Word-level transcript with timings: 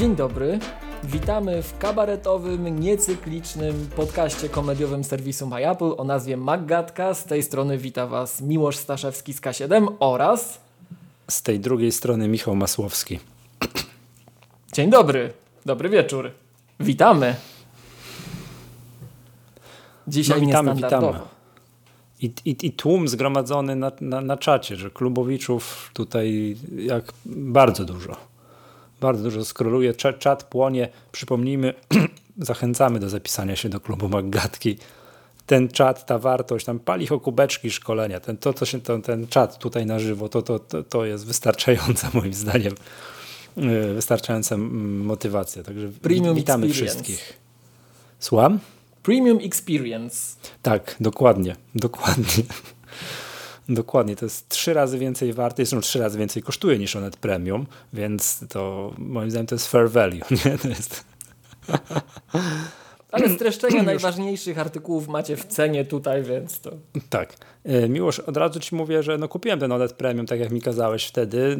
Dzień 0.00 0.16
dobry. 0.16 0.58
Witamy 1.04 1.62
w 1.62 1.78
kabaretowym, 1.78 2.80
niecyklicznym 2.80 3.88
podcaście 3.96 4.48
komediowym 4.48 5.04
serwisu 5.04 5.46
MyApple 5.46 5.96
o 5.96 6.04
nazwie 6.04 6.36
Maggatka. 6.36 7.14
Z 7.14 7.24
tej 7.24 7.42
strony 7.42 7.78
wita 7.78 8.06
Was 8.06 8.40
Miłosz 8.40 8.76
Staszewski 8.76 9.32
z 9.32 9.40
K7 9.40 9.86
oraz... 9.98 10.60
Z 11.30 11.42
tej 11.42 11.60
drugiej 11.60 11.92
strony 11.92 12.28
Michał 12.28 12.56
Masłowski. 12.56 13.18
Dzień 14.72 14.90
dobry. 14.90 15.32
Dobry 15.66 15.88
wieczór. 15.88 16.30
Witamy. 16.80 17.36
Dzisiaj 20.08 20.40
No, 20.40 20.46
witamy, 20.46 20.74
witamy. 20.74 21.12
I, 22.20 22.32
i, 22.44 22.66
I 22.66 22.72
tłum 22.72 23.08
zgromadzony 23.08 23.76
na, 23.76 23.92
na, 24.00 24.20
na 24.20 24.36
czacie, 24.36 24.76
że 24.76 24.90
klubowiczów 24.90 25.90
tutaj 25.94 26.56
jak 26.76 27.12
bardzo 27.26 27.84
dużo. 27.84 28.29
Bardzo 29.00 29.22
dużo 29.22 29.44
skroluje, 29.44 29.94
czat, 29.94 30.18
czat 30.18 30.44
płonie. 30.44 30.88
Przypomnijmy, 31.12 31.74
zachęcamy 32.38 33.00
do 33.00 33.08
zapisania 33.08 33.56
się 33.56 33.68
do 33.68 33.80
klubu 33.80 34.08
Maggatki. 34.08 34.78
Ten 35.46 35.68
czat, 35.68 36.06
ta 36.06 36.18
wartość, 36.18 36.66
tam 36.66 36.78
pali 36.78 37.10
o 37.10 37.20
kubeczki 37.20 37.70
szkolenia. 37.70 38.20
Ten, 38.20 38.36
to, 38.36 38.52
co 38.52 38.66
się, 38.66 38.80
to, 38.80 38.98
ten 38.98 39.26
czat 39.26 39.58
tutaj 39.58 39.86
na 39.86 39.98
żywo, 39.98 40.28
to, 40.28 40.42
to, 40.42 40.58
to, 40.58 40.82
to 40.82 41.04
jest 41.04 41.26
wystarczająca 41.26 42.10
moim 42.14 42.34
zdaniem. 42.34 42.74
yy, 43.56 43.94
Wystarczająca 43.94 44.56
motywacja. 44.56 45.62
Także 45.62 45.88
Premium 45.88 46.34
witamy 46.36 46.66
experience. 46.66 46.94
wszystkich. 47.02 47.38
Słucham? 48.18 48.58
Premium 49.02 49.38
Experience. 49.42 50.36
Tak, 50.62 50.96
dokładnie, 51.00 51.56
dokładnie. 51.74 52.24
Dokładnie, 53.70 54.16
to 54.16 54.26
jest 54.26 54.48
trzy 54.48 54.74
razy 54.74 54.98
więcej 54.98 55.32
warte, 55.32 55.62
jest 55.62 55.72
no, 55.72 55.80
trzy 55.80 55.98
razy 55.98 56.18
więcej 56.18 56.42
kosztuje 56.42 56.78
niż 56.78 56.96
Onet 56.96 57.16
Premium, 57.16 57.66
więc 57.92 58.44
to 58.48 58.92
moim 58.98 59.30
zdaniem 59.30 59.46
to 59.46 59.54
jest 59.54 59.68
fair 59.68 59.90
value, 59.90 60.20
nie? 60.44 60.58
To 60.58 60.68
jest... 60.68 61.04
Ale 63.12 63.28
streszczenia 63.28 63.82
najważniejszych 63.92 64.58
artykułów 64.58 65.08
macie 65.08 65.36
w 65.36 65.44
cenie 65.44 65.84
tutaj, 65.84 66.22
więc 66.22 66.60
to... 66.60 66.70
Tak. 67.10 67.36
E, 67.64 67.88
Miłosz, 67.88 68.18
od 68.18 68.36
razu 68.36 68.60
ci 68.60 68.74
mówię, 68.74 69.02
że 69.02 69.18
no 69.18 69.28
kupiłem 69.28 69.60
ten 69.60 69.72
Onet 69.72 69.92
Premium, 69.92 70.26
tak 70.26 70.40
jak 70.40 70.50
mi 70.50 70.60
kazałeś 70.60 71.06
wtedy. 71.06 71.58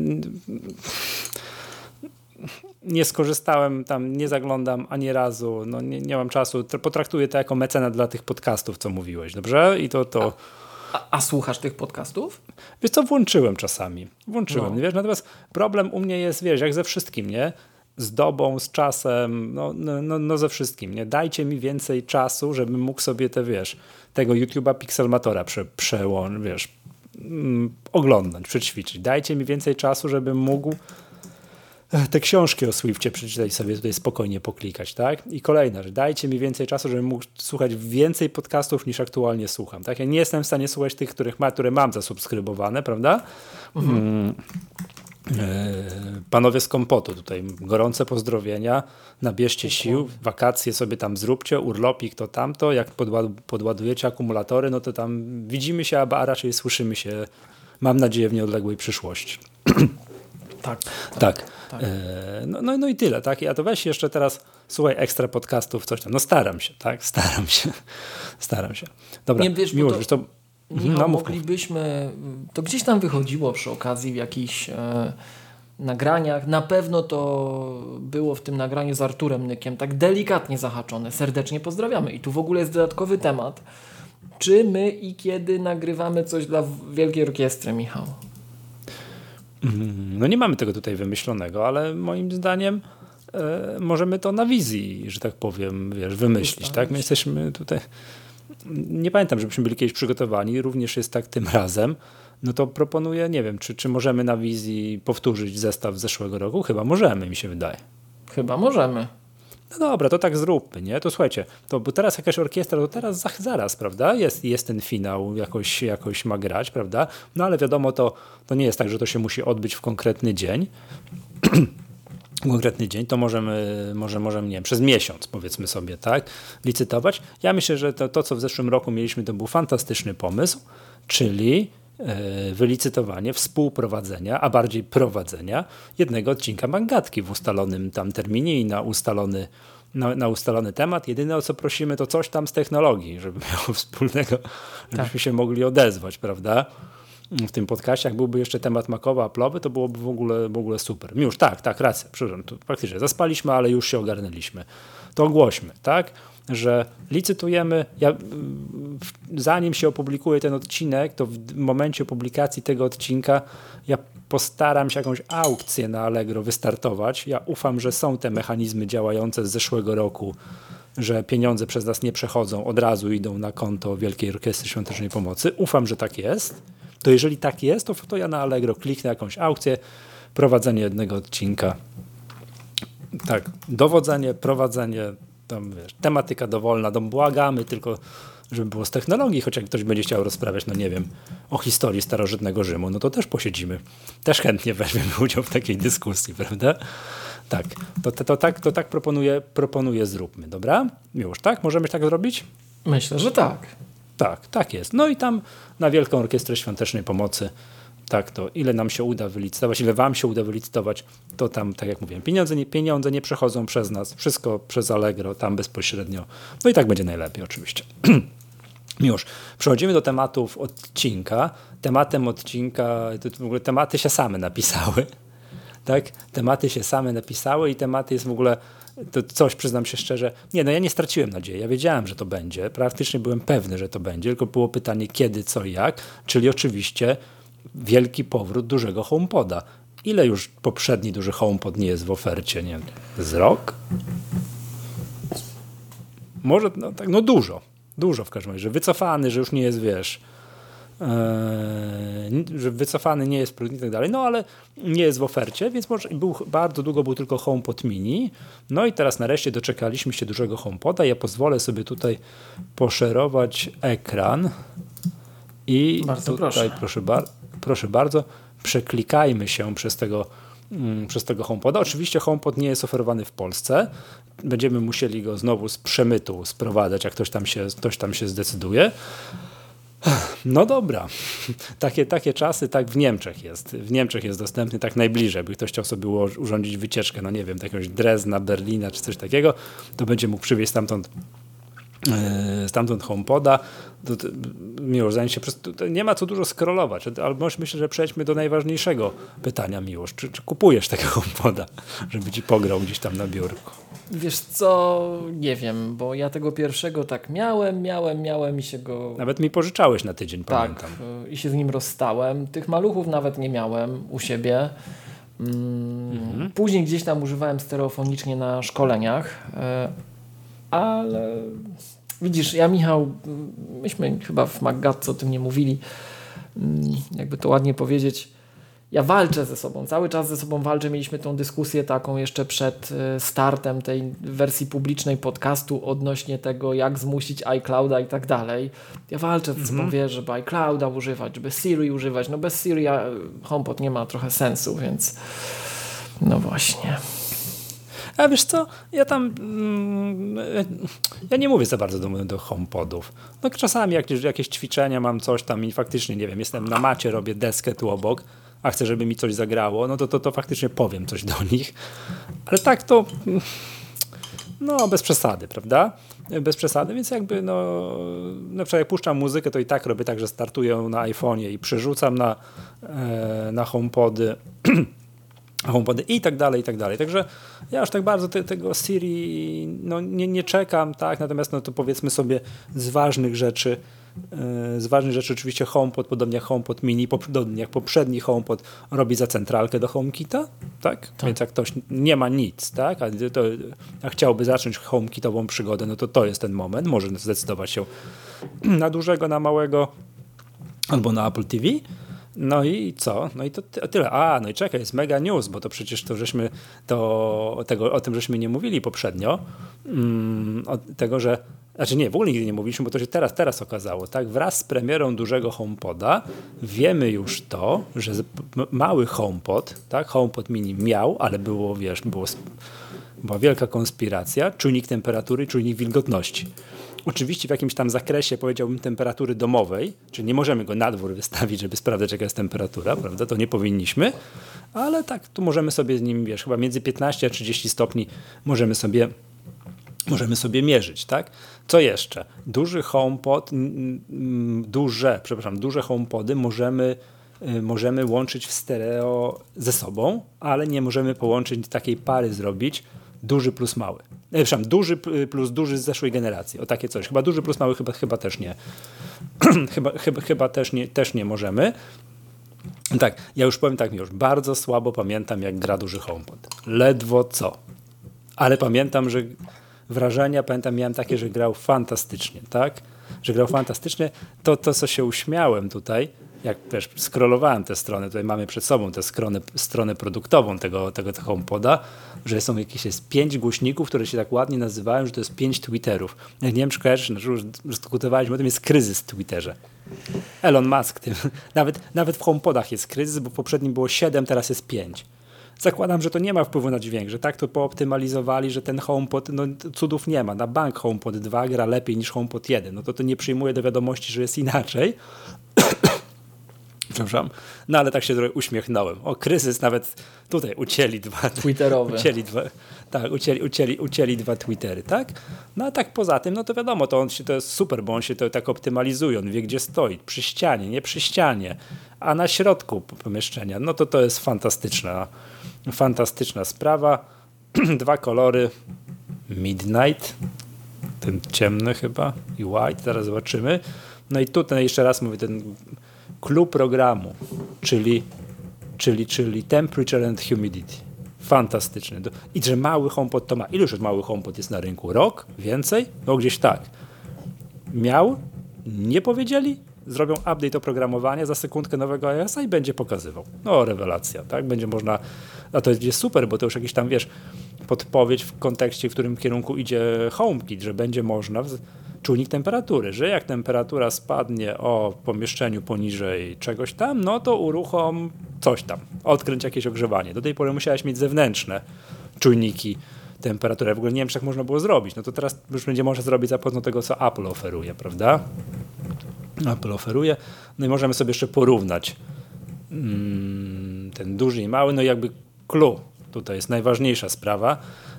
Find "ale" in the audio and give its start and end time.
91.67-91.95, 117.45-117.59, 153.53-153.71, 254.21-254.45, 297.23-297.35, 320.71-321.37, 362.47-362.59, 421.19-421.39, 434.75-435.05, 450.41-450.67, 468.37-468.57, 507.79-507.91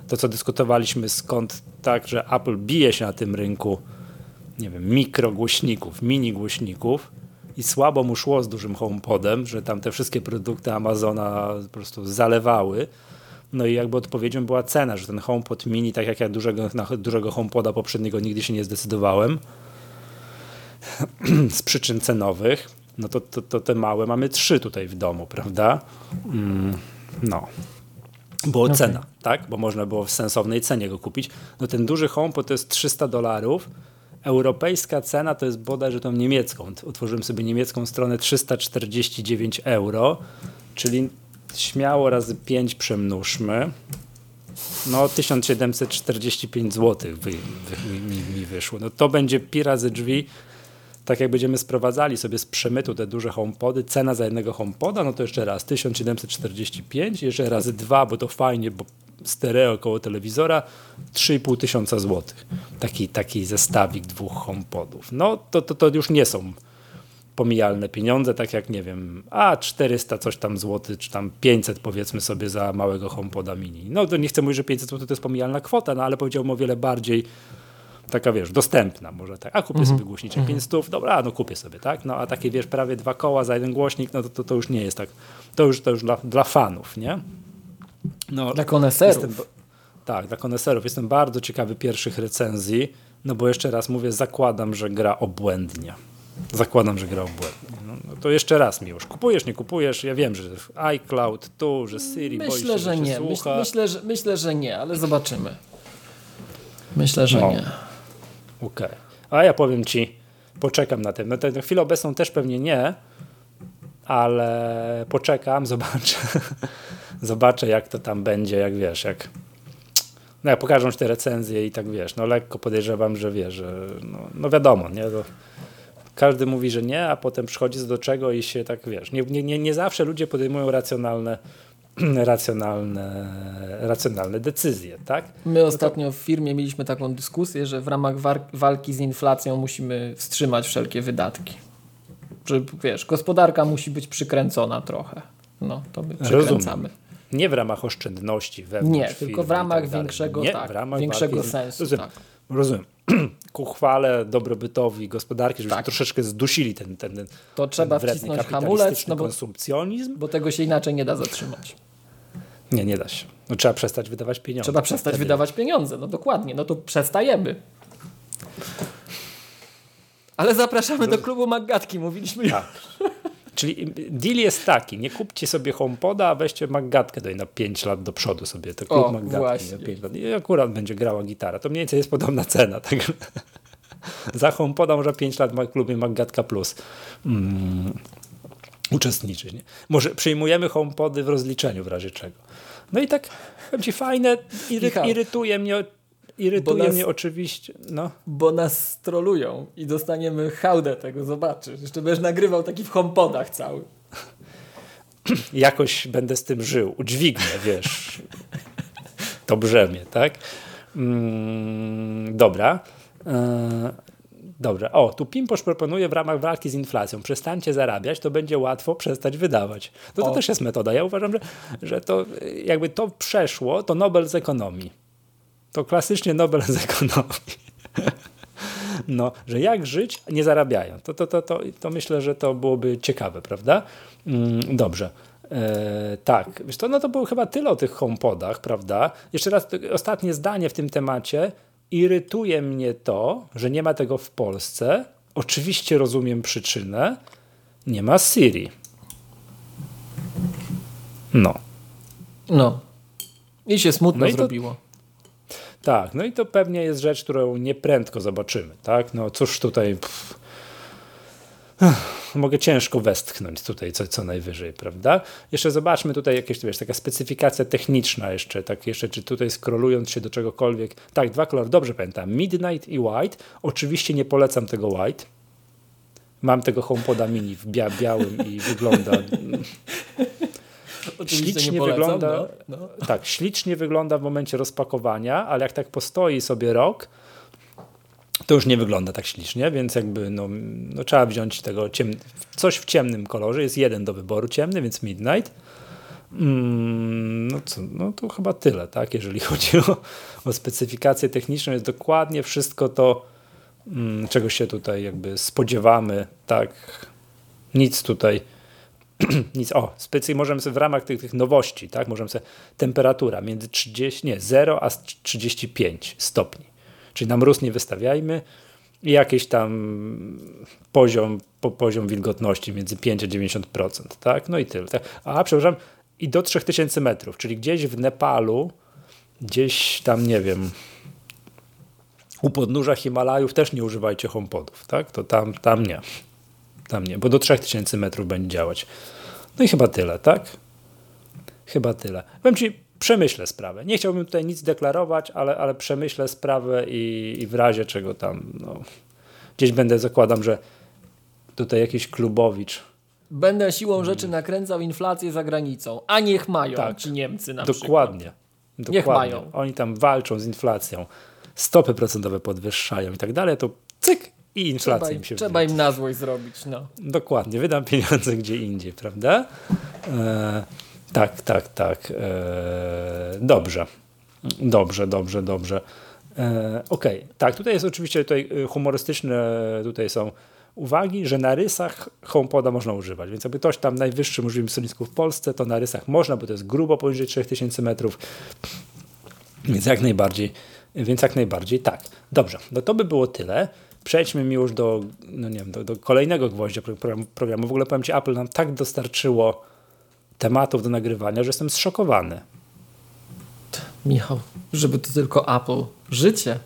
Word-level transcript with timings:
To, 0.08 0.16
co 0.16 0.28
dyskutowaliśmy, 0.28 1.08
skąd 1.08 1.62
tak, 1.82 2.08
że 2.08 2.26
Apple 2.30 2.56
bije 2.56 2.92
się 2.92 3.06
na 3.06 3.12
tym 3.12 3.34
rynku, 3.34 3.78
nie 4.58 4.70
wiem, 4.70 4.88
mikrogłośników, 4.88 6.02
mini 6.02 6.32
głośników 6.32 7.12
i 7.56 7.62
słabo 7.62 8.02
mu 8.02 8.16
szło 8.16 8.42
z 8.42 8.48
dużym 8.48 8.74
HomePodem, 8.74 9.46
że 9.46 9.62
tam 9.62 9.80
te 9.80 9.92
wszystkie 9.92 10.20
produkty 10.20 10.72
Amazona 10.72 11.48
po 11.62 11.68
prostu 11.68 12.04
zalewały. 12.04 12.86
No 13.52 13.66
i 13.66 13.74
jakby 13.74 13.96
odpowiedzią 13.96 14.46
była 14.46 14.62
cena, 14.62 14.96
że 14.96 15.06
ten 15.06 15.18
HomePod 15.18 15.66
mini, 15.66 15.92
tak 15.92 16.06
jak 16.06 16.20
ja 16.20 16.28
dużego, 16.28 16.70
na 16.74 16.84
dużego 16.84 17.30
HomePoda 17.30 17.72
poprzedniego 17.72 18.20
nigdy 18.20 18.42
się 18.42 18.52
nie 18.52 18.64
zdecydowałem, 18.64 19.38
z 21.50 21.62
przyczyn 21.62 22.00
cenowych, 22.00 22.68
no 22.98 23.08
to, 23.08 23.20
to, 23.20 23.42
to 23.42 23.60
te 23.60 23.74
małe 23.74 24.06
mamy 24.06 24.28
trzy 24.28 24.60
tutaj 24.60 24.88
w 24.88 24.94
domu, 24.94 25.26
prawda? 25.26 25.80
Mm, 26.24 26.78
no. 27.22 27.46
Było 28.46 28.64
okay. 28.64 28.76
cena, 28.76 29.04
tak? 29.22 29.48
Bo 29.48 29.56
można 29.56 29.86
było 29.86 30.04
w 30.04 30.10
sensownej 30.10 30.60
cenie 30.60 30.88
go 30.88 30.98
kupić. 30.98 31.30
No 31.60 31.66
ten 31.66 31.86
duży 31.86 32.08
HomePod 32.08 32.46
to 32.46 32.54
jest 32.54 32.68
300 32.68 33.08
dolarów. 33.08 33.70
Europejska 34.22 35.00
cena 35.00 35.34
to 35.34 35.46
jest 35.46 35.58
bodajże 35.58 36.00
tą 36.00 36.12
niemiecką. 36.12 36.72
Otworzyłem 36.86 37.22
sobie 37.22 37.44
niemiecką 37.44 37.86
stronę 37.86 38.18
349 38.18 39.60
euro, 39.64 40.18
czyli 40.74 41.08
śmiało 41.54 42.10
razy 42.10 42.34
5 42.34 42.74
przemnóżmy. 42.74 43.70
No 44.86 45.08
1745 45.08 46.74
zł 46.74 47.12
wy, 47.20 47.30
wy, 47.30 48.00
mi, 48.00 48.16
mi, 48.16 48.46
wyszło. 48.46 48.78
No 48.78 48.90
to 48.90 49.08
będzie 49.08 49.40
pi 49.40 49.62
razy 49.62 49.90
drzwi 49.90 50.26
tak 51.04 51.20
jak 51.20 51.30
będziemy 51.30 51.58
sprowadzali 51.58 52.16
sobie 52.16 52.38
z 52.38 52.46
przemytu 52.46 52.94
te 52.94 53.06
duże 53.06 53.30
homepody, 53.30 53.84
cena 53.84 54.14
za 54.14 54.24
jednego 54.24 54.52
homepoda, 54.52 55.04
no 55.04 55.12
to 55.12 55.22
jeszcze 55.22 55.44
raz 55.44 55.64
1745, 55.64 57.22
jeszcze 57.22 57.50
razy 57.50 57.72
dwa, 57.72 58.06
bo 58.06 58.16
to 58.16 58.28
fajnie, 58.28 58.70
bo 58.70 58.84
stereo 59.24 59.78
koło 59.78 60.00
telewizora 60.00 60.62
3,5 61.14 61.56
tysiąca 61.56 61.98
złotych. 61.98 62.46
Taki, 62.80 63.08
taki 63.08 63.44
zestawik 63.44 64.06
dwóch 64.06 64.32
homepodów. 64.32 65.12
No 65.12 65.36
to, 65.50 65.62
to, 65.62 65.74
to 65.74 65.88
już 65.88 66.10
nie 66.10 66.24
są 66.24 66.52
pomijalne 67.36 67.88
pieniądze, 67.88 68.34
tak 68.34 68.52
jak 68.52 68.70
nie 68.70 68.82
wiem, 68.82 69.22
a 69.30 69.56
400 69.56 70.18
coś 70.18 70.36
tam 70.36 70.58
złotych, 70.58 70.98
czy 70.98 71.10
tam 71.10 71.30
500 71.40 71.78
powiedzmy 71.78 72.20
sobie 72.20 72.50
za 72.50 72.72
małego 72.72 73.08
homepoda 73.08 73.54
mini. 73.54 73.84
No 73.90 74.06
to 74.06 74.16
nie 74.16 74.28
chcę 74.28 74.42
mówić, 74.42 74.56
że 74.56 74.64
500 74.64 74.90
zł 74.90 75.06
to 75.06 75.12
jest 75.12 75.22
pomijalna 75.22 75.60
kwota, 75.60 75.94
no 75.94 76.04
ale 76.04 76.16
powiedziałbym 76.16 76.50
o 76.50 76.56
wiele 76.56 76.76
bardziej 76.76 77.24
taka 78.12 78.32
wiesz, 78.32 78.52
dostępna 78.52 79.12
może 79.12 79.38
tak, 79.38 79.56
a 79.56 79.62
kupię 79.62 79.80
-hmm. 79.80 79.88
sobie 79.88 80.04
głośniczek. 80.04 80.46
500, 80.46 80.90
dobra, 80.90 81.22
no 81.22 81.32
kupię 81.32 81.56
sobie, 81.56 81.80
tak, 81.80 82.04
no 82.04 82.16
a 82.16 82.26
takie 82.26 82.50
wiesz, 82.50 82.66
prawie 82.66 82.96
dwa 82.96 83.14
koła 83.14 83.44
za 83.44 83.54
jeden 83.54 83.72
głośnik, 83.72 84.12
no 84.12 84.22
to, 84.22 84.28
to, 84.28 84.44
to 84.44 84.54
już 84.54 84.68
nie 84.68 84.82
jest 84.82 84.96
tak, 84.96 85.08
to 85.54 85.64
już, 85.64 85.80
to 85.80 85.90
już 85.90 86.02
dla, 86.02 86.16
dla 86.24 86.44
fanów, 86.44 86.96
nie? 86.96 87.18
No, 88.30 88.54
dla 88.54 88.64
koneserów. 88.64 89.22
Jestem, 89.22 89.46
tak, 90.04 90.26
dla 90.26 90.36
koneserów. 90.36 90.84
Jestem 90.84 91.08
bardzo 91.08 91.40
ciekawy 91.40 91.74
pierwszych 91.74 92.18
recenzji, 92.18 92.92
no 93.24 93.34
bo 93.34 93.48
jeszcze 93.48 93.70
raz 93.70 93.88
mówię, 93.88 94.12
zakładam, 94.12 94.74
że 94.74 94.90
gra 94.90 95.18
obłędnie. 95.18 95.94
Zakładam, 96.52 96.98
że 96.98 97.06
gra 97.06 97.22
obłędnie. 97.22 97.78
No, 97.86 97.92
no 98.08 98.16
to 98.20 98.30
jeszcze 98.30 98.58
raz, 98.58 98.82
Miłosz. 98.82 99.06
Kupujesz, 99.06 99.46
nie 99.46 99.52
kupujesz? 99.52 100.04
Ja 100.04 100.14
wiem, 100.14 100.34
że 100.34 100.42
iCloud 100.74 101.50
tu, 101.58 101.86
że 101.86 101.98
Siri 102.00 102.38
Myślę, 102.38 102.78
że, 102.78 102.78
że 102.78 102.96
nie. 102.96 103.20
Myśl, 103.20 103.48
myślę, 103.58 103.88
że, 103.88 104.02
myślę, 104.02 104.36
że 104.36 104.54
nie, 104.54 104.78
ale 104.78 104.96
zobaczymy. 104.96 105.56
Myślę, 106.96 107.26
że 107.26 107.40
no. 107.40 107.52
nie. 107.52 107.91
Okej. 108.62 108.86
Okay. 108.86 108.98
A 109.30 109.44
ja 109.44 109.54
powiem 109.54 109.84
ci, 109.84 110.16
poczekam 110.60 111.02
na 111.02 111.12
tym. 111.12 111.28
No 111.28 111.36
na 111.54 111.62
chwilę 111.62 111.82
obecną 111.82 112.14
też 112.14 112.30
pewnie 112.30 112.58
nie, 112.58 112.94
ale 114.04 115.06
poczekam, 115.08 115.66
zobaczę. 115.72 116.16
zobaczę, 117.22 117.68
jak 117.68 117.88
to 117.88 117.98
tam 117.98 118.24
będzie, 118.24 118.56
jak 118.56 118.74
wiesz, 118.74 119.04
jak. 119.04 119.28
No 120.44 120.50
jak 120.50 120.60
pokażą 120.60 120.92
ci 120.92 120.98
te 120.98 121.08
recenzje 121.08 121.66
i 121.66 121.70
tak 121.70 121.90
wiesz, 121.90 122.16
no 122.16 122.26
lekko 122.26 122.58
podejrzewam, 122.58 123.16
że 123.16 123.32
wiesz, 123.32 123.54
że 123.54 123.86
no, 124.02 124.18
no 124.34 124.50
wiadomo, 124.50 124.88
nie? 124.88 125.02
To 125.04 125.24
każdy 126.14 126.46
mówi, 126.46 126.70
że 126.70 126.82
nie, 126.82 127.08
a 127.08 127.16
potem 127.16 127.46
przychodzi 127.46 127.86
do 127.86 127.98
czego 127.98 128.32
i 128.32 128.42
się 128.42 128.64
tak 128.64 128.88
wiesz. 128.88 129.12
Nie, 129.12 129.22
nie, 129.22 129.58
nie 129.58 129.74
zawsze 129.74 130.04
ludzie 130.04 130.26
podejmują 130.26 130.70
racjonalne 130.70 131.38
racjonalne, 132.24 133.28
racjonalne 133.80 134.40
decyzje. 134.40 134.98
Tak? 135.04 135.24
My 135.46 135.60
no 135.60 135.66
ostatnio 135.66 136.12
w 136.12 136.16
firmie 136.16 136.54
mieliśmy 136.54 136.84
taką 136.84 137.14
dyskusję, 137.14 137.66
że 137.66 137.80
w 137.80 137.88
ramach 137.88 138.14
walki 138.52 138.92
z 138.92 139.00
inflacją 139.00 139.56
musimy 139.56 140.14
wstrzymać 140.16 140.66
wszelkie 140.66 141.02
wydatki. 141.02 141.54
Że 142.46 142.60
wiesz, 142.82 143.06
gospodarka 143.06 143.64
musi 143.64 143.90
być 143.90 144.06
przykręcona 144.06 144.80
trochę. 144.80 145.22
No, 145.60 145.82
to 145.92 146.02
my 146.02 146.14
przykręcamy. 146.14 146.48
Rozumiem. 146.58 146.88
Nie 147.32 147.48
w 147.48 147.52
ramach 147.52 147.84
oszczędności 147.84 148.64
wewnątrz 148.64 148.98
Nie, 148.98 149.14
tylko 149.14 149.42
w 149.44 149.50
ramach 149.50 149.82
tak 149.82 149.90
większego, 149.90 150.42
Nie, 150.42 150.52
tak, 150.52 150.68
w 150.68 150.70
ramach 150.70 151.00
większego 151.00 151.42
sensu. 151.42 151.82
Rozumiem. 151.82 152.06
Tak. 152.06 152.20
Rozumiem. 152.50 152.84
Ku 153.52 153.64
chwale 153.64 154.24
dobrobytowi 154.24 155.08
gospodarki, 155.08 155.62
żebyśmy 155.62 155.76
tak. 155.76 155.84
troszeczkę 155.84 156.22
zdusili 156.22 156.74
ten, 156.74 156.96
ten, 156.96 157.16
ten 157.16 157.26
To 157.54 157.66
trzeba 157.68 157.98
wcisnąć 157.98 158.42
hamulec, 158.42 159.06
no 159.06 159.16
bo, 159.16 159.24
konsumpcjonizm. 159.24 160.18
Bo 160.18 160.28
tego 160.28 160.50
się 160.50 160.62
inaczej 160.62 160.94
nie 160.94 161.04
da 161.04 161.16
zatrzymać. 161.16 161.76
Nie, 162.72 162.84
nie 162.84 162.98
da 162.98 163.08
się. 163.08 163.26
No, 163.48 163.56
trzeba 163.56 163.74
przestać 163.74 164.10
wydawać 164.10 164.40
pieniądze. 164.40 164.64
Trzeba 164.64 164.82
przestać 164.82 165.12
Wtedy... 165.12 165.24
wydawać 165.24 165.52
pieniądze, 165.52 165.98
no 165.98 166.06
dokładnie. 166.06 166.54
No 166.54 166.64
to 166.64 166.76
przestajemy. 166.76 167.62
Ale 170.36 170.54
zapraszamy 170.54 171.06
do 171.06 171.18
klubu 171.18 171.46
Maggatki, 171.46 171.98
mówiliśmy 171.98 172.50
tak. 172.50 172.72
Czyli 173.54 173.92
deal 174.10 174.36
jest 174.36 174.66
taki, 174.66 174.98
nie 174.98 175.10
kupcie 175.10 175.46
sobie 175.46 175.72
HomePoda, 175.72 176.26
a 176.26 176.34
weźcie 176.34 176.66
Maggatkę 176.66 177.20
daj 177.20 177.36
na 177.36 177.46
5 177.46 177.84
lat 177.84 178.02
do 178.02 178.12
przodu 178.12 178.46
sobie. 178.46 178.74
To 178.74 178.86
klub 178.86 179.06
o, 179.06 179.12
Maggatki 179.12 179.72
na 179.72 179.78
5 179.78 180.02
lat. 180.02 180.16
I 180.16 180.34
akurat 180.34 180.72
będzie 180.72 180.94
grała 180.94 181.22
gitara. 181.22 181.58
To 181.58 181.68
mniej 181.68 181.80
więcej 181.80 181.96
jest 181.96 182.10
podobna 182.10 182.44
cena. 182.44 182.80
Tak? 182.80 182.98
Za 184.34 184.50
HomePoda 184.50 184.96
może 184.96 185.12
5 185.12 185.38
lat 185.38 185.52
w 185.52 185.72
klubie 185.72 185.96
Maggatka 185.96 186.42
Plus. 186.42 186.74
Mm 187.26 187.92
uczestniczyć. 188.92 189.52
Nie? 189.52 189.60
Może 189.88 190.14
przyjmujemy 190.14 190.68
HomePody 190.68 191.22
w 191.22 191.28
rozliczeniu 191.28 191.84
w 191.84 191.86
razie 191.86 192.10
czego. 192.10 192.36
No 192.92 193.00
i 193.00 193.08
tak, 193.08 193.28
powiem 193.70 193.82
ci, 193.82 193.92
fajne, 193.92 194.38
iry, 194.70 194.92
irytuje 195.06 195.58
mnie 195.58 195.84
Irytuje 196.42 196.84
nas, 196.84 196.94
mnie 196.94 197.06
oczywiście. 197.06 197.74
No. 197.90 198.10
Bo 198.26 198.52
nas 198.52 198.88
strolują 198.88 199.66
i 199.76 199.86
dostaniemy 199.86 200.50
hałdę 200.50 200.96
tego, 200.96 201.24
zobaczysz. 201.24 201.80
Jeszcze 201.80 202.02
będziesz 202.02 202.22
nagrywał 202.22 202.62
taki 202.62 202.84
w 202.84 202.90
HomePodach 202.90 203.50
cały. 203.50 203.84
Jakoś 205.52 206.08
będę 206.08 206.36
z 206.36 206.44
tym 206.44 206.62
żył. 206.62 206.94
Udźwignę, 206.98 207.58
wiesz. 207.64 208.22
To 209.46 209.56
brzemię, 209.56 210.00
tak? 210.10 210.38
Mm, 210.96 212.36
dobra. 212.36 212.80
E, 213.26 213.92
Dobrze. 214.62 214.92
O, 214.92 215.12
tu 215.12 215.26
Pimposz 215.26 215.62
proponuje 215.62 216.08
w 216.08 216.12
ramach 216.12 216.40
walki 216.40 216.70
z 216.70 216.74
inflacją. 216.74 217.22
Przestańcie 217.22 217.74
zarabiać, 217.74 218.20
to 218.20 218.30
będzie 218.30 218.58
łatwo 218.58 218.94
przestać 218.94 219.36
wydawać. 219.36 219.92
No 220.16 220.24
to 220.24 220.30
też 220.30 220.48
jest 220.48 220.60
metoda. 220.60 220.92
Ja 220.92 221.04
uważam, 221.04 221.32
że, 221.32 221.38
że 221.82 222.00
to 222.00 222.26
jakby 222.64 222.88
to 222.88 223.08
przeszło, 223.08 223.82
to 223.82 223.94
Nobel 223.94 224.28
z 224.28 224.34
ekonomii. 224.34 225.01
To 225.72 225.84
klasycznie 225.84 226.34
Nobel 226.34 226.62
z 226.62 226.84
ekonomii. 226.84 227.62
No, 229.08 229.32
że 229.46 229.60
jak 229.60 229.86
żyć, 229.86 230.22
nie 230.30 230.44
zarabiają. 230.44 231.00
To, 231.00 231.14
to, 231.14 231.26
to, 231.26 231.42
to, 231.42 231.60
to 231.80 231.90
myślę, 231.90 232.20
że 232.20 232.34
to 232.34 232.54
byłoby 232.54 232.98
ciekawe, 232.98 233.42
prawda? 233.42 233.82
Mm, 234.26 234.76
dobrze. 234.76 235.10
E, 235.50 236.16
tak, 236.24 236.62
wiesz 236.64 236.76
to, 236.76 236.88
no 236.88 237.00
to 237.00 237.08
było 237.08 237.24
chyba 237.24 237.46
tyle 237.46 237.70
o 237.70 237.76
tych 237.76 237.90
HomePodach, 237.90 238.60
prawda? 238.60 239.10
Jeszcze 239.32 239.50
raz, 239.50 239.66
ostatnie 239.92 240.34
zdanie 240.34 240.68
w 240.68 240.72
tym 240.72 240.90
temacie. 240.90 241.52
Irytuje 241.90 242.62
mnie 242.62 242.94
to, 242.94 243.48
że 243.54 243.70
nie 243.70 243.82
ma 243.82 243.94
tego 243.94 244.18
w 244.18 244.30
Polsce. 244.30 245.04
Oczywiście 245.34 245.98
rozumiem 245.98 246.42
przyczynę. 246.42 247.16
Nie 247.86 248.02
ma 248.02 248.18
Siri. 248.18 248.68
No. 251.34 251.54
No. 252.48 252.80
I 253.66 253.78
się 253.78 253.92
smutno 253.92 254.20
no 254.20 254.26
i 254.26 254.32
zrobiło. 254.32 254.76
Tak, 255.82 256.14
no 256.14 256.24
i 256.24 256.32
to 256.32 256.44
pewnie 256.44 256.82
jest 256.82 257.00
rzecz, 257.00 257.24
którą 257.24 257.56
nieprędko 257.56 258.20
zobaczymy, 258.20 258.74
tak? 258.82 259.14
No 259.14 259.30
cóż 259.30 259.60
tutaj... 259.60 259.96
Pff, 259.96 260.34
mogę 262.34 262.58
ciężko 262.58 263.00
westchnąć 263.00 263.62
tutaj 263.62 263.92
co, 263.92 264.06
co 264.06 264.24
najwyżej, 264.24 264.72
prawda? 264.72 265.20
Jeszcze 265.52 265.70
zobaczmy 265.70 266.14
tutaj 266.14 266.34
jakieś, 266.34 266.58
wiesz, 266.64 266.78
taka 266.78 266.94
specyfikacja 266.94 267.64
techniczna 267.64 268.32
jeszcze, 268.32 268.62
tak 268.62 268.86
jeszcze, 268.86 269.08
czy 269.08 269.22
tutaj 269.22 269.50
scrollując 269.50 270.10
się 270.10 270.20
do 270.20 270.30
czegokolwiek. 270.30 270.94
Tak, 271.14 271.30
dwa 271.30 271.46
kolory, 271.46 271.68
dobrze 271.68 271.94
pamiętam, 271.94 272.32
Midnight 272.32 272.88
i 272.88 272.98
White. 272.98 273.36
Oczywiście 273.62 274.14
nie 274.14 274.24
polecam 274.24 274.66
tego 274.66 274.88
White. 274.88 275.24
Mam 276.42 276.62
tego 276.62 276.82
HomePoda 276.82 277.28
mini 277.28 277.56
w 277.56 277.66
bia 277.66 277.90
białym 277.90 278.46
i 278.46 278.60
wygląda... 278.60 279.12
ślicznie 281.26 281.78
polecam, 281.78 282.00
wygląda, 282.00 282.48
no, 282.68 282.76
no. 282.78 283.06
tak, 283.06 283.26
ślicznie 283.26 283.76
wygląda 283.76 284.18
w 284.18 284.22
momencie 284.22 284.56
rozpakowania, 284.56 285.46
ale 285.46 285.62
jak 285.62 285.72
tak 285.72 285.88
postoi 285.88 286.40
sobie 286.40 286.72
rok, 286.72 287.08
to 288.46 288.54
już 288.54 288.66
nie 288.66 288.76
wygląda 288.76 289.12
tak 289.12 289.26
ślicznie, 289.26 289.70
więc 289.70 289.94
jakby 289.94 290.30
no, 290.30 290.48
no 290.94 291.04
trzeba 291.04 291.26
wziąć 291.26 291.62
tego 291.62 291.90
coś 292.56 292.76
w 292.78 292.84
ciemnym 292.84 293.26
kolorze. 293.26 293.62
Jest 293.62 293.78
jeden 293.78 294.04
do 294.04 294.14
wyboru 294.14 294.48
ciemny, 294.48 294.82
więc 294.82 295.02
Midnight. 295.02 295.54
Mm, 296.32 297.48
no, 297.48 297.60
co, 297.64 297.80
no 297.92 298.12
to 298.12 298.28
chyba 298.28 298.52
tyle, 298.52 298.88
tak? 298.88 299.14
Jeżeli 299.14 299.40
chodzi 299.50 299.78
o, 299.78 299.96
o 300.44 300.52
specyfikację 300.52 301.28
techniczną, 301.28 301.72
jest 301.72 301.84
dokładnie 301.84 302.42
wszystko 302.42 302.88
to, 302.88 303.26
mm, 303.86 304.28
czego 304.28 304.48
się 304.48 304.66
tutaj 304.66 305.02
jakby 305.02 305.38
spodziewamy, 305.38 306.26
tak? 306.46 306.70
Nic 307.74 308.02
tutaj 308.02 308.40
nic, 309.54 309.72
o, 309.72 309.94
specjalnie 309.96 310.38
możemy 310.38 310.60
sobie 310.60 310.74
w 310.74 310.76
ramach 310.76 311.04
tych, 311.04 311.20
tych 311.20 311.34
nowości, 311.34 311.88
tak, 311.88 312.08
możemy 312.08 312.28
sobie 312.28 312.44
temperatura 312.76 313.40
między 313.40 313.68
30, 313.68 314.26
nie, 314.26 314.40
0 314.40 314.82
a 314.82 314.90
35 315.22 316.14
stopni. 316.18 316.64
Czyli 317.14 317.28
na 317.28 317.36
mróz 317.36 317.62
nie 317.62 317.72
wystawiajmy 317.72 318.42
i 319.02 319.12
jakiś 319.12 319.46
tam 319.46 320.38
poziom, 320.92 321.40
po, 321.60 321.70
poziom 321.70 322.06
wilgotności 322.08 322.72
między 322.72 322.96
5 322.96 323.24
a 323.24 323.26
90%, 323.26 324.02
tak? 324.20 324.48
No 324.48 324.58
i 324.58 324.66
tyle. 324.66 324.88
Tak? 324.88 325.02
A, 325.24 325.44
przepraszam, 325.44 325.76
i 326.18 326.28
do 326.28 326.42
3000 326.42 327.00
metrów, 327.00 327.36
czyli 327.36 327.56
gdzieś 327.56 327.86
w 327.86 327.98
Nepalu, 327.98 328.70
gdzieś 329.40 330.00
tam, 330.00 330.26
nie 330.26 330.40
wiem, 330.40 330.70
u 332.42 332.50
podnóża 332.50 332.94
Himalajów 332.94 333.54
też 333.54 333.72
nie 333.72 333.84
używajcie 333.84 334.28
HomePodów, 334.28 334.86
tak? 334.86 335.10
To 335.10 335.24
tam, 335.24 335.54
tam 335.54 335.86
nie. 335.86 336.00
Tam 336.92 337.04
nie, 337.04 337.18
bo 337.18 337.28
do 337.28 337.38
3000 337.38 337.96
metrów 337.96 338.26
będzie 338.26 338.48
działać. 338.48 338.86
No 339.58 339.64
i 339.64 339.68
chyba 339.68 339.88
tyle, 339.88 340.18
tak? 340.18 340.56
Chyba 341.66 341.94
tyle. 341.94 342.22
Powiem 342.42 342.56
Ci, 342.56 342.80
przemyślę 342.98 343.46
sprawę. 343.46 343.84
Nie 343.84 343.98
chciałbym 343.98 344.26
tutaj 344.26 344.44
nic 344.44 344.62
deklarować, 344.62 345.30
ale, 345.30 345.56
ale 345.56 345.74
przemyślę 345.74 346.28
sprawę 346.28 346.84
i, 346.88 347.36
i 347.40 347.46
w 347.46 347.54
razie 347.54 347.84
czego 347.84 348.14
tam 348.14 348.52
no, 348.60 348.80
gdzieś 349.56 349.72
będę, 349.72 349.98
zakładam, 349.98 350.42
że 350.42 350.58
tutaj 351.56 351.80
jakiś 351.80 352.08
klubowicz. 352.08 352.82
Będę 353.30 353.72
siłą 353.72 354.04
rzeczy 354.04 354.28
nakręcał 354.28 354.80
inflację 354.80 355.32
za 355.32 355.44
granicą, 355.44 356.00
a 356.06 356.20
niech 356.20 356.48
mają 356.48 356.76
tak, 356.76 356.96
ci 356.96 357.12
Niemcy 357.12 357.54
na 357.54 357.64
dokładnie, 357.64 357.74
przykład. 357.78 358.32
Dokładnie. 358.78 358.98
Niech 358.98 359.06
mają. 359.06 359.50
Oni 359.52 359.72
tam 359.72 359.96
walczą 359.96 360.38
z 360.38 360.46
inflacją, 360.46 361.06
stopy 361.54 361.94
procentowe 361.94 362.40
podwyższają 362.40 363.12
i 363.12 363.16
tak 363.16 363.32
dalej, 363.32 363.56
to 363.56 363.70
cyk 364.00 364.32
i 364.54 364.68
inflacja 364.68 365.06
trzeba, 365.06 365.16
im 365.16 365.24
się 365.24 365.36
Trzeba 365.36 365.62
im 365.62 365.76
na 365.76 365.92
złość 365.92 366.18
zrobić. 366.18 366.66
No. 366.66 366.86
Dokładnie, 366.98 367.60
wydam 367.60 367.84
pieniądze 367.84 368.36
gdzie 368.36 368.56
indziej, 368.56 368.92
prawda? 368.92 369.46
E, 370.08 370.64
tak, 371.12 371.40
tak, 371.40 371.68
tak. 371.68 372.12
E, 372.16 373.38
dobrze. 373.40 373.86
Dobrze, 374.60 375.06
dobrze, 375.06 375.42
dobrze. 375.42 375.80
E, 376.38 376.82
Okej, 376.90 377.18
okay. 377.18 377.34
tak, 377.38 377.56
tutaj 377.56 377.72
jest 377.72 377.84
oczywiście 377.84 378.24
tutaj 378.24 378.48
e, 378.64 378.66
humorystyczne, 378.66 379.34
tutaj 379.84 380.10
są 380.10 380.30
uwagi, 380.74 381.26
że 381.26 381.38
na 381.38 381.54
rysach 381.54 382.08
HomePoda 382.22 382.70
można 382.70 382.92
używać, 382.92 383.30
więc 383.30 383.44
jakby 383.44 383.58
ktoś 383.58 383.78
tam 383.78 383.94
najwyższym 383.94 384.44
możliwym 384.44 384.68
stolisku 384.68 385.04
w 385.04 385.10
Polsce, 385.10 385.54
to 385.54 385.64
na 385.64 385.78
rysach 385.78 386.08
można, 386.08 386.36
bo 386.36 386.46
to 386.46 386.52
jest 386.52 386.66
grubo 386.66 386.96
poniżej 386.96 387.26
3000 387.26 387.82
metrów, 387.82 388.18
więc 389.64 389.86
jak 389.86 390.00
najbardziej, 390.00 390.52
więc 390.94 391.22
jak 391.22 391.36
najbardziej 391.36 391.80
tak. 391.80 392.00
Dobrze, 392.32 392.58
no 392.72 392.82
to 392.82 392.94
by 392.94 393.04
było 393.04 393.26
tyle. 393.26 393.68
Przejdźmy 394.04 394.44
mi 394.44 394.54
już 394.54 394.72
do, 394.72 395.04
no 395.28 395.48
nie 395.48 395.58
wiem, 395.58 395.72
do, 395.72 395.84
do 395.84 395.96
kolejnego 395.96 396.48
gwoździa 396.48 396.82
programu. 397.34 397.66
W 397.66 397.70
ogóle 397.70 397.86
powiem 397.86 398.02
Ci, 398.02 398.12
Apple 398.12 398.32
nam 398.32 398.48
tak 398.48 398.74
dostarczyło 398.74 399.62
tematów 400.38 400.82
do 400.82 400.90
nagrywania, 400.90 401.42
że 401.42 401.48
jestem 401.48 401.70
zszokowany. 401.70 402.40
Michał, 404.06 404.40
żeby 404.72 404.98
to 404.98 405.12
tylko 405.12 405.56
Apple. 405.56 405.84
Życie. 406.10 406.58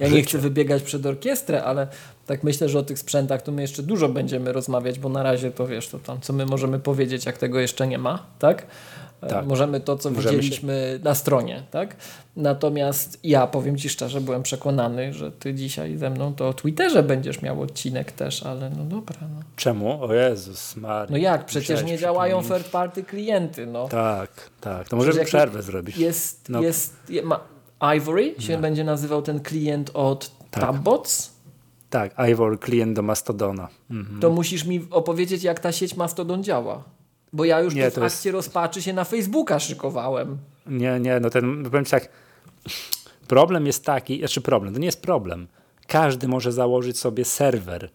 Ja 0.00 0.06
Życie. 0.06 0.18
nie 0.18 0.24
chcę 0.24 0.38
wybiegać 0.38 0.82
przed 0.82 1.06
orkiestrę, 1.06 1.64
ale 1.64 1.88
tak 2.26 2.44
myślę, 2.44 2.68
że 2.68 2.78
o 2.78 2.82
tych 2.82 2.98
sprzętach 2.98 3.42
to 3.42 3.52
my 3.52 3.62
jeszcze 3.62 3.82
dużo 3.82 4.08
będziemy 4.08 4.52
rozmawiać, 4.52 4.98
bo 4.98 5.08
na 5.08 5.22
razie 5.22 5.50
to 5.50 5.66
wiesz, 5.66 5.88
to 5.88 5.98
tam 5.98 6.20
co 6.20 6.32
my 6.32 6.46
możemy 6.46 6.78
powiedzieć, 6.78 7.26
jak 7.26 7.38
tego 7.38 7.60
jeszcze 7.60 7.86
nie 7.86 7.98
ma, 7.98 8.26
tak? 8.38 8.66
E, 9.22 9.26
tak. 9.26 9.46
Możemy 9.46 9.80
to, 9.80 9.96
co 9.96 10.10
Możemy 10.10 10.36
widzieliśmy 10.36 10.98
się... 10.98 11.04
na 11.04 11.14
stronie, 11.14 11.62
tak? 11.70 11.96
Natomiast 12.36 13.18
ja 13.24 13.46
powiem 13.46 13.76
Ci 13.76 13.88
szczerze, 13.88 14.20
byłem 14.20 14.42
przekonany, 14.42 15.12
że 15.12 15.32
Ty 15.32 15.54
dzisiaj 15.54 15.96
ze 15.96 16.10
mną 16.10 16.34
to 16.34 16.48
o 16.48 16.54
Twitterze 16.54 17.02
będziesz 17.02 17.42
miał 17.42 17.62
odcinek 17.62 18.12
też, 18.12 18.42
ale 18.42 18.70
no 18.70 18.84
dobra. 18.84 19.16
No. 19.20 19.40
Czemu? 19.56 20.04
O 20.04 20.14
Jezus 20.14 20.76
Maria. 20.76 21.06
No 21.10 21.16
jak? 21.16 21.44
Przecież 21.44 21.84
nie 21.84 21.98
działają 21.98 22.42
third 22.42 22.68
party 22.68 23.02
klienty, 23.02 23.66
no. 23.66 23.88
Tak, 23.88 24.50
tak. 24.60 24.88
To 24.88 24.96
możemy 24.96 25.24
przerwę 25.24 25.62
zrobić. 25.62 25.96
Jest, 25.96 26.48
no. 26.48 26.62
jest, 26.62 26.96
ma, 27.24 27.40
Ivory 27.96 28.34
się 28.38 28.54
no. 28.54 28.62
będzie 28.62 28.84
nazywał 28.84 29.22
ten 29.22 29.40
klient 29.40 29.90
od 29.94 30.30
tak. 30.50 30.62
Tabbots. 30.62 31.38
Tak, 31.90 32.14
Ivory 32.30 32.58
klient 32.58 32.96
do 32.96 33.02
Mastodona. 33.02 33.68
Mhm. 33.90 34.20
To 34.20 34.30
musisz 34.30 34.64
mi 34.64 34.86
opowiedzieć, 34.90 35.42
jak 35.42 35.60
ta 35.60 35.72
sieć 35.72 35.96
Mastodon 35.96 36.44
działa. 36.44 36.84
Bo 37.32 37.44
ja 37.44 37.60
już 37.60 37.74
nie, 37.74 37.82
w 37.82 37.86
akcie 37.86 38.02
jest... 38.04 38.26
rozpaczy 38.26 38.82
się 38.82 38.92
na 38.92 39.04
Facebooka 39.04 39.58
szykowałem. 39.58 40.38
Nie, 40.66 41.00
nie, 41.00 41.20
no 41.20 41.30
ten, 41.30 41.64
powiem 41.64 41.84
ci 41.84 41.90
tak, 41.90 42.08
problem 43.28 43.66
jest 43.66 43.84
taki, 43.84 44.18
znaczy 44.18 44.40
problem, 44.40 44.74
to 44.74 44.80
nie 44.80 44.86
jest 44.86 45.02
problem. 45.02 45.46
Każdy 45.86 46.28
może 46.28 46.52
założyć 46.52 46.98
sobie 46.98 47.24
serwer 47.24 47.90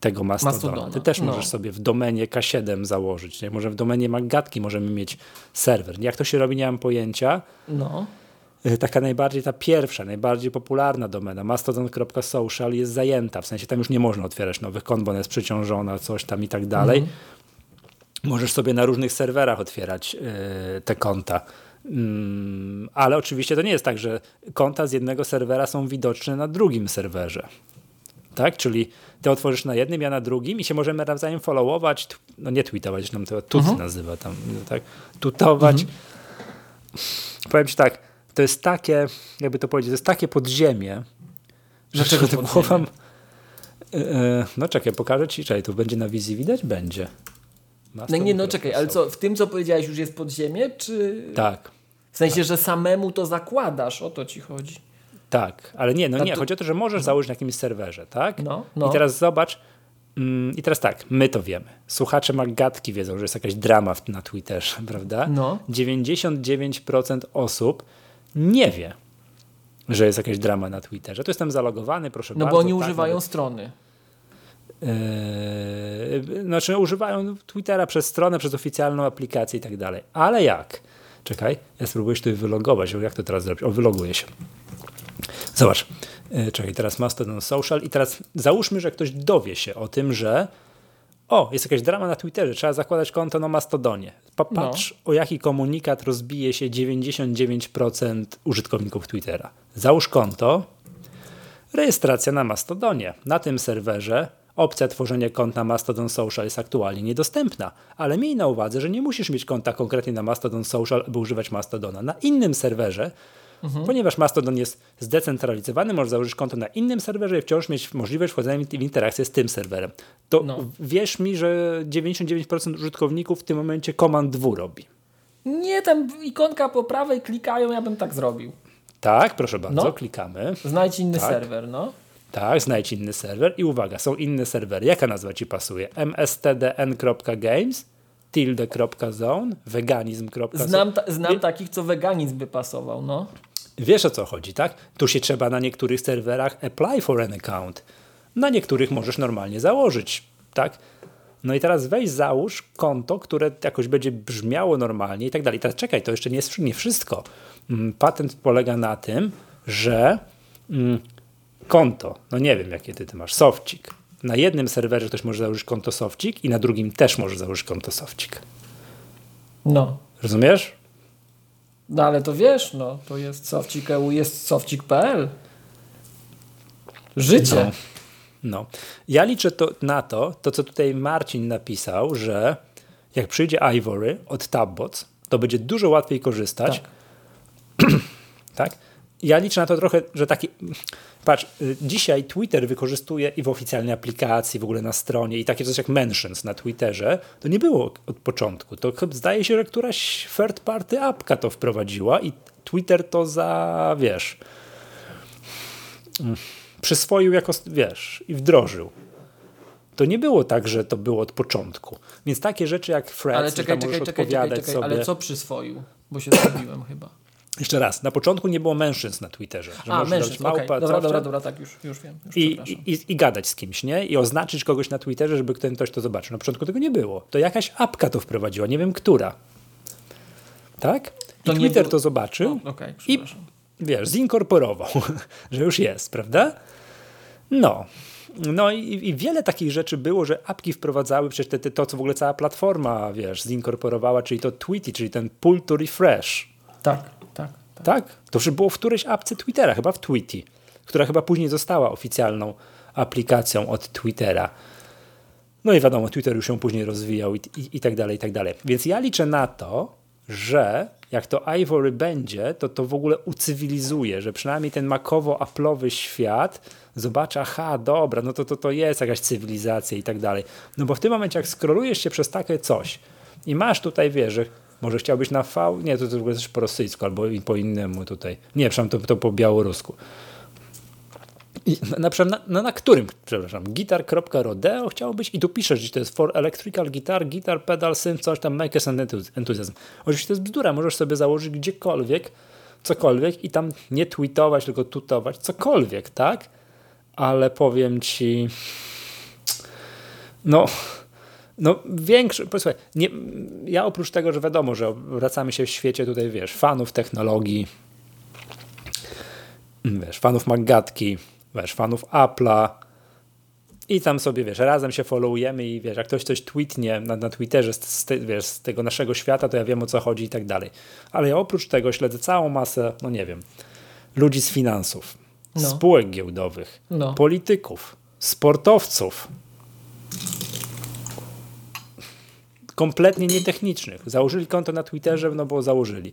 tego 0.00 0.24
Mastodona. 0.24 0.54
Mastodona. 0.54 0.92
Ty 0.92 1.00
też 1.00 1.20
no. 1.20 1.26
możesz 1.26 1.46
sobie 1.46 1.72
w 1.72 1.78
domenie 1.78 2.26
K7 2.26 2.84
założyć. 2.84 3.42
Nie? 3.42 3.50
Może 3.50 3.70
w 3.70 3.74
domenie 3.74 4.08
Magatki 4.08 4.60
możemy 4.60 4.90
mieć 4.90 5.18
serwer. 5.52 6.00
Jak 6.00 6.16
to 6.16 6.24
się 6.24 6.38
robi, 6.38 6.56
nie 6.56 6.66
mam 6.66 6.78
pojęcia. 6.78 7.42
No. 7.68 8.06
Y, 8.66 8.78
taka 8.78 9.00
najbardziej, 9.00 9.42
ta 9.42 9.52
pierwsza, 9.52 10.04
najbardziej 10.04 10.50
popularna 10.50 11.08
domena, 11.08 11.44
mastodon.social 11.44 12.72
jest 12.72 12.92
zajęta, 12.92 13.40
w 13.40 13.46
sensie 13.46 13.66
tam 13.66 13.78
już 13.78 13.90
nie 13.90 14.00
można 14.00 14.24
otwierać 14.24 14.60
nowych 14.60 14.84
kont, 14.84 15.02
bo 15.02 15.10
ona 15.10 15.18
jest 15.18 15.30
przeciążona, 15.30 15.98
coś 15.98 16.24
tam 16.24 16.44
i 16.44 16.48
tak 16.48 16.66
dalej. 16.66 16.98
Mm 16.98 17.10
możesz 18.24 18.52
sobie 18.52 18.74
na 18.74 18.86
różnych 18.86 19.12
serwerach 19.12 19.60
otwierać 19.60 20.14
yy, 20.14 20.20
te 20.84 20.96
konta. 20.96 21.40
Mm, 21.84 22.88
ale 22.94 23.16
oczywiście 23.16 23.56
to 23.56 23.62
nie 23.62 23.70
jest 23.70 23.84
tak, 23.84 23.98
że 23.98 24.20
konta 24.54 24.86
z 24.86 24.92
jednego 24.92 25.24
serwera 25.24 25.66
są 25.66 25.88
widoczne 25.88 26.36
na 26.36 26.48
drugim 26.48 26.88
serwerze. 26.88 27.48
Tak? 28.34 28.56
Czyli 28.56 28.90
ty 29.22 29.30
otworzysz 29.30 29.64
na 29.64 29.74
jednym, 29.74 30.02
ja 30.02 30.10
na 30.10 30.20
drugim 30.20 30.60
i 30.60 30.64
się 30.64 30.74
możemy 30.74 31.04
nawzajem 31.04 31.40
followować, 31.40 32.08
no 32.38 32.50
nie 32.50 32.64
tweetować, 32.64 33.12
nam 33.12 33.26
to 33.26 33.42
tut 33.42 33.60
mhm. 33.60 33.78
nazywa 33.78 34.16
tam, 34.16 34.34
tak? 34.68 34.82
Tutować. 35.20 35.82
Mhm. 35.82 35.98
Powiem 37.50 37.66
ci 37.66 37.76
tak, 37.76 37.98
to 38.34 38.42
jest 38.42 38.62
takie, 38.62 39.06
jakby 39.40 39.58
to 39.58 39.68
powiedzieć, 39.68 39.88
to 39.88 39.94
jest 39.94 40.06
takie 40.06 40.28
podziemie, 40.28 41.02
Dlaczego 41.94 42.28
to 42.28 42.42
głowa... 42.42 42.80
Yy, 43.92 44.00
no 44.56 44.68
czekaj, 44.68 44.92
pokażę 44.92 45.28
ci, 45.28 45.44
czekaj, 45.44 45.62
tu 45.62 45.74
będzie 45.74 45.96
na 45.96 46.08
wizji 46.08 46.36
widać? 46.36 46.64
Będzie. 46.64 47.08
No 47.94 48.16
nie, 48.16 48.34
no 48.34 48.48
czekaj, 48.48 48.74
ale 48.74 48.86
co, 48.86 49.10
w 49.10 49.16
tym 49.16 49.36
co 49.36 49.46
powiedziałeś 49.46 49.88
już 49.88 49.98
jest 49.98 50.16
podziemie, 50.16 50.70
czy... 50.70 51.24
Tak. 51.34 51.70
W 52.12 52.18
sensie, 52.18 52.36
tak. 52.36 52.44
że 52.44 52.56
samemu 52.56 53.12
to 53.12 53.26
zakładasz, 53.26 54.02
o 54.02 54.10
to 54.10 54.24
ci 54.24 54.40
chodzi. 54.40 54.76
Tak, 55.30 55.72
ale 55.76 55.94
nie, 55.94 56.08
no 56.08 56.24
nie, 56.24 56.32
to... 56.32 56.38
chodzi 56.38 56.54
o 56.54 56.56
to, 56.56 56.64
że 56.64 56.74
możesz 56.74 57.00
no. 57.00 57.04
założyć 57.04 57.28
na 57.28 57.32
jakimś 57.32 57.54
serwerze, 57.54 58.06
tak? 58.06 58.42
No, 58.42 58.64
no. 58.76 58.88
I 58.88 58.92
teraz 58.92 59.18
zobacz, 59.18 59.58
mm, 60.16 60.56
i 60.56 60.62
teraz 60.62 60.80
tak, 60.80 61.04
my 61.10 61.28
to 61.28 61.42
wiemy. 61.42 61.64
Słuchacze 61.86 62.32
Magatki 62.32 62.92
wiedzą, 62.92 63.18
że 63.18 63.24
jest 63.24 63.34
jakaś 63.34 63.54
drama 63.54 63.94
na 64.08 64.22
Twitterze, 64.22 64.76
prawda? 64.86 65.26
No. 65.30 65.58
99% 65.70 67.20
osób 67.32 67.82
nie 68.36 68.70
wie, 68.70 68.94
że 69.88 70.06
jest 70.06 70.18
jakaś 70.18 70.38
drama 70.38 70.70
na 70.70 70.80
Twitterze. 70.80 71.24
Tu 71.24 71.30
jestem 71.30 71.50
zalogowany, 71.50 72.10
proszę 72.10 72.34
no 72.34 72.44
bardzo. 72.44 72.56
No 72.58 72.62
bo 72.62 72.68
oni 72.68 72.80
tak, 72.80 72.88
używają 72.88 73.14
nawet... 73.14 73.24
strony. 73.24 73.70
Yy, 74.84 76.42
znaczy 76.44 76.78
używają 76.78 77.36
Twittera 77.46 77.86
przez 77.86 78.06
stronę, 78.06 78.38
przez 78.38 78.54
oficjalną 78.54 79.04
aplikację 79.04 79.58
i 79.58 79.60
tak 79.60 79.76
dalej. 79.76 80.02
Ale 80.12 80.42
jak? 80.42 80.80
Czekaj, 81.24 81.58
ja 81.80 81.86
spróbuję 81.86 82.16
się 82.16 82.22
tutaj 82.22 82.32
wylogować. 82.32 82.92
Jak 82.92 83.14
to 83.14 83.22
teraz 83.22 83.44
zrobić? 83.44 83.62
O, 83.62 83.70
wyloguję 83.70 84.14
się. 84.14 84.26
Zobacz. 85.54 85.86
Yy, 86.30 86.52
czekaj, 86.52 86.74
teraz 86.74 86.98
Mastodon 86.98 87.40
Social 87.40 87.82
i 87.82 87.90
teraz 87.90 88.22
załóżmy, 88.34 88.80
że 88.80 88.90
ktoś 88.90 89.10
dowie 89.10 89.56
się 89.56 89.74
o 89.74 89.88
tym, 89.88 90.12
że 90.12 90.48
o, 91.28 91.48
jest 91.52 91.64
jakaś 91.64 91.82
drama 91.82 92.08
na 92.08 92.16
Twitterze, 92.16 92.54
trzeba 92.54 92.72
zakładać 92.72 93.12
konto 93.12 93.38
na 93.38 93.48
Mastodonie. 93.48 94.12
Patrz, 94.36 94.90
no. 94.90 95.10
o 95.10 95.12
jaki 95.12 95.38
komunikat 95.38 96.02
rozbije 96.02 96.52
się 96.52 96.70
99% 96.70 98.24
użytkowników 98.44 99.06
Twittera. 99.06 99.50
Załóż 99.74 100.08
konto, 100.08 100.62
rejestracja 101.72 102.32
na 102.32 102.44
Mastodonie. 102.44 103.14
Na 103.26 103.38
tym 103.38 103.58
serwerze 103.58 104.28
opcja 104.56 104.88
tworzenia 104.88 105.30
kont 105.30 105.54
na 105.54 105.64
Mastodon 105.64 106.08
Social 106.08 106.46
jest 106.46 106.58
aktualnie 106.58 107.02
niedostępna, 107.02 107.72
ale 107.96 108.18
miej 108.18 108.36
na 108.36 108.46
uwadze, 108.46 108.80
że 108.80 108.90
nie 108.90 109.02
musisz 109.02 109.30
mieć 109.30 109.44
konta 109.44 109.72
konkretnie 109.72 110.12
na 110.12 110.22
Mastodon 110.22 110.64
Social, 110.64 111.04
by 111.08 111.18
używać 111.18 111.50
Mastodona. 111.50 112.02
Na 112.02 112.14
innym 112.22 112.54
serwerze 112.54 113.10
Mhm. 113.64 113.86
Ponieważ 113.86 114.18
Mastodon 114.18 114.56
jest 114.56 114.80
zdecentralizowany, 115.00 115.94
możesz 115.94 116.10
założyć 116.10 116.34
konto 116.34 116.56
na 116.56 116.66
innym 116.66 117.00
serwerze 117.00 117.38
i 117.38 117.42
wciąż 117.42 117.68
mieć 117.68 117.94
możliwość 117.94 118.32
wchodzenia 118.32 118.64
w 118.64 118.74
interakcję 118.74 119.24
z 119.24 119.30
tym 119.30 119.48
serwerem. 119.48 119.90
To 120.28 120.42
no. 120.42 120.58
wierz 120.80 121.18
mi, 121.18 121.36
że 121.36 121.80
99% 121.84 122.74
użytkowników 122.74 123.40
w 123.40 123.42
tym 123.42 123.56
momencie 123.56 123.94
Command 123.94 124.30
2 124.30 124.48
robi. 124.56 124.86
Nie, 125.44 125.82
tam 125.82 126.08
ikonka 126.22 126.68
po 126.68 126.84
prawej 126.84 127.20
klikają, 127.20 127.72
ja 127.72 127.82
bym 127.82 127.96
tak 127.96 128.14
zrobił. 128.14 128.52
Tak, 129.00 129.36
proszę 129.36 129.58
bardzo, 129.58 129.84
no. 129.84 129.92
klikamy. 129.92 130.54
Znajdź 130.64 131.00
inny 131.00 131.18
tak. 131.18 131.30
serwer, 131.30 131.68
no. 131.68 131.92
Tak, 132.34 132.60
znajdź 132.60 132.92
inny 132.92 133.12
serwer 133.12 133.54
i 133.56 133.64
uwaga, 133.64 133.98
są 133.98 134.14
inne 134.14 134.46
serwery. 134.46 134.86
Jaka 134.86 135.06
nazwa 135.06 135.32
Ci 135.32 135.46
pasuje? 135.46 135.88
mstdn.games 135.96 137.86
tilde.zone, 138.32 139.56
veganizm.zone. 139.66 140.68
Znam, 140.68 140.92
ta, 140.92 141.02
znam 141.08 141.40
takich, 141.40 141.68
co 141.68 141.82
veganizm 141.82 142.38
by 142.38 142.46
pasował, 142.46 143.02
no. 143.02 143.26
Wiesz 143.78 144.04
o 144.04 144.10
co 144.10 144.24
chodzi, 144.24 144.54
tak? 144.54 144.74
Tu 144.96 145.08
się 145.08 145.20
trzeba 145.20 145.50
na 145.50 145.60
niektórych 145.60 146.00
serwerach 146.00 146.64
apply 146.64 147.00
for 147.00 147.20
an 147.20 147.32
account. 147.32 147.84
Na 148.36 148.50
niektórych 148.50 148.90
możesz 148.90 149.18
normalnie 149.18 149.60
założyć, 149.60 150.24
tak? 150.54 150.78
No 151.44 151.54
i 151.54 151.60
teraz 151.60 151.86
weź 151.86 152.10
załóż 152.10 152.62
konto, 152.76 153.18
które 153.18 153.50
jakoś 153.64 153.88
będzie 153.88 154.12
brzmiało 154.12 154.76
normalnie 154.76 155.26
i 155.26 155.30
tak 155.30 155.42
dalej. 155.42 155.60
Teraz 155.60 155.74
czekaj, 155.76 156.02
to 156.02 156.10
jeszcze 156.10 156.30
nie 156.30 156.36
jest 156.36 156.58
nie 156.58 156.74
wszystko. 156.74 157.24
Mm, 157.70 157.92
patent 157.92 158.36
polega 158.42 158.76
na 158.76 158.96
tym, 158.96 159.30
że 159.66 160.18
mm, 160.70 160.98
konto, 161.68 162.18
no 162.32 162.38
nie 162.38 162.56
wiem 162.56 162.70
jakie 162.70 162.94
ty, 162.94 163.06
ty 163.06 163.16
masz, 163.16 163.34
Sofcik. 163.34 163.94
Na 164.22 164.36
jednym 164.36 164.68
serwerze 164.68 165.06
ktoś 165.06 165.24
może 165.24 165.38
założyć 165.38 165.64
konto 165.64 165.92
Sofcik 165.92 166.44
i 166.44 166.48
na 166.48 166.58
drugim 166.58 166.92
też 166.92 167.18
może 167.18 167.36
założyć 167.38 167.64
konto 167.64 167.90
Sofcik. 167.90 168.42
No. 169.64 169.98
Rozumiesz? 170.22 170.72
No 171.88 172.04
ale 172.04 172.22
to 172.22 172.34
wiesz, 172.34 172.72
no, 172.74 172.98
to 173.08 173.16
jest 173.16 173.48
Sofcik 173.48 173.90
EU, 173.90 174.10
jest 174.10 174.46
Sofcik.pl. 174.46 175.28
Życie. 177.16 177.54
No. 177.54 177.70
no. 178.42 178.66
Ja 179.08 179.24
liczę 179.24 179.50
to, 179.50 179.68
na 179.82 180.02
to, 180.02 180.34
to 180.42 180.50
co 180.50 180.64
tutaj 180.64 180.94
Marcin 180.94 181.48
napisał, 181.48 182.14
że 182.14 182.56
jak 183.16 183.28
przyjdzie 183.28 183.58
Ivory 183.76 184.18
od 184.26 184.48
Tabbots, 184.48 185.08
to 185.28 185.38
będzie 185.38 185.58
dużo 185.58 185.88
łatwiej 185.88 186.20
korzystać. 186.20 186.82
Tak. 187.76 187.90
tak? 188.54 188.78
Ja 189.24 189.38
liczę 189.38 189.60
na 189.60 189.66
to 189.66 189.76
trochę, 189.76 190.02
że 190.14 190.26
taki. 190.26 190.48
Patrz, 191.24 191.46
y, 191.62 191.76
dzisiaj 191.82 192.24
Twitter 192.24 192.68
wykorzystuje 192.68 193.28
i 193.28 193.42
w 193.42 193.48
oficjalnej 193.48 193.92
aplikacji, 193.94 194.60
w 194.60 194.64
ogóle 194.64 194.82
na 194.82 194.92
stronie, 194.92 195.38
i 195.38 195.44
takie 195.44 195.64
coś 195.64 195.78
jak 195.78 195.88
mentions 195.88 196.44
na 196.44 196.54
Twitterze, 196.54 197.18
to 197.40 197.48
nie 197.48 197.58
było 197.58 197.94
od 198.06 198.16
początku. 198.16 198.76
To 198.76 198.92
zdaje 199.10 199.44
się, 199.44 199.56
że 199.56 199.64
któraś 199.64 200.28
third 200.36 200.60
party 200.60 201.00
apka 201.00 201.36
to 201.36 201.50
wprowadziła 201.50 202.20
i 202.20 202.32
Twitter 202.64 203.08
to 203.08 203.26
za, 203.26 203.96
wiesz, 203.98 204.38
mm, 206.20 206.36
przyswoił 206.80 207.32
jako, 207.32 207.52
wiesz, 207.66 208.24
i 208.28 208.34
wdrożył. 208.34 208.90
To 209.96 210.04
nie 210.04 210.18
było 210.18 210.44
tak, 210.44 210.68
że 210.68 210.84
to 210.84 210.96
było 210.96 211.22
od 211.22 211.32
początku. 211.32 211.98
Więc 212.26 212.40
takie 212.40 212.66
rzeczy 212.66 212.92
jak 212.92 213.10
Threads, 213.10 213.38
ale 213.38 213.52
czekaj, 213.52 213.78
czekaj, 213.78 214.00
czekaj, 214.00 214.26
czekaj, 214.26 214.48
czekaj, 214.50 214.74
sobie... 214.74 214.84
ale 214.84 215.04
co 215.04 215.16
przyswoił? 215.16 215.82
Bo 216.10 216.20
się 216.20 216.30
zgubiłem 216.30 216.84
chyba. 216.84 217.23
Jeszcze 217.60 217.78
raz, 217.78 218.02
na 218.02 218.10
początku 218.10 218.48
nie 218.48 218.60
było 218.60 218.74
mężczyzn 218.74 219.24
na 219.24 219.30
Twitterze. 219.30 219.70
Że 219.86 219.92
A, 219.92 220.04
mężczyzn, 220.04 220.42
małpa, 220.42 220.64
okay. 220.64 220.80
dobra, 220.80 221.00
dobra, 221.00 221.20
dobra, 221.20 221.40
tak, 221.40 221.60
już, 221.60 221.76
już 221.84 222.00
wiem. 222.00 222.18
Już 222.26 222.36
I, 222.36 222.60
i, 222.86 222.98
I, 223.08 223.16
gadać 223.16 223.48
z 223.48 223.54
kimś, 223.54 223.82
nie? 223.82 224.06
I 224.06 224.16
oznaczyć 224.16 224.64
kogoś 224.64 224.90
na 224.90 224.98
Twitterze, 224.98 225.36
żeby 225.36 225.54
ktoś 225.54 225.90
to 225.90 226.00
zobaczył. 226.00 226.34
Na 226.34 226.38
początku 226.38 226.66
tego 226.66 226.78
nie 226.78 226.90
było. 226.90 227.26
To 227.30 227.38
jakaś 227.38 227.72
apka 227.76 228.10
to 228.10 228.20
wprowadziła, 228.20 228.66
nie 228.66 228.78
wiem 228.78 228.92
która. 228.92 229.34
Tak? 230.80 231.12
I 231.44 231.46
to 231.46 231.54
Twitter 231.54 231.88
to 231.88 231.98
zobaczył 231.98 232.60
o, 232.64 232.68
okay, 232.68 232.94
i 233.08 233.18
wiesz, 233.80 234.08
zinkorporował, 234.08 234.88
że 235.50 235.64
już 235.64 235.78
jest, 235.78 236.12
prawda? 236.12 236.52
No. 237.50 237.84
No 238.52 238.70
i, 238.70 239.08
i, 239.08 239.14
wiele 239.14 239.42
takich 239.42 239.70
rzeczy 239.70 239.96
było, 239.96 240.24
że 240.24 240.38
apki 240.46 240.72
wprowadzały 240.72 241.28
przecież 241.28 241.50
te, 241.50 241.58
te, 241.58 241.70
to, 241.70 241.86
co 241.86 241.96
w 241.96 242.00
ogóle 242.00 242.14
cała 242.14 242.34
platforma, 242.34 243.12
wiesz, 243.12 243.42
zinkorporowała, 243.42 244.22
czyli 244.22 244.40
to 244.40 244.52
Tweety, 244.52 244.92
czyli 244.92 245.10
ten 245.10 245.30
pull 245.40 245.62
to 245.62 245.76
refresh. 245.76 246.48
Tak, 246.82 247.10
tak. 247.74 247.84
tak? 247.84 248.04
To 248.30 248.38
już 248.38 248.50
było 248.50 248.70
w 248.70 248.74
którejś 248.74 249.06
apce 249.06 249.36
Twittera, 249.36 249.74
chyba 249.74 249.92
w 249.92 249.98
Tweety, 249.98 250.42
która 250.84 251.06
chyba 251.06 251.22
później 251.22 251.48
została 251.48 251.90
oficjalną 251.90 252.54
aplikacją 252.94 253.68
od 253.68 253.92
Twittera. 253.92 254.50
No 255.64 255.72
i 255.72 255.80
wiadomo, 255.80 256.08
Twitter 256.08 256.36
już 256.36 256.46
się 256.46 256.58
później 256.58 256.84
rozwijał 256.84 257.34
i, 257.34 257.40
i, 257.56 257.76
i 257.76 257.80
tak 257.80 257.94
dalej, 257.94 258.16
i 258.16 258.18
tak 258.18 258.32
dalej. 258.32 258.54
Więc 258.64 258.86
ja 258.86 258.98
liczę 258.98 259.26
na 259.26 259.46
to, 259.46 259.96
że 260.28 260.88
jak 261.12 261.26
to 261.26 261.54
Ivory 261.56 261.92
będzie, 261.92 262.54
to 262.54 262.68
to 262.68 262.84
w 262.84 262.94
ogóle 262.94 263.18
ucywilizuje, 263.18 264.22
że 264.22 264.32
przynajmniej 264.32 264.70
ten 264.70 264.86
makowo-aplowy 264.86 265.90
świat 265.90 266.70
zobaczy, 266.94 267.40
aha, 267.40 267.78
dobra, 267.78 268.22
no 268.22 268.32
to, 268.32 268.44
to 268.44 268.56
to 268.56 268.70
jest 268.70 269.00
jakaś 269.00 269.20
cywilizacja 269.20 269.98
i 269.98 270.02
tak 270.02 270.18
dalej. 270.18 270.44
No 270.78 270.84
bo 270.84 270.94
w 270.94 271.00
tym 271.00 271.12
momencie, 271.12 271.38
jak 271.38 271.48
skrolujesz 271.48 271.98
się 271.98 272.10
przez 272.10 272.30
takie 272.30 272.58
coś 272.58 272.98
i 273.46 273.54
masz 273.54 273.80
tutaj, 273.80 274.10
wiesz, 274.10 274.40
może 274.84 274.98
chciałbyś 274.98 275.30
na 275.30 275.42
V? 275.42 275.78
Nie, 275.84 275.98
to, 275.98 276.08
to 276.08 276.18
w 276.18 276.48
po 276.48 276.60
rosyjsku 276.60 277.04
albo 277.04 277.22
po 277.44 277.56
innemu 277.56 278.04
tutaj. 278.04 278.36
Nie, 278.56 278.70
przepraszam, 278.70 279.00
to, 279.00 279.06
to 279.06 279.16
po 279.16 279.32
białorusku. 279.32 279.94
I 281.66 281.76
na, 281.98 282.10
na, 282.24 282.40
na, 282.46 282.62
na 282.62 282.72
którym, 282.72 283.06
przepraszam, 283.26 283.64
gitar.rodeo 283.64 284.88
chciałbyś 284.88 285.30
i 285.34 285.38
tu 285.38 285.48
piszesz, 285.48 285.80
że 285.80 285.90
to 285.90 285.98
jest 285.98 286.16
for 286.16 286.30
electrical 286.34 286.90
guitar, 286.90 287.26
guitar 287.26 287.64
pedal, 287.64 287.96
synth, 287.96 288.22
coś 288.22 288.40
tam, 288.40 288.54
make 288.54 288.74
us 288.74 288.88
enthusiasm. 289.36 289.72
Oczywiście 290.00 290.26
to 290.26 290.32
jest 290.32 290.42
bzdura, 290.42 290.72
możesz 290.72 290.96
sobie 290.96 291.16
założyć 291.16 291.50
gdziekolwiek, 291.50 292.32
cokolwiek 292.82 293.44
i 293.44 293.50
tam 293.50 293.68
nie 293.90 294.06
tweetować, 294.06 294.64
tylko 294.64 294.84
tutować, 294.84 295.38
cokolwiek, 295.38 296.10
tak? 296.10 296.48
Ale 297.16 297.50
powiem 297.50 298.00
ci, 298.00 298.48
no 300.44 300.66
no 301.58 301.78
większy, 301.86 302.46
posłuchaj, 302.46 302.80
nie, 302.94 303.08
ja 303.64 303.86
oprócz 303.86 304.10
tego, 304.10 304.32
że 304.32 304.40
wiadomo, 304.40 304.74
że 304.74 304.92
wracamy 304.92 305.52
się 305.52 305.66
w 305.66 305.70
świecie 305.70 306.06
tutaj, 306.06 306.30
wiesz, 306.30 306.52
fanów 306.52 306.92
technologii, 306.92 307.66
wiesz, 309.84 310.18
fanów 310.18 310.46
Magatki, 310.46 311.18
wiesz, 311.54 311.74
fanów 311.74 312.04
Apple'a 312.04 312.68
i 313.88 314.00
tam 314.00 314.20
sobie, 314.20 314.44
wiesz, 314.44 314.58
razem 314.58 314.92
się 314.92 315.04
followujemy 315.04 315.66
i 315.66 315.80
wiesz, 315.80 315.96
jak 315.96 316.06
ktoś 316.06 316.24
coś 316.24 316.42
tweetnie 316.42 317.00
na, 317.00 317.16
na 317.16 317.30
Twitterze 317.30 317.72
z, 317.72 317.84
z, 317.84 318.06
wiesz, 318.26 318.44
z 318.44 318.60
tego 318.60 318.82
naszego 318.82 319.14
świata, 319.14 319.48
to 319.48 319.56
ja 319.56 319.64
wiem 319.64 319.82
o 319.82 319.86
co 319.86 320.00
chodzi 320.00 320.24
i 320.24 320.28
tak 320.28 320.46
dalej. 320.46 320.70
Ale 321.12 321.28
ja 321.28 321.36
oprócz 321.36 321.68
tego 321.68 321.92
śledzę 321.92 322.18
całą 322.18 322.48
masę, 322.48 322.92
no 323.02 323.10
nie 323.10 323.26
wiem, 323.26 323.40
ludzi 324.16 324.40
z 324.40 324.50
finansów, 324.50 325.18
no. 325.54 325.60
spółek 325.60 326.10
giełdowych, 326.10 326.80
no. 326.90 327.14
polityków, 327.14 327.96
sportowców, 328.18 329.28
kompletnie 332.74 333.26
nietechnicznych. 333.26 334.02
Założyli 334.06 334.46
konto 334.46 334.72
na 334.72 334.82
Twitterze, 334.82 335.30
no 335.30 335.46
bo 335.46 335.62
założyli. 335.62 336.12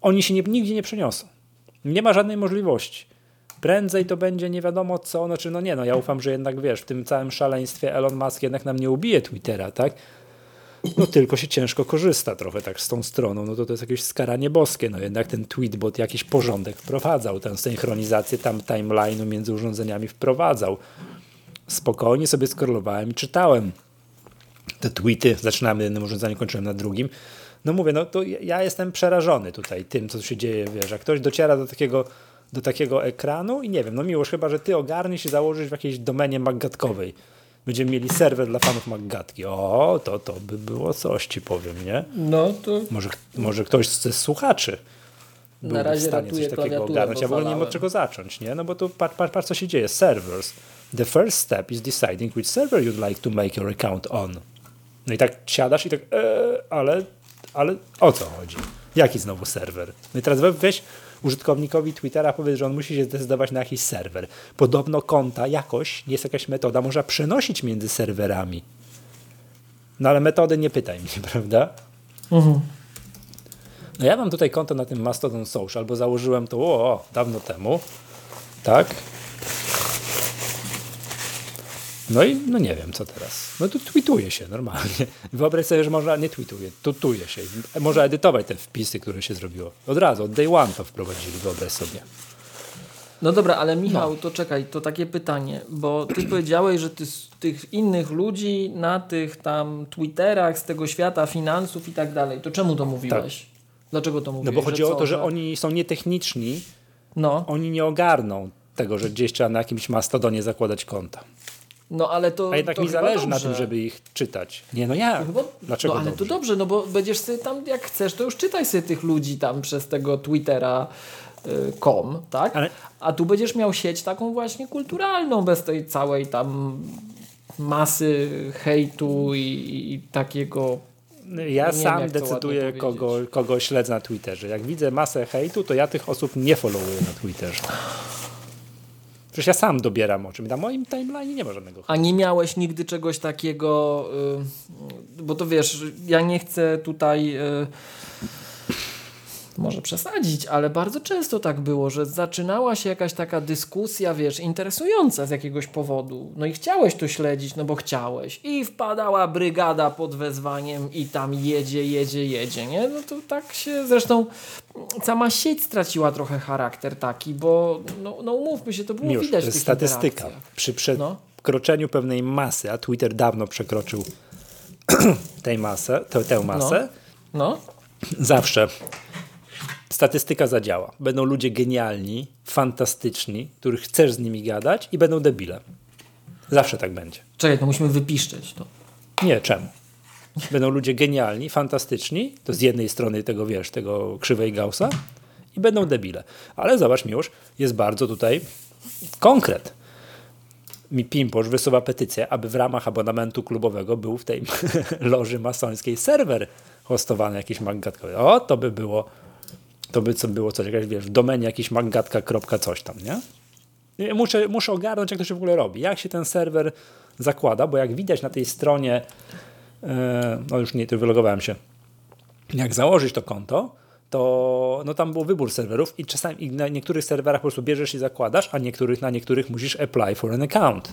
Oni 0.00 0.22
się 0.22 0.34
nie, 0.34 0.42
nigdzie 0.42 0.74
nie 0.74 0.82
przeniosą. 0.82 1.26
Nie 1.84 2.02
ma 2.02 2.12
żadnej 2.12 2.36
możliwości. 2.36 3.06
Prędzej 3.60 4.06
to 4.06 4.16
będzie 4.16 4.50
nie 4.50 4.62
wiadomo 4.62 4.98
co, 4.98 5.26
znaczy 5.26 5.50
no 5.50 5.60
nie, 5.60 5.76
no 5.76 5.84
ja 5.84 5.96
ufam, 5.96 6.20
że 6.20 6.30
jednak 6.30 6.60
wiesz, 6.60 6.80
w 6.80 6.84
tym 6.84 7.04
całym 7.04 7.30
szaleństwie 7.30 7.94
Elon 7.94 8.16
Musk 8.16 8.42
jednak 8.42 8.64
nam 8.64 8.78
nie 8.78 8.90
ubije 8.90 9.22
Twittera, 9.22 9.70
tak? 9.70 9.94
No 10.98 11.06
tylko 11.06 11.36
się 11.36 11.48
ciężko 11.48 11.84
korzysta 11.84 12.36
trochę 12.36 12.62
tak 12.62 12.80
z 12.80 12.88
tą 12.88 13.02
stroną, 13.02 13.46
no 13.46 13.56
to 13.56 13.66
to 13.66 13.72
jest 13.72 13.82
jakieś 13.82 14.02
skaranie 14.02 14.50
boskie, 14.50 14.90
no 14.90 14.98
jednak 14.98 15.26
ten 15.26 15.44
tweetbot 15.44 15.98
jakiś 15.98 16.24
porządek 16.24 16.76
wprowadzał, 16.76 17.40
tę 17.40 17.56
synchronizację 17.56 18.38
tam 18.38 18.58
timeline'u 18.58 19.26
między 19.26 19.52
urządzeniami 19.52 20.08
wprowadzał. 20.08 20.76
Spokojnie 21.66 22.26
sobie 22.26 22.46
skorolowałem 22.46 23.10
i 23.10 23.14
czytałem 23.14 23.72
te 24.82 24.90
tweety, 24.90 25.36
zaczynamy 25.40 25.78
na 25.78 25.84
jednym 25.84 26.02
urządzeniu, 26.02 26.36
kończyłem 26.36 26.64
na 26.64 26.74
drugim. 26.74 27.08
No 27.64 27.72
mówię, 27.72 27.92
no 27.92 28.06
to 28.06 28.22
ja 28.22 28.62
jestem 28.62 28.92
przerażony 28.92 29.52
tutaj 29.52 29.84
tym, 29.84 30.08
co 30.08 30.22
się 30.22 30.36
dzieje, 30.36 30.64
wiesz, 30.64 30.90
jak 30.90 31.00
ktoś 31.00 31.20
dociera 31.20 31.56
do 31.56 31.66
takiego, 31.66 32.04
do 32.52 32.60
takiego 32.60 33.04
ekranu 33.04 33.62
i 33.62 33.70
nie 33.70 33.84
wiem, 33.84 33.94
no 33.94 34.02
miłość 34.02 34.30
chyba, 34.30 34.48
że 34.48 34.58
ty 34.58 34.76
ogarniesz 34.76 35.24
i 35.24 35.28
założysz 35.28 35.68
w 35.68 35.72
jakiejś 35.72 35.98
domenie 35.98 36.38
magatkowej 36.40 37.14
Będziemy 37.66 37.90
mieli 37.90 38.08
serwer 38.08 38.46
dla 38.46 38.58
fanów 38.58 38.86
Maggatki. 38.86 39.44
O, 39.44 40.00
to, 40.04 40.18
to 40.18 40.32
by 40.32 40.58
było 40.58 40.94
coś, 40.94 41.26
ci 41.26 41.40
powiem, 41.40 41.84
nie? 41.84 42.04
No 42.16 42.52
to... 42.62 42.80
Może, 42.90 43.08
może 43.36 43.64
ktoś 43.64 43.88
ze 43.88 44.12
słuchaczy 44.12 44.78
byłby 45.62 45.76
Na 45.76 45.82
razie 45.82 46.00
w 46.00 46.08
stanie 46.08 46.30
coś 46.30 46.48
takiego 46.48 46.84
ogarnąć. 46.84 47.20
Ja 47.20 47.28
w 47.28 47.32
ogóle 47.32 47.44
nie 47.48 47.54
wiem 47.54 47.62
od 47.62 47.70
czego 47.70 47.88
zacząć, 47.88 48.40
nie? 48.40 48.54
No 48.54 48.64
bo 48.64 48.74
tu 48.74 48.88
patrz, 48.88 49.14
patrz, 49.16 49.32
patrz 49.32 49.48
co 49.48 49.54
się 49.54 49.68
dzieje. 49.68 49.88
Servers. 49.88 50.52
The 50.96 51.04
first 51.04 51.38
step 51.38 51.72
is 51.72 51.80
deciding 51.80 52.36
which 52.36 52.48
server 52.48 52.84
you'd 52.84 53.08
like 53.08 53.20
to 53.20 53.30
make 53.30 53.56
your 53.56 53.68
account 53.68 54.06
on. 54.10 54.34
No 55.06 55.14
i 55.14 55.18
tak 55.18 55.32
siadasz 55.46 55.86
i 55.86 55.90
tak, 55.90 56.00
e, 56.00 56.04
ale, 56.70 57.04
ale 57.54 57.74
o 58.00 58.12
co 58.12 58.24
chodzi? 58.24 58.56
Jaki 58.96 59.18
znowu 59.18 59.44
serwer? 59.44 59.92
No 60.14 60.20
i 60.20 60.22
teraz 60.22 60.40
we- 60.40 60.52
weź 60.52 60.82
użytkownikowi 61.22 61.92
Twittera 61.92 62.32
powiedz, 62.32 62.58
że 62.58 62.66
on 62.66 62.74
musi 62.74 62.96
się 62.96 63.04
zdecydować 63.04 63.50
na 63.52 63.60
jakiś 63.60 63.80
serwer. 63.80 64.26
Podobno 64.56 65.02
konta 65.02 65.46
jakoś, 65.46 66.04
jest 66.06 66.24
jakaś 66.24 66.48
metoda, 66.48 66.80
można 66.80 67.02
przenosić 67.02 67.62
między 67.62 67.88
serwerami. 67.88 68.62
No 70.00 70.08
ale 70.08 70.20
metody 70.20 70.58
nie 70.58 70.70
pytaj 70.70 70.98
mnie, 71.00 71.08
prawda? 71.32 71.68
No 73.98 74.06
ja 74.06 74.16
mam 74.16 74.30
tutaj 74.30 74.50
konto 74.50 74.74
na 74.74 74.84
tym 74.84 75.00
Mastodon 75.02 75.46
Social, 75.46 75.84
bo 75.84 75.96
założyłem 75.96 76.48
to 76.48 76.58
o, 76.58 77.04
dawno 77.12 77.40
temu. 77.40 77.80
Tak? 78.62 78.86
No 82.12 82.24
i 82.24 82.34
no 82.34 82.58
nie 82.58 82.74
wiem 82.74 82.92
co 82.92 83.04
teraz. 83.04 83.50
No 83.60 83.68
tu 83.68 83.78
tweetuje 83.78 84.30
się 84.30 84.48
normalnie. 84.48 85.06
Wyobraź 85.32 85.66
sobie, 85.66 85.84
że 85.84 85.90
można, 85.90 86.16
nie 86.16 86.28
tweetuje, 86.28 86.70
tutuje 86.82 87.28
się. 87.28 87.42
Można 87.80 88.04
edytować 88.04 88.46
te 88.46 88.54
wpisy, 88.54 89.00
które 89.00 89.22
się 89.22 89.34
zrobiło. 89.34 89.70
Od 89.86 89.98
razu, 89.98 90.24
od 90.24 90.32
day 90.32 90.48
one 90.56 90.72
to 90.72 90.84
wprowadzili, 90.84 91.38
wyobraź 91.42 91.72
sobie. 91.72 92.00
No 93.22 93.32
dobra, 93.32 93.56
ale 93.56 93.76
Michał, 93.76 94.16
to 94.16 94.30
czekaj, 94.30 94.64
to 94.64 94.80
takie 94.80 95.06
pytanie, 95.06 95.60
bo 95.68 96.06
ty 96.06 96.22
powiedziałeś, 96.22 96.80
że 96.80 96.90
ty 96.90 97.06
z 97.06 97.28
tych 97.40 97.72
innych 97.72 98.10
ludzi 98.10 98.70
na 98.74 99.00
tych 99.00 99.36
tam 99.36 99.86
Twitterach 99.90 100.58
z 100.58 100.64
tego 100.64 100.86
świata 100.86 101.26
finansów 101.26 101.88
i 101.88 101.92
tak 101.92 102.12
dalej, 102.12 102.40
to 102.40 102.50
czemu 102.50 102.76
to 102.76 102.84
mówiłeś? 102.84 103.46
Dlaczego 103.90 104.20
to 104.20 104.32
No 104.32 104.38
mówiłeś? 104.38 104.56
bo 104.56 104.62
chodzi 104.62 104.84
o 104.84 104.94
to, 104.94 105.06
że 105.06 105.22
oni 105.22 105.56
są 105.56 105.70
nietechniczni, 105.70 106.60
No, 107.16 107.44
oni 107.46 107.70
nie 107.70 107.84
ogarną 107.84 108.50
tego, 108.76 108.98
że 108.98 109.10
gdzieś 109.10 109.32
trzeba 109.32 109.48
na 109.48 109.58
jakimś 109.58 109.88
mastodonie 109.88 110.42
zakładać 110.42 110.84
konta. 110.84 111.24
No 111.92 112.10
ale 112.10 112.30
to 112.30 112.50
A 112.52 112.56
jednak 112.56 112.76
to 112.76 112.82
mi 112.82 112.88
zależy 112.88 113.26
na 113.26 113.36
dobrze. 113.36 113.48
tym, 113.48 113.58
żeby 113.58 113.78
ich 113.78 114.02
czytać. 114.14 114.62
Nie, 114.74 114.86
no 114.86 114.94
ja. 114.94 115.24
Chyba, 115.24 115.42
Dlaczego 115.62 115.94
no 115.94 116.00
ale 116.00 116.10
dobrze? 116.10 116.24
to 116.26 116.34
dobrze, 116.34 116.56
no 116.56 116.66
bo 116.66 116.86
będziesz 116.86 117.18
sobie 117.18 117.38
tam, 117.38 117.66
jak 117.66 117.82
chcesz, 117.82 118.14
to 118.14 118.24
już 118.24 118.36
czytaj 118.36 118.66
sobie 118.66 118.82
tych 118.82 119.02
ludzi 119.02 119.38
tam 119.38 119.62
przez 119.62 119.86
tego 119.88 120.18
Twittera 120.18 120.86
y, 121.46 121.72
tak? 122.30 122.56
Ale- 122.56 122.70
A 123.00 123.12
tu 123.12 123.26
będziesz 123.26 123.54
miał 123.54 123.72
sieć 123.72 124.02
taką 124.02 124.32
właśnie 124.32 124.68
kulturalną, 124.68 125.42
bez 125.42 125.62
tej 125.62 125.86
całej 125.86 126.26
tam 126.26 126.78
masy 127.58 128.28
hejtu 128.64 129.34
i, 129.34 129.40
i 129.94 130.00
takiego 130.12 130.78
Ja 131.48 131.72
wiem, 131.72 131.82
sam 131.82 132.00
to 132.10 132.20
decyduję, 132.20 132.72
kogo, 132.72 133.16
kogo 133.30 133.60
śledzę 133.60 133.92
na 133.94 134.00
Twitterze. 134.00 134.48
Jak 134.48 134.62
widzę 134.62 134.90
masę 134.90 135.26
hejtu, 135.26 135.64
to 135.64 135.74
ja 135.74 135.86
tych 135.86 136.08
osób 136.08 136.36
nie 136.36 136.56
followuję 136.56 136.96
na 137.00 137.20
Twitterze. 137.20 137.62
Przecież 139.32 139.46
ja 139.46 139.54
sam 139.54 139.80
dobieram 139.80 140.26
o 140.26 140.32
czym. 140.32 140.46
Na 140.46 140.56
moim 140.56 140.86
timeline 140.86 141.34
nie 141.34 141.44
ma 141.44 141.52
żadnego 141.52 141.82
A 141.86 141.96
nie 141.96 142.12
miałeś 142.12 142.56
nigdy 142.56 142.84
czegoś 142.84 143.18
takiego, 143.18 144.04
y, 145.18 145.22
bo 145.22 145.34
to 145.34 145.46
wiesz, 145.46 145.84
ja 146.06 146.20
nie 146.20 146.38
chcę 146.38 146.78
tutaj 146.78 147.36
y, 147.36 147.66
może 149.58 149.82
przesadzić, 149.82 150.46
ale 150.46 150.70
bardzo 150.70 151.00
często 151.00 151.40
tak 151.40 151.60
było, 151.60 151.90
że 151.90 152.06
zaczynała 152.06 152.76
się 152.76 152.88
jakaś 152.88 153.12
taka 153.12 153.40
dyskusja, 153.40 154.14
wiesz, 154.14 154.40
interesująca 154.40 155.26
z 155.26 155.30
jakiegoś 155.30 155.66
powodu. 155.66 156.32
No 156.36 156.46
i 156.46 156.52
chciałeś 156.52 156.94
to 156.94 157.08
śledzić, 157.08 157.56
no 157.56 157.64
bo 157.64 157.74
chciałeś. 157.74 158.40
I 158.44 158.64
wpadała 158.64 159.28
brygada 159.28 159.90
pod 159.90 160.14
wezwaniem 160.14 160.92
i 160.92 161.06
tam 161.06 161.34
jedzie, 161.34 161.84
jedzie, 161.86 162.26
jedzie, 162.26 162.66
nie? 162.66 162.88
No 162.88 163.00
to 163.08 163.16
tak 163.28 163.52
się, 163.52 163.86
zresztą 163.86 164.26
sama 165.02 165.30
sieć 165.30 165.62
straciła 165.64 166.12
trochę 166.12 166.38
charakter 166.38 166.96
taki, 166.96 167.34
bo 167.34 167.80
no, 168.02 168.16
no 168.24 168.32
umówmy 168.32 168.72
się, 168.72 168.84
to 168.84 168.94
było 168.94 169.12
Już, 169.12 169.26
widać 169.26 169.54
statystyka. 169.54 170.26
Przy 170.56 170.74
No. 170.98 171.16
przekroczeniu 171.36 171.88
pewnej 171.88 172.22
masy, 172.22 172.72
a 172.72 172.78
Twitter 172.78 173.14
dawno 173.14 173.46
przekroczył 173.46 174.04
tej 175.42 175.58
masę, 175.58 176.04
tę, 176.10 176.24
tę 176.24 176.40
masę, 176.40 176.88
No. 177.34 177.58
zawsze 178.20 178.68
statystyka 179.92 180.46
zadziała. 180.46 180.92
Będą 181.00 181.24
ludzie 181.24 181.50
genialni, 181.50 182.26
fantastyczni, 182.44 183.48
których 183.60 183.80
chcesz 183.80 184.12
z 184.12 184.18
nimi 184.18 184.42
gadać 184.42 184.88
i 184.92 184.98
będą 184.98 185.20
debile. 185.20 185.60
Zawsze 186.50 186.78
tak 186.78 186.92
będzie. 186.92 187.20
Czekaj, 187.36 187.58
to 187.58 187.66
musimy 187.66 187.88
wypiszczeć 187.88 188.52
to. 188.52 188.66
Nie, 189.22 189.40
czemu? 189.40 189.66
Będą 190.50 190.70
ludzie 190.70 190.94
genialni, 190.94 191.50
fantastyczni, 191.50 192.34
to 192.44 192.52
z 192.52 192.60
jednej 192.60 192.88
strony 192.88 193.22
tego, 193.22 193.46
wiesz, 193.46 193.70
tego 193.70 194.18
krzywej 194.18 194.52
Gaussa 194.52 194.90
i 195.56 195.60
będą 195.60 195.86
debile. 195.86 196.24
Ale 196.56 196.78
zobacz, 196.78 197.04
Miłosz, 197.04 197.30
jest 197.58 197.74
bardzo 197.74 198.06
tutaj 198.06 198.40
konkret. 199.18 199.72
Mi 200.90 201.04
Pimposz 201.04 201.48
wysuwa 201.48 201.80
petycję, 201.80 202.32
aby 202.32 202.48
w 202.48 202.54
ramach 202.54 202.88
abonamentu 202.88 203.42
klubowego 203.42 203.96
był 203.96 204.18
w 204.18 204.24
tej 204.24 204.42
loży 205.00 205.38
masońskiej 205.38 205.96
serwer 205.96 206.46
hostowany 206.84 207.36
jakiś 207.36 207.60
maggatkowy. 207.60 208.16
O, 208.16 208.40
to 208.40 208.56
by 208.56 208.70
było, 208.70 209.04
to 209.92 210.02
by 210.02 210.14
co 210.14 210.28
było 210.28 210.52
coś, 210.52 210.66
jakaś, 210.66 210.86
wiesz, 210.86 211.04
w 211.04 211.10
domenie 211.10 211.44
jakiś 211.44 211.70
maggatka. 211.70 212.22
coś 212.58 212.82
tam, 212.82 212.96
nie? 213.04 213.20
Muszę, 214.14 214.48
muszę 214.48 214.72
ogarnąć, 214.72 215.10
jak 215.10 215.18
to 215.18 215.24
się 215.24 215.34
w 215.34 215.36
ogóle 215.36 215.56
robi. 215.56 215.80
Jak 215.80 215.98
się 215.98 216.08
ten 216.08 216.24
serwer 216.24 216.72
zakłada, 217.18 217.66
bo 217.66 217.76
jak 217.76 217.94
widać 217.94 218.22
na 218.22 218.30
tej 218.30 218.44
stronie, 218.44 219.02
e, 219.82 220.42
no 220.50 220.58
już 220.58 220.74
nie, 220.74 220.86
tu 220.86 220.98
wylogowałem 220.98 221.40
się, 221.40 221.54
jak 222.54 222.74
założyć 222.74 223.12
to 223.12 223.22
konto, 223.22 223.74
to 224.10 224.82
no 224.86 224.94
tam 224.94 225.12
był 225.12 225.24
wybór 225.24 225.50
serwerów 225.50 225.94
i 225.98 226.06
czasami 226.06 226.44
i 226.44 226.50
na 226.50 226.68
niektórych 226.68 227.04
serwerach 227.04 227.40
po 227.40 227.42
prostu 227.42 227.62
bierzesz 227.62 227.94
i 227.94 227.98
zakładasz, 227.98 228.48
a 228.52 228.58
niektórych, 228.58 229.02
na 229.02 229.10
niektórych 229.10 229.50
musisz 229.50 229.80
apply 229.80 230.14
for 230.14 230.32
an 230.32 230.42
account. 230.42 230.92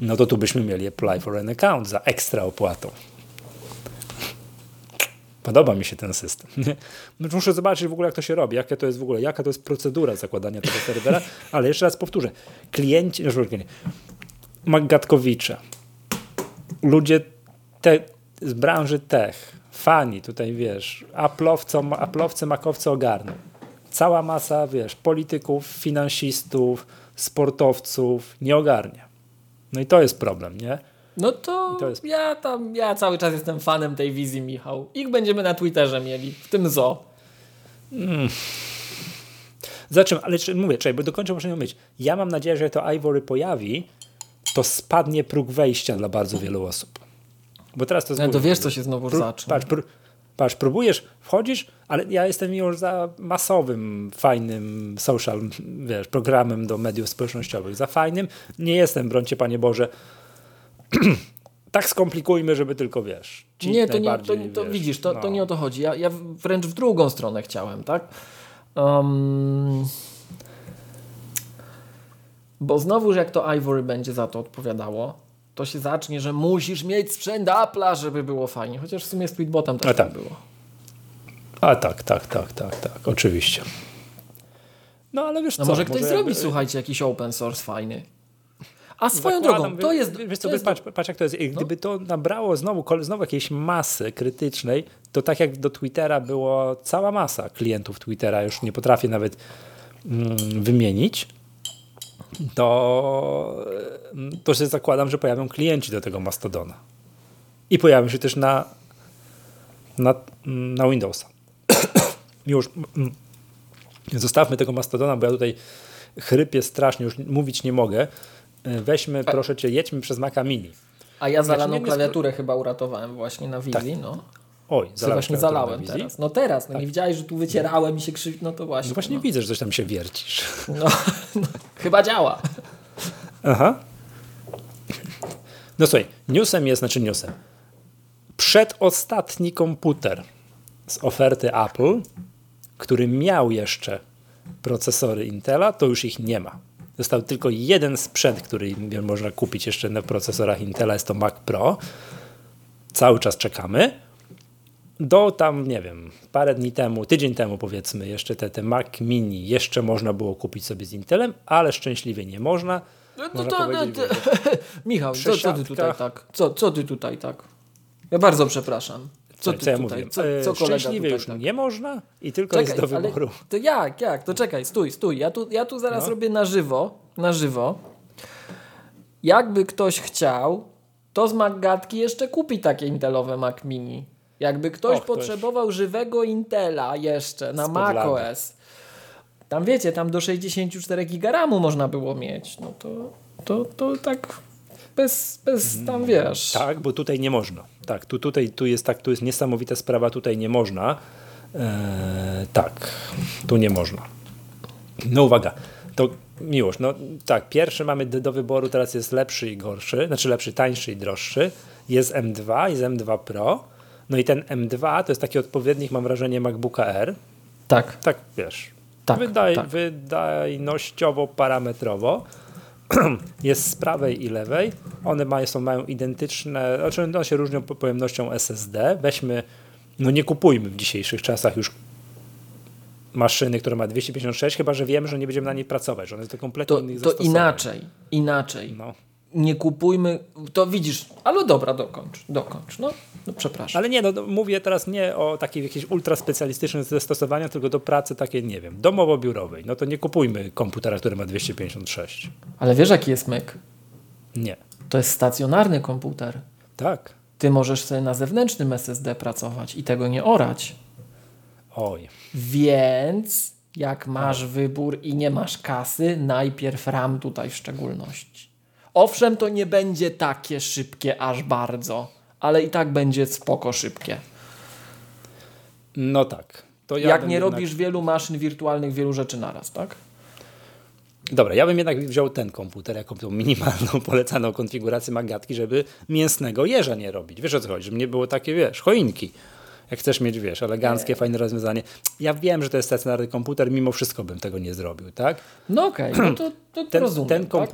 No 0.00 0.16
to 0.16 0.26
tu 0.26 0.36
byśmy 0.36 0.60
mieli 0.60 0.86
apply 0.86 1.20
for 1.20 1.36
an 1.36 1.48
account 1.48 1.88
za 1.88 1.98
ekstra 1.98 2.42
opłatą. 2.42 2.90
Podoba 5.44 5.74
mi 5.74 5.84
się 5.84 5.96
ten 5.96 6.14
system. 6.14 6.50
No, 7.20 7.28
Muszę 7.32 7.52
zobaczyć 7.52 7.88
w 7.88 7.92
ogóle, 7.92 8.08
jak 8.08 8.14
to 8.14 8.22
się 8.22 8.34
robi, 8.34 8.56
jaka 8.56 8.76
to 8.76 8.86
jest 8.86 8.98
w 8.98 9.02
ogóle, 9.02 9.20
jaka 9.20 9.42
to 9.42 9.48
jest 9.48 9.64
procedura 9.64 10.16
zakładania 10.16 10.60
tego 10.60 10.74
serwera, 10.86 11.20
ale 11.52 11.68
jeszcze 11.68 11.86
raz 11.86 11.96
powtórzę. 11.96 12.30
Klienci, 12.70 13.24
no, 13.24 13.30
Maggatkowicze, 14.64 15.56
ludzie 16.82 17.20
te, 17.80 17.98
z 18.42 18.52
branży 18.52 18.98
tech, 18.98 19.52
fani 19.72 20.22
tutaj, 20.22 20.52
wiesz, 20.52 21.04
aplowcy, 21.14 21.78
aplowcy 21.78 22.46
makowcy 22.46 22.90
ogarną. 22.90 23.32
Cała 23.90 24.22
masa, 24.22 24.66
wiesz, 24.66 24.96
polityków, 24.96 25.66
finansistów, 25.66 26.86
sportowców 27.16 28.36
nie 28.40 28.56
ogarnia. 28.56 29.08
No 29.72 29.80
i 29.80 29.86
to 29.86 30.02
jest 30.02 30.20
problem, 30.20 30.58
nie? 30.58 30.78
No 31.16 31.32
to, 31.32 31.76
to 31.80 31.88
jest- 31.90 32.04
ja 32.04 32.34
tam, 32.34 32.76
ja 32.76 32.94
cały 32.94 33.18
czas 33.18 33.32
jestem 33.32 33.60
fanem 33.60 33.96
tej 33.96 34.12
wizji, 34.12 34.40
Michał. 34.40 34.88
Ich 34.94 35.10
będziemy 35.10 35.42
na 35.42 35.54
Twitterze 35.54 36.00
mieli, 36.00 36.32
w 36.32 36.48
tym 36.48 36.68
zo. 36.68 37.02
Za 39.90 40.04
czym, 40.04 40.18
ale 40.22 40.38
czy, 40.38 40.54
mówię, 40.54 40.78
czekaj, 40.78 40.94
bo 40.94 41.02
dokończę, 41.02 41.34
muszę 41.34 41.48
ją 41.48 41.56
mieć. 41.56 41.76
Ja 41.98 42.16
mam 42.16 42.28
nadzieję, 42.28 42.56
że 42.56 42.64
jak 42.64 42.72
to 42.72 42.92
Ivory 42.92 43.20
pojawi, 43.20 43.86
to 44.54 44.64
spadnie 44.64 45.24
próg 45.24 45.50
wejścia 45.50 45.96
dla 45.96 46.08
bardzo 46.08 46.38
wielu 46.38 46.64
osób. 46.64 46.98
Bo 47.76 47.86
teraz 47.86 48.04
to 48.04 48.12
jest... 48.12 48.22
No 48.22 48.28
to 48.28 48.40
wiesz, 48.40 48.58
co 48.58 48.70
się 48.70 48.82
znowu 48.82 49.08
pró- 49.08 49.18
zacznie. 49.18 49.50
Patrz, 49.50 49.66
pró- 49.66 49.82
patrz, 50.36 50.54
próbujesz, 50.54 51.04
wchodzisz, 51.20 51.66
ale 51.88 52.04
ja 52.04 52.26
jestem 52.26 52.54
już 52.54 52.78
za 52.78 53.08
masowym, 53.18 54.10
fajnym 54.16 54.96
social, 54.98 55.40
wiesz, 55.86 56.08
programem 56.08 56.66
do 56.66 56.78
mediów 56.78 57.08
społecznościowych. 57.08 57.76
Za 57.76 57.86
fajnym. 57.86 58.28
Nie 58.58 58.76
jestem, 58.76 59.08
brońcie 59.08 59.36
Panie 59.36 59.58
Boże, 59.58 59.88
tak 61.72 61.88
skomplikujmy, 61.88 62.56
żeby 62.56 62.74
tylko, 62.74 63.02
wiesz, 63.02 63.46
Nie, 63.66 63.86
to, 63.86 63.98
nie, 63.98 64.18
to, 64.18 64.34
to 64.54 64.64
wiesz, 64.64 64.72
widzisz, 64.72 65.00
to, 65.00 65.12
no. 65.12 65.20
to 65.20 65.28
nie 65.28 65.42
o 65.42 65.46
to 65.46 65.56
chodzi. 65.56 65.82
Ja, 65.82 65.94
ja 65.94 66.10
wręcz 66.42 66.66
w 66.66 66.72
drugą 66.72 67.10
stronę 67.10 67.42
chciałem, 67.42 67.84
tak? 67.84 68.08
Um, 68.74 69.84
bo 72.60 72.78
znowuż 72.78 73.16
jak 73.16 73.30
to 73.30 73.54
Ivory 73.54 73.82
będzie 73.82 74.12
za 74.12 74.26
to 74.26 74.38
odpowiadało, 74.40 75.18
to 75.54 75.64
się 75.64 75.78
zacznie, 75.78 76.20
że 76.20 76.32
musisz 76.32 76.84
mieć 76.84 77.12
sprzęt 77.12 77.48
Apple'a, 77.48 77.96
żeby 77.96 78.22
było 78.22 78.46
fajnie. 78.46 78.78
Chociaż 78.78 79.04
w 79.04 79.06
sumie 79.06 79.28
z 79.28 79.32
Tweetbotem 79.32 79.78
też 79.78 79.90
A 79.90 79.94
tak 79.94 80.06
tak. 80.06 80.16
było. 80.22 80.36
A 81.60 81.76
tak, 81.76 82.02
tak, 82.02 82.26
tak, 82.26 82.52
tak, 82.52 82.76
tak, 82.80 83.08
oczywiście. 83.08 83.62
No 85.12 85.22
ale 85.22 85.42
wiesz 85.42 85.58
No 85.58 85.64
co, 85.64 85.70
może 85.70 85.84
ktoś 85.84 86.00
zrobi, 86.00 86.16
jakby- 86.16 86.34
słuchajcie, 86.34 86.78
jakiś 86.78 87.02
open 87.02 87.32
source 87.32 87.62
fajny. 87.62 88.02
A 88.98 89.10
swoją 89.10 89.42
Zakładam, 89.42 89.62
drogą, 89.62 89.76
to 89.76 89.92
jest... 89.92 90.16
Wiesz 90.16 90.38
co, 90.38 90.50
jest 90.50 90.64
patrz, 90.64 90.82
patrz 90.94 91.08
jak 91.08 91.16
to 91.16 91.24
jest. 91.24 91.36
Gdyby 91.36 91.76
to 91.76 91.98
nabrało 91.98 92.56
znowu, 92.56 92.84
znowu 93.00 93.22
jakiejś 93.22 93.50
masy 93.50 94.12
krytycznej, 94.12 94.84
to 95.12 95.22
tak 95.22 95.40
jak 95.40 95.56
do 95.56 95.70
Twittera 95.70 96.20
było 96.20 96.76
cała 96.76 97.12
masa 97.12 97.48
klientów 97.48 97.98
Twittera, 97.98 98.42
już 98.42 98.62
nie 98.62 98.72
potrafię 98.72 99.08
nawet 99.08 99.36
mm, 100.06 100.36
wymienić, 100.62 101.28
to, 102.54 103.66
to 104.44 104.54
się 104.54 104.66
zakładam, 104.66 105.10
że 105.10 105.18
pojawią 105.18 105.48
klienci 105.48 105.92
do 105.92 106.00
tego 106.00 106.20
Mastodona. 106.20 106.74
I 107.70 107.78
pojawią 107.78 108.08
się 108.08 108.18
też 108.18 108.36
na, 108.36 108.64
na, 109.98 110.14
na 110.46 110.88
Windowsa. 110.88 111.26
Już 112.46 112.70
zostawmy 114.12 114.56
tego 114.56 114.72
Mastodona, 114.72 115.16
bo 115.16 115.26
ja 115.26 115.32
tutaj 115.32 115.54
chrypię 116.20 116.62
strasznie, 116.62 117.04
już 117.04 117.18
mówić 117.18 117.62
nie 117.62 117.72
mogę. 117.72 118.06
Weźmy, 118.64 119.24
proszę 119.24 119.56
cię, 119.56 119.68
jedźmy 119.68 120.00
przez 120.00 120.18
Maca 120.18 120.44
Mini. 120.44 120.70
A 121.20 121.28
ja 121.28 121.42
zalaną 121.42 121.76
znaczy, 121.76 121.84
klawiaturę 121.84 122.32
chyba 122.32 122.54
uratowałem 122.54 123.14
właśnie 123.14 123.48
na 123.48 123.60
wizji, 123.60 123.92
tak. 123.92 124.02
no. 124.02 124.22
Oj, 124.68 124.90
właśnie 125.12 125.36
zalałem 125.36 125.84
teraz. 125.84 126.18
No 126.18 126.30
teraz, 126.30 126.68
no 126.68 126.72
tak. 126.72 126.80
nie 126.80 126.86
widziałeś, 126.86 127.16
że 127.16 127.24
tu 127.24 127.36
wycierałem 127.36 127.96
i 127.96 128.00
się 128.00 128.12
krzyw... 128.12 128.42
no 128.42 128.52
to 128.52 128.66
właśnie. 128.66 128.88
No 128.88 128.94
właśnie 128.94 129.16
no. 129.16 129.22
widzę, 129.22 129.42
że 129.42 129.48
coś 129.48 129.58
tam 129.58 129.72
się 129.72 129.84
wiercisz. 129.84 130.44
No, 130.68 130.86
no 131.34 131.46
chyba 131.76 132.02
działa. 132.02 132.42
Aha. 133.42 133.80
No 135.78 135.86
słuchaj, 135.86 136.06
newsem 136.28 136.66
jest, 136.66 136.78
znaczy 136.78 137.00
newsem. 137.00 137.32
Przedostatni 138.36 139.52
komputer 139.52 140.22
z 140.86 141.04
oferty 141.04 141.54
Apple, 141.54 142.00
który 142.78 143.08
miał 143.08 143.50
jeszcze 143.50 144.00
procesory 144.62 145.26
Intela, 145.26 145.72
to 145.72 145.86
już 145.86 146.04
ich 146.04 146.18
nie 146.18 146.40
ma. 146.40 146.58
Został 146.98 147.22
tylko 147.22 147.50
jeden 147.50 147.96
sprzęt, 147.96 148.42
który 148.42 148.74
można 149.02 149.30
kupić 149.30 149.66
jeszcze 149.66 149.88
na 149.88 150.02
procesorach 150.02 150.60
Intela, 150.60 150.94
jest 150.94 151.06
to 151.06 151.14
Mac 151.14 151.34
Pro. 151.34 151.78
Cały 152.92 153.18
czas 153.18 153.36
czekamy. 153.36 154.00
Do 155.00 155.30
tam, 155.30 155.68
nie 155.68 155.82
wiem, 155.82 156.10
parę 156.32 156.54
dni 156.54 156.72
temu, 156.72 157.06
tydzień 157.06 157.34
temu 157.34 157.58
powiedzmy, 157.58 158.08
jeszcze 158.08 158.36
te, 158.36 158.50
te 158.50 158.62
Mac 158.62 159.00
Mini 159.00 159.48
jeszcze 159.48 159.82
można 159.82 160.12
było 160.12 160.34
kupić 160.34 160.64
sobie 160.64 160.86
z 160.86 160.92
Intelem, 160.92 161.34
ale 161.46 161.72
szczęśliwie 161.72 162.26
nie 162.26 162.40
można. 162.40 162.80
No, 163.18 163.28
to, 163.28 163.44
to, 163.44 163.68
no, 163.68 163.86
to, 163.86 164.02
Michał, 164.86 165.14
co, 165.14 165.36
co 165.36 165.52
ty 165.52 165.64
tutaj 165.64 165.94
tak? 165.98 166.26
Co, 166.32 166.50
co 166.50 166.70
ty 166.70 166.84
tutaj 166.84 167.18
tak? 167.18 167.42
Ja 168.10 168.18
bardzo 168.18 168.46
przepraszam. 168.46 169.08
Co, 169.44 169.52
ty 169.52 169.58
co 169.58 169.70
ja 169.70 169.78
tutaj, 169.78 170.08
Co, 170.10 170.22
co 170.42 170.50
e, 170.50 170.54
Szczęśliwie 170.54 171.10
już 171.10 171.26
tak? 171.26 171.40
nie 171.40 171.52
można 171.52 172.02
i 172.20 172.32
tylko 172.32 172.56
czekaj, 172.56 172.76
jest 172.76 172.80
do 172.80 173.00
wyboru. 173.00 173.30
to 173.48 173.56
jak, 173.56 174.00
jak? 174.00 174.22
To 174.22 174.34
czekaj, 174.34 174.64
stój, 174.64 174.90
stój. 174.90 175.18
Ja 175.18 175.30
tu, 175.30 175.48
ja 175.50 175.64
tu 175.64 175.78
zaraz 175.78 176.04
no. 176.04 176.10
robię 176.10 176.28
na 176.28 176.44
żywo, 176.44 176.98
na 177.16 177.32
żywo. 177.32 177.78
Jakby 179.22 179.64
ktoś 179.64 180.00
chciał, 180.00 180.64
to 181.12 181.28
z 181.28 181.32
Maggatki 181.32 181.98
jeszcze 181.98 182.28
kupi 182.28 182.58
takie 182.58 182.86
intelowe 182.86 183.36
Mac 183.36 183.64
Mini. 183.64 184.04
Jakby 184.40 184.70
ktoś 184.70 184.98
Och, 184.98 185.04
potrzebował 185.04 185.72
żywego 185.72 186.24
Intela 186.24 186.96
jeszcze 186.96 187.52
na 187.52 187.68
macOS, 187.68 188.56
tam 189.48 189.64
wiecie, 189.64 189.92
tam 189.92 190.10
do 190.10 190.20
64 190.20 191.06
GB 191.06 191.46
można 191.46 191.88
było 191.88 192.14
mieć, 192.14 192.60
no 192.60 192.72
to, 192.78 192.88
to, 193.44 193.64
to 193.64 193.96
tak 193.96 194.38
bez, 194.96 195.40
bez 195.44 195.84
tam 195.86 195.94
mm, 195.94 196.06
wiesz. 196.06 196.52
Tak, 196.52 196.80
bo 196.80 196.92
tutaj 196.92 197.20
nie 197.20 197.30
można. 197.30 197.64
Tak, 197.86 198.06
tu, 198.06 198.18
tutaj 198.18 198.50
tu 198.50 198.66
jest 198.66 198.86
tak, 198.86 199.02
tu 199.02 199.10
jest 199.10 199.22
niesamowita 199.22 199.76
sprawa, 199.76 200.10
tutaj 200.10 200.36
nie 200.36 200.48
można. 200.48 200.96
Eee, 201.54 202.46
tak, 202.52 202.90
tu 203.46 203.56
nie 203.56 203.70
można. 203.70 204.02
No 205.06 205.22
uwaga, 205.22 205.54
to 205.94 206.08
miłość. 206.40 206.78
No 206.78 206.94
tak, 207.26 207.48
pierwszy 207.48 207.84
mamy 207.84 208.06
do 208.06 208.32
wyboru, 208.32 208.68
teraz 208.68 208.94
jest 208.94 209.12
lepszy 209.12 209.50
i 209.50 209.56
gorszy, 209.56 210.06
znaczy 210.06 210.28
lepszy, 210.28 210.52
tańszy 210.52 210.92
i 210.92 210.96
droższy. 210.96 211.50
Jest 211.88 212.14
M2, 212.14 212.70
jest 212.70 212.82
M2 212.82 213.18
Pro. 213.18 213.64
No 214.10 214.18
i 214.18 214.24
ten 214.24 214.40
M2 214.40 215.04
to 215.04 215.12
jest 215.12 215.20
taki 215.20 215.38
odpowiednik, 215.38 215.90
mam 215.90 216.02
wrażenie, 216.02 216.40
MacBooka 216.40 216.86
R. 216.86 217.14
Tak. 217.68 217.96
Tak, 217.96 218.16
wiesz. 218.36 218.70
Tak, 219.04 219.18
Wydaj, 219.18 219.54
tak. 219.54 219.66
Wydajnościowo, 219.66 221.26
parametrowo. 221.26 222.24
jest 223.42 223.70
z 223.70 223.76
prawej 223.76 224.24
i 224.24 224.28
lewej. 224.28 224.72
One 225.04 225.24
mają, 225.24 225.46
są, 225.46 225.60
mają 225.60 225.84
identyczne, 225.84 226.76
znaczy 226.78 227.02
one 227.02 227.24
się 227.24 227.36
różnią 227.36 227.62
pojemnością 227.62 228.32
SSD. 228.32 228.98
Weźmy, 229.02 229.42
no 229.98 230.10
nie 230.10 230.24
kupujmy 230.24 230.70
w 230.70 230.76
dzisiejszych 230.76 231.22
czasach 231.22 231.56
już 231.56 231.70
maszyny, 233.12 233.60
która 233.60 233.76
ma 233.76 233.86
256, 233.86 234.56
chyba 234.56 234.74
że 234.74 234.86
wiemy, 234.86 235.08
że 235.08 235.18
nie 235.18 235.26
będziemy 235.26 235.44
na 235.44 235.52
niej 235.52 235.64
pracować, 235.64 236.08
że 236.08 236.14
one 236.14 236.22
jest 236.22 236.32
to 236.32 236.38
kompletnie 236.38 236.76
to, 236.76 236.82
innych 236.82 237.02
To 237.02 237.12
inaczej, 237.12 237.80
inaczej. 238.10 238.74
No 238.78 238.94
nie 239.34 239.54
kupujmy, 239.54 240.18
to 240.52 240.66
widzisz, 240.66 241.06
ale 241.24 241.46
dobra, 241.46 241.74
dokończ, 241.74 242.24
dokończ, 242.28 242.78
no, 242.78 242.90
no 243.26 243.32
przepraszam. 243.32 243.78
Ale 243.80 243.88
nie, 243.88 244.02
no, 244.02 244.12
no 244.12 244.22
mówię 244.22 244.60
teraz 244.60 244.86
nie 244.86 245.16
o 245.16 245.38
takich 245.38 245.62
jakichś 245.62 245.86
ultraspecjalistycznych 245.90 246.84
zastosowaniach, 246.84 247.50
tylko 247.50 247.68
do 247.68 247.80
pracy 247.80 248.14
takiej, 248.14 248.44
nie 248.44 248.60
wiem, 248.60 248.80
domowo-biurowej. 248.80 249.66
No 249.66 249.76
to 249.76 249.84
nie 249.84 249.98
kupujmy 249.98 250.50
komputera, 250.50 250.98
który 250.98 251.16
ma 251.16 251.24
256. 251.24 252.30
Ale 252.58 252.74
wiesz, 252.74 252.90
jaki 252.90 253.10
jest 253.10 253.28
myk? 253.28 253.58
Nie. 254.36 254.56
To 254.88 254.98
jest 254.98 255.10
stacjonarny 255.10 255.80
komputer. 255.80 256.40
Tak. 256.76 257.14
Ty 257.38 257.50
możesz 257.50 257.84
sobie 257.84 258.00
na 258.00 258.14
zewnętrznym 258.14 258.72
SSD 258.72 259.14
pracować 259.14 259.74
i 259.74 259.84
tego 259.84 260.08
nie 260.08 260.24
orać. 260.24 260.76
Oj. 261.76 262.08
Więc 262.34 263.54
jak 263.76 264.06
masz 264.06 264.46
wybór 264.46 264.98
i 265.02 265.14
nie 265.14 265.30
masz 265.30 265.58
kasy, 265.58 266.16
najpierw 266.16 266.86
RAM 266.86 267.20
tutaj 267.20 267.50
w 267.50 267.56
szczególności. 267.56 268.53
Owszem, 268.94 269.36
to 269.36 269.48
nie 269.48 269.66
będzie 269.66 270.10
takie 270.10 270.60
szybkie 270.60 271.22
aż 271.22 271.42
bardzo, 271.42 272.08
ale 272.40 272.62
i 272.62 272.70
tak 272.70 272.92
będzie 272.92 273.26
spoko 273.26 273.72
szybkie. 273.72 274.16
No 275.96 276.24
tak. 276.24 276.62
To 276.86 276.98
ja 276.98 277.08
Jak 277.08 277.26
nie 277.26 277.34
jednak... 277.34 277.52
robisz 277.52 277.74
wielu 277.74 278.02
maszyn 278.02 278.38
wirtualnych, 278.38 278.92
wielu 278.92 279.12
rzeczy 279.12 279.36
naraz, 279.36 279.72
tak? 279.72 279.94
Dobra, 281.32 281.54
ja 281.54 281.66
bym 281.66 281.78
jednak 281.78 282.06
wziął 282.06 282.30
ten 282.30 282.50
komputer 282.50 282.96
jako 282.96 283.14
tą 283.14 283.30
minimalną, 283.30 284.00
polecaną 284.06 284.52
konfigurację 284.52 285.12
magatki, 285.12 285.54
żeby 285.54 285.84
mięsnego 286.08 286.66
jeża 286.66 286.94
nie 286.94 287.12
robić. 287.12 287.40
Wiesz 287.40 287.54
o 287.54 287.60
co 287.60 287.68
chodzi? 287.68 287.84
Żeby 287.84 287.96
nie 287.96 288.08
było 288.08 288.26
takie, 288.26 288.54
wiesz, 288.54 288.80
choinki. 288.80 289.32
Jak 289.90 290.00
chcesz 290.00 290.20
mieć, 290.20 290.40
wiesz, 290.40 290.62
eleganckie, 290.62 291.12
nie. 291.12 291.16
fajne 291.16 291.38
rozwiązanie. 291.38 291.82
Ja 292.20 292.34
wiem, 292.34 292.62
że 292.62 292.70
to 292.70 292.76
jest 292.76 292.88
stacjonarny 292.88 293.28
komputer, 293.28 293.70
mimo 293.70 293.92
wszystko 293.92 294.24
bym 294.24 294.40
tego 294.40 294.58
nie 294.58 294.74
zrobił, 294.74 295.10
tak? 295.10 295.40
No 295.68 295.86
okej, 295.86 296.12
okay, 296.12 296.30
no 296.30 296.34
to, 296.36 296.52
to 296.72 296.84
ten, 296.84 297.02
rozumiem. 297.02 297.28
Ten 297.28 297.46
tak? 297.46 297.70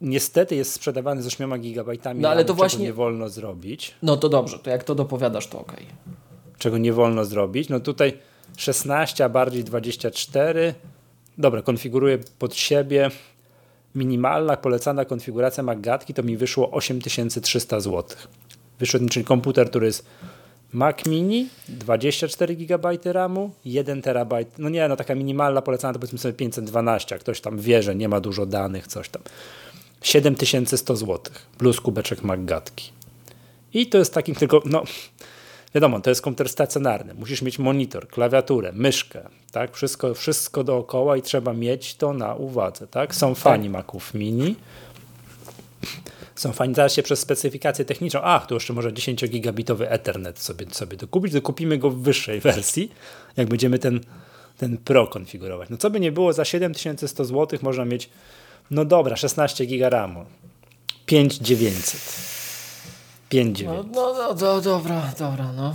Niestety 0.00 0.56
jest 0.56 0.72
sprzedawany 0.72 1.22
z 1.22 1.26
8 1.26 1.60
gigabajtami, 1.60 2.20
no, 2.20 2.28
ale 2.28 2.44
to 2.44 2.54
właśnie 2.54 2.84
nie 2.84 2.92
wolno 2.92 3.28
zrobić. 3.28 3.94
No 4.02 4.16
to 4.16 4.28
dobrze, 4.28 4.58
to 4.58 4.70
jak 4.70 4.84
to 4.84 4.94
dopowiadasz, 4.94 5.46
to 5.46 5.60
ok. 5.60 5.72
Czego 6.58 6.78
nie 6.78 6.92
wolno 6.92 7.24
zrobić? 7.24 7.68
No 7.68 7.80
tutaj 7.80 8.18
16, 8.56 9.24
a 9.24 9.28
bardziej 9.28 9.64
24. 9.64 10.74
Dobra, 11.38 11.62
konfiguruję 11.62 12.18
pod 12.38 12.54
siebie. 12.54 13.10
Minimalna 13.94 14.56
polecana 14.56 15.04
konfiguracja 15.04 15.62
Magatki 15.62 16.14
to 16.14 16.22
mi 16.22 16.36
wyszło 16.36 16.70
8300 16.70 17.80
zł. 17.80 18.16
Wyszedł, 18.78 19.08
czyli 19.08 19.24
komputer, 19.24 19.70
który 19.70 19.86
jest 19.86 20.06
Mac 20.72 21.06
Mini, 21.06 21.48
24 21.68 22.56
GB 22.56 22.98
RAMu, 23.04 23.50
1 23.64 24.02
TB. 24.02 24.32
No 24.58 24.68
nie, 24.68 24.88
no 24.88 24.96
taka 24.96 25.14
minimalna 25.14 25.62
polecana 25.62 25.92
to 25.92 25.98
powiedzmy 25.98 26.18
sobie 26.18 26.34
512, 26.34 27.14
jak 27.14 27.20
ktoś 27.20 27.40
tam 27.40 27.58
wie, 27.58 27.82
że 27.82 27.94
nie 27.94 28.08
ma 28.08 28.20
dużo 28.20 28.46
danych, 28.46 28.86
coś 28.86 29.08
tam. 29.08 29.22
7100 30.02 30.96
zł 30.96 31.34
plus 31.58 31.80
kubeczek 31.80 32.22
Maggatki. 32.22 32.90
I 33.74 33.86
to 33.86 33.98
jest 33.98 34.14
takim 34.14 34.34
tylko, 34.34 34.62
no 34.64 34.84
wiadomo, 35.74 36.00
to 36.00 36.10
jest 36.10 36.22
komputer 36.22 36.48
stacjonarny. 36.48 37.14
Musisz 37.14 37.42
mieć 37.42 37.58
monitor, 37.58 38.08
klawiaturę, 38.08 38.72
myszkę, 38.72 39.28
tak? 39.52 39.76
Wszystko, 39.76 40.14
wszystko 40.14 40.64
dookoła 40.64 41.16
i 41.16 41.22
trzeba 41.22 41.52
mieć 41.52 41.94
to 41.94 42.12
na 42.12 42.34
uwadze, 42.34 42.86
tak? 42.86 43.14
Są 43.14 43.34
tak. 43.34 43.42
fani 43.42 43.70
Maców 43.70 44.14
Mini. 44.14 44.54
Są 46.34 46.52
fani, 46.52 46.74
zaraz 46.74 46.94
się 46.94 47.02
przez 47.02 47.20
specyfikację 47.20 47.84
techniczną, 47.84 48.20
ach, 48.22 48.46
tu 48.46 48.54
jeszcze 48.54 48.72
może 48.72 48.92
10-gigabitowy 48.92 49.86
Ethernet 49.88 50.38
sobie, 50.38 50.66
sobie 50.70 50.96
dokupić, 50.96 51.32
dokupimy 51.32 51.78
go 51.78 51.90
w 51.90 52.02
wyższej 52.02 52.40
wersji, 52.40 52.92
jak 53.36 53.48
będziemy 53.48 53.78
ten, 53.78 54.00
ten 54.58 54.76
Pro 54.76 55.06
konfigurować. 55.06 55.68
No 55.70 55.76
co 55.76 55.90
by 55.90 56.00
nie 56.00 56.12
było, 56.12 56.32
za 56.32 56.44
7100 56.44 57.24
zł 57.24 57.58
można 57.62 57.84
mieć 57.84 58.10
no 58.70 58.84
dobra, 58.84 59.16
16 59.16 59.66
giga 59.66 59.90
RAMu. 59.90 60.24
5900. 61.06 62.00
5900. 63.28 63.94
No, 63.94 64.12
no, 64.12 64.34
no 64.40 64.60
dobra, 64.60 65.12
dobra, 65.18 65.52
no. 65.52 65.74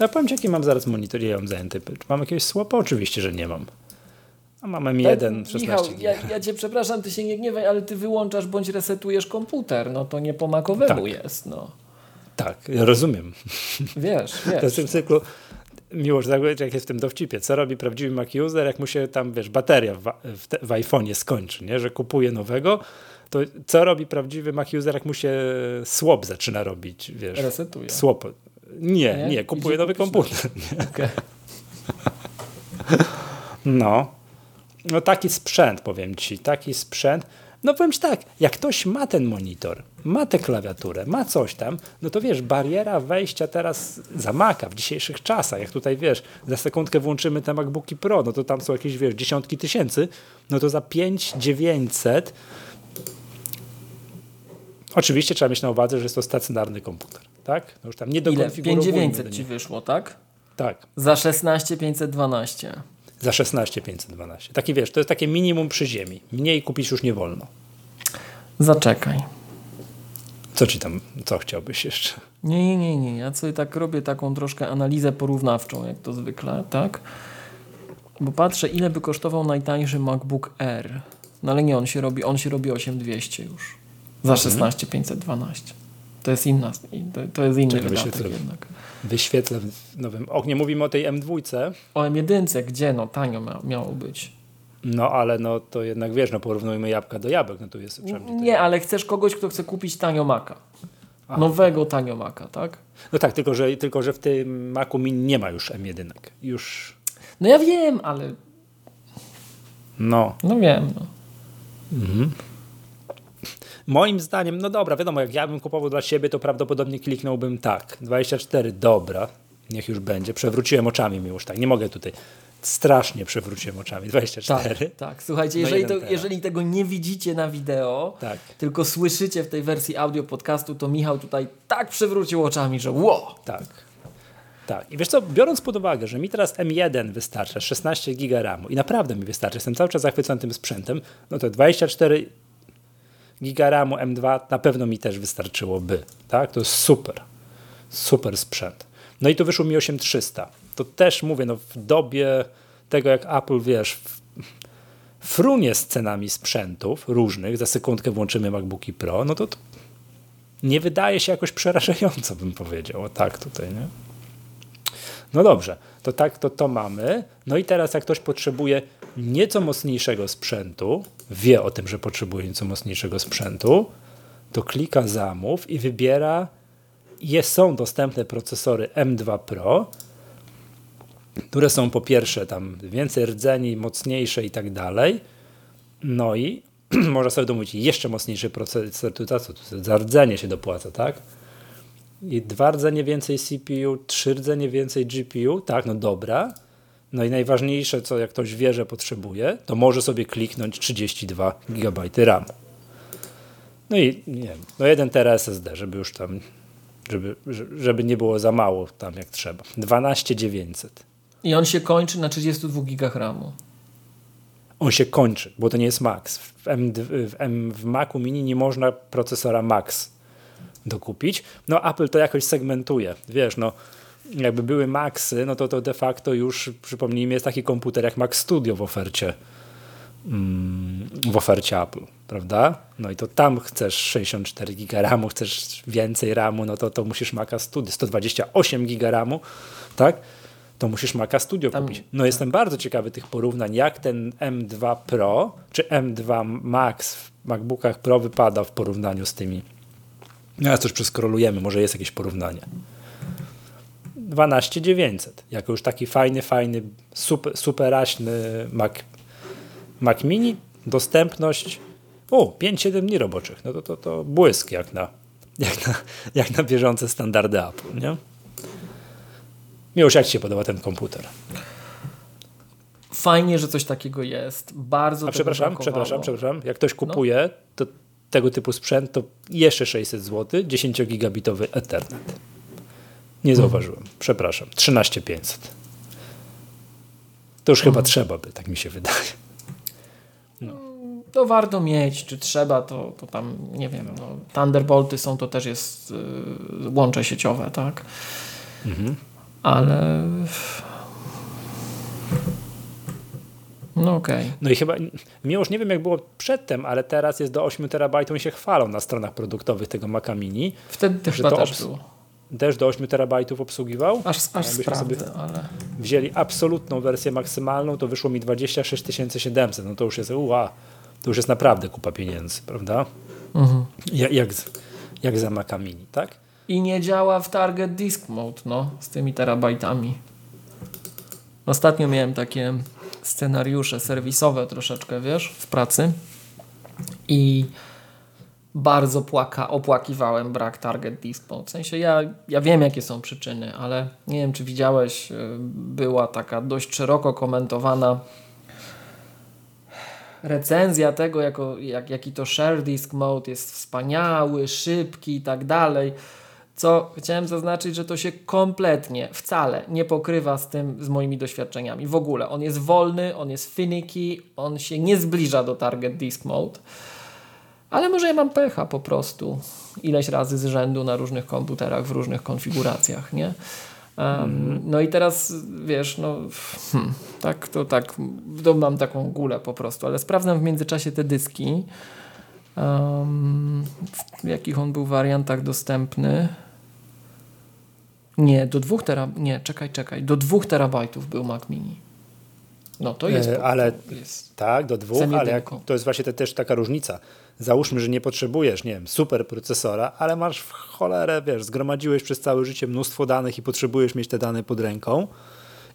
Ja 0.00 0.08
powiem 0.08 0.28
ci, 0.28 0.34
jaki 0.34 0.48
mam 0.48 0.64
zaraz 0.64 0.86
monitor, 0.86 1.22
ja 1.22 1.36
mam 1.36 1.48
zajęty. 1.48 1.80
Czy 1.80 2.06
mam 2.08 2.20
jakiegoś 2.20 2.42
słapa? 2.42 2.78
Oczywiście, 2.78 3.22
że 3.22 3.32
nie 3.32 3.48
mam. 3.48 3.66
A 4.60 4.66
mam 4.66 4.84
M1, 4.84 5.44
16 5.46 5.58
Michał, 5.58 5.84
ja, 5.98 6.12
ja 6.30 6.40
cię 6.40 6.54
przepraszam, 6.54 7.02
ty 7.02 7.10
się 7.10 7.24
nie 7.24 7.38
gniewaj, 7.38 7.66
ale 7.66 7.82
ty 7.82 7.96
wyłączasz 7.96 8.46
bądź 8.46 8.68
resetujesz 8.68 9.26
komputer. 9.26 9.90
No 9.90 10.04
to 10.04 10.18
nie 10.18 10.34
po 10.34 10.46
makowemu 10.46 11.02
tak. 11.02 11.12
jest, 11.24 11.46
no. 11.46 11.70
Tak, 12.36 12.56
ja 12.68 12.84
rozumiem. 12.84 13.32
Wiesz, 13.96 14.32
wiesz. 14.52 14.60
To 14.60 14.70
w 14.70 14.74
tym 14.74 14.86
cyklu 14.86 15.20
miłość, 15.96 16.28
jak 16.60 16.74
jest 16.74 16.86
w 16.86 16.88
tym 16.88 16.98
dowcipie, 16.98 17.40
co 17.40 17.56
robi 17.56 17.76
prawdziwy 17.76 18.14
Mac 18.14 18.34
user, 18.34 18.66
jak 18.66 18.78
mu 18.78 18.86
się 18.86 19.08
tam, 19.08 19.32
wiesz, 19.32 19.48
bateria 19.48 19.94
w, 19.94 20.02
w, 20.24 20.48
w 20.62 20.68
iPhone'ie 20.68 21.14
skończy, 21.14 21.64
nie? 21.64 21.78
że 21.78 21.90
kupuje 21.90 22.32
nowego, 22.32 22.80
to 23.30 23.38
co 23.66 23.84
robi 23.84 24.06
prawdziwy 24.06 24.52
Mac 24.52 24.74
user, 24.74 24.94
jak 24.94 25.04
mu 25.04 25.14
się 25.14 25.32
swap 25.84 26.26
zaczyna 26.26 26.64
robić, 26.64 27.12
wiesz? 27.14 27.38
Resetuje. 27.38 27.90
Swap. 27.90 28.24
Nie, 28.80 29.16
nie, 29.16 29.26
nie 29.28 29.44
kupuje 29.44 29.78
nowy 29.78 29.94
komputer. 29.94 30.50
Okay. 30.90 31.08
no. 33.64 34.16
No 34.90 35.00
taki 35.00 35.28
sprzęt, 35.28 35.80
powiem 35.80 36.14
ci, 36.14 36.38
taki 36.38 36.74
sprzęt. 36.74 37.26
No 37.64 37.74
powiem 37.74 37.92
Ci 37.92 38.00
tak, 38.00 38.20
jak 38.40 38.52
ktoś 38.52 38.86
ma 38.86 39.06
ten 39.06 39.24
monitor, 39.24 39.82
ma 40.04 40.26
tę 40.26 40.38
klawiaturę, 40.38 41.06
ma 41.06 41.24
coś 41.24 41.54
tam, 41.54 41.76
no 42.02 42.10
to 42.10 42.20
wiesz, 42.20 42.42
bariera 42.42 43.00
wejścia 43.00 43.46
teraz 43.46 44.00
zamaka 44.16 44.68
w 44.68 44.74
dzisiejszych 44.74 45.22
czasach, 45.22 45.60
jak 45.60 45.70
tutaj 45.70 45.96
wiesz, 45.96 46.22
za 46.48 46.56
sekundkę 46.56 47.00
włączymy 47.00 47.42
te 47.42 47.54
MacBooki 47.54 47.96
Pro, 47.96 48.22
no 48.22 48.32
to 48.32 48.44
tam 48.44 48.60
są 48.60 48.72
jakieś, 48.72 48.98
wiesz, 48.98 49.14
dziesiątki 49.14 49.58
tysięcy, 49.58 50.08
no 50.50 50.60
to 50.60 50.70
za 50.70 50.80
5900 50.80 52.32
Oczywiście 54.94 55.34
trzeba 55.34 55.48
mieć 55.48 55.62
na 55.62 55.70
uwadze, 55.70 55.98
że 55.98 56.02
jest 56.02 56.14
to 56.14 56.22
stacjonarny 56.22 56.80
komputer, 56.80 57.20
tak? 57.44 57.66
No 57.84 57.88
już 57.88 57.96
tam 57.96 58.10
nie 58.10 58.20
Ile? 58.20 58.32
dokonfigurowujmy 58.32 58.92
5900 58.92 59.26
do 59.26 59.32
ci 59.32 59.44
wyszło, 59.44 59.80
tak? 59.80 60.16
Tak, 60.56 60.86
Za 60.96 61.16
16512. 61.16 62.82
za 63.26 63.32
16512. 63.32 64.52
Taki 64.52 64.74
wiesz, 64.74 64.90
to 64.90 65.00
jest 65.00 65.08
takie 65.08 65.26
minimum 65.26 65.68
przy 65.68 65.86
ziemi. 65.86 66.20
Mniej 66.32 66.62
kupić 66.62 66.90
już 66.90 67.02
nie 67.02 67.14
wolno. 67.14 67.46
Zaczekaj. 68.58 69.18
Co 70.54 70.66
ci 70.66 70.78
tam, 70.78 71.00
co 71.24 71.38
chciałbyś 71.38 71.84
jeszcze? 71.84 72.20
Nie, 72.44 72.66
nie, 72.66 72.76
nie, 72.76 72.96
nie. 72.96 73.16
Ja 73.16 73.34
sobie 73.34 73.52
tak 73.52 73.76
robię 73.76 74.02
taką 74.02 74.34
troszkę 74.34 74.68
analizę 74.68 75.12
porównawczą, 75.12 75.86
jak 75.86 75.98
to 75.98 76.12
zwykle, 76.12 76.64
tak? 76.70 77.00
Bo 78.20 78.32
patrzę, 78.32 78.68
ile 78.68 78.90
by 78.90 79.00
kosztował 79.00 79.44
najtańszy 79.44 79.98
MacBook 79.98 80.50
Air. 80.58 81.00
No 81.42 81.52
ale 81.52 81.62
nie, 81.62 81.78
on 81.78 81.86
się 81.86 82.00
robi, 82.00 82.24
on 82.24 82.38
się 82.38 82.50
robi 82.50 82.70
8200 82.70 83.44
już. 83.44 83.76
Za 84.24 84.36
16512. 84.36 85.74
To 86.22 86.30
jest 86.30 86.46
inna, 86.46 86.72
to, 87.12 87.20
to 87.32 87.44
jest 87.44 87.58
inny 87.58 87.70
Czekaj, 87.70 87.88
wydatek 87.88 88.32
jednak. 88.32 88.66
Wyświetlę 89.04 89.58
w 89.60 89.96
nowym 89.98 90.28
oknie. 90.28 90.56
Mówimy 90.56 90.84
o 90.84 90.88
tej 90.88 91.04
M2, 91.06 91.72
O 91.94 92.00
M1, 92.02 92.62
gdzie? 92.64 92.92
No 92.92 93.06
tanio 93.06 93.40
mia, 93.40 93.60
miało 93.64 93.92
być. 93.92 94.32
no 94.84 95.10
ale 95.10 95.38
no 95.38 95.60
to 95.60 95.82
jednak 95.82 96.12
wiesz, 96.14 96.32
no 96.32 96.40
porównujmy 96.40 96.88
jabłka 96.88 97.18
do 97.18 97.28
jabłek, 97.28 97.60
no 97.60 97.68
tu 97.68 97.80
jest 97.80 98.02
przynajmniej 98.04 98.36
Nie, 98.36 98.60
ale 98.60 98.80
chcesz 98.80 99.04
kogoś, 99.04 99.36
kto 99.36 99.48
chce 99.48 99.64
kupić 99.64 99.96
tanio 99.96 100.24
Maca. 100.24 100.54
Nowego 101.38 101.86
tanio 101.86 102.16
Maca, 102.16 102.48
tak? 102.48 102.78
No 103.12 103.18
tak, 103.18 103.32
tylko 103.32 103.54
że, 103.54 103.76
tylko 103.76 104.02
że 104.02 104.12
w 104.12 104.18
tym 104.18 104.70
Macu 104.72 104.98
Mini 104.98 105.22
nie 105.22 105.38
ma 105.38 105.50
już 105.50 105.70
M1. 105.70 106.10
Już, 106.42 106.96
No 107.40 107.48
ja 107.48 107.58
wiem, 107.58 108.00
ale 108.02 108.32
no. 109.98 110.36
no 110.42 110.56
wiem, 110.60 110.90
no. 110.96 111.06
Moim 113.86 114.20
zdaniem, 114.20 114.58
no 114.58 114.70
dobra, 114.70 114.96
wiadomo, 114.96 115.20
jak 115.20 115.34
ja 115.34 115.46
bym 115.48 115.60
kupował 115.60 115.90
dla 115.90 116.02
siebie, 116.02 116.28
to 116.28 116.38
prawdopodobnie 116.38 117.00
kliknąłbym 117.00 117.58
tak. 117.58 117.96
24, 118.00 118.72
dobra, 118.72 119.28
niech 119.70 119.88
już 119.88 119.98
będzie. 119.98 120.34
Przewróciłem 120.34 120.86
oczami 120.86 121.20
mi 121.20 121.28
już 121.28 121.44
tak. 121.44 121.58
Nie 121.58 121.66
mogę 121.66 121.88
tutaj. 121.88 122.12
Strasznie 122.62 123.24
przewróciłem 123.24 123.78
oczami. 123.78 124.08
24. 124.08 124.74
Tak, 124.74 124.96
tak. 124.96 125.22
Słuchajcie, 125.22 125.58
No 125.58 125.60
jeżeli, 125.60 125.82
jeden 125.82 126.00
to, 126.00 126.06
jeżeli 126.10 126.40
tego 126.40 126.62
nie 126.62 126.84
widzicie 126.84 127.34
na 127.34 127.48
wideo, 127.50 128.16
Tak. 128.20 128.38
tylko 128.58 128.84
słyszycie 128.84 129.42
w 129.44 129.48
tej 129.48 129.62
wersji 129.62 129.96
audio 129.96 130.22
podcastu, 130.22 130.74
to 130.74 130.88
Michał 130.88 131.18
tutaj 131.18 131.46
tak 131.68 131.88
przewrócił 131.88 132.44
oczami, 132.44 132.80
że 132.80 132.90
ło! 132.90 133.34
Tak. 133.44 133.62
Tak. 134.66 134.92
I 134.92 134.96
wiesz 134.96 135.08
co, 135.08 135.22
biorąc 135.22 135.60
pod 135.60 135.76
uwagę, 135.76 136.06
że 136.06 136.18
mi 136.18 136.28
teraz 136.28 136.54
M1 136.58 137.12
wystarcza 137.12 137.60
16 137.60 138.14
giga 138.14 138.42
RAMu 138.42 138.68
i 138.68 138.74
naprawdę 138.74 139.16
mi 139.16 139.24
wystarczy, 139.24 139.56
jestem 139.56 139.74
cały 139.74 139.88
czas 139.88 140.02
zachwycony 140.02 140.40
tym 140.40 140.54
sprzętem, 140.54 141.00
no 141.30 141.38
to 141.38 141.50
24 141.50 142.26
giga 143.42 143.70
RAMu 143.70 143.96
M2 143.96 144.40
na 144.50 144.58
pewno 144.58 144.86
mi 144.86 144.98
też 144.98 145.18
wystarczyłoby. 145.18 146.04
Tak? 146.28 146.52
To 146.52 146.60
jest 146.60 146.72
super. 146.72 147.20
Super 147.90 148.36
sprzęt. 148.36 148.86
No 149.20 149.28
i 149.28 149.36
tu 149.36 149.44
wyszło 149.44 149.64
mi 149.64 149.76
8300. 149.76 150.48
To 150.76 150.84
też 150.84 151.22
mówię, 151.22 151.46
no 151.46 151.56
w 151.56 151.76
dobie 151.76 152.44
tego 152.88 153.08
jak 153.08 153.26
Apple, 153.26 153.60
wiesz, 153.60 154.00
frunie 155.20 155.74
z 155.74 155.86
cenami 155.86 156.30
sprzętów 156.30 157.08
różnych, 157.08 157.56
za 157.56 157.66
sekundkę 157.66 158.10
włączymy 158.10 158.50
MacBooki 158.50 158.92
Pro, 158.92 159.24
no 159.24 159.34
to, 159.34 159.46
to 159.46 159.56
nie 160.62 160.80
wydaje 160.80 161.20
się 161.20 161.32
jakoś 161.32 161.52
przerażająco, 161.52 162.36
bym 162.36 162.52
powiedział. 162.52 163.02
O 163.02 163.08
tak 163.08 163.38
tutaj, 163.38 163.68
nie? 163.68 163.86
No 165.34 165.42
dobrze, 165.42 165.76
to 166.02 166.12
tak, 166.12 166.38
to 166.38 166.50
to 166.50 166.68
mamy. 166.68 167.24
No 167.46 167.56
i 167.56 167.64
teraz 167.64 167.94
jak 167.94 168.02
ktoś 168.02 168.20
potrzebuje 168.20 168.82
nieco 169.16 169.60
mocniejszego 169.60 170.28
sprzętu, 170.28 171.04
wie 171.30 171.62
o 171.62 171.70
tym, 171.70 171.88
że 171.88 171.98
potrzebuje 171.98 172.46
nieco 172.46 172.64
mocniejszego 172.64 173.18
sprzętu, 173.18 173.86
to 174.52 174.62
klika 174.62 175.02
zamów 175.08 175.70
i 175.70 175.78
wybiera, 175.78 176.48
jest, 177.20 177.52
są 177.52 177.76
dostępne 177.76 178.24
procesory 178.24 178.88
M2 178.96 179.38
Pro, 179.38 179.90
które 181.50 181.70
są 181.70 181.90
po 181.90 182.00
pierwsze 182.00 182.46
tam 182.46 182.78
więcej 182.82 183.26
rdzeni, 183.26 183.76
mocniejsze 183.76 184.44
i 184.44 184.50
tak 184.50 184.72
dalej. 184.72 185.20
No 186.02 186.34
i 186.34 186.62
można 187.16 187.30
sobie 187.30 187.46
domówić 187.46 187.74
jeszcze 187.74 188.08
mocniejszy 188.08 188.50
procesor, 188.50 189.12
to 189.12 189.26
za 189.26 189.38
za 189.82 189.98
rdzenie 189.98 190.38
się 190.38 190.48
dopłaca, 190.48 190.90
tak? 190.90 191.22
I 192.22 192.42
dwa 192.42 192.70
rdzenie 192.70 193.04
więcej 193.04 193.38
CPU, 193.38 193.96
trzy 194.06 194.34
rdzenie 194.34 194.68
więcej 194.68 195.06
GPU, 195.06 195.60
tak, 195.60 195.86
no 195.86 195.94
dobra. 195.94 196.54
No 197.12 197.24
i 197.24 197.30
najważniejsze, 197.30 198.02
co 198.02 198.18
jak 198.18 198.30
ktoś 198.30 198.54
wie, 198.54 198.74
że 198.74 198.86
potrzebuje, 198.86 199.58
to 199.66 199.74
może 199.74 200.02
sobie 200.02 200.24
kliknąć 200.24 200.78
32 200.78 201.60
GB 201.68 202.02
RAM. 202.16 202.44
No 203.90 203.96
i 203.96 204.22
nie 204.26 204.42
wiem, 204.42 204.58
no 204.78 204.86
jeden 204.86 205.10
tera 205.10 205.32
SSD, 205.32 205.76
żeby 205.76 205.98
już 205.98 206.12
tam, 206.12 206.40
żeby, 207.10 207.36
żeby 207.76 208.04
nie 208.04 208.16
było 208.16 208.38
za 208.38 208.52
mało 208.52 208.86
tam 208.98 209.14
jak 209.14 209.26
trzeba. 209.30 209.64
12900. 209.76 211.02
I 211.44 211.54
on 211.54 211.64
się 211.64 211.80
kończy 211.80 212.20
na 212.20 212.28
32 212.28 212.82
gigach 212.82 213.16
RAMu. 213.16 213.52
On 214.78 214.92
się 214.92 215.06
kończy, 215.06 215.52
bo 215.58 215.70
to 215.70 215.76
nie 215.76 215.84
jest 215.84 216.00
Max. 216.00 216.38
W, 216.38 216.68
M, 216.68 216.92
w, 216.94 217.34
M, 217.38 217.72
w 217.72 217.84
Macu 217.84 218.18
Mini 218.18 218.42
nie 218.42 218.56
można 218.56 218.92
procesora 218.92 219.62
Max 219.62 220.12
dokupić. 220.86 221.42
No 221.68 221.90
Apple 221.90 222.08
to 222.08 222.18
jakoś 222.18 222.44
segmentuje. 222.44 223.14
Wiesz, 223.28 223.56
no 223.56 223.72
jakby 224.34 224.62
były 224.62 224.86
Maxy, 224.86 225.46
no 225.46 225.56
to 225.56 225.68
to 225.68 225.80
de 225.80 225.94
facto 225.94 226.34
już, 226.34 226.70
przypomnijmy, 226.82 227.34
jest 227.34 227.44
taki 227.44 227.62
komputer 227.62 228.04
jak 228.04 228.16
Mac 228.16 228.34
Studio 228.34 228.76
w 228.76 228.82
ofercie 228.82 229.34
mm, 230.26 231.08
w 231.32 231.36
ofercie 231.36 231.82
Apple, 231.82 232.00
prawda? 232.28 232.78
No 232.98 233.10
i 233.10 233.16
to 233.16 233.26
tam 233.26 233.60
chcesz 233.60 233.94
64 233.94 234.74
giga 234.74 235.02
RAMu, 235.02 235.28
chcesz 235.28 235.82
więcej 235.86 236.34
RAMu, 236.34 236.64
no 236.64 236.76
to, 236.76 236.90
to 236.90 237.04
musisz 237.04 237.32
Maca 237.32 237.58
Studio, 237.58 237.92
128 237.92 238.86
giga 238.86 239.10
RAMu, 239.10 239.40
tak? 239.96 240.16
To 240.78 240.88
musisz 240.88 241.14
Maca 241.14 241.38
Studio 241.38 241.70
Tam- 241.70 241.82
kupić. 241.82 242.04
No 242.12 242.26
jestem 242.26 242.50
bardzo 242.50 242.76
ciekawy 242.76 243.10
tych 243.10 243.26
porównań, 243.26 243.74
jak 243.74 243.98
ten 243.98 244.30
M2 244.30 244.96
Pro 245.06 245.52
czy 245.72 245.82
M2 245.82 246.44
Max 246.62 247.14
w 247.14 247.30
MacBookach 247.44 247.98
Pro 247.98 248.20
wypada 248.20 248.64
w 248.64 248.70
porównaniu 248.70 249.26
z 249.26 249.34
tymi. 249.34 249.62
Teraz 250.62 250.80
coś 250.80 250.92
przeskrolujemy, 250.92 251.60
może 251.60 251.80
jest 251.80 251.94
jakieś 251.94 252.10
porównanie. 252.10 252.60
12900, 254.26 255.44
jako 255.50 255.72
już 255.72 255.82
taki 255.82 256.06
fajny, 256.06 256.42
fajny, 256.42 256.82
super, 257.14 257.56
superaśny 257.56 258.32
Mac, 258.72 258.92
Mac 260.00 260.24
Mini, 260.24 260.56
dostępność 260.86 261.80
o, 262.30 262.56
5-7 262.58 263.00
dni 263.00 263.18
roboczych, 263.18 263.64
no 263.64 263.72
to, 263.72 263.82
to, 263.82 263.96
to 263.96 264.24
błysk 264.24 264.70
jak 264.72 264.92
na, 264.92 265.08
jak, 265.58 265.86
na, 265.86 265.94
jak 266.34 266.56
na 266.56 266.62
bieżące 266.62 267.08
standardy 267.08 267.62
Apple, 267.62 268.00
nie? 268.00 268.16
Miłosz, 269.96 270.14
jak 270.14 270.26
Ci 270.26 270.32
się 270.32 270.40
podoba 270.40 270.64
ten 270.64 270.78
komputer? 270.78 271.22
Fajnie, 273.12 273.58
że 273.58 273.68
coś 273.68 273.84
takiego 273.84 274.22
jest. 274.22 274.72
Bardzo 274.74 275.28
A 275.28 275.30
przepraszam, 275.30 275.74
brakowało. 275.74 276.04
przepraszam, 276.04 276.20
przepraszam, 276.20 276.60
jak 276.64 276.76
ktoś 276.76 276.94
kupuje 276.94 277.50
to 277.76 277.86
tego 278.30 278.50
typu 278.50 278.72
sprzęt, 278.72 279.12
to 279.12 279.22
jeszcze 279.50 279.86
600 279.86 280.22
zł, 280.22 280.62
10-gigabitowy 280.62 281.66
Ethernet. 281.72 282.38
Nie 283.46 283.56
zauważyłem, 283.56 284.04
przepraszam, 284.18 284.68
13500. 284.76 285.70
To 287.64 287.72
już 287.72 287.82
chyba 287.82 288.02
trzeba 288.02 288.38
by, 288.38 288.52
tak 288.52 288.68
mi 288.68 288.76
się 288.76 288.90
wydaje. 288.90 289.16
To 291.32 291.46
warto 291.46 291.80
mieć, 291.80 292.24
czy 292.24 292.38
trzeba, 292.38 292.82
to, 292.82 293.12
to 293.18 293.26
tam, 293.26 293.56
nie 293.72 293.88
wiem, 293.88 294.06
no, 294.18 294.28
Thunderbolty 294.52 295.18
są, 295.18 295.36
to 295.36 295.48
też 295.48 295.66
jest 295.66 296.10
y, 296.10 296.14
łącze 296.94 297.24
sieciowe, 297.24 297.70
tak? 297.70 298.04
Mhm. 298.86 299.16
Ale... 299.62 300.24
No 303.96 304.16
okej. 304.16 304.52
No 304.62 304.70
i 304.70 304.76
chyba, 304.76 304.94
Miłosz, 305.44 305.70
nie 305.70 305.78
wiem 305.78 305.90
jak 305.90 306.02
było 306.02 306.18
przedtem, 306.38 306.86
ale 306.86 307.04
teraz 307.04 307.40
jest 307.40 307.52
do 307.52 307.64
8 307.64 307.88
terabajtów 307.88 308.36
i 308.36 308.40
się 308.40 308.50
chwalą 308.50 308.88
na 308.88 309.00
stronach 309.00 309.34
produktowych 309.34 309.88
tego 309.88 310.08
Maca 310.08 310.34
Mini. 310.34 310.72
Wtedy 310.88 311.18
też 311.18 311.36
chyba 311.36 311.50
to 311.50 311.56
też 311.56 311.82
było. 311.82 312.15
Też 312.58 312.76
do 312.76 312.86
8 312.86 313.06
terabajtów 313.06 313.60
obsługiwał. 313.60 314.22
Aż, 314.24 314.38
aż 314.52 314.66
sprawdzę, 314.66 315.32
ale... 315.34 315.68
wzięli 315.98 316.30
absolutną 316.34 317.00
wersję 317.00 317.32
maksymalną, 317.32 317.98
to 317.98 318.08
wyszło 318.08 318.30
mi 318.30 318.40
26 318.40 319.04
700. 319.36 319.84
No 319.84 319.94
to 319.94 320.04
już 320.04 320.18
jest, 320.18 320.30
uła, 320.30 320.72
to 321.22 321.30
już 321.30 321.36
jest 321.36 321.48
naprawdę 321.48 321.88
kupa 321.88 322.12
pieniędzy, 322.12 322.62
prawda? 322.62 323.06
Mhm. 323.54 323.84
Jak, 324.12 324.48
jak 325.22 325.38
za 325.38 325.50
Maca 325.50 325.78
Mini, 325.78 326.06
tak? 326.12 326.34
I 326.68 326.80
nie 326.80 327.00
działa 327.00 327.40
w 327.40 327.50
Target 327.50 327.94
Disk 327.94 328.28
Mode, 328.28 328.62
no, 328.66 328.90
z 329.00 329.08
tymi 329.08 329.34
terabajtami. 329.34 330.14
Ostatnio 331.66 332.08
miałem 332.08 332.34
takie 332.34 332.74
scenariusze 333.22 334.00
serwisowe 334.00 334.66
troszeczkę, 334.66 335.20
wiesz, 335.20 335.54
w 335.58 335.66
pracy. 335.66 336.12
I 337.28 337.64
bardzo 338.76 339.22
płaka, 339.22 339.68
opłakiwałem 339.68 340.52
brak 340.52 340.78
Target 340.78 341.20
Display. 341.20 341.64
W 341.66 341.70
sensie 341.70 341.98
ja, 341.98 342.20
ja 342.48 342.60
wiem, 342.60 342.82
jakie 342.82 343.02
są 343.02 343.20
przyczyny, 343.20 343.74
ale 343.74 344.08
nie 344.26 344.38
wiem, 344.38 344.52
czy 344.52 344.64
widziałeś, 344.64 345.32
y, 345.32 345.34
była 345.74 346.26
taka 346.26 346.60
dość 346.60 346.94
szeroko 346.94 347.34
komentowana 347.34 348.20
recenzja 350.42 351.12
tego, 351.12 351.40
jako, 351.40 351.78
jak, 351.78 352.10
jaki 352.10 352.32
to 352.32 352.46
share 352.46 352.82
disk 352.82 353.12
mode 353.12 353.50
jest 353.50 353.72
wspaniały, 353.72 354.68
szybki 354.68 355.36
i 355.36 355.40
tak 355.40 355.64
dalej. 355.64 356.12
Co 356.74 357.12
chciałem 357.16 357.48
zaznaczyć, 357.48 357.94
że 357.94 358.04
to 358.04 358.16
się 358.16 358.32
kompletnie, 358.32 359.28
wcale 359.32 359.82
nie 359.88 360.04
pokrywa 360.04 360.58
z 360.58 360.68
tym, 360.68 361.04
z 361.04 361.08
moimi 361.08 361.38
doświadczeniami. 361.38 362.06
W 362.06 362.14
ogóle 362.14 362.48
on 362.48 362.62
jest 362.62 362.78
wolny, 362.78 363.36
on 363.36 363.50
jest 363.50 363.74
finicky, 363.74 364.42
on 364.56 364.78
się 364.78 364.98
nie 364.98 365.16
zbliża 365.16 365.64
do 365.64 365.76
target 365.76 366.16
disk 366.16 366.44
mode. 366.44 366.78
Ale 367.96 368.08
może 368.08 368.26
ja 368.26 368.32
mam 368.34 368.50
pecha 368.50 368.86
po 368.86 369.00
prostu 369.00 369.58
ileś 370.02 370.28
razy 370.28 370.58
z 370.58 370.64
rzędu 370.64 371.04
na 371.04 371.16
różnych 371.16 371.46
komputerach 371.46 372.06
w 372.06 372.10
różnych 372.10 372.42
konfiguracjach, 372.42 373.32
nie? 373.32 373.52
Um, 374.16 374.80
no 374.84 375.00
i 375.00 375.08
teraz 375.08 375.52
wiesz, 375.84 376.18
no 376.18 376.36
hmm, 376.92 377.14
tak, 377.40 377.68
to 377.68 377.84
tak, 377.84 378.14
to 378.64 378.74
mam 378.74 378.98
taką 378.98 379.30
gulę 379.30 379.60
po 379.60 379.74
prostu, 379.74 380.06
ale 380.06 380.18
sprawdzam 380.18 380.58
w 380.58 380.62
międzyczasie 380.62 381.12
te 381.12 381.24
dyski, 381.24 381.84
um, 382.76 383.84
w 384.44 384.48
jakich 384.48 384.78
on 384.78 384.92
był 384.92 385.06
wariantach 385.06 385.62
dostępny. 385.62 386.48
Nie, 388.38 388.66
do 388.66 388.80
dwóch 388.80 389.02
terabajtów, 389.02 389.42
nie, 389.42 389.60
czekaj, 389.60 389.90
czekaj, 389.90 390.22
do 390.22 390.36
dwóch 390.36 390.66
terabajtów 390.66 391.28
był 391.28 391.44
Mac 391.44 391.68
Mini. 391.68 392.00
No 393.00 393.14
to 393.14 393.28
jest. 393.28 393.48
E, 393.48 393.62
ale 393.62 393.92
jest 394.10 394.56
tak, 394.56 394.86
do 394.86 394.98
dwóch, 394.98 395.22
ale 395.38 395.50
jak, 395.50 395.70
to 395.86 395.92
jest 395.92 396.04
właśnie 396.04 396.24
te, 396.24 396.32
też 396.32 396.54
taka 396.54 396.74
różnica. 396.74 397.18
Załóżmy, 397.58 398.00
że 398.00 398.08
nie 398.08 398.20
potrzebujesz, 398.20 398.84
nie 398.84 398.92
wiem, 398.92 399.08
super 399.08 399.46
procesora, 399.46 400.12
ale 400.18 400.36
masz 400.36 400.60
w 400.60 400.70
cholerę, 400.70 401.42
wiesz, 401.46 401.64
zgromadziłeś 401.64 402.22
przez 402.22 402.40
całe 402.40 402.64
życie 402.64 402.86
mnóstwo 402.86 403.26
danych 403.26 403.58
i 403.58 403.62
potrzebujesz 403.62 404.14
mieć 404.14 404.28
te 404.28 404.38
dane 404.38 404.62
pod 404.62 404.80
ręką 404.80 405.26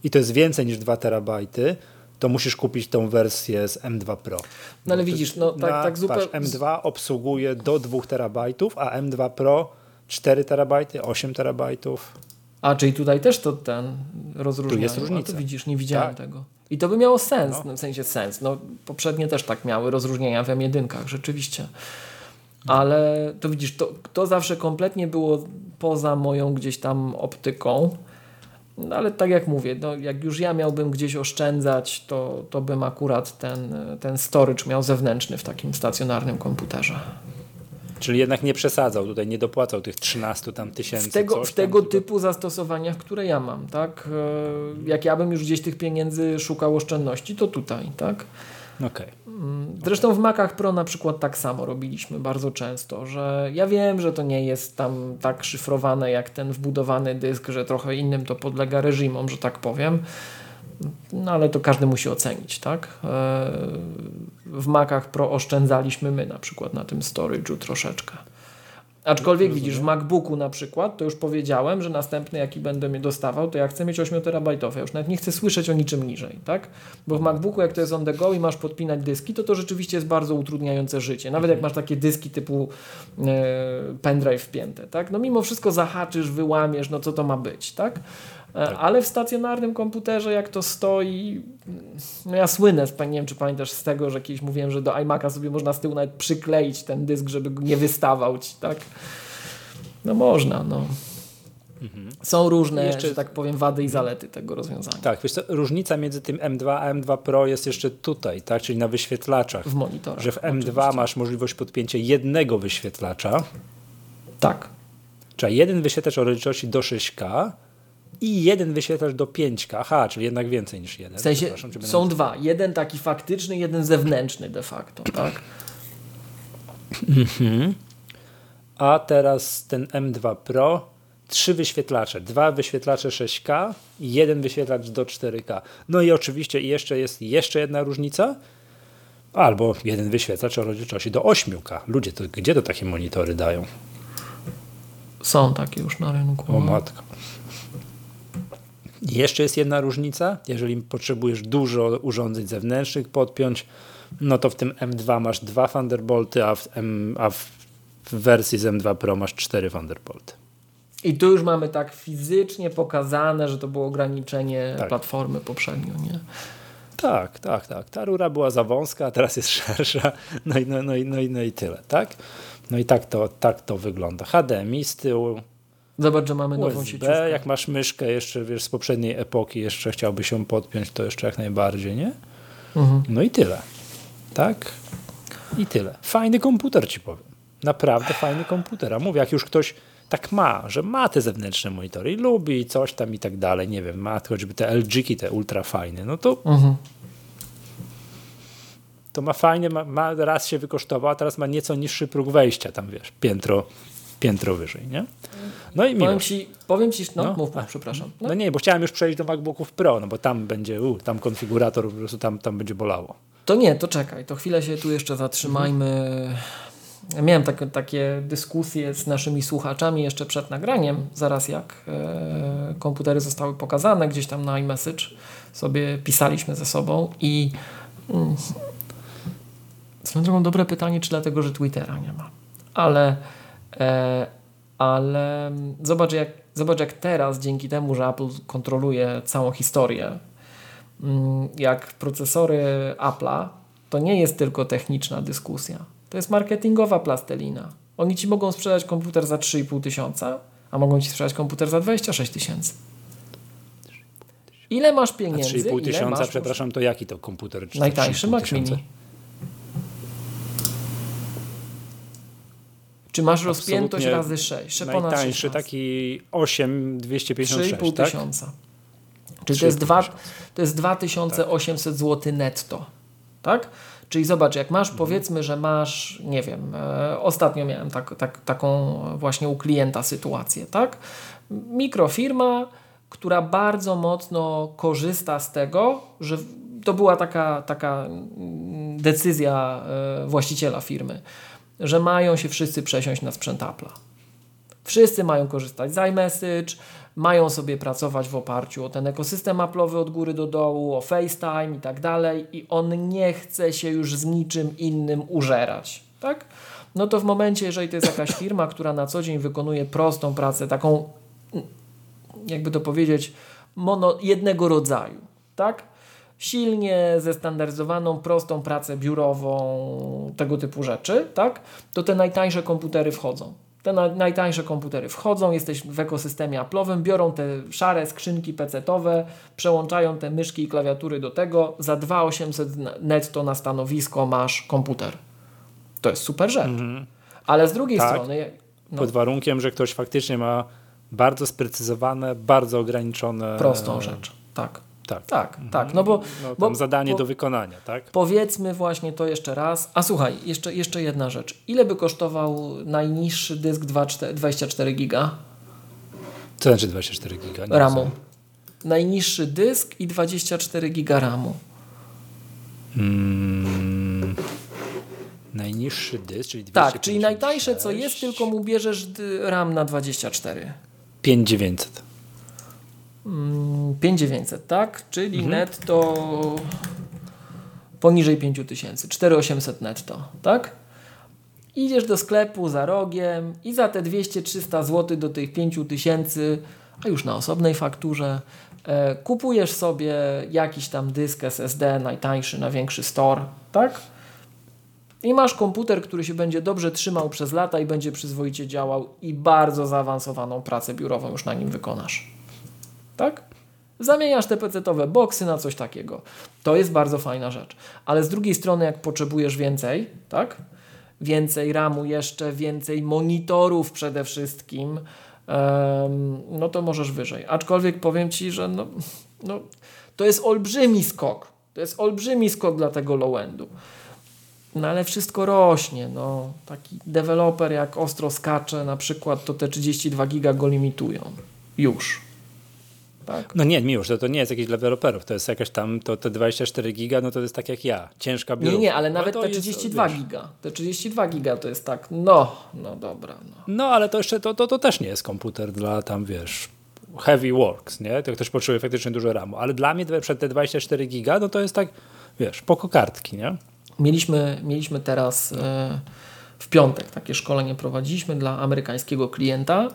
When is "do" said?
7.55-7.79, 94.81-94.91, 116.67-116.79, 119.13-119.25, 134.89-135.05, 141.11-141.21, 209.17-209.23, 300.33-300.47, 331.19-331.31, 347.17-347.25, 382.05-382.17, 385.17-385.29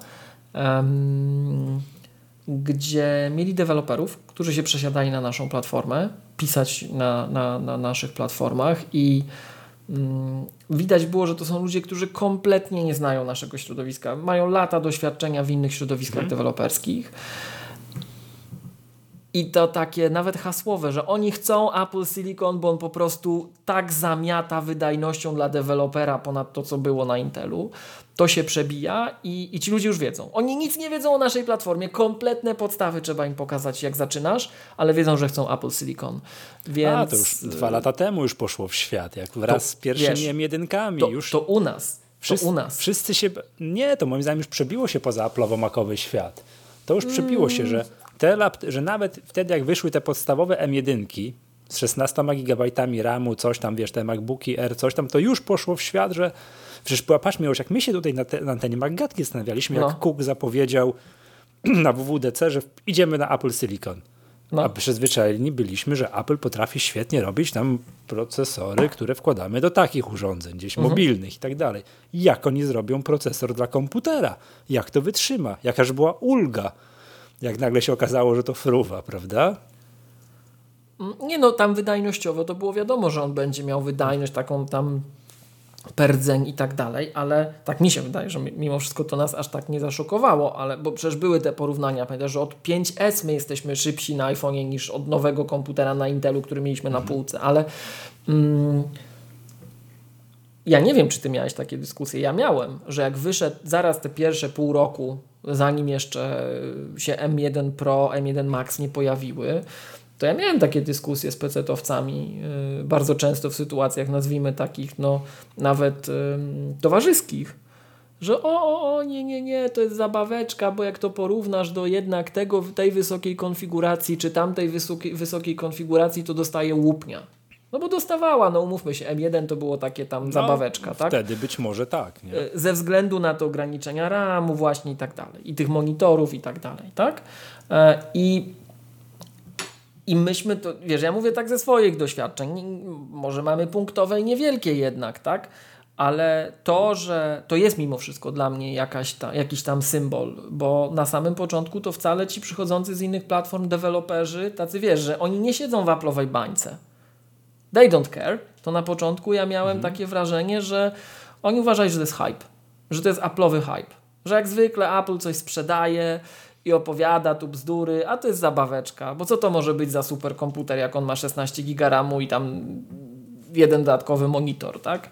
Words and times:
gdzie 2.48 3.30
mieli 3.34 3.54
deweloperów, 3.54 4.18
którzy 4.26 4.54
się 4.54 4.62
przesiadali 4.62 5.10
na 5.10 5.20
naszą 5.20 5.48
platformę, 5.48 6.08
pisać 6.36 6.84
na, 6.92 7.26
na, 7.26 7.58
na 7.58 7.76
naszych 7.76 8.12
platformach 8.12 8.84
i 8.92 9.24
mm, 9.90 10.46
widać 10.70 11.06
było, 11.06 11.26
że 11.26 11.34
to 11.34 11.44
są 11.44 11.62
ludzie, 11.62 11.82
którzy 11.82 12.08
kompletnie 12.08 12.84
nie 12.84 12.94
znają 12.94 13.24
naszego 13.24 13.58
środowiska, 13.58 14.16
mają 14.16 14.50
lata 14.50 14.80
doświadczenia 14.80 15.44
w 15.44 15.50
innych 15.50 15.74
środowiskach 15.74 16.22
mhm. 16.22 16.30
deweloperskich 16.30 17.12
i 19.36 19.50
to 19.50 19.68
takie 19.68 20.10
nawet 20.10 20.36
hasłowe, 20.36 20.92
że 20.92 21.06
oni 21.06 21.32
chcą 21.32 21.72
Apple 21.72 22.04
Silicon, 22.04 22.60
bo 22.60 22.70
on 22.70 22.78
po 22.78 22.90
prostu 22.90 23.52
tak 23.64 23.92
zamiata 23.92 24.60
wydajnością 24.60 25.34
dla 25.34 25.48
dewelopera 25.48 26.18
ponad 26.18 26.52
to, 26.52 26.62
co 26.62 26.78
było 26.78 27.04
na 27.04 27.18
Intelu. 27.18 27.70
To 28.16 28.28
się 28.28 28.44
przebija 28.44 29.16
i, 29.24 29.48
i 29.52 29.60
ci 29.60 29.70
ludzie 29.70 29.88
już 29.88 29.98
wiedzą. 29.98 30.32
Oni 30.32 30.56
nic 30.56 30.76
nie 30.76 30.90
wiedzą 30.90 31.14
o 31.14 31.18
naszej 31.18 31.44
platformie. 31.44 31.88
Kompletne 31.88 32.54
podstawy 32.54 33.00
trzeba 33.00 33.26
im 33.26 33.34
pokazać, 33.34 33.82
jak 33.82 33.96
zaczynasz, 33.96 34.50
ale 34.76 34.94
wiedzą, 34.94 35.16
że 35.16 35.28
chcą 35.28 35.50
Apple 35.50 35.70
Silicon. 35.70 36.20
Więc... 36.66 36.96
A, 36.96 37.06
to 37.06 37.16
już 37.16 37.34
dwa 37.42 37.70
lata 37.70 37.92
temu 37.92 38.22
już 38.22 38.34
poszło 38.34 38.68
w 38.68 38.74
świat, 38.74 39.16
jak 39.16 39.30
wraz 39.30 39.64
to, 39.64 39.70
z 39.70 39.76
pierwszymi 39.76 40.16
M1-kami. 40.16 41.00
To, 41.00 41.08
już... 41.08 41.30
to 41.30 41.40
u 41.40 41.60
nas. 41.60 42.00
Wszyscy, 42.20 42.46
to 42.46 42.50
u 42.50 42.54
nas. 42.54 42.78
Wszyscy 42.78 43.14
się... 43.14 43.30
Nie, 43.60 43.96
to 43.96 44.06
moim 44.06 44.22
zdaniem 44.22 44.38
już 44.38 44.46
przebiło 44.46 44.88
się 44.88 45.00
poza 45.00 45.28
Apple'owo-makowy 45.28 45.94
świat. 45.96 46.42
To 46.86 46.94
już 46.94 47.06
przebiło 47.06 47.48
się, 47.48 47.66
że 47.66 47.84
te 48.18 48.50
że 48.68 48.80
nawet 48.80 49.20
wtedy 49.24 49.54
jak 49.54 49.64
wyszły 49.64 49.90
te 49.90 50.00
podstawowe 50.00 50.56
M1 50.68 51.32
z 51.68 51.78
16 51.78 52.24
GB 52.44 52.64
RAMu, 53.02 53.34
coś 53.34 53.58
tam, 53.58 53.76
wiesz, 53.76 53.92
te 53.92 54.04
MacBooki 54.04 54.60
R, 54.60 54.76
coś 54.76 54.94
tam, 54.94 55.08
to 55.08 55.18
już 55.18 55.40
poszło 55.40 55.76
w 55.76 55.82
świat, 55.82 56.12
że 56.12 56.30
przecież 56.84 57.02
patrzmy 57.02 57.46
już, 57.46 57.58
jak 57.58 57.70
my 57.70 57.80
się 57.80 57.92
tutaj 57.92 58.14
na, 58.14 58.24
te, 58.24 58.40
na 58.40 58.52
antenie 58.52 58.76
Maggatki 58.76 59.24
zastanawialiśmy, 59.24 59.80
no. 59.80 59.88
jak 59.88 59.98
Cook 59.98 60.22
zapowiedział 60.22 60.94
na 61.64 61.92
WWDC, 61.92 62.50
że 62.50 62.60
idziemy 62.86 63.18
na 63.18 63.34
Apple 63.34 63.52
Silicon. 63.52 64.00
No. 64.52 64.64
A 64.64 64.68
przyzwyczajeni 64.68 65.52
byliśmy, 65.52 65.96
że 65.96 66.14
Apple 66.14 66.38
potrafi 66.38 66.80
świetnie 66.80 67.20
robić 67.20 67.52
tam 67.52 67.78
procesory, 68.06 68.88
które 68.88 69.14
wkładamy 69.14 69.60
do 69.60 69.70
takich 69.70 70.12
urządzeń, 70.12 70.56
gdzieś 70.56 70.78
mhm. 70.78 70.90
mobilnych 70.90 71.36
i 71.36 71.38
tak 71.38 71.56
dalej. 71.56 71.82
Jak 72.14 72.46
oni 72.46 72.64
zrobią 72.64 73.02
procesor 73.02 73.54
dla 73.54 73.66
komputera? 73.66 74.36
Jak 74.70 74.90
to 74.90 75.02
wytrzyma? 75.02 75.56
Jakaż 75.64 75.92
była 75.92 76.12
ulga? 76.12 76.72
Jak 77.42 77.58
nagle 77.58 77.82
się 77.82 77.92
okazało, 77.92 78.34
że 78.34 78.42
to 78.42 78.54
fruwa, 78.54 79.02
prawda? 79.02 79.56
Mm, 81.00 81.14
nie 81.22 81.38
no, 81.38 81.52
tam 81.52 81.74
wydajnościowo 81.74 82.44
to 82.44 82.54
było 82.54 82.72
wiadomo, 82.72 83.10
że 83.10 83.22
on 83.22 83.34
będzie 83.34 83.64
miał 83.64 83.82
wydajność 83.82 84.32
taką 84.32 84.66
tam 84.66 85.00
perdzeń 85.94 86.48
i 86.48 86.52
tak 86.52 86.74
dalej, 86.74 87.10
ale 87.14 87.52
tak 87.64 87.80
mi 87.80 87.90
się 87.90 88.02
wydaje, 88.02 88.30
że 88.30 88.38
mimo 88.38 88.78
wszystko 88.78 89.04
to 89.04 89.16
nas 89.16 89.34
aż 89.34 89.48
tak 89.48 89.68
nie 89.68 89.80
zaszokowało, 89.80 90.56
ale 90.56 90.78
bo 90.78 90.92
przecież 90.92 91.16
były 91.16 91.40
te 91.40 91.52
porównania, 91.52 92.06
pamiętasz, 92.06 92.32
że 92.32 92.40
od 92.40 92.62
5S 92.62 93.24
my 93.24 93.32
jesteśmy 93.32 93.76
szybsi 93.76 94.14
na 94.16 94.34
iPhone'ie 94.34 94.64
niż 94.64 94.90
od 94.90 95.08
nowego 95.08 95.44
komputera 95.44 95.94
na 95.94 96.08
Intelu, 96.08 96.42
który 96.42 96.60
mieliśmy 96.60 96.90
na 96.90 96.98
mhm. 96.98 97.14
półce, 97.14 97.40
ale 97.40 97.64
mm, 98.28 98.82
ja 100.66 100.80
nie 100.80 100.94
wiem, 100.94 101.08
czy 101.08 101.20
ty 101.20 101.30
miałeś 101.30 101.54
takie 101.54 101.78
dyskusje. 101.78 102.20
Ja 102.20 102.32
miałem, 102.32 102.78
że 102.88 103.02
jak 103.02 103.18
wyszedł 103.18 103.56
zaraz 103.64 104.00
te 104.00 104.08
pierwsze 104.08 104.48
pół 104.48 104.72
roku, 104.72 105.18
zanim 105.46 105.88
jeszcze 105.88 106.50
się 106.96 107.12
M1 107.12 107.70
Pro, 107.70 108.10
M1 108.14 108.44
Max 108.44 108.78
nie 108.78 108.88
pojawiły, 108.88 109.62
to 110.18 110.26
ja 110.26 110.34
miałem 110.34 110.58
takie 110.58 110.80
dyskusje 110.80 111.32
z 111.32 111.36
pecetowcami 111.36 112.40
yy, 112.78 112.84
bardzo 112.84 113.14
często 113.14 113.50
w 113.50 113.54
sytuacjach, 113.54 114.08
nazwijmy 114.08 114.52
takich, 114.52 114.98
no 114.98 115.20
nawet 115.58 116.08
yy, 116.08 116.14
towarzyskich, 116.80 117.56
że 118.20 118.42
o, 118.42 118.62
o, 118.62 118.96
o, 118.96 119.02
nie, 119.02 119.24
nie, 119.24 119.42
nie, 119.42 119.70
to 119.70 119.80
jest 119.80 119.96
zabaweczka, 119.96 120.72
bo 120.72 120.84
jak 120.84 120.98
to 120.98 121.10
porównasz 121.10 121.70
do 121.70 121.86
jednak 121.86 122.30
tego, 122.30 122.64
tej 122.74 122.92
wysokiej 122.92 123.36
konfiguracji, 123.36 124.18
czy 124.18 124.30
tamtej 124.30 124.68
wysokiej, 124.68 125.14
wysokiej 125.14 125.56
konfiguracji, 125.56 126.24
to 126.24 126.34
dostaje 126.34 126.74
łupnia. 126.74 127.35
No 127.72 127.78
bo 127.78 127.88
dostawała, 127.88 128.50
no 128.50 128.60
umówmy 128.60 128.94
się, 128.94 129.04
M1 129.04 129.46
to 129.46 129.56
było 129.56 129.78
takie 129.78 130.06
tam 130.06 130.26
no, 130.26 130.32
zabaweczka, 130.32 130.94
tak? 130.94 131.08
Wtedy 131.08 131.36
być 131.36 131.58
może 131.58 131.86
tak. 131.86 132.24
Nie? 132.24 132.34
Y, 132.34 132.50
ze 132.54 132.72
względu 132.72 133.20
na 133.20 133.34
te 133.34 133.44
ograniczenia 133.44 134.08
RAM-u 134.08 134.54
właśnie 134.54 134.92
i 134.92 134.96
tak 134.96 135.14
dalej, 135.14 135.50
i 135.50 135.54
tych 135.54 135.68
monitorów 135.68 136.34
i 136.34 136.40
tak 136.40 136.60
dalej, 136.60 136.90
tak? 136.94 137.22
E, 137.70 138.02
I 138.14 138.54
i 140.06 140.16
myśmy 140.16 140.56
to, 140.56 140.72
wiesz, 140.84 141.02
ja 141.02 141.12
mówię 141.12 141.32
tak 141.32 141.48
ze 141.48 141.58
swoich 141.58 141.96
doświadczeń, 141.96 142.82
może 143.10 143.42
mamy 143.42 143.66
punktowe 143.66 144.20
i 144.20 144.24
niewielkie 144.24 144.74
jednak, 144.74 145.18
tak? 145.18 145.48
Ale 145.96 146.52
to, 146.64 146.94
że 146.94 147.42
to 147.48 147.56
jest 147.56 147.78
mimo 147.78 147.98
wszystko 147.98 148.32
dla 148.32 148.50
mnie 148.50 148.74
jakaś 148.74 149.14
ta, 149.14 149.34
jakiś 149.34 149.62
tam 149.62 149.82
symbol, 149.82 150.36
bo 150.50 150.90
na 150.94 151.06
samym 151.06 151.34
początku 151.34 151.80
to 151.80 151.92
wcale 151.92 152.26
ci 152.26 152.40
przychodzący 152.40 152.94
z 152.94 153.02
innych 153.02 153.24
platform 153.24 153.68
deweloperzy, 153.68 154.50
tacy 154.50 154.80
wiesz, 154.80 155.00
że 155.00 155.18
oni 155.18 155.40
nie 155.40 155.54
siedzą 155.54 155.84
w 155.84 155.88
Apple'owej 155.88 156.26
bańce. 156.26 156.76
They 157.76 157.88
don't 157.90 158.08
care. 158.08 158.38
To 158.62 158.72
na 158.72 158.82
początku 158.82 159.32
ja 159.32 159.46
miałem 159.46 159.76
mhm. 159.76 159.92
takie 159.92 160.06
wrażenie, 160.06 160.62
że 160.62 160.92
oni 161.42 161.60
uważają, 161.60 161.90
że 161.90 161.96
to 161.96 162.00
jest 162.00 162.16
hype, 162.16 162.44
że 162.90 163.02
to 163.02 163.08
jest 163.08 163.20
Apple'owy 163.20 163.60
hype, 163.60 163.94
że 164.24 164.34
jak 164.34 164.48
zwykle 164.48 164.98
Apple 164.98 165.18
coś 165.18 165.36
sprzedaje, 165.36 166.20
i 166.66 166.72
opowiada 166.72 167.34
tu 167.34 167.48
bzdury, 167.48 168.06
a 168.06 168.16
to 168.16 168.28
jest 168.28 168.40
zabaweczka, 168.40 169.14
bo 169.14 169.24
co 169.24 169.36
to 169.36 169.50
może 169.50 169.74
być 169.74 169.90
za 169.90 170.02
superkomputer, 170.02 170.78
jak 170.78 170.96
on 170.96 171.04
ma 171.04 171.16
16 171.16 171.62
giga 171.62 171.88
RAMu 171.88 172.20
i 172.20 172.28
tam 172.28 172.64
jeden 173.52 173.84
dodatkowy 173.84 174.28
monitor, 174.28 174.80
tak? 174.80 175.10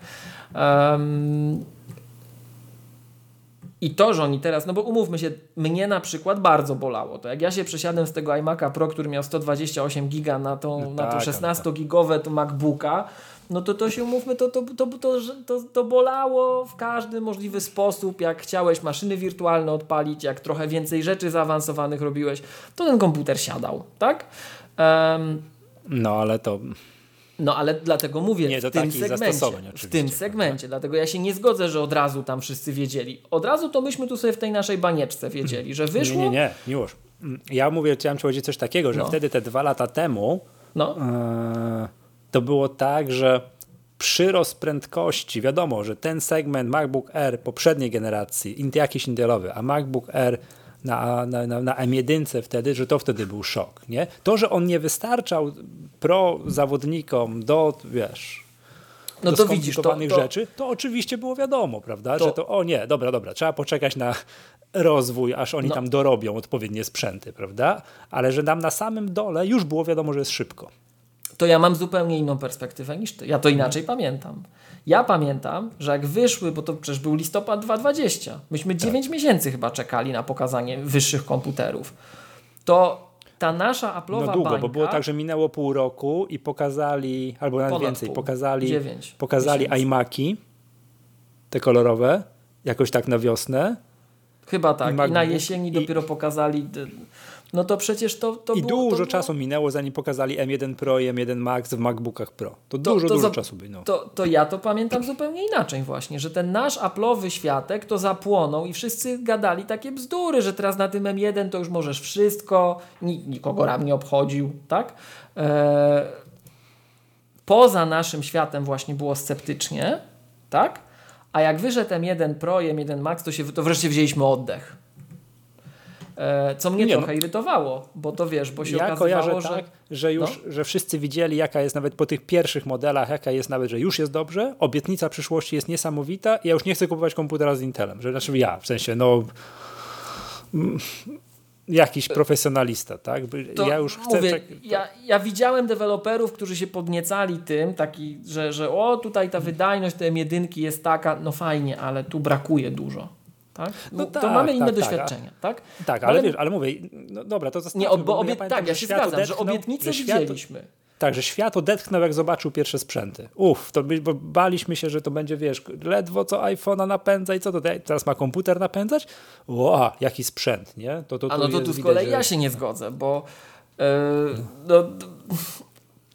Um, 0.55 1.65
i 3.85 3.91
to, 3.91 4.14
że 4.14 4.22
oni 4.22 4.41
teraz, 4.41 4.66
no 4.66 4.72
bo 4.72 4.82
umówmy 4.82 5.18
się, 5.18 5.30
mnie 5.57 5.87
na 5.87 6.01
przykład 6.01 6.41
bardzo 6.41 6.74
bolało 6.74 7.18
to. 7.18 7.28
Jak 7.28 7.43
ja 7.43 7.51
się 7.51 7.64
przesiadłem 7.64 8.07
z 8.07 8.12
tego 8.12 8.32
iMac'a 8.32 8.70
Pro, 8.70 8.89
który 8.89 9.09
miał 9.09 9.22
128 9.22 10.09
giga 10.09 10.39
na 10.39 10.57
tą, 10.57 10.80
no 10.80 10.91
na 10.91 11.07
tak, 11.07 11.22
16-gigowe 11.22 12.20
tak. 12.20 12.32
MacBooka, 12.32 13.09
no 13.51 13.62
to 13.62 13.74
to 13.74 13.91
się 13.91 14.05
umówmy, 14.05 14.37
to, 14.37 14.49
to, 14.49 14.62
to, 14.76 14.87
to, 14.87 15.20
to, 15.47 15.62
to 15.72 15.85
bolało 15.85 16.64
w 16.64 16.76
każdy 16.76 17.20
możliwy 17.20 17.61
sposób. 17.61 18.20
Jak 18.20 18.43
chciałeś 18.43 18.82
maszyny 18.82 19.16
wirtualne 19.16 19.72
odpalić, 19.72 20.24
jak 20.24 20.41
trochę 20.41 20.68
więcej 20.68 21.03
rzeczy 21.03 21.30
zaawansowanych 21.30 22.03
robiłeś, 22.03 22.43
to 22.76 22.85
ten 22.85 22.99
komputer 22.99 23.41
siadał, 23.41 23.82
tak? 23.99 24.26
Um, 24.78 25.43
no 25.89 26.11
ale 26.11 26.39
to. 26.39 26.59
No 27.39 27.57
ale 27.57 27.74
dlatego 27.74 28.20
mówię, 28.20 28.49
nie, 28.49 28.61
w, 28.61 28.70
tym 28.70 28.93
segmencie, 28.93 29.47
w 29.76 29.87
tym 29.87 30.09
segmencie. 30.09 30.68
Dlatego 30.68 30.97
ja 30.97 31.07
się 31.07 31.18
nie 31.18 31.35
zgodzę, 31.35 31.68
że 31.68 31.80
od 31.80 31.93
razu 31.93 32.22
tam 32.22 32.41
wszyscy 32.41 32.72
wiedzieli. 32.72 33.22
Od 33.30 33.45
razu 33.45 33.68
to 33.68 33.80
myśmy 33.80 34.09
tu 34.09 34.16
sobie 34.16 34.32
w 34.32 34.39
tej 34.39 34.53
naszej 34.53 34.78
banieczce 34.78 35.30
wiedzieli, 35.30 35.74
że 35.74 35.87
wyszło... 35.87 36.16
Nie, 36.16 36.24
nie, 36.24 36.30
nie, 36.30 36.51
miłość. 36.68 36.97
Ja 37.51 37.70
mówię, 37.70 37.97
chciałem 37.97 38.18
powiedzieć 38.18 38.45
coś 38.45 38.57
takiego, 38.57 38.93
że 38.93 38.99
no. 38.99 39.07
wtedy 39.07 39.30
te 39.30 39.41
dwa 39.41 39.62
lata 39.62 39.87
temu 39.87 40.41
no. 40.74 40.97
Yy 41.82 42.05
to 42.35 42.43
było 42.43 42.68
tak, 42.68 43.12
że 43.12 43.41
przyrost 43.99 44.61
prędkości, 44.61 45.41
wiadomo, 45.41 45.85
że 45.85 45.97
ten 45.97 46.20
segment 46.20 46.70
MacBook 46.70 47.16
Air 47.16 47.41
poprzedniej 47.41 47.91
generacji, 47.91 48.70
jakiś 48.74 49.09
Intelowy, 49.09 49.53
a 49.53 49.62
MacBook 49.62 50.14
Air 50.14 50.39
na, 50.85 51.26
na, 51.26 51.47
na, 51.47 51.61
na 51.61 51.74
M1 51.74 52.43
wtedy, 52.43 52.74
że 52.74 52.87
to 52.87 52.99
wtedy 52.99 53.26
był 53.26 53.43
szok. 53.43 53.80
Nie? 53.89 54.07
To, 54.22 54.37
że 54.37 54.51
on 54.51 54.66
nie 54.66 54.78
wystarczał 54.78 55.53
pro 56.01 56.41
zawodnikom 56.47 57.45
do, 57.45 57.78
wiesz, 57.85 58.45
no 59.22 59.30
do 59.30 59.37
to 59.37 59.47
widzisz, 59.47 59.76
to, 59.76 59.82
to, 59.82 60.16
rzeczy, 60.16 60.47
to 60.57 60.68
oczywiście 60.68 61.18
było 61.18 61.37
wiadomo, 61.37 61.80
prawda, 61.80 62.18
to, 62.18 62.24
że 62.24 62.32
to 62.32 62.49
o 62.49 62.64
nie, 62.64 62.87
dobra, 62.87 63.12
dobra, 63.12 63.35
trzeba 63.35 63.53
poczekać 63.53 63.97
na 63.97 64.14
rozwój, 64.72 65.35
aż 65.35 65.55
oni 65.55 65.68
no. 65.68 65.74
tam 65.74 65.91
dorobią 65.91 66.37
odpowiednie 66.37 66.85
sprzęty, 66.85 67.32
prawda, 67.32 67.82
ale 68.11 68.32
że 68.32 68.43
nam 68.43 68.59
na 68.59 68.70
samym 68.70 69.14
dole 69.14 69.47
już 69.47 69.64
było 69.64 69.85
wiadomo, 69.85 70.12
że 70.12 70.18
jest 70.18 70.30
szybko 70.30 70.70
to 71.37 71.47
ja 71.47 71.59
mam 71.59 71.76
zupełnie 71.76 72.18
inną 72.18 72.39
perspektywę 72.39 72.97
niż 72.97 73.12
ty. 73.12 73.26
Ja 73.26 73.39
to 73.39 73.49
inaczej 73.49 73.82
pamiętam. 73.82 74.43
Ja 74.87 75.05
pamiętam, 75.05 75.70
że 75.78 75.93
jak 75.93 76.07
wyszły, 76.07 76.53
bo 76.53 76.62
to 76.62 76.72
przecież 76.72 77.01
był 77.03 77.14
listopad 77.14 77.61
2020, 77.61 78.41
myśmy 78.51 78.74
tak. 78.74 78.82
9 78.82 79.09
miesięcy 79.09 79.51
chyba 79.51 79.70
czekali 79.70 80.12
na 80.12 80.22
pokazanie 80.22 80.78
wyższych 80.78 81.24
komputerów. 81.24 81.95
To 82.64 83.05
ta 83.39 83.53
nasza 83.53 84.01
Apple'owa 84.01 84.26
No 84.26 84.32
długo, 84.32 84.51
bańka, 84.51 84.62
bo 84.62 84.68
było 84.68 84.87
tak, 84.87 85.03
że 85.03 85.12
minęło 85.12 85.49
pół 85.49 85.72
roku 85.72 86.26
i 86.28 86.39
pokazali, 86.39 87.37
albo 87.41 87.59
nawet 87.59 87.80
więcej, 87.80 88.09
pół, 88.09 88.14
pokazali, 88.14 88.66
9, 88.66 89.14
pokazali 89.18 89.66
iMaki, 89.82 90.37
te 91.51 91.61
kolorowe, 91.61 92.22
jakoś 92.64 92.91
tak 92.91 93.09
na 93.09 93.18
wiosnę. 93.18 93.76
Chyba 94.47 94.74
tak. 94.74 94.95
I, 94.99 95.09
I 95.09 95.12
na 95.12 95.24
jesieni 95.24 95.68
i, 95.68 95.72
dopiero 95.72 96.03
pokazali 96.03 96.68
no 97.53 97.65
to 97.65 97.77
przecież 97.77 98.19
to, 98.19 98.37
to 98.37 98.55
I 98.55 98.63
było, 98.63 98.69
dużo 98.69 98.91
to 98.91 98.97
było... 98.97 99.07
czasu 99.07 99.35
minęło, 99.35 99.71
zanim 99.71 99.93
pokazali 99.93 100.39
M1 100.39 100.75
Pro 100.75 100.99
i 100.99 101.11
M1 101.11 101.37
Max 101.37 101.75
w 101.75 101.79
MacBookach 101.79 102.33
Pro. 102.33 102.55
To, 102.69 102.79
dużo, 102.79 103.09
to 103.09 103.15
dużo 103.15 103.29
za... 103.29 103.35
czasu 103.35 103.57
minęło. 103.63 103.85
To, 103.85 104.11
to 104.15 104.25
ja 104.25 104.47
to 104.47 104.59
pamiętam 104.59 105.05
zupełnie 105.05 105.47
inaczej 105.47 105.83
właśnie, 105.83 106.21
że 106.21 106.31
ten 106.31 106.53
nasz 106.53 106.79
Apple'owy 106.79 107.29
światek 107.29 107.85
to 107.85 107.99
zapłonął 107.99 108.67
i 108.67 108.73
wszyscy 108.73 109.19
gadali 109.19 109.65
takie 109.65 109.93
bzdury, 109.93 110.43
że 110.43 110.53
teraz 110.55 110.79
na 110.79 110.89
tym 110.89 111.05
M1 111.05 111.51
to 111.51 111.59
już 111.59 111.69
możesz 111.69 112.01
wszystko, 112.01 112.81
nikogo 113.03 113.67
RAM 113.67 113.85
nie 113.85 113.95
obchodził, 113.95 114.51
tak? 114.69 114.95
Eee, 115.37 115.45
poza 117.47 117.87
naszym 117.87 118.23
światem 118.23 118.65
właśnie 118.65 118.95
było 118.95 119.15
sceptycznie, 119.15 119.99
tak? 120.51 120.81
A 121.33 121.41
jak 121.41 121.59
wyszedł 121.59 121.91
M1 121.91 122.35
Pro 122.35 122.61
i 122.61 122.75
M1 122.75 123.01
Max, 123.01 123.23
to, 123.23 123.33
się, 123.33 123.53
to 123.53 123.63
wreszcie 123.63 123.89
wzięliśmy 123.89 124.25
oddech. 124.25 124.84
E, 126.17 126.57
co 126.57 126.71
mnie 126.71 126.87
nie, 126.87 126.93
trochę 126.93 127.12
no. 127.12 127.19
irytowało, 127.19 127.89
bo 127.95 128.12
to 128.12 128.29
wiesz, 128.29 128.51
bo 128.51 128.65
się 128.65 128.77
ja 128.77 128.93
okazywało, 128.93 129.41
że... 129.41 129.49
tak, 129.49 129.65
że 129.91 130.12
już, 130.12 130.41
no? 130.47 130.53
że 130.53 130.65
wszyscy 130.65 130.99
widzieli 130.99 131.37
jaka 131.37 131.61
jest 131.61 131.75
nawet 131.75 131.95
po 131.95 132.07
tych 132.07 132.27
pierwszych 132.27 132.67
modelach, 132.67 133.09
jaka 133.09 133.31
jest 133.31 133.51
nawet, 133.51 133.71
że 133.71 133.81
już 133.81 133.99
jest 133.99 134.12
dobrze, 134.12 134.55
obietnica 134.59 135.09
przyszłości 135.09 135.57
jest 135.57 135.69
niesamowita 135.69 136.39
ja 136.45 136.53
już 136.53 136.65
nie 136.65 136.75
chcę 136.75 136.87
kupować 136.87 137.15
komputera 137.15 137.55
z 137.55 137.62
Intelem, 137.62 138.03
że 138.03 138.11
znaczy 138.11 138.39
ja, 138.39 138.59
w 138.61 138.67
sensie 138.67 138.97
no 138.97 139.23
mm, 140.55 140.79
jakiś 141.69 142.09
profesjonalista, 142.09 142.99
tak? 142.99 143.23
To 143.57 143.69
ja 143.69 143.77
już 143.77 143.97
chcę. 143.97 144.17
Mówię, 144.17 144.41
ja, 144.62 144.89
ja 145.05 145.19
widziałem 145.19 145.67
deweloperów, 145.67 146.33
którzy 146.33 146.57
się 146.57 146.67
podniecali 146.67 147.39
tym, 147.39 147.75
taki, 147.75 148.19
że, 148.27 148.53
że 148.53 148.71
o, 148.71 148.97
tutaj 148.97 149.31
ta 149.31 149.41
wydajność 149.41 149.97
tej 149.97 150.15
jedynki 150.15 150.62
jest 150.62 150.85
taka, 150.85 151.21
no 151.21 151.33
fajnie, 151.33 151.81
ale 151.81 152.05
tu 152.05 152.21
brakuje 152.21 152.71
dużo. 152.71 153.09
Tak? 153.55 153.73
No, 153.93 153.99
no 153.99 154.07
tak, 154.07 154.23
to 154.23 154.31
mamy 154.31 154.53
inne 154.53 154.67
tak, 154.67 154.75
tak 154.75 154.85
doświadczenia, 154.85 155.31
tak? 155.41 155.63
Tak, 155.87 156.05
ale, 156.05 156.13
ale 156.13 156.23
wiesz, 156.23 156.35
ale 156.37 156.51
mówię, 156.51 156.73
no 156.93 157.25
dobra, 157.25 157.51
to 157.51 157.61
zostawmy. 157.61 157.89
Nie, 157.89 158.05
bo 158.05 158.19
obie... 158.19 158.37
ja 158.39 158.49
tak, 158.49 158.69
ja 158.69 158.75
się 158.75 158.87
zgadzam, 158.87 159.07
odetchnął, 159.07 159.27
że 159.27 159.37
obietnice 159.37 159.93
że 159.93 160.05
świat, 160.05 160.21
widzieliśmy. 160.21 160.65
Tak, 160.99 161.15
że 161.15 161.23
świat 161.23 161.57
odetchnął, 161.57 162.03
jak 162.03 162.15
zobaczył 162.15 162.51
pierwsze 162.51 162.79
sprzęty. 162.79 163.29
Uff, 163.35 163.73
to 163.73 163.83
by, 163.83 164.01
bo 164.01 164.15
baliśmy 164.15 164.77
się, 164.77 164.91
że 164.91 165.01
to 165.01 165.11
będzie, 165.11 165.37
wiesz, 165.37 165.63
ledwo 165.83 166.25
co 166.25 166.43
iPhone'a 166.43 166.87
napędza 166.87 167.35
i 167.35 167.41
co 167.41 167.53
to 167.53 167.61
teraz 167.85 168.07
ma 168.07 168.15
komputer 168.15 168.61
napędzać? 168.61 169.07
Ło, 169.49 169.93
jaki 170.01 170.25
sprzęt, 170.25 170.77
nie? 170.77 171.05
To, 171.09 171.19
to, 171.19 171.33
A 171.33 171.39
no 171.39 171.49
to 171.49 171.61
tu 171.61 171.73
z 171.73 171.83
kolei 171.83 172.05
że... 172.05 172.11
ja 172.11 172.23
się 172.23 172.37
nie 172.37 172.51
zgodzę, 172.51 172.91
bo 172.91 173.25
yy, 173.79 173.85
no, 174.67 174.85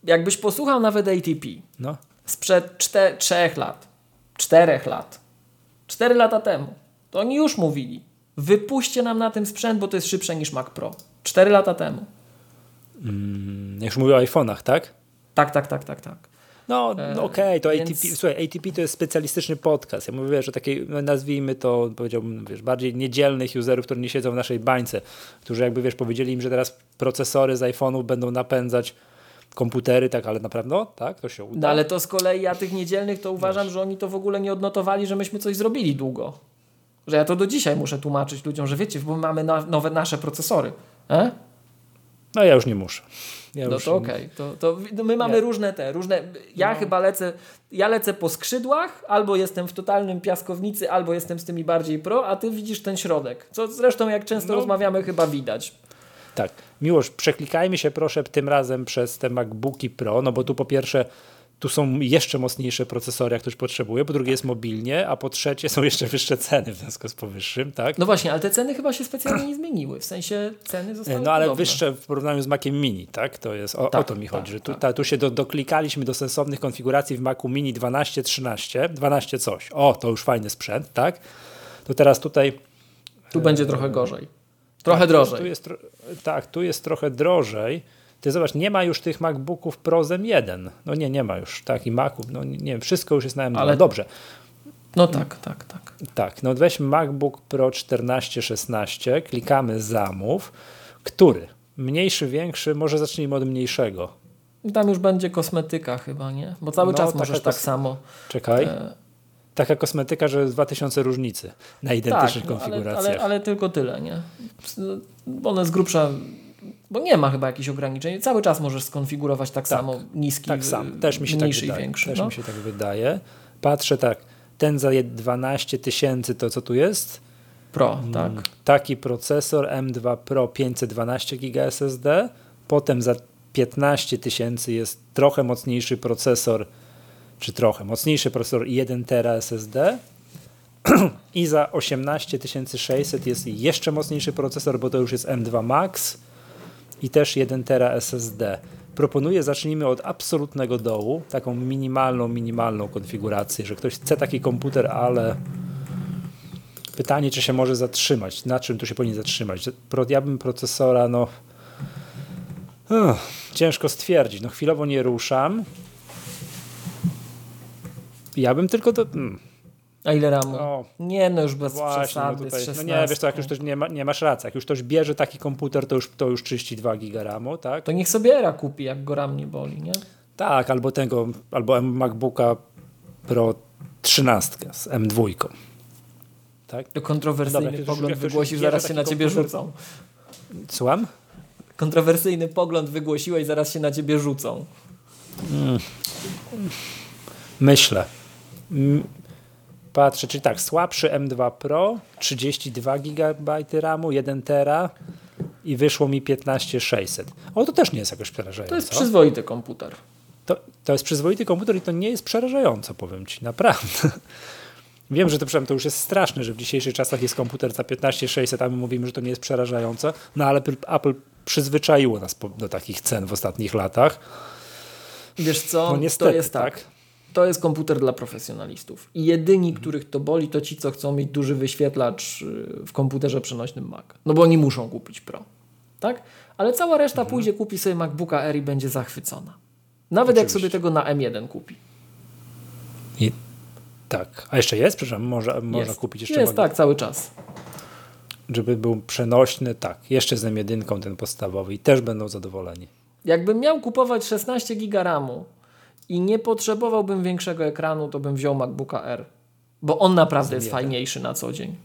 jakbyś 0.04 0.38
posłuchał 0.38 0.80
nawet 0.80 1.08
ATP 1.08 1.48
no. 1.80 1.98
sprzed 2.26 2.78
czter, 2.78 3.18
trzech 3.18 3.58
lat, 3.58 3.88
czterech 4.38 4.86
lat, 4.86 5.20
cztery 5.88 6.16
lata 6.16 6.42
temu, 6.42 6.74
to 7.12 7.20
oni 7.20 7.36
już 7.36 7.58
mówili, 7.58 8.04
wypuśćcie 8.38 9.04
nam 9.04 9.18
na 9.18 9.32
tym 9.32 9.46
sprzęt, 9.46 9.80
bo 9.80 9.88
to 9.88 9.98
jest 9.98 10.08
szybsze 10.08 10.36
niż 10.36 10.54
Mac 10.54 10.70
Pro. 10.70 10.92
Cztery 11.24 11.52
lata 11.52 11.74
temu. 11.74 12.06
Mm, 13.04 13.76
jak 13.82 13.86
już 13.86 13.98
mówię 13.98 14.16
o 14.16 14.20
iPhone'ach, 14.20 14.62
tak? 14.62 14.94
Tak, 15.34 15.52
tak, 15.52 15.68
tak, 15.68 15.84
tak, 15.84 16.02
tak. 16.02 16.18
No, 16.68 16.96
E, 16.98 17.16
no 17.16 17.24
okej, 17.24 17.46
okay, 17.46 17.60
to 17.60 17.70
więc- 17.70 17.90
ATP, 17.90 18.16
słuchaj, 18.16 18.46
ATP 18.46 18.72
to 18.72 18.82
jest 18.82 18.94
specjalistyczny 18.94 19.56
podcast. 19.56 20.08
Ja 20.08 20.14
mówię, 20.14 20.44
że 20.44 20.52
takiej, 20.52 20.86
no, 20.90 21.02
nazwijmy 21.02 21.56
to, 21.56 21.90
powiedziałbym, 21.96 22.46
wiesz, 22.50 22.62
bardziej 22.62 22.96
niedzielnych 22.96 23.52
userów, 23.60 23.86
którzy 23.86 24.02
nie 24.02 24.10
siedzą 24.10 24.32
w 24.32 24.36
naszej 24.36 24.60
bańce, 24.60 25.02
którzy 25.42 25.64
jakby, 25.64 25.82
wiesz, 25.82 25.96
powiedzieli 25.96 26.34
im, 26.34 26.42
że 26.42 26.50
teraz 26.50 26.78
procesory 26.98 27.58
z 27.58 27.62
iPhone'ów 27.62 28.04
będą 28.04 28.32
napędzać 28.32 28.96
komputery, 29.56 30.10
tak, 30.10 30.26
ale 30.26 30.40
naprawdę, 30.40 30.70
no, 30.70 30.86
tak, 30.86 31.20
to 31.20 31.30
się 31.30 31.44
uda. 31.44 31.60
No 31.60 31.68
ale 31.68 31.86
to 31.86 32.00
z 32.00 32.08
kolei 32.08 32.42
ja 32.42 32.56
tych 32.56 32.74
niedzielnych 32.74 33.22
to 33.22 33.32
uważam, 33.32 33.70
że 33.70 33.82
oni 33.82 33.98
to 33.98 34.08
w 34.08 34.16
ogóle 34.16 34.40
nie 34.40 34.54
odnotowali, 34.54 35.08
że 35.08 35.16
myśmy 35.16 35.40
coś 35.40 35.56
zrobili 35.56 35.96
długo. 35.96 36.49
Że 37.10 37.16
ja 37.18 37.26
to 37.26 37.36
do 37.36 37.48
dzisiaj 37.48 37.76
muszę 37.76 37.98
tłumaczyć 38.00 38.46
ludziom, 38.46 38.68
że 38.68 38.76
wiecie, 38.76 39.00
bo 39.00 39.18
mamy 39.18 39.44
na, 39.44 39.66
nowe 39.66 39.90
nasze 39.90 40.18
procesory. 40.18 40.72
E? 41.10 41.32
No 42.36 42.44
ja 42.44 42.56
już 42.56 42.66
nie 42.66 42.76
muszę. 42.76 43.02
Ja 43.56 43.68
No 43.70 43.80
to 43.80 43.96
okej. 43.96 44.30
To, 44.36 44.54
to 44.60 44.78
no 44.94 45.04
my 45.04 45.18
mamy 45.18 45.42
różne 45.42 45.74
te, 45.74 45.92
różne. 45.92 46.22
Ja 46.56 46.74
No. 46.74 46.80
chyba 46.80 47.00
lecę, 47.00 47.34
ja 47.72 47.88
lecę 47.88 48.14
po 48.14 48.30
skrzydłach, 48.30 49.04
albo 49.08 49.36
jestem 49.36 49.68
w 49.68 49.74
totalnym 49.74 50.22
piaskownicy, 50.22 50.92
albo 50.92 51.14
jestem 51.14 51.40
z 51.40 51.46
tymi 51.46 51.64
bardziej 51.64 52.00
pro, 52.00 52.28
a 52.28 52.36
ty 52.36 52.52
widzisz 52.52 52.82
ten 52.82 52.98
środek. 52.98 53.48
Co 53.52 53.68
zresztą 53.68 54.10
jak 54.10 54.26
często 54.26 54.48
No. 54.54 54.56
rozmawiamy 54.56 55.04
chyba 55.04 55.28
widać. 55.28 55.76
Tak. 56.36 56.52
Miłosz, 56.82 57.10
przeklikajmy 57.10 57.78
się 57.78 57.92
proszę 57.92 58.24
tym 58.24 58.50
razem 58.50 58.86
przez 58.86 59.18
te 59.18 59.30
MacBooki 59.30 59.90
Pro, 59.90 60.22
no 60.22 60.32
bo 60.32 60.44
tu 60.44 60.56
po 60.56 60.66
pierwsze 60.66 61.06
tu 61.60 61.70
są 61.70 62.00
jeszcze 62.00 62.38
mocniejsze 62.40 62.86
procesory, 62.86 63.34
jak 63.34 63.42
ktoś 63.42 63.56
potrzebuje, 63.56 64.06
po 64.06 64.14
drugie 64.14 64.32
jest 64.32 64.44
mobilnie, 64.44 65.08
a 65.08 65.18
po 65.18 65.30
trzecie 65.30 65.70
są 65.70 65.84
jeszcze 65.84 66.08
wyższe 66.08 66.38
ceny 66.38 66.74
w 66.74 66.78
związku 66.78 67.08
z 67.10 67.14
powyższym, 67.14 67.72
tak? 67.72 67.98
No 67.98 68.06
właśnie, 68.06 68.32
ale 68.32 68.40
te 68.40 68.50
ceny 68.50 68.74
chyba 68.76 68.94
się 68.94 69.04
specjalnie 69.04 69.48
nie 69.48 69.56
zmieniły. 69.56 70.00
W 70.00 70.06
sensie 70.06 70.52
ceny 70.64 70.96
zostały 70.96 71.22
No 71.22 71.32
ale 71.32 71.46
podobne. 71.46 71.62
wyższe 71.66 71.92
w 71.92 72.06
porównaniu 72.06 72.42
z 72.42 72.48
Maciem 72.48 72.82
Mini, 72.82 73.08
tak? 73.08 73.38
To 73.38 73.54
jest, 73.54 73.76
o, 73.76 73.88
Tak, 73.88 74.02
o 74.02 74.04
to 74.04 74.16
mi 74.16 74.30
tak, 74.30 74.32
chodzi, 74.32 74.52
że 74.52 74.60
tu, 74.60 74.72
tak. 74.72 74.82
ta, 74.82 74.94
tu 74.94 75.04
się 75.04 75.18
do, 75.18 75.32
doklikaliśmy 75.32 76.06
do 76.06 76.14
sensownych 76.14 76.60
konfiguracji 76.60 77.18
w 77.18 77.22
Macu 77.22 77.50
Mini 77.50 77.74
12, 77.74 78.24
13, 78.24 78.90
12 78.90 79.40
coś. 79.40 79.70
O, 79.72 79.94
to 80.02 80.10
już 80.10 80.24
fajny 80.24 80.50
sprzęt, 80.50 80.94
tak? 80.94 81.20
To 81.84 81.94
teraz 81.94 82.20
tutaj 82.20 82.54
Tu 83.32 83.42
będzie 83.42 83.66
trochę 83.66 83.90
gorzej. 83.90 84.28
Trochę 84.84 85.00
tak, 85.00 85.10
drożej. 85.10 85.40
Tu 85.40 85.46
jest, 85.46 85.70
tak, 86.24 86.48
tu 86.48 86.62
jest 86.64 86.84
trochę 86.84 87.12
drożej. 87.12 87.82
Ty 88.22 88.32
zobacz, 88.32 88.56
nie 88.56 88.72
ma 88.72 88.84
już 88.84 89.02
tych 89.02 89.22
MacBooków 89.22 89.78
Pro 89.78 90.04
z 90.04 90.10
M1. 90.10 90.70
No 90.86 90.96
nie, 90.96 91.10
nie 91.10 91.24
ma 91.24 91.38
już 91.38 91.64
takich 91.64 91.94
Maców. 91.94 92.26
No 92.32 92.44
nie, 92.44 92.58
wiem, 92.58 92.82
wszystko 92.82 93.16
już 93.16 93.24
jest 93.24 93.36
na 93.36 93.50
M2. 93.52 93.58
Ale- 93.60 93.78
Dobrze. 93.78 94.06
No 94.96 95.08
tak, 95.08 95.38
tak, 95.38 95.64
tak. 95.64 95.94
Tak, 96.16 96.44
no 96.44 96.54
weź 96.54 96.80
MacBook 96.80 97.42
Pro 97.42 97.72
14, 97.72 98.42
16, 98.42 99.22
klikamy 99.22 99.82
zamów. 99.82 100.52
Który? 101.04 101.48
Mniejszy, 101.78 102.28
większy? 102.28 102.76
Może 102.76 102.98
zacznijmy 102.98 103.36
od 103.36 103.46
mniejszego. 103.46 104.14
I 104.64 104.72
tam 104.72 104.90
już 104.90 104.98
będzie 104.98 105.30
kosmetyka 105.30 105.98
chyba, 105.98 106.32
nie? 106.32 106.56
Bo 106.62 106.72
cały 106.72 106.92
No, 106.92 106.98
czas 106.98 107.16
możesz 107.16 107.42
tak 107.42 107.54
samo. 107.56 107.98
Czekaj. 108.30 108.64
E, 108.64 108.94
Taka 109.56 109.76
kosmetyka, 109.76 110.28
że 110.28 110.42
jest 110.42 110.54
2000 110.54 111.04
różnicy 111.04 111.52
na 111.84 111.94
identycznych 111.94 112.44
tak, 112.44 112.50
no, 112.50 112.56
ale, 112.62 112.70
konfiguracjach. 112.72 113.06
ale, 113.16 113.24
ale 113.24 113.40
tylko 113.40 113.70
tyle, 113.70 114.02
nie? 114.02 114.22
One 115.44 115.66
z 115.66 115.72
grubsza... 115.72 116.10
Bo 116.92 117.00
nie 117.00 117.18
ma 117.18 117.30
chyba 117.32 117.48
jakichś 117.48 117.70
ograniczeń. 117.70 118.22
Cały 118.22 118.42
czas 118.42 118.60
możesz 118.60 118.84
skonfigurować 118.84 119.52
tak, 119.52 119.68
samo 119.68 120.00
niski, 120.16 120.48
Tak 120.48 120.66
sam, 120.66 121.00
też 121.00 121.20
mi 121.20 121.28
się 121.28 121.34
tak 121.34 121.42
mniejszy 121.42 121.62
wydaje. 121.62 121.80
i 121.80 121.84
większy. 121.84 122.10
Też 122.10 122.20
no. 122.20 122.26
mi 122.26 122.32
się 122.32 122.44
tak 122.44 122.56
wydaje. 122.56 123.20
Patrzę 123.62 123.98
tak, 123.98 124.18
ten 124.58 124.80
za 124.80 124.92
je- 124.94 125.04
12 125.04 125.78
tysięcy 125.80 126.36
to 126.36 126.50
co 126.50 126.62
tu 126.62 126.74
jest? 126.74 127.22
Pro, 127.72 128.00
tak. 128.14 128.32
Taki 128.66 128.98
procesor 128.98 129.68
M2 129.68 130.18
Pro 130.18 130.48
512 130.48 131.38
GB 131.38 131.66
SSD, 131.66 132.30
potem 132.68 133.02
za 133.02 133.16
15 133.54 134.18
tysięcy 134.18 134.74
jest 134.74 135.00
trochę 135.14 135.44
mocniejszy 135.44 135.98
procesor, 135.98 136.66
czy 137.40 137.54
trochę 137.54 137.86
mocniejszy 137.86 138.32
procesor 138.32 138.68
i 138.68 138.76
1 138.76 139.04
tera 139.06 139.32
SSD 139.34 139.98
i 141.36 141.46
za 141.46 141.72
18 141.72 142.40
600 142.76 143.28
jest 143.28 143.48
jeszcze 143.48 143.92
mocniejszy 143.92 144.34
procesor, 144.34 144.80
bo 144.80 144.90
to 144.90 144.98
już 144.98 145.12
jest 145.12 145.28
M2 145.28 145.64
Max 145.64 146.18
i 147.02 147.10
też 147.10 147.36
1 147.36 147.64
tera 147.64 147.90
SSD. 147.92 148.60
Proponuję, 148.96 149.44
zacznijmy 149.44 149.88
od 149.88 150.02
absolutnego 150.04 150.78
dołu, 150.78 151.22
taką 151.30 151.56
minimalną, 151.56 152.28
minimalną 152.28 152.88
konfigurację, 152.88 153.66
że 153.66 153.76
ktoś 153.76 153.96
chce 153.96 154.18
taki 154.18 154.42
komputer, 154.42 154.88
ale 154.88 155.36
pytanie, 156.98 157.32
czy 157.32 157.42
się 157.42 157.54
może 157.54 157.76
zatrzymać, 157.76 158.46
na 158.46 158.60
czym 158.60 158.78
tu 158.78 158.86
się 158.86 158.96
powinien 158.96 159.16
zatrzymać. 159.16 159.70
Ja 160.10 160.22
bym 160.22 160.38
procesora, 160.38 161.08
no 161.08 161.28
uff, 162.90 163.52
ciężko 163.54 163.90
stwierdzić, 163.90 164.42
no 164.42 164.50
chwilowo 164.50 164.86
nie 164.86 165.04
ruszam. 165.04 165.64
Ja 168.38 168.56
bym 168.56 168.68
tylko 168.68 168.92
do... 168.92 169.06
A 170.10 170.14
ile 170.14 170.30
ramu? 170.30 170.56
o, 170.56 170.86
Nie, 171.00 171.30
no 171.30 171.42
już 171.42 171.56
bez 171.56 171.74
Właśnie, 171.74 171.98
no 171.98 172.04
przesady. 172.04 172.44
tutaj, 172.46 172.62
z 172.62 172.68
no 172.68 172.74
16. 172.74 172.86
nie, 173.02 173.08
wiesz 173.08 173.20
co, 173.20 173.28
jak 173.28 173.38
już 173.38 173.46
ktoś 173.46 173.60
nie, 173.60 173.76
ma, 173.76 173.88
nie 173.88 174.06
masz 174.06 174.22
racji, 174.22 174.48
jak 174.48 174.56
już 174.56 174.66
ktoś 174.66 174.84
bierze 174.84 175.16
taki 175.16 175.38
komputer, 175.38 175.88
to 175.88 175.96
już, 175.96 176.10
to 176.18 176.28
już 176.28 176.44
32 176.44 176.98
giga 176.98 177.24
RAMu, 177.24 177.58
tak? 177.58 177.84
To 177.84 177.92
niech 177.92 178.10
sobie 178.10 178.36
era 178.38 178.54
kupi, 178.54 178.84
jak 178.84 179.04
go 179.04 179.16
ram 179.16 179.38
nie 179.38 179.48
boli, 179.48 179.82
nie? 179.82 179.92
Tak, 180.38 180.70
albo 180.70 180.92
tego, 180.92 181.28
albo 181.52 181.82
MacBooka 181.82 182.56
Pro 183.28 183.56
13 184.02 184.58
z 184.72 184.88
M2. 184.88 185.34
Tak? 186.68 186.88
To 186.90 187.02
kontrowersyjny 187.02 187.72
Dobra, 187.72 187.86
pogląd 187.86 188.16
wygłosił, 188.18 188.60
zaraz 188.60 188.88
się 188.88 188.94
na 188.94 189.04
ciebie 189.04 189.26
komputer- 189.28 189.44
rzucą. 189.44 189.72
Słucham? 190.70 191.08
Kontrowersyjny 191.78 192.48
pogląd 192.48 192.90
wygłosiłeś, 192.90 193.46
zaraz 193.46 193.74
się 193.74 193.80
na 193.80 193.92
ciebie 193.92 194.20
rzucą. 194.20 194.66
Myślę. 197.60 198.06
Patrzę, 199.94 200.28
czyli 200.28 200.42
tak, 200.42 200.62
słabszy 200.62 201.10
M2 201.10 201.52
Pro, 201.52 202.00
32 202.20 203.00
GB 203.00 203.64
RAMu, 203.72 204.12
1 204.12 204.42
tera 204.42 204.90
i 205.66 205.78
wyszło 205.78 206.08
mi 206.08 206.22
15600. 206.22 207.32
O, 207.56 207.66
to 207.66 207.72
też 207.72 207.92
nie 207.92 208.00
jest 208.00 208.12
jakoś 208.12 208.32
przerażające. 208.32 208.70
To 208.70 208.76
jest 208.76 208.90
przyzwoity 208.90 209.44
komputer. 209.44 209.96
To, 210.46 210.58
to 210.84 210.92
jest 210.94 211.06
przyzwoity 211.06 211.46
komputer 211.46 211.76
i 211.76 211.82
to 211.82 211.92
nie 211.92 212.10
jest 212.10 212.26
przerażająco, 212.26 212.94
powiem 212.94 213.26
ci, 213.26 213.44
naprawdę. 213.44 214.10
Wiem, 215.12 215.30
że 215.30 215.40
to, 215.40 215.46
to 215.68 215.74
już 215.74 215.86
jest 215.86 215.98
straszne, 215.98 216.44
że 216.44 216.54
w 216.54 216.58
dzisiejszych 216.58 216.94
czasach 216.94 217.22
jest 217.22 217.36
komputer 217.36 217.74
za 217.74 217.84
15600, 217.84 218.62
a 218.62 218.70
my 218.70 218.78
mówimy, 218.78 219.08
że 219.08 219.14
to 219.14 219.22
nie 219.22 219.30
jest 219.30 219.42
przerażające, 219.42 220.14
no 220.36 220.46
ale 220.46 220.62
Apple, 220.88 221.14
przyzwyczaiło 221.46 222.20
nas 222.20 222.36
do 222.58 222.70
takich 222.70 223.02
cen 223.02 223.26
w 223.26 223.34
ostatnich 223.34 223.74
latach. 223.74 224.20
Wiesz 225.38 225.62
co, 225.62 225.92
No 225.92 225.98
niestety, 225.98 226.32
to 226.32 226.36
jest 226.38 226.54
tak. 226.54 226.84
To 227.34 227.46
jest 227.46 227.62
komputer 227.62 228.00
dla 228.00 228.14
profesjonalistów. 228.14 229.10
I 229.14 229.26
jedyni, 229.26 229.74
których 229.74 230.10
to 230.10 230.20
boli, 230.20 230.48
to 230.48 230.62
ci, 230.62 230.78
co 230.78 230.92
chcą 230.92 231.12
mieć 231.14 231.30
duży 231.30 231.56
wyświetlacz 231.56 232.42
y, 232.42 232.46
w 232.86 232.92
komputerze 232.92 233.42
przenośnym 233.42 233.88
Mac. 233.90 234.06
No 234.26 234.34
bo 234.34 234.42
oni 234.42 234.58
muszą 234.58 234.90
kupić 234.90 235.22
Pro. 235.22 235.44
Tak? 236.00 236.24
Ale 236.58 236.74
cała 236.74 236.98
reszta 236.98 237.22
Mhm. 237.22 237.30
pójdzie, 237.36 237.54
kupi 237.54 237.78
sobie 237.78 237.96
MacBooka 237.96 238.40
Air 238.40 238.56
i 238.56 238.62
będzie 238.62 238.90
zachwycona. 238.90 239.54
Nawet 240.12 240.36
jak 240.38 240.46
Oczywiście. 240.46 240.60
sobie 240.60 240.72
tego 240.72 240.90
na 240.90 241.04
M1 241.16 241.48
kupi. 241.48 241.76
I, 243.20 243.32
tak. 244.10 244.48
A 244.52 244.58
jeszcze 244.58 244.78
jest? 244.78 244.98
Przepraszam, 244.98 245.24
może, 245.24 245.62
można 245.62 245.94
kupić 245.94 246.22
jeszcze 246.22 246.42
Jest, 246.42 246.56
tak, 246.56 246.74
cały 246.74 246.96
czas. 246.96 247.32
żeby 248.50 248.78
był 248.78 249.02
przenośny, 249.08 249.76
tak. 249.76 249.98
Jeszcze 250.12 250.38
z 250.38 250.44
M1 250.46 251.00
ten 251.02 251.16
podstawowy 251.16 251.74
i 251.74 251.80
też 251.80 252.02
będą 252.02 252.28
zadowoleni. 252.28 252.88
Jakbym 253.26 253.60
miał 253.60 253.82
kupować 253.82 254.26
16 254.26 254.76
giga 254.76 255.04
RAMu 255.04 255.46
i 256.10 256.22
nie 256.22 256.40
potrzebowałbym 256.40 257.24
większego 257.24 257.66
ekranu, 257.66 258.08
to 258.08 258.20
bym 258.20 258.36
wziął 258.36 258.56
MacBooka 258.56 259.04
R. 259.04 259.26
Bo 259.82 260.00
on 260.00 260.16
naprawdę 260.16 260.56
jest 260.56 260.72
fajniejszy 260.72 261.20
na 261.20 261.34
co 261.34 261.54
dzień. 261.54 261.76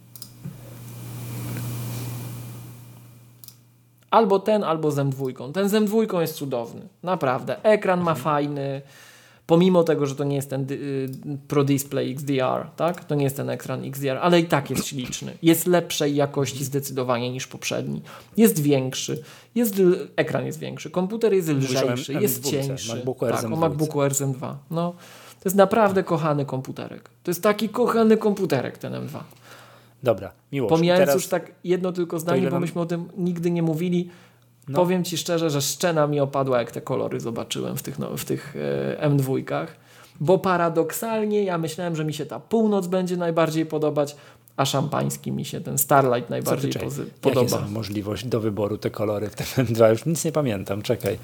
Albo 4.11 4.39
ten, 4.39 4.65
albo 4.65 4.91
z 4.91 4.97
M2. 4.97 5.53
Ten 5.53 5.69
z 5.69 5.73
M2 5.73 6.21
jest 6.21 6.35
cudowny. 6.35 6.89
Naprawdę. 7.03 7.63
Ekran 7.63 8.01
ma 8.01 8.15
fajny. 8.15 8.83
Pomimo 9.47 9.85
tego, 9.85 10.07
że 10.07 10.15
to 10.17 10.25
nie 10.25 10.37
jest 10.37 10.51
ten 10.51 10.67
y, 10.71 11.09
Pro 11.49 11.65
Display 11.65 12.13
XDR, 12.13 12.67
tak? 12.77 13.05
To 13.05 13.15
nie 13.15 13.25
jest 13.25 13.37
ten 13.37 13.51
ekran 13.51 13.85
XDR, 13.85 14.19
ale 14.23 14.41
i 14.41 14.45
tak 14.45 14.71
jest 14.71 14.87
śliczny. 14.87 15.33
Jest 15.43 15.67
lepszej 15.67 16.15
jakości 16.15 16.65
zdecydowanie 16.65 17.31
niż 17.31 17.47
poprzedni. 17.47 18.03
Jest 18.37 18.63
większy. 18.63 19.23
Jest, 19.55 19.83
ekran 20.17 20.47
jest 20.47 20.59
większy. 20.59 20.91
Komputer 20.91 21.33
jest 21.33 21.49
lżejszy, 21.49 22.15
M- 22.17 22.23
jest 22.23 22.43
M2, 22.43 22.51
cieńszy. 22.51 22.95
MacBooku 22.95 23.27
tak, 23.27 23.45
o. 23.45 23.49
MacBooku 23.57 23.99
RZM2. 24.01 24.55
No, 24.71 24.93
to 25.41 25.49
jest 25.49 25.57
naprawdę 25.57 26.03
kochany 26.03 26.45
komputerek. 26.47 27.11
To 27.23 27.31
jest 27.31 27.43
taki 27.43 27.69
kochany 27.69 28.17
komputerek 28.17 28.79
ten 28.79 28.93
M2. 28.93 29.19
Dobra, 30.03 30.33
miło. 30.53 30.69
Pomijając 30.69 31.01
teraz 31.01 31.15
już 31.15 31.27
tak 31.27 31.53
jedno 31.65 31.93
tylko 31.93 32.19
zdanie, 32.21 32.51
bo 32.51 32.61
myśmy 32.61 32.81
o 32.81 32.87
tym 32.87 33.09
nigdy 33.17 33.51
nie 33.51 33.63
mówili. 33.63 34.11
No. 34.69 34.79
Powiem 34.79 35.05
Ci 35.05 35.19
szczerze, 35.19 35.51
że 35.51 35.63
szczena 35.63 36.07
mi 36.07 36.21
opadła, 36.21 36.59
jak 36.59 36.71
te 36.71 36.81
kolory 36.81 37.21
zobaczyłem 37.21 37.77
w 37.77 37.83
tych, 37.83 37.99
no, 37.99 38.17
w 38.17 38.25
tych 38.25 38.55
e, 39.01 39.09
M2. 39.11 39.67
Bo 40.21 40.39
paradoksalnie 40.39 41.45
ja 41.45 41.59
myślałem, 41.59 41.97
że 41.97 42.05
mi 42.05 42.15
się 42.15 42.27
ta 42.27 42.41
północ 42.41 42.87
będzie 42.87 43.17
najbardziej 43.17 43.67
podobać, 43.67 44.17
A 44.57 44.65
szampański 44.65 45.33
mi 45.33 45.45
się 45.45 45.61
ten 45.61 45.79
Starlight 45.79 46.31
najbardziej 46.31 46.73
ty, 46.73 46.79
pozy- 46.79 46.99
Jakie 47.01 47.11
podoba. 47.21 47.49
są 47.49 47.69
możliwość 47.71 48.27
do 48.27 48.41
wyboru 48.41 48.79
te 48.79 48.91
kolory 48.91 49.31
w 49.31 49.35
tym 49.35 49.47
M2? 49.67 49.91
Już 49.91 50.07
nic 50.07 50.25
nie 50.25 50.33
pamiętam, 50.33 50.83
czekaj. 50.83 51.19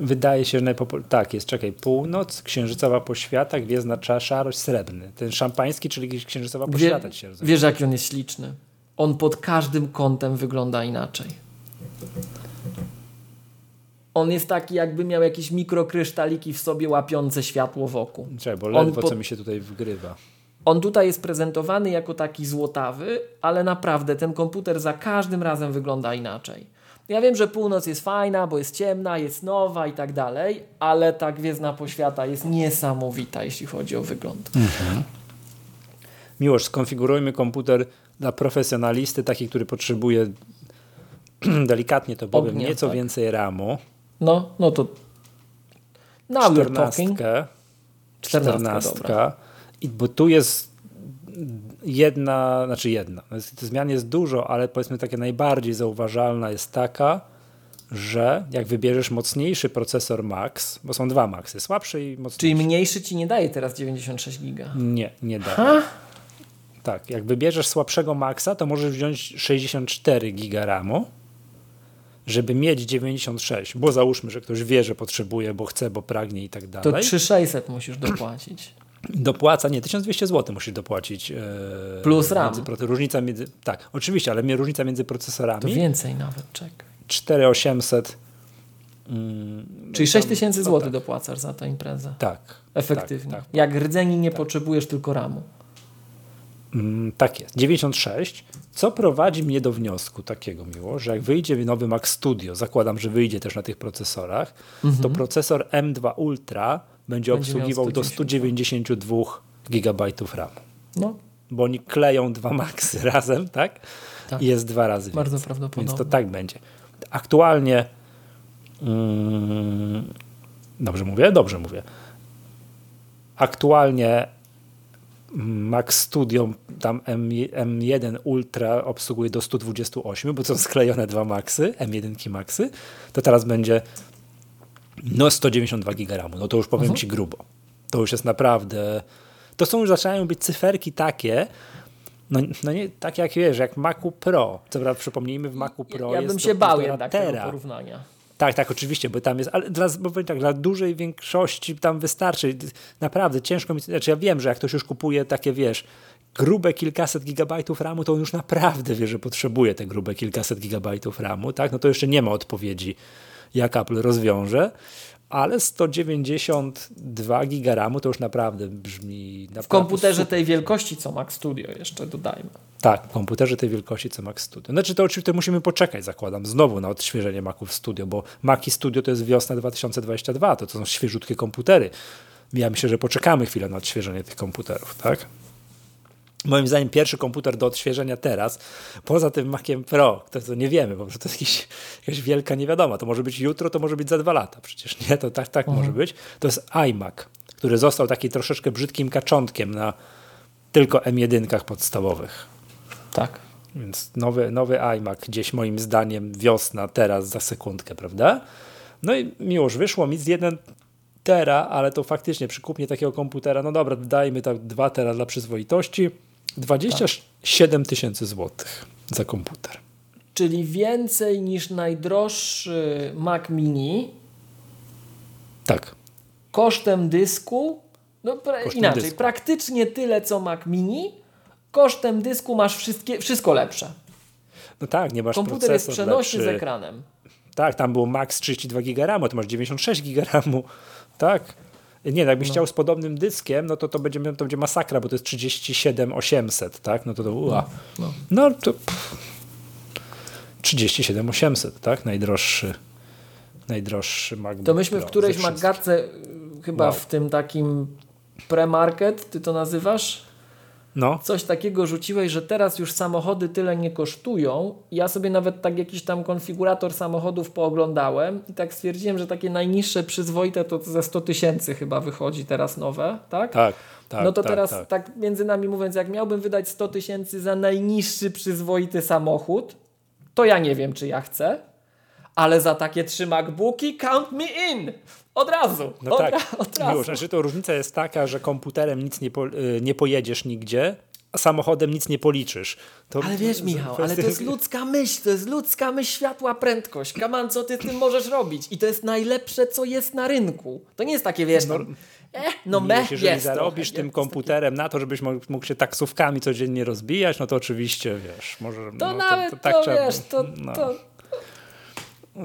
Wydaje 0.00 0.44
się, 0.44 0.58
że 0.58 0.64
najpopul... 0.64 1.04
Tak, 1.04 1.34
jest, 1.34 1.46
czekaj. 1.46 1.72
Północ, 1.72 2.42
księżycowa 2.42 3.00
poświata, 3.00 3.60
gwiezdna 3.60 3.96
cza- 3.96 4.20
szarość, 4.20 4.58
srebrny. 4.58 5.12
Ten 5.16 5.32
szampański, 5.32 5.88
czyli 5.88 6.20
księżycowa 6.24 6.66
Wie, 6.66 6.72
poświata 6.72 7.08
rozumie. 7.28 7.48
wiesz, 7.50 7.62
jaki 7.62 7.84
on 7.84 7.92
jest 7.92 8.04
śliczny. 8.04 8.54
On 8.96 9.16
pod 9.16 9.36
każdym 9.36 9.88
kątem 9.88 10.36
wygląda 10.36 10.84
inaczej. 10.84 11.26
On 14.20 14.32
jest 14.32 14.48
taki, 14.48 14.74
jakby 14.74 15.04
miał 15.04 15.22
jakieś 15.22 15.50
mikrokryształiki 15.50 16.52
w 16.52 16.58
sobie 16.60 16.88
łapiące 16.88 17.42
światło 17.42 17.88
wokół. 17.88 18.26
Czekaj, 18.38 18.58
bo 18.58 18.68
ledwo 18.68 19.00
pod- 19.00 19.10
co 19.10 19.16
mi 19.16 19.24
się 19.24 19.36
tutaj 19.36 19.60
wgrywa. 19.60 20.14
On 20.64 20.80
tutaj 20.80 21.06
jest 21.06 21.22
prezentowany 21.22 21.90
jako 21.90 22.14
taki 22.14 22.46
złotawy, 22.46 23.20
ale 23.42 23.64
naprawdę 23.64 24.16
ten 24.16 24.32
komputer 24.32 24.80
za 24.80 24.92
każdym 24.92 25.42
razem 25.42 25.72
wygląda 25.72 26.14
inaczej. 26.14 26.66
Ja 27.08 27.20
wiem, 27.20 27.36
że 27.36 27.48
północ 27.48 27.86
jest 27.86 28.00
fajna, 28.04 28.46
bo 28.46 28.58
jest 28.58 28.76
ciemna, 28.76 29.18
jest 29.18 29.42
nowa 29.42 29.86
i 29.86 29.92
tak 29.92 30.12
dalej, 30.12 30.62
ale 30.78 31.12
ta 31.12 31.32
gwiezdna 31.32 31.72
poświata 31.72 32.26
jest 32.26 32.44
niesamowita, 32.44 33.44
jeśli 33.44 33.66
chodzi 33.66 33.96
o 33.96 34.02
wygląd. 34.02 34.50
Miłość, 36.40 36.64
skonfigurujmy 36.64 37.32
komputer 37.32 37.86
dla 38.20 38.32
profesjonalisty, 38.32 39.24
taki, 39.24 39.48
który 39.48 39.66
potrzebuje 39.66 40.26
delikatnie 41.66 42.16
to 42.16 42.28
powiem, 42.28 42.54
Ognia, 42.54 42.68
nieco 42.68 42.86
tak. 42.86 42.96
więcej 42.96 43.30
RAMu. 43.30 43.78
No, 44.20 44.50
no 44.58 44.70
to 44.70 44.86
now 46.28 46.54
talking. 46.74 47.18
Czternastkę. 47.18 47.46
Czternastka. 48.20 49.32
I 49.80 49.88
bo 49.88 50.08
tu 50.08 50.28
jest 50.28 50.70
jedna, 51.82 52.66
znaczy 52.66 52.90
jedna. 52.90 53.22
no 53.30 53.36
Tych 53.56 53.68
zmian 53.68 53.90
jest 53.90 54.08
dużo, 54.08 54.50
ale 54.50 54.68
powiedzmy 54.68 54.98
takie 54.98 55.16
najbardziej 55.16 55.74
zauważalna 55.74 56.50
jest 56.50 56.72
taka, 56.72 57.20
że 57.92 58.44
jak 58.50 58.66
wybierzesz 58.66 59.10
mocniejszy 59.10 59.68
procesor 59.68 60.22
Max, 60.24 60.80
bo 60.84 60.94
są 60.94 61.08
dwa 61.08 61.26
Maxy, 61.26 61.60
słabszy 61.60 62.04
i 62.04 62.16
mocniejszy. 62.16 62.38
Czyli 62.38 62.54
mniejszy 62.54 63.02
ci 63.02 63.16
nie 63.16 63.26
daje 63.26 63.50
teraz 63.50 63.74
96 63.74 64.40
giga. 64.40 64.72
Nie, 64.76 65.10
nie 65.22 65.38
da. 65.38 65.50
Ha? 65.50 65.82
Tak, 66.82 67.10
jak 67.10 67.24
wybierzesz 67.24 67.66
słabszego 67.66 68.14
Maxa, 68.14 68.54
to 68.54 68.66
możesz 68.66 68.92
wziąć 68.92 69.34
64 69.36 70.32
giga 70.32 70.66
RAMu, 70.66 71.06
żeby 72.28 72.54
mieć 72.54 72.80
96, 72.80 73.76
bo 73.76 73.92
załóżmy, 73.92 74.30
że 74.30 74.40
ktoś 74.40 74.64
wie, 74.64 74.84
że 74.84 74.94
potrzebuje, 74.94 75.54
bo 75.54 75.66
chce, 75.66 75.90
bo 75.90 76.02
pragnie 76.02 76.44
i 76.44 76.48
tak 76.48 76.62
To 76.62 76.68
dalej. 76.68 77.02
3600 77.02 77.68
musisz 77.68 77.96
dopłacić. 77.98 78.74
Dopłaca, 79.10 79.68
nie, 79.68 79.80
1200 79.80 80.26
zł 80.26 80.54
musisz 80.54 80.74
dopłacić. 80.74 81.30
E, 81.30 81.36
Plus 82.02 82.30
RAM. 82.30 82.54
między 82.54 82.62
Różnica 82.80 83.20
między, 83.20 83.44
tak, 83.64 83.90
oczywiście, 83.92 84.30
ale 84.30 84.42
różnica 84.56 84.84
między 84.84 85.04
To 85.04 85.08
procesorami 85.08 85.74
więcej 85.74 86.14
nawet, 86.14 86.52
czekaj. 86.52 86.88
4800. 87.06 88.16
Mm, 89.08 89.66
Czyli 89.92 90.08
tam- 90.12 90.22
6000 90.22 90.58
no 90.58 90.64
zł 90.64 90.80
tak, 90.80 90.90
dopłacasz 90.90 91.38
za 91.38 91.54
tę 91.54 91.68
imprezę. 91.68 92.14
Tak. 92.18 92.40
Efektywnie. 92.74 93.32
Tak, 93.32 93.40
tak. 93.44 93.54
Jak 93.54 93.74
rdzeni 93.74 94.16
nie 94.16 94.30
potrzebujesz 94.30 94.86
tylko 94.86 95.12
ramu. 95.12 95.42
Mm, 96.74 97.12
tak 97.12 97.40
jest. 97.40 97.56
96. 97.56 98.44
Co 98.72 98.92
prowadzi 98.92 99.42
mnie 99.44 99.60
do 99.60 99.72
wniosku 99.72 100.22
takiego 100.22 100.64
miło, 100.66 100.98
że 100.98 101.10
jak 101.10 101.20
wyjdzie 101.20 101.56
nowy 101.56 101.88
Mac 101.88 102.08
Studio, 102.08 102.54
zakładam, 102.54 102.98
że 102.98 103.10
wyjdzie 103.10 103.40
też 103.40 103.54
na 103.54 103.62
tych 103.62 103.76
procesorach, 103.76 104.54
to 105.02 105.10
procesor 105.10 105.68
M2 105.72 106.12
Ultra 106.16 106.80
będzie, 107.08 107.32
Mhm. 107.32 107.44
Będzie 107.44 107.58
obsługiwał 107.58 107.90
do 107.92 108.04
192 108.04 109.06
192 109.06 109.40
GB 109.70 110.12
RAM. 110.34 110.48
No, 110.96 111.14
Bo 111.50 111.62
oni 111.64 111.78
kleją 111.80 112.32
dwa 112.32 112.50
Maxy 112.50 112.98
razem, 113.10 113.48
tak? 113.48 113.80
Tak. 114.30 114.42
I 114.42 114.46
jest 114.46 114.66
dwa 114.66 114.86
razy 114.86 115.10
bardzo 115.10 115.30
więcej. 115.30 115.46
prawdopodobne. 115.46 115.88
Więc 115.88 115.98
to 115.98 116.04
tak 116.04 116.26
będzie. 116.30 116.58
Aktualnie. 117.10 117.84
Mm, 118.82 120.14
dobrze 120.80 121.04
mówię? 121.04 121.32
Dobrze 121.32 121.58
mówię. 121.58 121.82
Aktualnie 123.36 124.26
Max 125.32 126.00
Studio 126.00 126.48
tam 126.80 127.00
M, 127.04 127.28
M1 127.52 128.16
Ultra 128.24 128.84
obsługuje 128.84 129.30
do 129.30 129.40
128, 129.40 130.34
bo 130.34 130.44
są 130.44 130.58
sklejone 130.58 131.06
dwa 131.06 131.24
Maxy, 131.24 131.74
M1 131.78 132.30
Maxy. 132.30 132.70
To 133.12 133.22
teraz 133.22 133.44
będzie 133.44 133.82
no 135.02 135.30
192 135.30 135.94
giga 135.94 136.16
RAMu. 136.16 136.38
No 136.38 136.48
to 136.48 136.56
już 136.56 136.68
powiem 136.68 136.94
Ci 136.94 137.06
grubo. 137.06 137.36
To 137.90 137.98
już 137.98 138.12
jest 138.12 138.24
naprawdę. 138.24 139.02
To 139.56 139.66
są 139.66 139.80
już 139.80 139.88
zaczynają 139.88 140.26
być 140.26 140.38
cyferki 140.38 140.92
takie. 140.92 141.46
No, 142.30 142.40
no 142.64 142.72
nie 142.72 142.88
tak 142.88 143.18
jak 143.18 143.32
wiesz, 143.32 143.58
jak 143.58 143.76
Macu 143.76 144.12
Pro. 144.12 144.60
Co 144.70 144.80
prawda 144.80 145.00
przypomnijmy, 145.00 145.48
w 145.48 145.54
Macu 145.54 145.84
Pro 145.84 146.14
ja 146.14 146.20
jest 146.20 146.34
bym 146.34 146.38
się 146.38 146.54
bał 146.54 146.80
jednak 146.80 147.12
tego 147.12 147.42
porównania. 147.42 148.00
Tak, 148.38 148.54
tak, 148.54 148.70
oczywiście, 148.70 149.10
bo 149.10 149.20
tam 149.20 149.38
jest, 149.38 149.50
ale 149.52 149.70
dla, 149.70 149.88
bo 150.00 150.10
powiem 150.10 150.26
tak, 150.26 150.38
dla 150.38 150.52
dużej 150.52 150.94
większości 150.94 151.76
tam 151.76 151.98
wystarczy. 151.98 152.56
Naprawdę 153.00 153.40
ciężko 153.40 153.74
mi, 153.74 153.80
znaczy 153.80 154.10
ja 154.10 154.16
wiem, 154.16 154.40
że 154.40 154.48
jak 154.48 154.58
ktoś 154.58 154.72
już 154.72 154.84
kupuje 154.84 155.24
takie, 155.24 155.52
wiesz, 155.52 155.84
grube 156.34 156.72
kilkaset 156.72 157.24
gigabajtów 157.24 157.80
RAMu, 157.80 158.04
to 158.04 158.12
on 158.12 158.20
już 158.20 158.32
naprawdę 158.32 158.94
wie, 158.94 159.06
że 159.06 159.18
potrzebuje 159.18 159.74
te 159.74 159.86
grube 159.86 160.14
kilkaset 160.14 160.58
gigabajtów 160.58 161.20
RAMu, 161.20 161.52
tak? 161.52 161.72
No 161.72 161.78
to 161.78 161.88
jeszcze 161.88 162.08
nie 162.08 162.22
ma 162.22 162.30
odpowiedzi, 162.30 162.96
jak 163.54 163.76
Apple 163.76 164.02
rozwiąże, 164.02 164.70
ale 165.28 165.60
192 165.60 167.46
giga 167.46 167.74
RAMu 167.74 168.00
to 168.00 168.08
już 168.08 168.18
naprawdę 168.18 168.68
brzmi 168.68 169.40
naprawdę 169.42 169.62
W 169.62 169.68
komputerze 169.68 170.14
super. 170.14 170.30
tej 170.30 170.44
wielkości 170.44 170.96
co 170.96 171.12
Mac 171.12 171.32
Studio 171.32 171.70
jeszcze 171.78 172.06
dodajmy. 172.06 172.50
Tak, 172.80 173.08
komputerze 173.08 173.56
tej 173.56 173.68
wielkości 173.68 174.10
co 174.10 174.22
Mac 174.22 174.40
Studio. 174.40 174.72
Znaczy 174.72 174.94
to 174.94 175.02
oczywiście 175.02 175.32
musimy 175.32 175.60
poczekać, 175.60 176.04
zakładam, 176.04 176.46
znowu 176.46 176.80
na 176.80 176.88
odświeżenie 176.88 177.42
Maców 177.42 177.72
Studio, 177.72 178.06
bo 178.06 178.22
Maci 178.42 178.70
Studio 178.70 179.02
to 179.02 179.10
jest 179.10 179.24
wiosna 179.24 179.56
2022, 179.56 180.56
to, 180.56 180.66
to 180.66 180.72
są 180.72 180.84
świeżutkie 180.84 181.36
komputery. 181.36 181.90
Ja 182.52 182.70
myślę, 182.70 182.88
że 182.88 182.98
poczekamy 182.98 183.46
chwilę 183.46 183.68
na 183.68 183.76
odświeżenie 183.76 184.24
tych 184.24 184.36
komputerów, 184.36 184.94
tak? 184.94 185.26
Moim 186.44 186.68
zdaniem 186.68 186.88
pierwszy 186.88 187.18
komputer 187.18 187.56
do 187.56 187.66
odświeżenia 187.66 188.16
teraz, 188.16 188.58
poza 189.04 189.30
tym 189.30 189.48
Maciem 189.48 189.84
Pro, 189.84 190.24
to, 190.30 190.40
to 190.40 190.54
nie 190.54 190.68
wiemy, 190.68 190.96
bo 190.96 191.06
to 191.06 191.12
jest 191.12 191.26
jakiś, 191.26 191.68
jakaś 192.06 192.22
wielka 192.22 192.54
niewiadoma. 192.54 192.98
To 192.98 193.06
może 193.06 193.22
być 193.22 193.40
jutro, 193.40 193.70
to 193.70 193.78
może 193.78 193.96
być 193.96 194.08
za 194.08 194.18
dwa 194.18 194.32
lata. 194.32 194.60
Przecież 194.62 195.08
nie, 195.08 195.18
to 195.18 195.30
tak, 195.30 195.48
tak 195.48 195.66
może 195.66 195.92
być. 195.92 196.14
To 196.40 196.48
jest 196.48 196.66
iMac, 196.90 197.14
który 197.56 197.78
został 197.78 198.06
taki 198.06 198.28
troszeczkę 198.28 198.70
brzydkim 198.70 199.10
kaczątkiem 199.10 199.74
na 199.74 199.92
tylko 200.72 200.98
M1 200.98 201.64
podstawowych. 201.64 202.57
Tak. 203.18 203.38
Więc 203.76 204.10
nowy, 204.16 204.50
nowy 204.50 204.80
iMac 204.80 205.20
gdzieś 205.20 205.52
moim 205.52 205.78
zdaniem 205.78 206.32
wiosna, 206.32 206.88
teraz, 206.88 207.28
za 207.28 207.40
sekundkę, 207.40 207.94
prawda? 207.94 208.40
No 209.02 209.14
i 209.16 209.32
miłoż, 209.40 209.76
wyszło 209.76 210.06
mi 210.06 210.16
z 210.16 210.26
1 210.26 210.58
tera, 211.24 211.66
ale 211.70 211.92
to 211.92 212.02
faktycznie 212.04 212.48
przy 212.48 212.60
kupnie 212.60 212.86
takiego 212.86 213.12
komputera, 213.12 213.62
no 213.62 213.72
dobra, 213.72 213.96
dajmy 213.96 214.42
tak 214.42 214.58
2 214.58 214.90
tera 214.90 215.14
dla 215.14 215.26
przyzwoitości, 215.26 216.10
27 216.56 217.84
tysięcy 217.84 218.26
złotych 218.26 218.84
za 219.14 219.24
komputer. 219.24 219.76
Czyli 220.34 220.64
więcej 220.64 221.40
niż 221.40 221.70
najdroższy 221.70 223.12
Mac 223.16 223.48
Mini 223.48 224.10
Tak, 225.66 225.94
kosztem 226.52 227.08
dysku. 227.08 227.80
No 228.24 228.36
pra- 228.36 228.62
Kosztem 228.64 228.78
inaczej, 228.78 229.02
dysku. 229.02 229.18
praktycznie 229.18 229.86
tyle 229.86 230.20
co 230.22 230.40
Mac 230.40 230.60
Mini. 230.66 231.12
Kosztem 231.70 232.22
dysku 232.22 232.54
masz 232.54 232.76
wszystkie, 232.76 233.18
wszystko 233.18 233.52
lepsze. 233.54 233.92
no 234.80 234.86
tak, 234.86 235.12
nie 235.12 235.22
masz 235.22 235.34
Komputer 235.36 235.70
jest 235.72 235.90
przenośny 235.90 236.40
z 236.42 236.42
lepszy. 236.42 236.56
ekranem. 236.56 237.02
Tak, 237.54 237.74
tam 237.74 237.92
było 237.92 238.06
max 238.06 238.40
32 238.40 238.82
giga 238.82 239.06
RAMu, 239.06 239.28
to 239.28 239.36
masz 239.36 239.46
96 239.46 240.02
giga 240.02 240.22
RAMu. 240.32 240.64
Tak. 241.18 241.54
Nie, 242.04 242.24
no 242.24 242.30
jakbyś 242.30 242.50
chciał 242.50 242.66
z 242.66 242.72
podobnym 242.72 243.18
dyskiem, 243.18 243.66
no 243.66 243.76
to 243.76 243.88
to 243.88 243.98
będzie, 243.98 244.20
to 244.20 244.32
będzie 244.32 244.56
masakra, 244.56 245.00
bo 245.00 245.08
to 245.08 245.14
jest 245.14 245.24
37 245.24 246.12
800, 246.12 246.80
tak? 246.80 247.06
No 247.06 247.14
to 247.14 247.24
to 247.24 247.32
ua. 247.32 247.68
no. 247.98 248.12
No 248.30 248.50
to 248.50 248.72
pff, 248.72 249.16
37 250.62 251.28
800, 251.30 251.80
tak? 251.80 252.04
Najdroższy 252.04 252.74
najdroższy 253.68 254.36
MacBook 254.36 254.66
To 254.66 254.74
myśmy 254.74 254.98
w 254.98 255.00
Pro 255.00 255.10
którejś 255.10 255.36
ze 255.36 255.42
wszystkich. 255.42 255.62
magatce, 255.64 256.04
y, 256.04 256.62
chyba 256.62 256.84
Wow. 256.84 256.92
w 256.94 257.06
tym 257.06 257.30
takim 257.30 257.86
premarket, 258.48 259.30
ty 259.30 259.40
to 259.40 259.52
nazywasz? 259.52 260.22
No, 260.98 261.18
Coś 261.22 261.44
takiego 261.44 261.86
rzuciłeś, 261.86 262.32
że 262.32 262.42
teraz 262.42 262.78
już 262.78 262.92
samochody 262.92 263.48
tyle 263.48 263.76
nie 263.76 263.90
kosztują. 263.90 264.74
Ja 264.90 265.08
sobie 265.08 265.30
nawet 265.30 265.62
tak 265.62 265.78
jakiś 265.78 266.04
tam 266.04 266.24
konfigurator 266.24 266.92
samochodów 266.92 267.50
pooglądałem 267.50 268.42
i 268.48 268.54
tak 268.54 268.74
stwierdziłem, 268.74 269.18
że 269.18 269.26
takie 269.26 269.50
najniższe 269.50 270.02
przyzwoite 270.02 270.64
to 270.64 270.78
ze 270.78 271.02
100 271.02 271.20
tysięcy 271.20 271.74
chyba 271.74 272.00
wychodzi 272.00 272.44
teraz 272.44 272.76
nowe, 272.76 273.18
tak? 273.28 273.52
tak, 273.52 273.74
tak. 274.08 274.24
no 274.24 274.32
to 274.32 274.42
tak, 274.42 274.50
teraz 274.50 274.70
tak. 274.70 274.88
tak. 274.88 275.16
między 275.16 275.44
nami 275.44 275.68
mówiąc, 275.68 275.94
jak 275.94 276.08
miałbym 276.08 276.40
wydać 276.40 276.68
100 276.68 276.88
tysięcy 276.88 277.40
za 277.40 277.56
najniższy 277.56 278.30
przyzwoity 278.30 279.02
samochód, 279.02 279.76
to 280.34 280.44
ja 280.44 280.58
nie 280.58 280.74
wiem, 280.74 280.92
czy 280.92 281.06
ja 281.06 281.20
chcę, 281.20 281.58
ale 282.34 282.60
za 282.60 282.74
takie 282.74 283.04
trzy 283.04 283.26
MacBooki 283.26 283.96
count 283.96 284.32
me 284.32 284.44
in! 284.72 284.92
Od 285.38 285.50
razu! 285.50 285.92
No 286.02 286.12
od, 286.12 286.18
tak, 286.18 286.32
ra- 286.32 286.58
od 286.58 286.78
razu. 286.78 286.90
Miłosz, 286.90 287.06
znaczy 287.06 287.28
to 287.28 287.42
różnica 287.42 287.74
jest 287.74 287.94
taka, 287.94 288.26
że 288.26 288.40
komputerem 288.40 289.04
nic 289.04 289.20
nie, 289.20 289.30
po, 289.30 289.46
y, 289.46 289.80
nie 289.82 289.94
pojedziesz 289.94 290.44
nigdzie, 290.44 290.96
samochodem 291.36 291.90
nic 291.90 292.08
nie 292.08 292.18
policzysz. 292.18 292.76
To 293.08 293.20
ale 293.24 293.36
wiesz, 293.36 293.62
Michał, 293.62 293.96
ale 293.96 294.16
to 294.16 294.22
jest 294.22 294.40
ludzka 294.50 294.84
myśl, 294.84 295.22
to 295.22 295.30
jest 295.30 295.48
ludzka 295.48 295.92
myśl, 295.92 296.10
światła, 296.10 296.54
prędkość. 296.54 297.12
Kaman, 297.12 297.50
co 297.50 297.64
ty 297.64 297.78
tym 297.78 297.96
możesz 297.96 298.28
robić? 298.28 298.66
I 298.70 298.78
to 298.78 298.86
jest 298.86 299.04
najlepsze, 299.04 299.66
co 299.66 299.84
jest 299.84 300.14
na 300.14 300.28
rynku. 300.28 300.80
To 300.96 301.04
nie 301.04 301.12
jest 301.12 301.24
takie, 301.24 301.46
wiesz, 301.46 301.66
no, 301.66 301.74
eh, 302.32 302.54
no 302.66 302.80
mech, 302.80 303.10
Jeżeli 303.10 303.32
jest 303.32 303.44
zarobisz 303.44 303.88
trochę, 303.88 304.02
tym 304.02 304.10
komputerem 304.10 304.74
na 304.74 304.88
to, 304.88 305.00
żebyś 305.00 305.22
mógł, 305.22 305.46
mógł 305.48 305.66
się 305.66 305.74
taksówkami 305.74 306.40
codziennie 306.40 306.84
rozbijać, 306.84 307.38
no 307.38 307.46
to 307.46 307.56
oczywiście, 307.56 308.18
wiesz, 308.18 308.56
może... 308.60 308.90
To 308.98 309.06
no, 309.06 309.12
nawet, 309.12 309.50
to, 309.50 309.56
tak 309.56 309.74
to 309.74 309.82
trzeba, 309.82 310.06
wiesz, 310.06 310.18
to, 310.18 310.44
no. 310.56 310.74
to, 310.74 310.94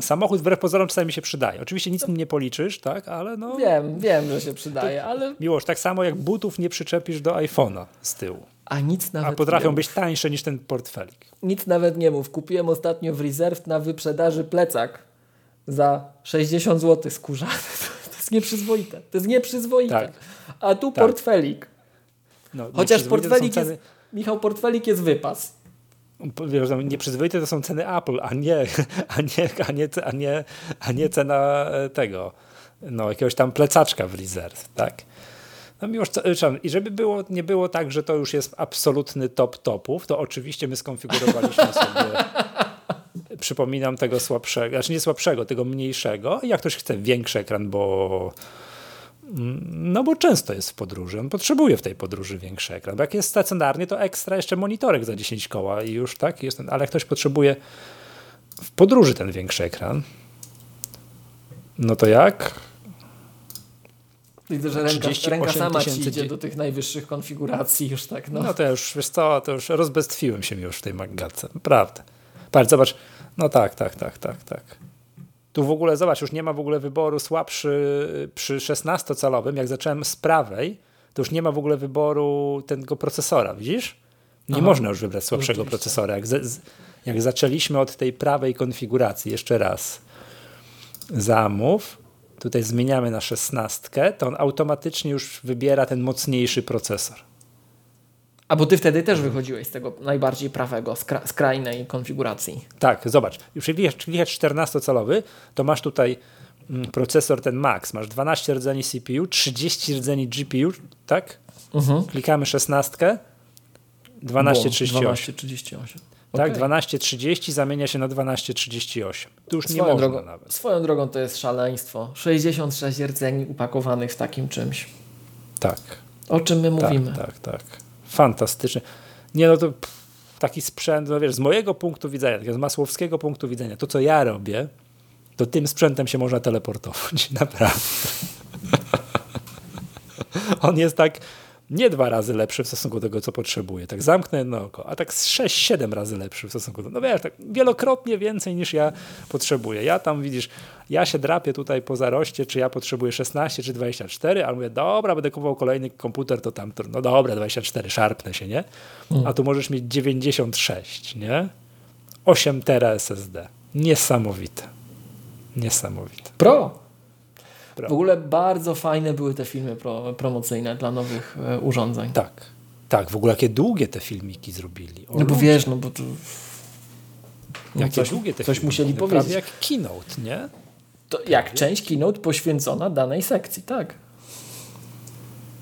Samochód 0.02 0.40
wbrew 0.40 0.60
pozorom 0.60 0.88
czasami 0.88 1.14
się 1.14 1.22
przydaje. 1.22 1.62
Oczywiście 1.62 1.92
nic 1.92 2.08
nim 2.08 2.18
nie 2.18 2.26
policzysz, 2.26 2.80
tak, 2.80 3.08
ale 3.08 3.38
no... 3.38 3.58
Wiem, 3.58 4.00
wiem, 4.00 4.30
że 4.30 4.42
się 4.42 4.54
przydaje, 4.54 5.04
ale... 5.04 5.36
Miłość, 5.40 5.66
tak 5.66 5.80
samo 5.80 6.04
jak 6.04 6.16
butów 6.16 6.60
nie 6.60 6.70
przyczepisz 6.70 7.22
do 7.22 7.32
iPhone'a 7.32 7.86
z 8.02 8.16
tyłu. 8.16 8.44
A 8.66 8.80
nic 8.80 9.14
nawet 9.14 9.30
A 9.34 9.36
potrafią 9.36 9.76
być 9.76 9.88
tańsze 9.88 10.30
niż 10.30 10.44
ten 10.44 10.60
portfelik. 10.60 11.26
Nic 11.44 11.68
nawet 11.68 11.98
nie 11.98 12.12
mów. 12.12 12.30
Kupiłem 12.30 12.70
ostatnio 12.70 13.14
w 13.14 13.22
Reserve 13.22 13.68
na 13.68 13.80
wyprzedaży 13.80 14.44
plecak 14.44 15.00
za 15.68 16.06
60 16.24 16.82
zł 16.82 17.12
skórzany. 17.12 17.52
To 18.14 18.18
jest 18.26 18.32
nieprzyzwoite. 18.32 19.02
To 19.12 19.18
jest 19.18 19.28
nieprzyzwoite. 19.28 19.94
Tak. 19.94 20.12
A 20.60 20.76
tu 20.76 20.92
Tak. 20.92 21.06
portfelik. 21.06 21.68
No, 22.54 22.70
Chociaż 22.76 23.04
portfelik 23.04 23.54
ceny, 23.54 23.72
jest... 23.72 23.84
Michał, 24.14 24.40
portfelik 24.40 24.88
jest 24.88 25.02
wypas. 25.02 25.54
Nieprzyzwoite 26.84 27.40
to 27.40 27.48
są 27.48 27.62
ceny 27.62 27.98
Apple, 27.98 28.20
a 28.22 28.34
nie, 28.34 28.66
a 29.08 29.22
nie, 29.22 29.50
a 29.68 29.72
nie, 29.72 29.90
a 30.04 30.12
nie, 30.12 30.44
a 30.80 30.92
nie 30.92 31.10
cena 31.10 31.66
e, 31.66 31.90
tego, 31.90 32.32
no 32.82 33.10
jakiegoś 33.10 33.36
tam 33.36 33.52
plecaczka 33.52 34.08
w 34.08 34.16
Reserve, 34.16 34.68
tak. 34.76 35.02
No 35.82 35.88
miłość, 35.88 36.12
co- 36.12 36.26
e, 36.26 36.58
i 36.64 36.70
żeby 36.70 36.92
było, 36.92 37.24
nie 37.30 37.44
było 37.44 37.70
tak, 37.70 37.92
że 37.92 38.04
to 38.04 38.16
już 38.16 38.34
jest 38.34 38.56
absolutny 38.58 39.30
top 39.30 39.58
topów, 39.58 40.08
to 40.08 40.20
oczywiście 40.20 40.68
my 40.68 40.76
skonfigurowaliśmy 40.76 41.64
sobie, 41.74 42.24
przypominam 43.40 43.98
tego 43.98 44.20
słabszego, 44.20 44.76
znaczy 44.76 44.92
nie 44.92 45.00
słabszego, 45.00 45.46
tego 45.46 45.66
mniejszego. 45.66 46.40
Jak 46.44 46.60
ktoś 46.60 46.76
chce 46.76 46.98
większy 46.98 47.40
ekran, 47.40 47.70
bo 47.70 48.34
no 49.72 50.04
bo 50.04 50.16
często 50.16 50.54
jest 50.54 50.70
w 50.70 50.74
podróży. 50.74 51.20
On 51.20 51.30
potrzebuje 51.30 51.78
w 51.78 51.82
tej 51.82 51.96
podróży 51.96 52.38
większy 52.38 52.76
ekran. 52.76 52.96
Bo 52.96 53.04
jak 53.04 53.14
jest 53.14 53.30
stacjonarnie, 53.30 53.88
to 53.88 54.02
ekstra 54.02 54.36
jeszcze 54.36 54.56
monitorek 54.56 55.06
za 55.06 55.16
10 55.16 55.48
koła 55.48 55.84
i 55.84 55.92
już 55.92 56.18
tak 56.18 56.44
jest. 56.44 56.58
ten- 56.58 56.70
Ale 56.70 56.84
jak 56.84 56.90
ktoś 56.90 57.06
potrzebuje 57.06 57.56
w 58.64 58.72
podróży 58.72 59.14
ten 59.14 59.32
większy 59.32 59.64
ekran, 59.64 60.02
no 61.78 61.96
to 61.96 62.08
jak? 62.08 62.60
Widzę, 64.50 64.70
że 64.70 64.84
ręka, 64.84 64.92
38 65.00 65.32
ręka 65.32 65.54
sama 65.60 65.82
ci 65.82 66.02
idzie 66.02 66.12
dzie- 66.12 66.26
do 66.26 66.38
tych 66.38 66.56
najwyższych 66.56 67.08
konfiguracji 67.08 67.90
już 67.90 68.08
tak. 68.08 68.32
No. 68.32 68.44
No 68.44 68.54
to 68.54 68.70
już, 68.70 68.94
wiesz 68.96 69.10
co, 69.10 69.42
to 69.42 69.52
już 69.52 69.70
rozbestwiłem 69.70 70.44
się 70.44 70.56
już 70.56 70.78
w 70.78 70.82
tej 70.82 70.94
Maggatce. 70.94 71.48
Naprawdę. 71.56 72.04
Patrz, 72.52 72.70
zobacz. 72.70 72.96
No 73.38 73.50
tak, 73.50 73.76
tak, 73.76 73.96
tak, 73.96 74.18
tak, 74.18 74.44
tak. 74.44 74.64
Tu 75.54 75.64
w 75.64 75.72
ogóle, 75.72 75.98
zobacz, 75.98 76.22
już 76.22 76.32
nie 76.32 76.44
ma 76.44 76.54
w 76.54 76.60
ogóle 76.60 76.80
wyboru 76.80 77.20
słabszy 77.20 78.30
przy 78.36 78.58
16-calowym. 78.58 79.56
Jak 79.58 79.68
zacząłem 79.68 80.06
z 80.06 80.16
prawej, 80.16 80.78
to 81.14 81.22
już 81.22 81.32
nie 81.32 81.42
ma 81.42 81.52
w 81.52 81.58
ogóle 81.58 81.78
wyboru 81.78 82.64
tego 82.68 82.96
procesora, 82.96 83.54
widzisz? 83.54 83.96
Nie 84.50 84.56
Aha. 84.56 84.66
można 84.66 84.90
już 84.90 85.00
wybrać 85.02 85.24
słabszego 85.24 85.66
procesora. 85.66 86.16
Jak, 86.16 86.28
z- 86.28 86.62
jak 87.06 87.22
zaczęliśmy 87.22 87.80
od 87.80 87.96
tej 87.96 88.14
prawej 88.14 88.54
konfiguracji, 88.56 89.32
jeszcze 89.32 89.58
raz, 89.58 90.02
zamów, 91.10 91.98
tutaj 92.40 92.64
zmieniamy 92.64 93.12
na 93.12 93.22
16, 93.22 94.14
to 94.18 94.28
on 94.28 94.36
automatycznie 94.40 95.12
już 95.12 95.40
wybiera 95.44 95.86
ten 95.86 96.02
mocniejszy 96.02 96.64
procesor. 96.64 97.18
A 98.48 98.56
bo 98.56 98.66
ty 98.66 98.78
wtedy 98.78 99.04
też 99.04 99.22
wychodziłeś 99.22 99.68
z 99.68 99.72
tego 99.72 99.94
najbardziej 100.02 100.50
prawego, 100.50 100.94
skra- 100.94 101.28
skrajnej 101.28 101.86
konfiguracji. 101.86 102.66
Tak, 102.80 103.02
zobacz, 103.10 103.38
klikasz- 103.56 103.98
klikasz 103.98 104.40
14-calowy, 104.40 105.24
to 105.56 105.64
masz 105.64 105.82
tutaj 105.82 106.18
mm, 106.70 106.92
procesor 106.92 107.42
ten 107.42 107.56
Max, 107.56 107.94
masz 107.94 108.08
12 108.08 108.54
rdzeni 108.54 108.84
CPU, 108.84 109.28
30 109.28 109.94
rdzeni 109.96 110.28
GPU, 110.28 110.72
tak? 111.06 111.38
Mhm. 111.74 112.04
Klikamy 112.04 112.46
16, 112.46 113.18
1238. 114.22 115.00
1238. 115.02 116.00
Tak, 116.32 116.42
Okej. 116.42 116.54
1230 116.54 117.52
zamienia 117.52 117.88
się 117.88 118.00
na 118.00 118.08
1238. 118.08 119.32
Tu 119.50 119.56
już 119.56 119.70
nie 119.70 119.76
Swoją 119.76 119.94
można 119.94 120.08
drogą, 120.10 120.26
nawet. 120.26 120.54
swoją 120.54 120.82
drogą 120.84 121.08
to 121.08 121.20
jest 121.20 121.38
szaleństwo. 121.38 122.12
66 122.16 123.00
rdzeni 123.00 123.46
upakowanych 123.46 124.12
w 124.12 124.16
takim 124.16 124.50
czymś. 124.50 124.86
Tak, 125.60 125.80
O 126.30 126.40
czym 126.40 126.60
my 126.60 126.72
tak, 126.72 126.82
mówimy? 126.92 127.14
tak, 127.18 127.40
tak. 127.40 127.62
Fantastycznie. 128.14 128.82
Nie 129.36 129.48
no 129.48 129.58
to 129.58 129.72
pff, 129.72 129.94
taki 130.40 130.62
sprzęt, 130.62 131.10
no 131.10 131.20
wiesz, 131.20 131.36
z 131.36 131.40
mojego 131.40 131.74
punktu 131.74 132.10
widzenia, 132.10 132.38
takiego 132.38 132.54
z 132.54 132.58
masłowskiego 132.58 133.20
punktu 133.20 133.48
widzenia, 133.48 133.78
to 133.78 133.88
co 133.88 134.00
ja 134.00 134.24
robię, 134.24 134.68
to 135.36 135.46
tym 135.46 135.68
sprzętem 135.68 136.08
się 136.08 136.18
można 136.18 136.40
teleportować. 136.40 137.32
Naprawdę. 137.42 137.80
On 140.62 140.78
jest 140.78 140.98
tak 140.98 141.20
nie 141.70 141.90
dwa 141.90 142.10
razy 142.10 142.34
lepszy 142.34 142.64
w 142.64 142.68
stosunku 142.68 143.00
do 143.00 143.08
tego, 143.08 143.22
co 143.22 143.32
potrzebuje. 143.32 143.88
Tak 143.88 144.04
zamknę 144.04 144.40
jedno 144.40 144.62
oko, 144.62 144.86
a 144.86 144.96
tak 144.96 145.14
z 145.14 145.28
6-7 145.28 145.94
razy 145.94 146.18
lepszy 146.18 146.48
w 146.48 146.50
stosunku 146.50 146.84
do... 146.84 146.90
No 146.90 147.02
wiesz, 147.02 147.22
tak 147.22 147.34
wielokrotnie 147.40 148.18
więcej 148.18 148.56
niż 148.56 148.74
ja 148.74 148.92
potrzebuję. 149.30 149.84
Ja 149.84 150.00
tam, 150.00 150.22
widzisz, 150.22 150.50
ja 150.90 151.06
się 151.06 151.20
drapię 151.20 151.54
tutaj 151.54 151.82
po 151.82 151.96
zaroście, 151.96 152.46
czy 152.46 152.60
ja 152.60 152.70
potrzebuję 152.70 153.12
16 153.12 153.64
czy 153.64 153.74
24, 153.74 154.46
ale 154.46 154.56
mówię, 154.56 154.70
dobra, 154.70 155.16
będę 155.16 155.32
kupował 155.32 155.56
kolejny 155.56 155.90
komputer, 155.90 156.42
to 156.42 156.52
tam, 156.52 156.74
no 156.90 157.02
dobra, 157.02 157.36
24, 157.36 157.90
szarpnę 157.90 158.34
się, 158.34 158.48
nie? 158.48 158.64
A 159.26 159.34
tu 159.34 159.44
możesz 159.44 159.70
mieć 159.70 159.84
96, 159.88 161.16
nie? 161.16 161.50
8 162.26 162.62
tera 162.62 162.90
SSD. 162.90 163.48
Niesamowite. 163.76 164.64
Niesamowite. 165.56 166.30
Pro. 166.38 166.83
W 167.76 167.92
ogóle 167.94 168.18
bardzo 168.18 168.76
fajne 168.76 169.14
były 169.14 169.34
te 169.34 169.46
filmy 169.46 169.76
pro, 169.76 170.14
promocyjne 170.14 170.76
dla 170.76 170.92
nowych 170.92 171.38
e, 171.46 171.60
urządzeń. 171.60 172.12
Tak. 172.12 172.32
Tak, 172.90 173.10
w 173.12 173.16
ogóle 173.16 173.34
jakie 173.34 173.50
długie 173.50 173.88
te 173.88 174.00
filmiki 174.00 174.52
zrobili. 174.52 175.08
O 175.08 175.20
No 175.20 175.26
bo 175.26 175.36
wiesz, 175.36 175.68
no 175.68 175.76
bo 175.76 175.90
to... 175.90 176.04
No 177.76 177.82
Jakie 177.82 177.94
coś, 177.94 178.10
długie 178.10 178.34
te 178.34 178.44
coś 178.44 178.58
filmiki. 178.58 178.66
musieli 178.66 178.94
No 178.94 179.00
powiedzieć. 179.00 179.22
Prawie 179.24 179.36
jak 179.36 179.60
keynote, 179.70 180.22
nie? 180.24 180.50
To 181.10 181.20
jak 181.28 181.54
część 181.54 181.88
keynote 181.90 182.20
poświęcona 182.20 182.90
danej 182.90 183.22
sekcji, 183.22 183.64
tak. 183.64 183.94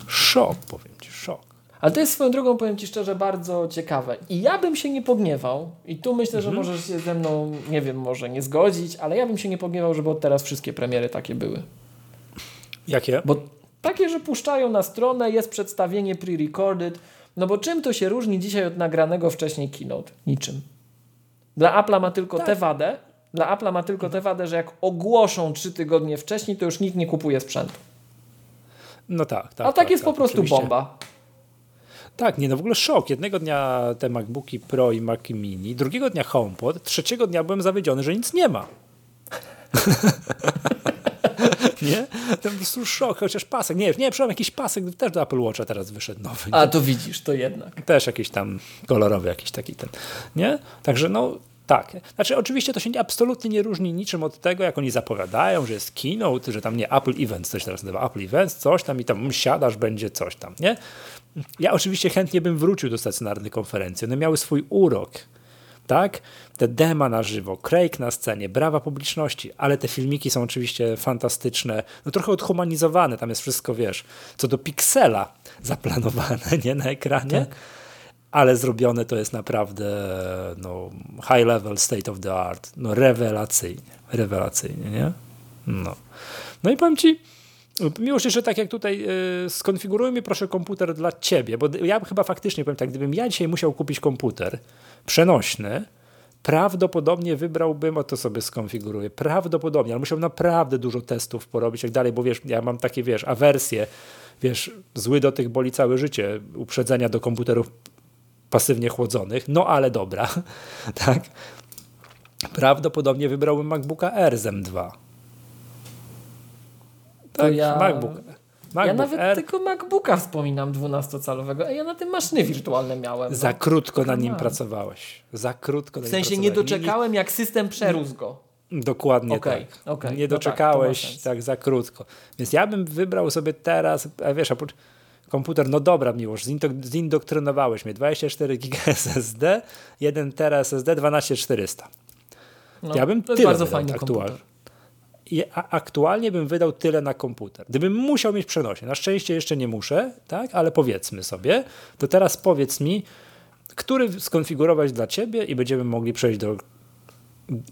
Szok, 0.08 0.56
powiem 0.56 0.94
ci, 1.02 1.12
szok. 1.12 1.42
Ale 1.82 1.92
to 1.92 2.00
jest 2.00 2.14
swoją 2.14 2.32
drogą, 2.32 2.58
powiem 2.58 2.78
Ci 2.78 2.88
szczerze, 2.88 3.16
bardzo 3.16 3.68
ciekawe. 3.68 4.18
I 4.30 4.42
ja 4.42 4.58
bym 4.60 4.76
się 4.76 4.90
nie 4.90 5.02
pogniewał, 5.02 5.72
i 5.86 5.96
tu 5.98 6.16
myślę, 6.16 6.40
Mhm. 6.40 6.56
że 6.56 6.60
możesz 6.62 6.86
się 6.88 7.00
ze 7.00 7.14
mną, 7.14 7.52
nie 7.70 7.82
wiem, 7.82 7.98
może 7.98 8.30
nie 8.30 8.42
zgodzić, 8.42 8.96
ale 8.96 9.18
ja 9.18 9.28
bym 9.28 9.38
się 9.38 9.50
nie 9.50 9.58
pogniewał, 9.58 9.94
żeby 9.94 10.10
od 10.10 10.20
teraz 10.20 10.44
wszystkie 10.44 10.74
premiery 10.74 11.10
takie 11.10 11.36
były. 11.36 11.64
Jakie? 12.88 13.22
Bo 13.26 13.36
takie, 13.82 14.10
że 14.10 14.20
puszczają 14.20 14.70
na 14.70 14.84
stronę, 14.84 15.30
jest 15.30 15.50
przedstawienie 15.50 16.16
pre-recorded, 16.16 16.92
no 17.38 17.48
bo 17.48 17.58
czym 17.58 17.82
to 17.82 17.94
się 17.94 18.10
różni 18.10 18.40
dzisiaj 18.40 18.66
od 18.66 18.78
nagranego 18.78 19.30
wcześniej 19.30 19.70
keynote? 19.70 20.12
Niczym. 20.28 20.62
Dla 21.58 21.84
Apple'a 21.84 22.02
ma 22.02 22.12
tylko 22.12 22.38
Tak. 22.38 22.46
tę 22.46 22.56
wadę, 22.56 22.98
dla 23.34 23.58
Apple'a 23.58 23.74
ma 23.74 23.84
tylko 23.84 24.10
tę 24.10 24.22
wadę, 24.22 24.48
że 24.48 24.56
jak 24.56 24.72
ogłoszą 24.82 25.54
trzy 25.54 25.72
tygodnie 25.72 26.18
wcześniej, 26.18 26.58
to 26.58 26.66
już 26.66 26.80
nikt 26.80 26.96
nie 26.96 27.08
kupuje 27.08 27.40
sprzętu. 27.40 27.74
No 29.10 29.26
tak, 29.26 29.54
tak. 29.54 29.68
A 29.68 29.74
tak, 29.74 29.90
jest 29.90 30.04
po 30.04 30.14
prostu 30.14 30.38
oczywiście. 30.38 30.60
bomba. 30.60 30.98
Tak, 32.18 32.38
nie, 32.38 32.50
no 32.50 32.58
w 32.58 32.60
ogóle 32.60 32.76
szok. 32.76 33.10
Jednego 33.10 33.40
dnia 33.40 33.82
te 34.00 34.10
MacBooki 34.10 34.60
Pro 34.60 34.92
i 34.92 35.02
Mac 35.02 35.30
Mini, 35.30 35.76
drugiego 35.76 36.10
dnia 36.10 36.24
HomePod, 36.24 36.84
trzeciego 36.84 37.28
dnia 37.28 37.44
byłem 37.44 37.62
zawiedziony, 37.62 38.04
że 38.04 38.16
nic 38.16 38.34
nie 38.34 38.48
ma. 38.48 38.68
nie? 41.82 42.08
To 42.42 42.50
po 42.50 42.56
prostu 42.56 42.86
szok, 42.86 43.18
chociaż 43.18 43.46
pasek. 43.46 43.78
Nie, 43.78 43.86
nie, 43.86 43.92
przepraszam, 43.94 44.30
jakiś 44.30 44.52
pasek 44.52 44.96
też 44.96 45.12
do 45.12 45.22
Apple 45.22 45.40
Watcha 45.40 45.66
teraz 45.66 45.92
wyszedł 45.92 46.24
nowy. 46.24 46.50
A 46.52 46.68
to 46.68 46.82
widzisz, 46.82 47.22
to 47.22 47.34
jednak. 47.34 47.82
Też 47.82 48.08
jakiś 48.08 48.30
tam 48.30 48.60
kolorowy, 48.88 49.28
jakiś 49.28 49.52
taki 49.52 49.76
ten, 49.76 49.90
nie? 50.36 50.60
Także 50.84 51.10
no 51.10 51.38
tak. 51.68 51.92
Znaczy 52.16 52.38
oczywiście 52.38 52.74
to 52.74 52.80
się 52.80 52.90
nie- 52.90 53.00
absolutnie 53.00 53.50
nie 53.50 53.62
różni 53.62 53.94
niczym 53.94 54.24
od 54.24 54.42
tego, 54.42 54.64
jak 54.64 54.78
oni 54.78 54.92
zapowiadają, 54.92 55.66
że 55.66 55.74
jest 55.74 55.92
keynote, 56.02 56.52
że 56.52 56.62
tam 56.62 56.78
nie 56.78 56.92
Apple 56.92 57.14
Events, 57.24 57.50
coś 57.50 57.64
teraz 57.64 57.84
nazywa 57.84 58.06
Apple 58.06 58.20
Events, 58.26 58.56
coś 58.56 58.84
tam 58.84 59.00
i 59.02 59.06
tam 59.06 59.32
siadasz, 59.32 59.78
będzie 59.78 60.10
coś 60.10 60.36
tam, 60.36 60.56
nie? 60.60 60.78
Ja 61.60 61.72
oczywiście 61.74 62.10
chętnie 62.10 62.42
bym 62.42 62.58
wrócił 62.58 62.90
do 62.90 62.98
stacjonarnych 62.98 63.52
konferencji. 63.52 64.06
One 64.06 64.18
miały 64.18 64.38
swój 64.38 64.66
urok, 64.70 65.12
tak? 65.92 66.22
Te 66.58 66.68
dema 66.68 67.10
na 67.10 67.24
żywo, 67.24 67.58
Craig 67.58 68.00
na 68.00 68.12
scenie, 68.12 68.50
brawa 68.50 68.80
publiczności, 68.80 69.52
ale 69.58 69.78
te 69.78 69.88
filmiki 69.88 70.30
są 70.30 70.44
oczywiście 70.44 70.98
fantastyczne, 70.98 71.84
no 72.06 72.12
trochę 72.12 72.32
odhumanizowane, 72.32 73.18
tam 73.18 73.30
jest 73.30 73.42
wszystko, 73.42 73.76
wiesz, 73.76 74.04
co 74.38 74.48
do 74.48 74.58
piksela 74.58 75.34
zaplanowane, 75.64 76.58
nie, 76.66 76.76
na 76.76 76.86
ekranie, 76.86 77.46
ale 78.32 78.58
zrobione 78.58 79.06
to 79.06 79.16
jest 79.16 79.34
naprawdę 79.34 79.86
no, 80.58 80.90
high 81.22 81.46
level, 81.46 81.78
state 81.78 82.12
of 82.12 82.20
the 82.20 82.34
art, 82.34 82.72
no 82.78 82.96
rewelacyjnie, 82.96 83.92
rewelacyjnie, 84.14 84.90
nie? 84.90 85.12
No. 85.68 85.96
No 86.64 86.72
i 86.72 86.78
powiem 86.78 86.98
Ci, 86.98 87.20
Miłość, 88.00 88.26
jeszcze 88.26 88.44
tak 88.44 88.58
jak 88.58 88.70
tutaj, 88.70 89.00
yy, 89.44 89.50
skonfiguruj 89.50 90.12
mi 90.12 90.22
proszę 90.22 90.48
komputer 90.48 90.94
dla 90.94 91.12
ciebie, 91.12 91.58
bo 91.58 91.70
ja 91.84 92.00
chyba 92.00 92.24
faktycznie 92.24 92.66
powiem 92.66 92.76
tak, 92.76 92.90
gdybym 92.90 93.14
ja 93.14 93.30
dzisiaj 93.30 93.48
musiał 93.48 93.74
kupić 93.74 94.00
komputer 94.00 94.60
przenośny, 95.06 95.86
prawdopodobnie 96.44 97.36
wybrałbym, 97.36 97.98
o 97.98 98.04
to 98.04 98.18
sobie 98.18 98.42
skonfiguruję, 98.42 99.10
prawdopodobnie, 99.10 99.94
ale 99.94 100.00
musiałbym 100.00 100.22
naprawdę 100.22 100.80
dużo 100.80 101.02
testów 101.02 101.48
porobić, 101.48 101.84
jak 101.84 101.92
dalej, 101.92 102.12
bo 102.14 102.24
wiesz, 102.24 102.42
ja 102.46 102.62
mam 102.62 102.78
takie, 102.78 103.04
wiesz, 103.04 103.24
awersje, 103.24 103.88
wiesz, 104.42 104.72
zły 104.96 105.20
do 105.20 105.32
tych 105.32 105.50
boli 105.50 105.72
całe 105.72 105.98
życie, 105.98 106.40
uprzedzenia 106.56 107.10
do 107.10 107.20
komputerów 107.20 107.72
pasywnie 108.50 108.90
chłodzonych, 108.90 109.48
no 109.48 109.68
ale 109.68 109.92
dobra, 109.92 110.30
tak. 111.06 111.24
Prawdopodobnie 112.56 113.30
wybrałbym 113.30 113.68
MacBooka 113.68 114.12
R 114.12 114.38
z 114.38 114.46
M2. 114.46 114.92
Tak, 117.34 117.56
ja... 117.56 117.76
MacBook. 117.76 118.12
MacBook 118.74 118.88
ja 118.88 118.94
nawet 118.94 119.20
R. 119.20 119.36
tylko 119.36 119.60
MacBooka 119.60 120.18
wspominam 120.18 120.74
12-calowego, 120.74 121.66
a 121.66 121.72
ja 121.72 121.84
na 121.84 121.96
tym 121.96 122.10
maszyny 122.10 122.44
wirtualne 122.44 122.96
miałem. 122.96 123.36
Za 123.36 123.50
no. 123.50 123.56
krótko 123.60 124.04
na 124.04 124.16
nim 124.16 124.36
pracowałeś. 124.36 125.22
Za 125.34 125.54
krótko 125.54 126.02
W 126.02 126.08
sensie 126.08 126.38
nie 126.38 126.52
doczekałem, 126.52 127.14
jak 127.14 127.32
system 127.32 127.70
przerósł 127.70 128.16
go. 128.16 128.52
Dokładnie 128.72 129.36
Okej, 129.36 129.66
tak. 129.66 129.94
okej, 129.94 130.18
Nie 130.18 130.24
no 130.24 130.30
tak, 130.30 130.30
to 130.30 130.36
doczekałeś 130.36 131.18
tak, 131.18 131.42
za 131.42 131.56
krótko. 131.56 132.06
Więc 132.40 132.54
ja 132.54 132.68
bym 132.68 132.86
wybrał 132.86 133.32
sobie 133.32 133.54
teraz, 133.54 134.08
a 134.26 134.34
wiesz, 134.34 134.52
a 134.52 134.56
po- 134.56 134.66
komputer, 135.30 135.70
no 135.70 135.80
dobra 135.80 136.14
miłość, 136.14 136.46
zindo- 136.46 136.84
zindoktrynowałeś 136.84 137.86
mnie, 137.86 137.94
24 137.94 138.58
GB 138.58 138.78
SSD, 138.88 139.62
1 140.00 140.32
TB 140.32 140.54
SSD, 140.54 140.96
12400. 140.96 141.88
No, 142.84 142.96
ja 142.96 143.06
bym 143.06 143.24
to 143.24 143.34
jest 143.34 143.38
tyle 143.38 143.50
bardzo 143.50 143.66
fajny 143.66 143.94
aktualnie. 143.94 144.38
I 145.32 145.44
aktualnie 145.54 146.32
bym 146.32 146.48
wydał 146.48 146.72
tyle 146.72 147.02
na 147.02 147.14
komputer. 147.14 147.66
Gdybym 147.70 147.94
musiał 147.94 148.34
mieć 148.34 148.46
przenośnie, 148.46 148.88
na 148.88 148.96
szczęście 148.96 149.34
jeszcze 149.34 149.58
nie 149.58 149.68
muszę, 149.68 150.12
tak, 150.28 150.50
ale 150.54 150.72
powiedzmy 150.72 151.24
sobie, 151.24 151.64
to 151.98 152.08
teraz 152.08 152.38
powiedz 152.38 152.80
mi, 152.80 153.04
który 153.76 154.20
skonfigurować 154.20 154.92
dla 154.92 155.08
ciebie 155.08 155.44
i 155.44 155.56
będziemy 155.56 155.84
mogli 155.84 156.14
przejść 156.14 156.40
do, 156.40 156.58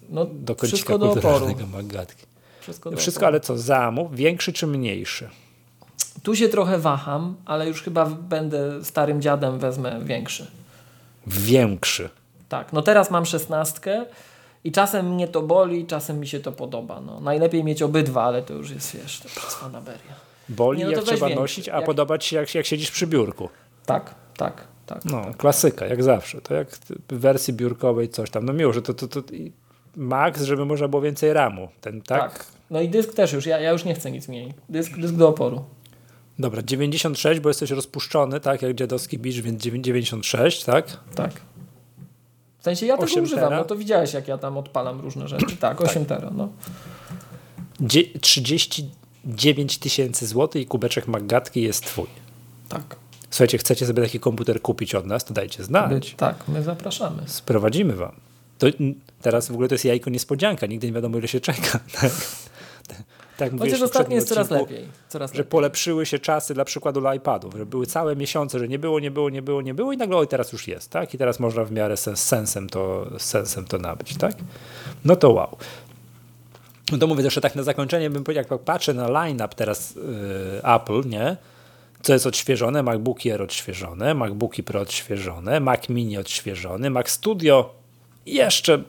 No, 0.10 0.26
do 0.26 0.56
kącika 0.56 0.98
do 0.98 1.10
kulturalnego 1.10 1.68
Magatki. 1.78 2.26
Wszystko, 2.62 2.98
Wszystko, 2.98 3.28
ale 3.28 3.40
co, 3.40 3.58
zamów, 3.58 4.16
większy 4.16 4.54
czy 4.54 4.68
mniejszy? 4.68 5.30
Tu 6.24 6.36
się 6.36 6.50
trochę 6.50 6.78
waham, 6.78 7.36
ale 7.46 7.68
już 7.68 7.82
chyba 7.82 8.06
będę 8.06 8.84
starym 8.84 9.22
dziadem, 9.22 9.60
wezmę 9.60 10.00
większy. 10.04 10.48
Większy. 11.28 12.10
Tak, 12.50 12.74
no 12.74 12.82
teraz 12.82 13.12
mam 13.12 13.26
szesnastkę 13.26 14.06
i 14.64 14.72
czasem 14.72 15.14
mnie 15.14 15.28
to 15.28 15.42
boli, 15.42 15.86
czasem 15.86 16.20
mi 16.20 16.28
się 16.28 16.40
to 16.40 16.52
podoba. 16.52 17.02
No, 17.02 17.20
najlepiej 17.20 17.64
mieć 17.64 17.82
obydwa, 17.82 18.24
ale 18.24 18.42
to 18.42 18.54
już 18.54 18.72
jest, 18.72 18.96
wiesz, 18.96 19.20
to 19.20 19.28
jest 19.28 19.56
fanaberia. 19.56 20.14
Boli 20.50 20.80
Nie, 20.80 20.86
no 20.86 20.92
jak 20.92 21.04
trzeba 21.04 21.28
większy. 21.28 21.42
nosić, 21.42 21.70
a 21.70 21.76
Jak- 21.76 21.86
podoba 21.86 22.18
ci 22.18 22.30
się 22.30 22.36
jak, 22.36 22.56
jak 22.56 22.66
siedzisz 22.66 22.92
przy 22.92 23.08
biurku. 23.08 23.50
Tak, 23.86 24.16
tak, 24.38 24.68
tak. 24.86 25.06
No, 25.06 25.26
klasyka, 25.38 25.86
jak 25.86 26.04
zawsze. 26.04 26.42
To 26.42 26.54
jak 26.54 26.68
w 27.10 27.20
wersji 27.20 27.54
biurkowej 27.54 28.10
coś 28.10 28.30
tam. 28.30 28.46
No 28.46 28.54
miło, 28.54 28.74
że 28.74 28.82
to, 28.82 28.94
to, 28.94 29.08
to 29.08 29.22
max, 29.96 30.42
żeby 30.42 30.66
można 30.66 30.88
było 30.88 31.02
więcej 31.02 31.34
ramu. 31.34 31.70
Ten, 31.82 32.02
tak? 32.02 32.34
tak. 32.34 32.46
No 32.70 32.82
i 32.82 32.90
dysk 32.90 33.14
też 33.14 33.34
już, 33.34 33.46
ja, 33.46 33.60
ja 33.60 33.72
już 33.72 33.86
nie 33.86 33.94
chcę 33.94 34.12
nic 34.12 34.28
mniej. 34.28 34.54
Dysk, 34.70 34.98
dysk 34.98 35.14
do 35.14 35.30
oporu. 35.30 35.66
Dobra, 36.40 36.62
96, 36.62 37.40
bo 37.40 37.50
jesteś 37.50 37.72
rozpuszczony, 37.72 38.40
tak, 38.40 38.62
jak 38.62 38.74
dziadowski 38.76 39.18
bicz, 39.20 39.36
więc 39.42 39.62
96, 39.64 40.64
tak? 40.64 40.86
Tak. 41.16 41.32
W 42.60 42.64
sensie 42.64 42.86
ja 42.86 42.96
tego 42.98 43.06
8 43.06 43.24
używam, 43.24 43.46
tera? 43.46 43.58
no 43.58 43.64
to 43.66 43.76
widziałeś 43.76 44.14
jak 44.14 44.28
ja 44.28 44.38
tam 44.38 44.58
odpalam 44.58 45.02
różne 45.02 45.28
rzeczy. 45.28 45.58
Tak, 45.58 45.82
8 45.82 46.06
tera, 46.06 46.32
no. 46.36 46.50
Dzie- 47.80 48.20
39 48.22 49.78
tysięcy 49.78 50.28
złotych 50.28 50.62
i 50.62 50.66
kubeczek 50.66 51.08
Magatki 51.08 51.62
jest 51.62 51.86
twój. 51.86 52.08
Tak. 52.70 52.96
Słuchajcie, 53.30 53.58
chcecie 53.58 53.86
sobie 53.86 54.04
taki 54.04 54.20
komputer 54.20 54.62
kupić 54.62 54.96
od 54.96 55.06
nas, 55.06 55.26
to 55.26 55.34
dajcie 55.34 55.64
znać. 55.64 56.12
My, 56.12 56.18
tak, 56.18 56.48
my 56.48 56.64
zapraszamy. 56.64 57.24
Sprowadzimy 57.26 57.96
wam. 57.96 58.16
To, 58.58 58.68
teraz 59.22 59.48
w 59.48 59.52
ogóle 59.52 59.68
to 59.68 59.76
jest 59.76 59.86
jajko 59.86 60.10
niespodzianka, 60.10 60.66
nigdy 60.66 60.88
nie 60.88 60.94
wiadomo 60.94 61.18
ile 61.18 61.28
się 61.28 61.40
czeka. 61.40 61.80
Tak, 62.02 62.12
tak 63.40 63.52
mówiłeś 63.52 63.72
Chociaż 63.72 63.90
ostatnio 63.90 64.16
jest 64.16 64.28
coraz 64.28 64.52
odcinku, 64.52 64.74
lepiej. 64.74 64.90
Coraz 65.10 65.32
Że 65.32 65.38
lepiej. 65.38 65.52
polepszyły 65.52 66.06
się 66.06 66.20
czasy 66.20 66.54
dla 66.54 66.66
przykładu 66.66 67.02
dla 67.02 67.16
iPadów, 67.16 67.56
że 67.58 67.66
były 67.66 67.86
całe 67.86 68.16
miesiące, 68.16 68.60
że 68.60 68.68
nie 68.68 68.80
było, 68.80 69.00
nie 69.00 69.12
było, 69.12 69.30
nie 69.30 69.42
było, 69.42 69.62
nie 69.62 69.74
było 69.74 69.94
i 69.94 69.98
nagle 69.98 70.18
oj, 70.18 70.28
teraz 70.28 70.52
już 70.52 70.68
jest, 70.68 70.92
tak? 70.92 71.14
I 71.14 71.18
teraz 71.18 71.40
można 71.40 71.64
w 71.64 71.72
miarę 71.72 71.98
sens, 71.98 72.22
sensem, 72.22 72.70
to, 72.70 73.08
sensem 73.18 73.66
to 73.66 73.78
nabyć, 73.78 74.18
tak? 74.18 74.36
No 75.06 75.16
to 75.16 75.30
wow. 75.30 75.58
No 76.92 76.98
to 76.98 77.08
mówię 77.08 77.24
jeszcze 77.24 77.42
tak 77.42 77.56
na 77.56 77.64
zakończenie, 77.64 78.10
bym 78.10 78.24
powiedział, 78.24 78.46
jak 78.52 78.62
patrzę 78.62 78.94
na 78.94 79.08
line-up 79.08 79.56
teraz 79.56 79.96
yy, 79.96 80.74
Apple, 80.76 81.10
nie? 81.10 81.38
Co 82.02 82.14
jest 82.14 82.28
odświeżone? 82.28 82.84
MacBooki 82.84 83.32
Air 83.32 83.42
odświeżone, 83.42 84.14
MacBooki 84.14 84.64
Pro 84.64 84.82
odświeżone, 84.82 85.60
Mac 85.60 85.90
Mini 85.90 86.18
odświeżony, 86.18 86.90
Mac 86.90 87.10
Studio 87.10 87.74
jeszcze 88.26 88.84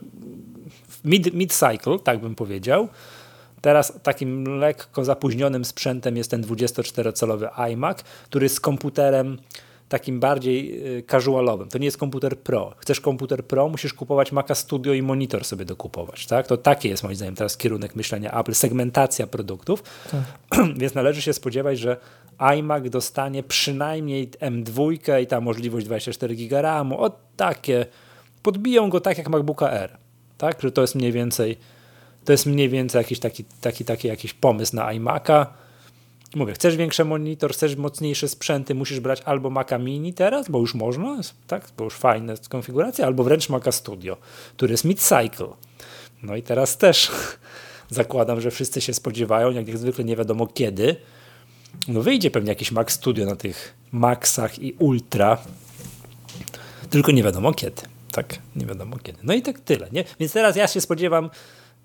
mid, 1.04 1.34
mid-cycle, 1.34 1.98
tak 1.98 2.20
bym 2.20 2.34
powiedział. 2.34 2.88
Teraz 3.60 3.92
takim 4.02 4.44
lekko 4.44 5.04
zapóźnionym 5.04 5.64
sprzętem 5.64 6.16
jest 6.16 6.30
ten 6.30 6.42
24-calowy 6.42 7.70
iMac, 7.72 8.02
który 8.02 8.44
jest 8.44 8.60
komputerem 8.60 9.38
takim 9.90 10.20
bardziej 10.20 10.86
y, 10.98 11.02
casualowym. 11.02 11.68
To 11.68 11.78
nie 11.78 11.84
jest 11.84 11.96
komputer 11.96 12.38
Pro. 12.38 12.74
Chcesz 12.78 13.00
komputer 13.00 13.44
Pro, 13.44 13.68
musisz 13.68 13.94
kupować 13.94 14.32
Maca 14.32 14.54
Studio 14.54 14.92
i 14.92 15.02
monitor 15.02 15.44
sobie 15.44 15.64
dokupować. 15.64 16.26
Tak? 16.26 16.46
To 16.46 16.56
taki 16.56 16.88
jest 16.88 17.02
moim 17.02 17.16
zdaniem 17.16 17.34
teraz 17.34 17.56
kierunek 17.56 17.96
myślenia 17.96 18.40
Apple, 18.40 18.54
segmentacja 18.54 19.26
produktów. 19.26 19.82
Więc 20.80 20.94
należy 20.94 21.22
się 21.22 21.32
spodziewać, 21.32 21.78
że 21.78 21.96
iMac 22.38 22.90
dostanie 22.90 23.42
przynajmniej 23.42 24.30
M2 24.30 24.92
i 25.22 25.26
ta 25.26 25.40
możliwość 25.40 25.86
24 25.86 26.36
GB 26.36 26.62
RAMu. 26.62 27.04
O 27.04 27.10
takie. 27.36 27.86
Podbiją 28.42 28.90
go 28.90 29.00
tak 29.00 29.18
jak 29.18 29.28
MacBooka 29.28 29.70
R. 29.70 29.98
Tak? 30.38 30.62
Że 30.62 30.72
to 30.72 30.80
jest 30.80 30.94
mniej 30.94 31.12
więcej 31.12 31.56
to 32.30 32.32
jest 32.32 32.46
mniej 32.46 32.68
więcej 32.68 32.98
jakiś 32.98 33.18
taki, 33.18 33.44
taki, 33.60 33.84
taki 33.84 34.08
jakiś 34.08 34.34
pomysł 34.34 34.76
na 34.76 34.86
iMac'a. 34.86 35.46
Mówię, 36.34 36.52
chcesz 36.52 36.76
większy 36.76 37.04
monitor, 37.04 37.52
chcesz 37.52 37.76
mocniejsze 37.76 38.28
sprzęty, 38.28 38.74
musisz 38.74 39.00
brać 39.00 39.22
albo 39.24 39.50
Maca 39.50 39.78
Mini 39.78 40.14
teraz, 40.14 40.48
bo 40.48 40.58
już 40.58 40.74
można, 40.74 41.20
tak, 41.46 41.68
bo 41.78 41.84
już 41.84 41.94
fajna 41.94 42.32
jest 42.32 42.48
konfiguracja, 42.48 43.06
albo 43.06 43.24
wręcz 43.24 43.48
Maca 43.48 43.72
Studio, 43.72 44.16
który 44.56 44.72
jest 44.72 44.84
mid-cycle. 44.84 45.52
No 46.22 46.36
i 46.36 46.42
teraz 46.42 46.78
też 46.78 47.10
zakładam, 47.90 48.40
że 48.40 48.50
wszyscy 48.50 48.80
się 48.80 48.94
spodziewają, 48.94 49.50
jak 49.50 49.78
zwykle 49.78 50.04
nie 50.04 50.16
wiadomo 50.16 50.46
kiedy, 50.46 50.96
no 51.88 52.02
wyjdzie 52.02 52.30
pewnie 52.30 52.48
jakiś 52.48 52.72
Mac 52.72 52.90
Studio 52.90 53.26
na 53.26 53.36
tych 53.36 53.74
Maxach 53.92 54.58
i 54.58 54.72
Ultra, 54.72 55.38
tylko 56.90 57.12
nie 57.12 57.22
wiadomo 57.22 57.52
kiedy. 57.52 57.82
Tak, 58.12 58.38
nie 58.56 58.66
wiadomo 58.66 58.96
kiedy. 59.02 59.18
No 59.22 59.34
i 59.34 59.42
tak 59.42 59.60
tyle, 59.60 59.88
nie? 59.92 60.04
Więc 60.20 60.32
teraz 60.32 60.56
ja 60.56 60.68
się 60.68 60.80
spodziewam 60.80 61.30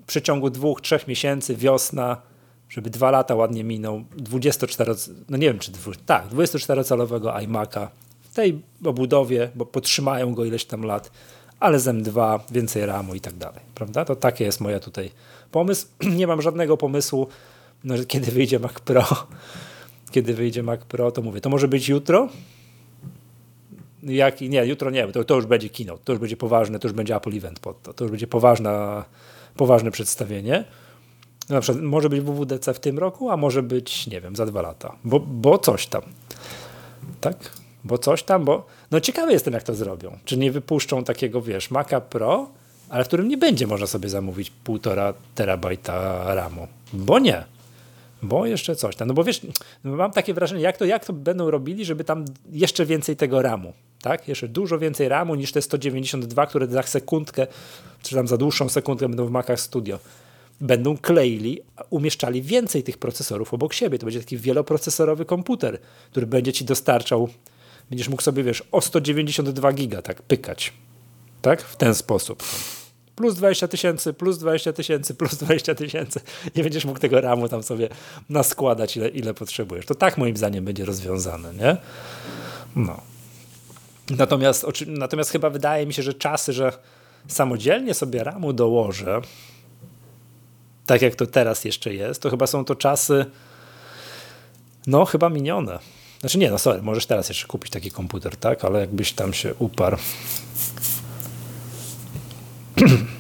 w 0.06 0.08
przeciągu 0.08 0.50
dwóch, 0.50 0.82
trzech 0.82 1.08
miesięcy, 1.08 1.56
wiosna, 1.56 2.22
żeby 2.70 2.90
dwa 2.90 3.12
lata 3.12 3.36
ładnie 3.36 3.64
minął, 3.64 4.04
24, 4.18 4.94
no 5.30 5.38
nie 5.38 5.48
wiem 5.48 5.60
czy, 5.60 5.72
dwu, 5.72 5.92
tak, 6.06 6.28
24-calowego 6.28 7.34
iMac'a 7.34 7.88
w 8.22 8.36
tej 8.36 8.62
obudowie, 8.86 9.50
bo 9.56 9.66
potrzymają 9.66 10.34
go 10.34 10.46
ileś 10.46 10.66
tam 10.66 10.84
lat, 10.84 11.12
ale 11.60 11.80
z 11.80 11.86
M2, 11.86 12.40
więcej 12.52 12.86
RAMu 12.86 13.16
i 13.16 13.22
tak 13.22 13.34
dalej, 13.34 13.62
prawda? 13.76 14.06
To 14.06 14.16
taki 14.16 14.44
jest 14.44 14.62
moja 14.62 14.80
tutaj 14.80 15.12
pomysł. 15.52 15.88
nie 16.20 16.28
mam 16.28 16.42
żadnego 16.42 16.78
pomysłu, 16.78 17.28
no, 17.84 17.98
że 17.98 18.06
kiedy 18.06 18.32
wyjdzie 18.32 18.60
Mac 18.60 18.74
Pro, 18.74 19.06
kiedy 20.12 20.34
wyjdzie 20.34 20.64
Mac 20.64 20.82
Pro, 20.82 21.12
to 21.12 21.22
mówię, 21.22 21.42
to 21.42 21.50
może 21.50 21.68
być 21.68 21.90
jutro, 21.90 22.30
jak, 24.04 24.42
nie, 24.42 24.66
jutro 24.66 24.90
nie, 24.90 25.08
to, 25.08 25.24
to 25.24 25.36
już 25.36 25.46
będzie 25.46 25.70
keynote, 25.70 26.04
to 26.04 26.14
już 26.14 26.20
będzie 26.20 26.38
poważne, 26.38 26.80
to 26.80 26.88
już 26.88 26.96
będzie 26.96 27.16
Apple 27.16 27.38
Event 27.38 27.60
pod 27.60 27.84
to, 27.84 27.94
to 27.94 28.04
już 28.04 28.12
będzie 28.12 28.28
poważna, 28.28 29.06
poważne 29.58 29.92
przedstawienie. 29.92 30.66
Na 31.50 31.62
przykład 31.62 31.84
może 31.84 32.10
być 32.10 32.22
WWDC 32.22 32.74
w 32.74 32.80
tym 32.80 33.00
roku, 33.00 33.30
a 33.30 33.38
może 33.38 33.64
być, 33.64 34.08
nie 34.08 34.22
wiem, 34.22 34.36
za 34.36 34.46
dwa 34.46 34.62
lata, 34.62 34.96
bo, 35.04 35.20
bo 35.20 35.58
coś 35.58 35.88
tam. 35.88 36.02
Tak? 37.22 37.52
Bo 37.84 37.98
coś 37.98 38.24
tam, 38.24 38.46
bo 38.46 38.66
no 38.92 39.00
ciekawy 39.00 39.32
jestem, 39.32 39.54
jak 39.54 39.64
to 39.64 39.76
zrobią. 39.76 40.18
Czy 40.26 40.38
nie 40.38 40.52
wypuszczą 40.52 41.04
takiego, 41.04 41.42
wiesz, 41.42 41.72
Maca 41.72 42.02
Pro, 42.02 42.48
ale 42.90 43.04
w 43.04 43.08
którym 43.08 43.28
nie 43.28 43.38
będzie 43.38 43.68
można 43.68 43.88
sobie 43.88 44.10
zamówić 44.10 44.50
półtora 44.50 45.14
terabajta 45.36 46.24
RAMu. 46.36 46.68
Bo 46.94 47.20
nie. 47.20 47.44
Bo 48.22 48.46
jeszcze 48.46 48.76
coś 48.76 48.96
tam. 48.96 49.08
No 49.08 49.14
bo 49.14 49.24
wiesz, 49.24 49.42
no 49.84 49.96
mam 49.96 50.12
takie 50.12 50.34
wrażenie, 50.34 50.62
jak 50.62 50.78
to, 50.78 50.86
jak 50.86 51.06
to 51.06 51.14
będą 51.14 51.52
robili, 51.52 51.86
żeby 51.86 52.04
tam 52.04 52.26
jeszcze 52.52 52.86
więcej 52.86 53.16
tego 53.16 53.42
RAMu, 53.42 53.74
tak? 54.02 54.28
Jeszcze 54.28 54.48
dużo 54.48 54.80
więcej 54.80 55.10
RAMu 55.10 55.36
niż 55.36 55.52
te 55.52 55.62
192, 55.62 56.46
które 56.46 56.68
za 56.68 56.84
sekundkę, 56.84 57.48
czy 58.02 58.16
tam 58.16 58.28
za 58.28 58.38
dłuższą 58.38 58.70
sekundkę 58.70 59.08
będą 59.08 59.26
w 59.26 59.32
Macach 59.32 59.60
Studio. 59.60 60.00
Będą 60.62 60.98
kleili, 60.98 61.62
umieszczali 61.90 62.42
więcej 62.42 62.84
tych 62.84 62.98
procesorów 62.98 63.54
obok 63.54 63.74
siebie. 63.74 64.00
To 64.00 64.06
będzie 64.06 64.20
taki 64.20 64.38
wieloprocesorowy 64.38 65.26
komputer, 65.26 65.80
który 66.12 66.28
będzie 66.28 66.54
ci 66.54 66.66
dostarczał, 66.66 67.30
będziesz 67.90 68.10
mógł 68.10 68.22
sobie, 68.22 68.44
wiesz, 68.44 68.64
o 68.72 68.82
192 68.82 69.74
giga 69.74 70.02
tak 70.02 70.22
pykać. 70.22 70.74
Tak? 71.42 71.62
W 71.62 71.76
ten 71.76 71.96
sposób. 71.96 72.44
Plus 73.16 73.36
20 73.36 73.68
tysięcy, 73.68 74.14
plus 74.14 74.38
20 74.38 74.74
tysięcy, 74.74 75.16
plus 75.16 75.36
20 75.36 75.76
tysięcy. 75.76 76.20
Nie 76.56 76.64
będziesz 76.64 76.86
mógł 76.86 77.00
tego 77.00 77.22
ramu 77.22 77.50
tam 77.50 77.64
sobie 77.64 77.90
naskładać, 78.30 78.98
ile, 78.98 79.10
ile 79.10 79.34
potrzebujesz. 79.34 79.86
To 79.86 79.96
tak 79.96 80.18
moim 80.18 80.38
zdaniem 80.38 80.66
będzie 80.66 80.86
rozwiązane, 80.86 81.54
nie? 81.54 81.78
No. 82.76 83.02
Natomiast, 84.10 84.66
natomiast 84.88 85.32
chyba 85.32 85.50
wydaje 85.50 85.86
mi 85.86 85.94
się, 85.94 86.04
że 86.04 86.14
czasy, 86.14 86.54
że 86.54 86.72
samodzielnie 87.28 87.94
sobie 87.94 88.24
ramu 88.24 88.54
dołożę, 88.54 89.22
tak 90.86 91.02
jak 91.02 91.16
to 91.16 91.28
teraz 91.28 91.66
jeszcze 91.66 91.94
jest, 91.94 92.22
to 92.22 92.30
chyba 92.30 92.48
są 92.48 92.66
to 92.66 92.76
czasy, 92.76 93.26
no 94.88 95.06
chyba 95.06 95.30
minione. 95.30 95.80
Znaczy 96.20 96.38
nie, 96.38 96.52
no 96.52 96.58
sorry, 96.58 96.82
możesz 96.82 97.06
teraz 97.06 97.30
jeszcze 97.30 97.48
kupić 97.48 97.72
taki 97.72 97.92
komputer, 97.92 98.38
tak? 98.38 98.66
Ale 98.66 98.80
jakbyś 98.80 99.14
tam 99.14 99.34
się 99.34 99.54
uparł. 99.60 99.98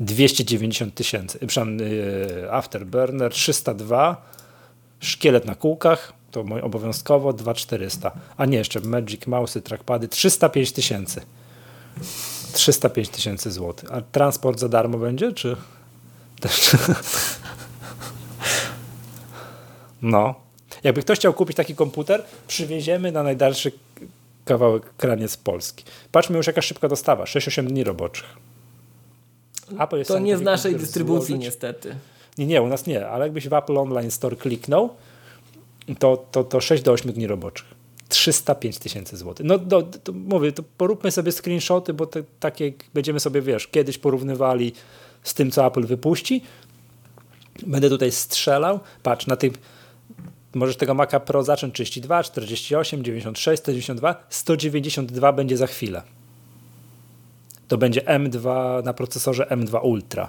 Dwieście 0.00 0.44
dziewięćdziesiąt 0.44 0.94
tysięcy. 0.94 1.38
Y, 1.80 2.52
Afterburner 2.52 3.32
302, 3.32 4.30
szkielet 5.00 5.44
na 5.44 5.54
kółkach, 5.54 6.12
to 6.30 6.44
obowiązkowo 6.62 7.32
2400. 7.32 8.12
A 8.36 8.44
nie, 8.44 8.58
jeszcze 8.58 8.80
Magic 8.80 9.26
Mouse, 9.26 9.60
trackpady 9.60 10.08
305 10.08 10.72
tysięcy. 10.72 11.20
305 12.52 13.08
tysięcy 13.08 13.50
złotych. 13.50 13.92
A 13.92 14.00
transport 14.00 14.58
za 14.60 14.68
darmo 14.68 14.98
będzie, 14.98 15.32
czy? 15.32 15.56
No. 20.02 20.34
Jakby 20.82 21.02
ktoś 21.02 21.18
chciał 21.18 21.34
kupić 21.34 21.56
taki 21.56 21.74
komputer, 21.74 22.24
przywieziemy 22.48 23.12
na 23.12 23.22
najdalszy 23.22 23.72
kawałek 24.44 24.96
kraniec 24.96 25.36
Polski. 25.36 25.84
Patrzmy 26.12 26.36
już 26.36 26.46
jaka 26.46 26.62
szybka 26.62 26.88
dostawa, 26.88 27.24
6-8 27.24 27.66
dni 27.66 27.84
roboczych. 27.84 28.26
to 30.08 30.18
nie 30.18 30.36
w 30.36 30.42
naszej 30.42 30.76
dystrybucji 30.76 31.26
złożyć. 31.26 31.44
niestety. 31.44 31.94
Nie, 32.38 32.46
nie, 32.46 32.62
u 32.62 32.66
nas 32.66 32.86
nie, 32.86 33.08
ale 33.08 33.24
jakbyś 33.24 33.48
w 33.48 33.52
Apple 33.52 33.78
Online 33.78 34.10
Store 34.10 34.36
kliknął, 34.36 34.90
to, 35.98 36.26
to, 36.30 36.44
to 36.44 36.60
6 36.60 36.82
do 36.82 36.92
8 36.92 37.12
dni 37.12 37.26
roboczych. 37.26 37.66
305 38.08 38.78
tysięcy 38.78 39.16
złotych. 39.16 39.46
No 39.46 39.58
do, 39.58 39.82
to 39.82 40.12
mówię, 40.12 40.52
to 40.52 40.62
poróbmy 40.78 41.10
sobie 41.10 41.32
screenshoty, 41.32 41.94
bo 41.94 42.06
te, 42.06 42.22
takie 42.40 42.72
będziemy 42.94 43.20
sobie, 43.20 43.42
wiesz, 43.42 43.68
kiedyś 43.68 43.98
porównywali 43.98 44.72
z 45.22 45.34
tym, 45.34 45.50
co 45.50 45.66
Apple 45.66 45.86
wypuści. 45.86 46.42
Będę 47.66 47.88
tutaj 47.88 48.12
strzelał. 48.12 48.80
Patrz, 49.02 49.26
na 49.26 49.36
tym 49.36 49.52
możesz 50.54 50.76
tego 50.76 50.94
Maca 50.94 51.20
Pro 51.20 51.42
zacząć 51.42 51.74
32, 51.74 52.22
48, 52.22 53.04
96, 53.04 53.62
192, 53.62 54.24
192 54.30 55.32
będzie 55.32 55.56
za 55.56 55.66
chwilę. 55.66 56.02
To 57.68 57.78
będzie 57.78 58.00
M2 58.00 58.84
na 58.84 58.92
procesorze 58.92 59.46
M2 59.50 59.84
Ultra. 59.84 60.28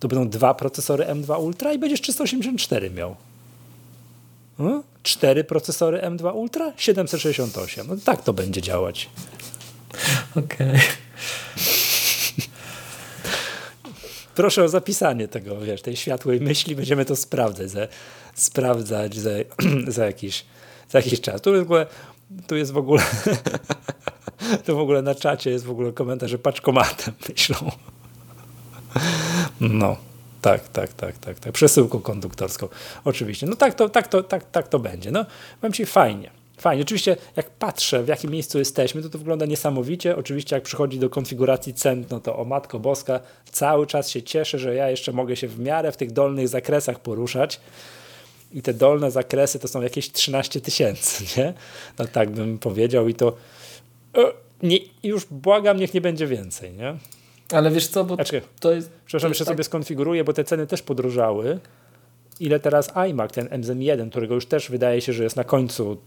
To 0.00 0.08
będą 0.08 0.28
dwa 0.28 0.54
procesory 0.54 1.04
M2 1.04 1.40
Ultra 1.40 1.72
i 1.72 1.78
będziesz 1.78 2.00
384 2.00 2.90
miał. 2.90 3.16
Hmm? 4.58 4.82
Cztery 5.02 5.44
procesory 5.44 5.98
M2 5.98 6.34
Ultra, 6.34 6.72
768. 6.76 7.86
No 7.88 7.96
tak 8.04 8.22
to 8.22 8.32
będzie 8.32 8.62
działać. 8.62 9.10
Okej. 10.36 10.68
Okay. 10.68 10.80
Proszę 14.38 14.64
o 14.64 14.68
zapisanie 14.68 15.28
tego, 15.28 15.60
wiesz, 15.60 15.82
tej 15.82 15.96
światłej 15.96 16.40
myśli. 16.40 16.76
Będziemy 16.76 17.04
to 17.04 17.16
sprawdzać, 17.16 17.70
za, 17.70 17.80
sprawdzać 18.34 19.16
za, 19.16 19.30
za, 19.96 20.06
jakiś, 20.06 20.44
za 20.90 20.98
jakiś 20.98 21.20
czas. 21.20 21.42
Tu, 21.42 21.52
w 21.52 21.62
ogóle, 21.62 21.86
tu 22.46 22.56
jest 22.56 22.72
w 22.72 22.76
ogóle 22.76 23.02
to 24.64 24.74
w 24.74 24.78
ogóle 24.78 25.02
na 25.02 25.14
czacie 25.14 25.50
jest 25.50 25.64
w 25.64 25.70
ogóle 25.70 25.92
komentarz, 25.92 26.30
że 26.30 26.38
paczkomatem 26.38 27.14
myślą. 27.28 27.56
No. 29.60 29.96
Tak, 30.42 30.68
tak, 30.68 30.92
tak, 30.92 31.18
tak, 31.18 31.38
tak. 31.38 31.52
Przesyłką 31.52 32.00
konduktorską. 32.00 32.68
Oczywiście. 33.04 33.46
No 33.46 33.56
tak 33.56 33.74
to, 33.74 33.88
tak 33.88 34.08
to, 34.08 34.22
tak, 34.22 34.50
tak 34.50 34.68
to 34.68 34.78
będzie. 34.78 35.10
No, 35.10 35.26
powiem 35.60 35.72
Ci 35.72 35.86
fajnie. 35.86 36.30
Fajnie. 36.58 36.82
Oczywiście, 36.82 37.16
jak 37.36 37.50
patrzę, 37.50 38.02
w 38.02 38.08
jakim 38.08 38.30
miejscu 38.30 38.58
jesteśmy, 38.58 39.02
to 39.02 39.10
to 39.10 39.18
wygląda 39.18 39.46
niesamowicie. 39.46 40.16
Oczywiście, 40.16 40.56
jak 40.56 40.62
przychodzi 40.62 40.98
do 40.98 41.10
konfiguracji 41.10 41.74
cen, 41.74 42.04
no 42.10 42.20
to 42.20 42.38
o 42.38 42.44
Matko 42.44 42.78
Boska, 42.78 43.20
cały 43.52 43.86
czas 43.86 44.10
się 44.10 44.22
cieszę, 44.22 44.58
że 44.58 44.74
ja 44.74 44.90
jeszcze 44.90 45.12
mogę 45.12 45.36
się 45.36 45.48
w 45.48 45.60
miarę 45.60 45.92
w 45.92 45.96
tych 45.96 46.12
dolnych 46.12 46.48
zakresach 46.48 47.00
poruszać. 47.00 47.60
I 48.52 48.62
te 48.62 48.74
dolne 48.74 49.10
zakresy 49.10 49.58
to 49.58 49.68
są 49.68 49.82
jakieś 49.82 50.12
13 50.12 50.60
tysięcy, 50.60 51.24
nie? 51.40 51.54
No 51.98 52.06
tak 52.06 52.30
bym 52.30 52.58
powiedział 52.58 53.08
i 53.08 53.14
to 53.14 53.36
e, 54.16 54.32
nie, 54.62 54.78
już 55.02 55.24
błagam, 55.24 55.76
niech 55.76 55.94
nie 55.94 56.00
będzie 56.00 56.26
więcej, 56.26 56.72
nie? 56.72 56.96
Ale 57.52 57.70
wiesz 57.70 57.86
co, 57.86 58.04
bo 58.04 58.14
znaczy, 58.14 58.42
to 58.60 58.72
jest... 58.72 58.90
Przepraszam, 59.06 59.30
jeszcze 59.30 59.44
tak... 59.44 59.52
sobie 59.54 59.64
skonfiguruję, 59.64 60.24
bo 60.24 60.32
te 60.32 60.44
ceny 60.44 60.66
też 60.66 60.82
podróżały. 60.82 61.58
Ile 62.40 62.60
teraz 62.60 62.96
iMac, 62.96 63.32
ten 63.32 63.46
MZM1, 63.46 64.10
którego 64.10 64.34
już 64.34 64.46
też 64.46 64.70
wydaje 64.70 65.00
się, 65.00 65.12
że 65.12 65.24
jest 65.24 65.36
na 65.36 65.44
końcu 65.44 65.98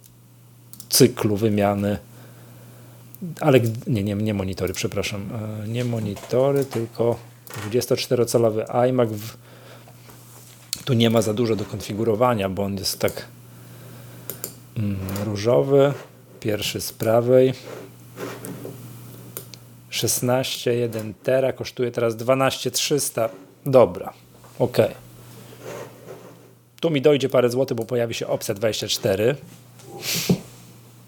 cyklu 0.91 1.35
wymiany. 1.35 1.97
Ale 3.39 3.59
nie, 3.87 4.03
nie, 4.03 4.15
nie 4.15 4.33
monitory, 4.33 4.73
przepraszam. 4.73 5.29
E, 5.63 5.67
nie 5.67 5.85
monitory, 5.85 6.65
tylko 6.65 7.19
24-calowy 7.69 8.87
iMac. 8.89 9.09
W, 9.09 9.37
tu 10.85 10.93
nie 10.93 11.09
ma 11.09 11.21
za 11.21 11.33
dużo 11.33 11.55
do 11.55 11.65
konfigurowania, 11.65 12.49
bo 12.49 12.63
on 12.63 12.77
jest 12.77 12.99
tak 12.99 13.25
mm, 14.77 14.97
różowy. 15.25 15.93
Pierwszy 16.39 16.81
z 16.81 16.93
prawej. 16.93 17.53
16,1 19.91 21.13
tera 21.23 21.53
kosztuje 21.53 21.91
teraz 21.91 22.15
12,300. 22.15 23.29
Dobra, 23.65 24.13
ok. 24.59 24.77
Tu 26.79 26.89
mi 26.89 27.01
dojdzie 27.01 27.29
parę 27.29 27.49
złotych, 27.49 27.77
bo 27.77 27.85
pojawi 27.85 28.13
się 28.13 28.27
opcja 28.27 28.53
24. 28.53 29.35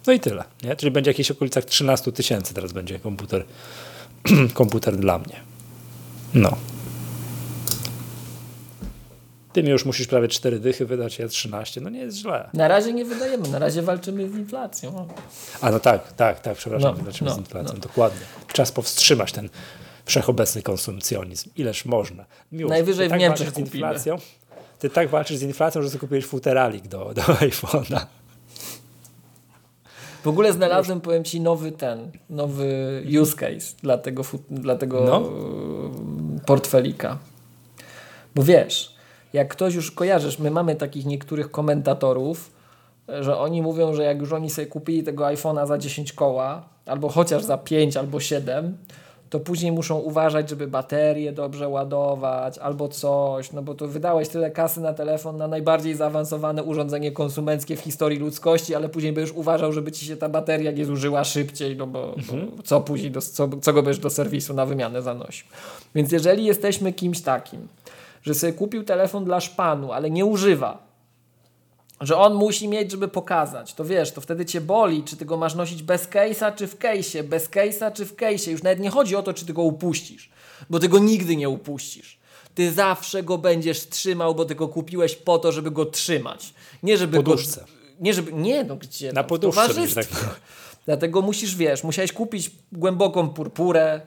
No 0.08 0.14
i 0.14 0.20
tyle. 0.20 0.44
Nie? 0.64 0.76
Czyli 0.76 0.92
będzie 0.92 1.12
w 1.12 1.14
jakichś 1.14 1.32
okolicach 1.32 1.66
13 1.66 2.12
tysięcy 2.12 2.54
teraz 2.54 2.74
będzie 2.74 3.00
komputer, 3.00 3.46
komputer 4.54 4.96
dla 4.96 5.18
mnie. 5.18 5.40
No. 6.34 6.58
Ty 9.54 9.64
mi 9.64 9.70
już 9.70 9.86
musisz 9.86 10.08
prawie 10.08 10.28
4 10.28 10.60
dychy 10.60 10.86
wydać, 10.86 11.20
ja 11.20 11.28
13. 11.28 11.82
No 11.82 11.90
nie 11.90 12.00
jest 12.00 12.18
źle. 12.18 12.50
Na 12.54 12.68
razie 12.68 12.94
nie 12.94 13.06
wydajemy, 13.06 13.50
na 13.50 13.60
razie 13.60 13.82
walczymy 13.82 14.30
z 14.30 14.36
inflacją. 14.36 15.08
A 15.62 15.72
no 15.72 15.80
tak, 15.80 16.14
tak, 16.14 16.40
tak, 16.40 16.58
przepraszam, 16.58 16.96
no, 16.98 17.04
walczymy 17.04 17.30
no, 17.30 17.36
z 17.36 17.40
inflacją, 17.40 17.74
no. 17.74 17.80
dokładnie. 17.80 18.20
Czas 18.54 18.72
powstrzymać 18.72 19.32
ten 19.32 19.50
wszechobecny 20.06 20.62
konsumpcjonizm. 20.62 21.50
Ileż 21.56 21.86
można. 21.86 22.26
Miłość, 22.52 22.72
Najwyżej 22.72 23.08
w 23.08 23.10
tak 23.10 23.20
Niemczech 23.20 23.52
z 23.52 23.58
inflacją. 23.58 24.18
Ty 24.80 24.90
tak 24.90 25.10
walczysz 25.10 25.38
z 25.38 25.42
inflacją, 25.42 25.82
że 25.82 25.90
zakupiłeś 25.90 26.26
futeralik 26.26 26.88
do, 26.88 27.14
do 27.14 27.22
iPhone'a. 27.50 28.06
W 30.24 30.28
ogóle 30.28 30.54
znalazłem, 30.54 30.98
Już. 30.98 31.06
powiem 31.06 31.24
Ci, 31.24 31.42
nowy 31.42 31.72
ten, 31.72 32.12
nowy 32.30 33.04
use 33.22 33.36
case 33.36 33.76
dla 33.82 33.98
tego, 33.98 34.24
dla 34.50 34.76
tego 34.76 35.02
no. 35.02 35.30
portfelika. 36.46 37.18
Bo 38.36 38.44
wiesz, 38.44 38.96
jak 39.34 39.48
ktoś 39.48 39.76
już 39.76 39.92
kojarzysz, 39.92 40.40
my 40.40 40.52
mamy 40.52 40.76
takich 40.76 41.06
niektórych 41.06 41.52
komentatorów, 41.52 42.52
że 43.20 43.38
oni 43.38 43.62
mówią, 43.62 43.94
że 43.94 44.04
jak 44.04 44.20
już 44.20 44.34
oni 44.34 44.50
sobie 44.50 44.68
kupili 44.68 45.04
tego 45.04 45.24
iPhone'a 45.24 45.68
za 45.68 45.78
10 45.78 46.14
koła, 46.14 46.70
albo 46.86 47.10
chociaż 47.10 47.44
za 47.44 47.58
5 47.58 47.98
albo 47.98 48.20
7, 48.20 48.78
to 49.34 49.40
później 49.40 49.72
muszą 49.72 50.00
uważać, 50.00 50.50
żeby 50.50 50.68
baterię 50.68 51.32
dobrze 51.32 51.70
ładować 51.70 52.58
albo 52.58 52.88
coś, 52.88 53.52
no 53.52 53.62
bo 53.62 53.76
to 53.76 53.88
wydałeś 53.88 54.30
tyle 54.30 54.52
kasy 54.52 54.82
na 54.82 54.94
telefon, 54.94 55.38
na 55.38 55.48
najbardziej 55.48 55.96
zaawansowane 55.96 56.64
urządzenie 56.64 57.12
konsumenckie 57.12 57.76
w 57.76 57.80
historii 57.80 58.20
ludzkości, 58.20 58.76
ale 58.76 58.90
później 58.90 59.14
będziesz 59.14 59.36
uważał, 59.36 59.74
żeby 59.74 59.92
ci 59.92 60.06
się 60.06 60.18
ta 60.18 60.30
bateria 60.30 60.72
nie 60.72 60.86
zużyła 60.86 61.24
szybciej, 61.24 61.78
no 61.78 61.88
bo, 61.88 62.16
mhm. 62.16 62.52
bo 62.58 62.64
co 62.64 62.82
później, 62.82 63.12
do, 63.12 63.22
co, 63.22 63.50
co 63.62 63.74
go 63.74 63.84
będziesz 63.84 64.04
do 64.04 64.10
serwisu 64.10 64.54
na 64.54 64.66
wymianę 64.66 65.02
zanosił. 65.02 65.48
Więc 65.96 66.12
jeżeli 66.12 66.46
jesteśmy 66.46 66.94
kimś 66.94 67.22
takim, 67.22 67.68
że 68.24 68.34
sobie 68.34 68.54
kupił 68.54 68.84
telefon 68.84 69.26
dla 69.26 69.40
szpanu, 69.40 69.92
ale 69.92 70.10
nie 70.10 70.26
używa, 70.26 70.78
że 72.06 72.18
on 72.18 72.34
musi 72.34 72.68
mieć, 72.68 72.92
żeby 72.92 73.08
pokazać, 73.08 73.74
to 73.74 73.86
wiesz, 73.86 74.12
to 74.12 74.22
wtedy 74.22 74.46
cię 74.46 74.62
boli, 74.62 75.04
czy 75.04 75.18
ty 75.18 75.26
go 75.26 75.38
masz 75.38 75.56
nosić 75.56 75.84
bez 75.84 76.10
case'a, 76.10 76.56
czy 76.56 76.68
w 76.68 76.80
case'ie, 76.80 77.24
bez 77.24 77.50
case'a, 77.50 77.94
czy 77.94 78.06
w 78.06 78.16
case'ie. 78.16 78.52
Już 78.52 78.64
nawet 78.64 78.80
nie 78.80 78.90
chodzi 78.90 79.16
o 79.16 79.24
to, 79.24 79.34
czy 79.34 79.46
ty 79.46 79.54
go 79.54 79.62
upuścisz, 79.62 80.30
bo 80.70 80.80
ty 80.80 80.90
go 80.90 81.00
nigdy 81.00 81.36
nie 81.36 81.50
upuścisz. 81.50 82.20
Ty 82.56 82.72
zawsze 82.72 83.24
go 83.24 83.38
będziesz 83.38 83.90
trzymał, 83.90 84.36
bo 84.36 84.46
ty 84.46 84.56
go 84.56 84.68
kupiłeś 84.68 85.16
po 85.16 85.40
to, 85.40 85.52
żeby 85.52 85.72
go 85.72 85.86
trzymać. 85.86 86.54
Nie 86.84 86.98
żeby 86.98 87.18
poduszce. 87.18 87.62
go... 87.62 87.68
Nie, 88.00 88.14
żeby... 88.14 88.34
Nie, 88.34 88.64
no 88.64 88.76
gdzie? 88.76 89.14
Na 89.14 89.22
no, 89.22 89.28
poduszce. 89.28 89.88
Tak. 89.96 90.40
Dlatego 90.86 91.22
musisz, 91.22 91.56
wiesz, 91.56 91.84
musiałeś 91.84 92.14
kupić 92.14 92.52
głęboką 92.72 93.30
purpurę, 93.30 94.02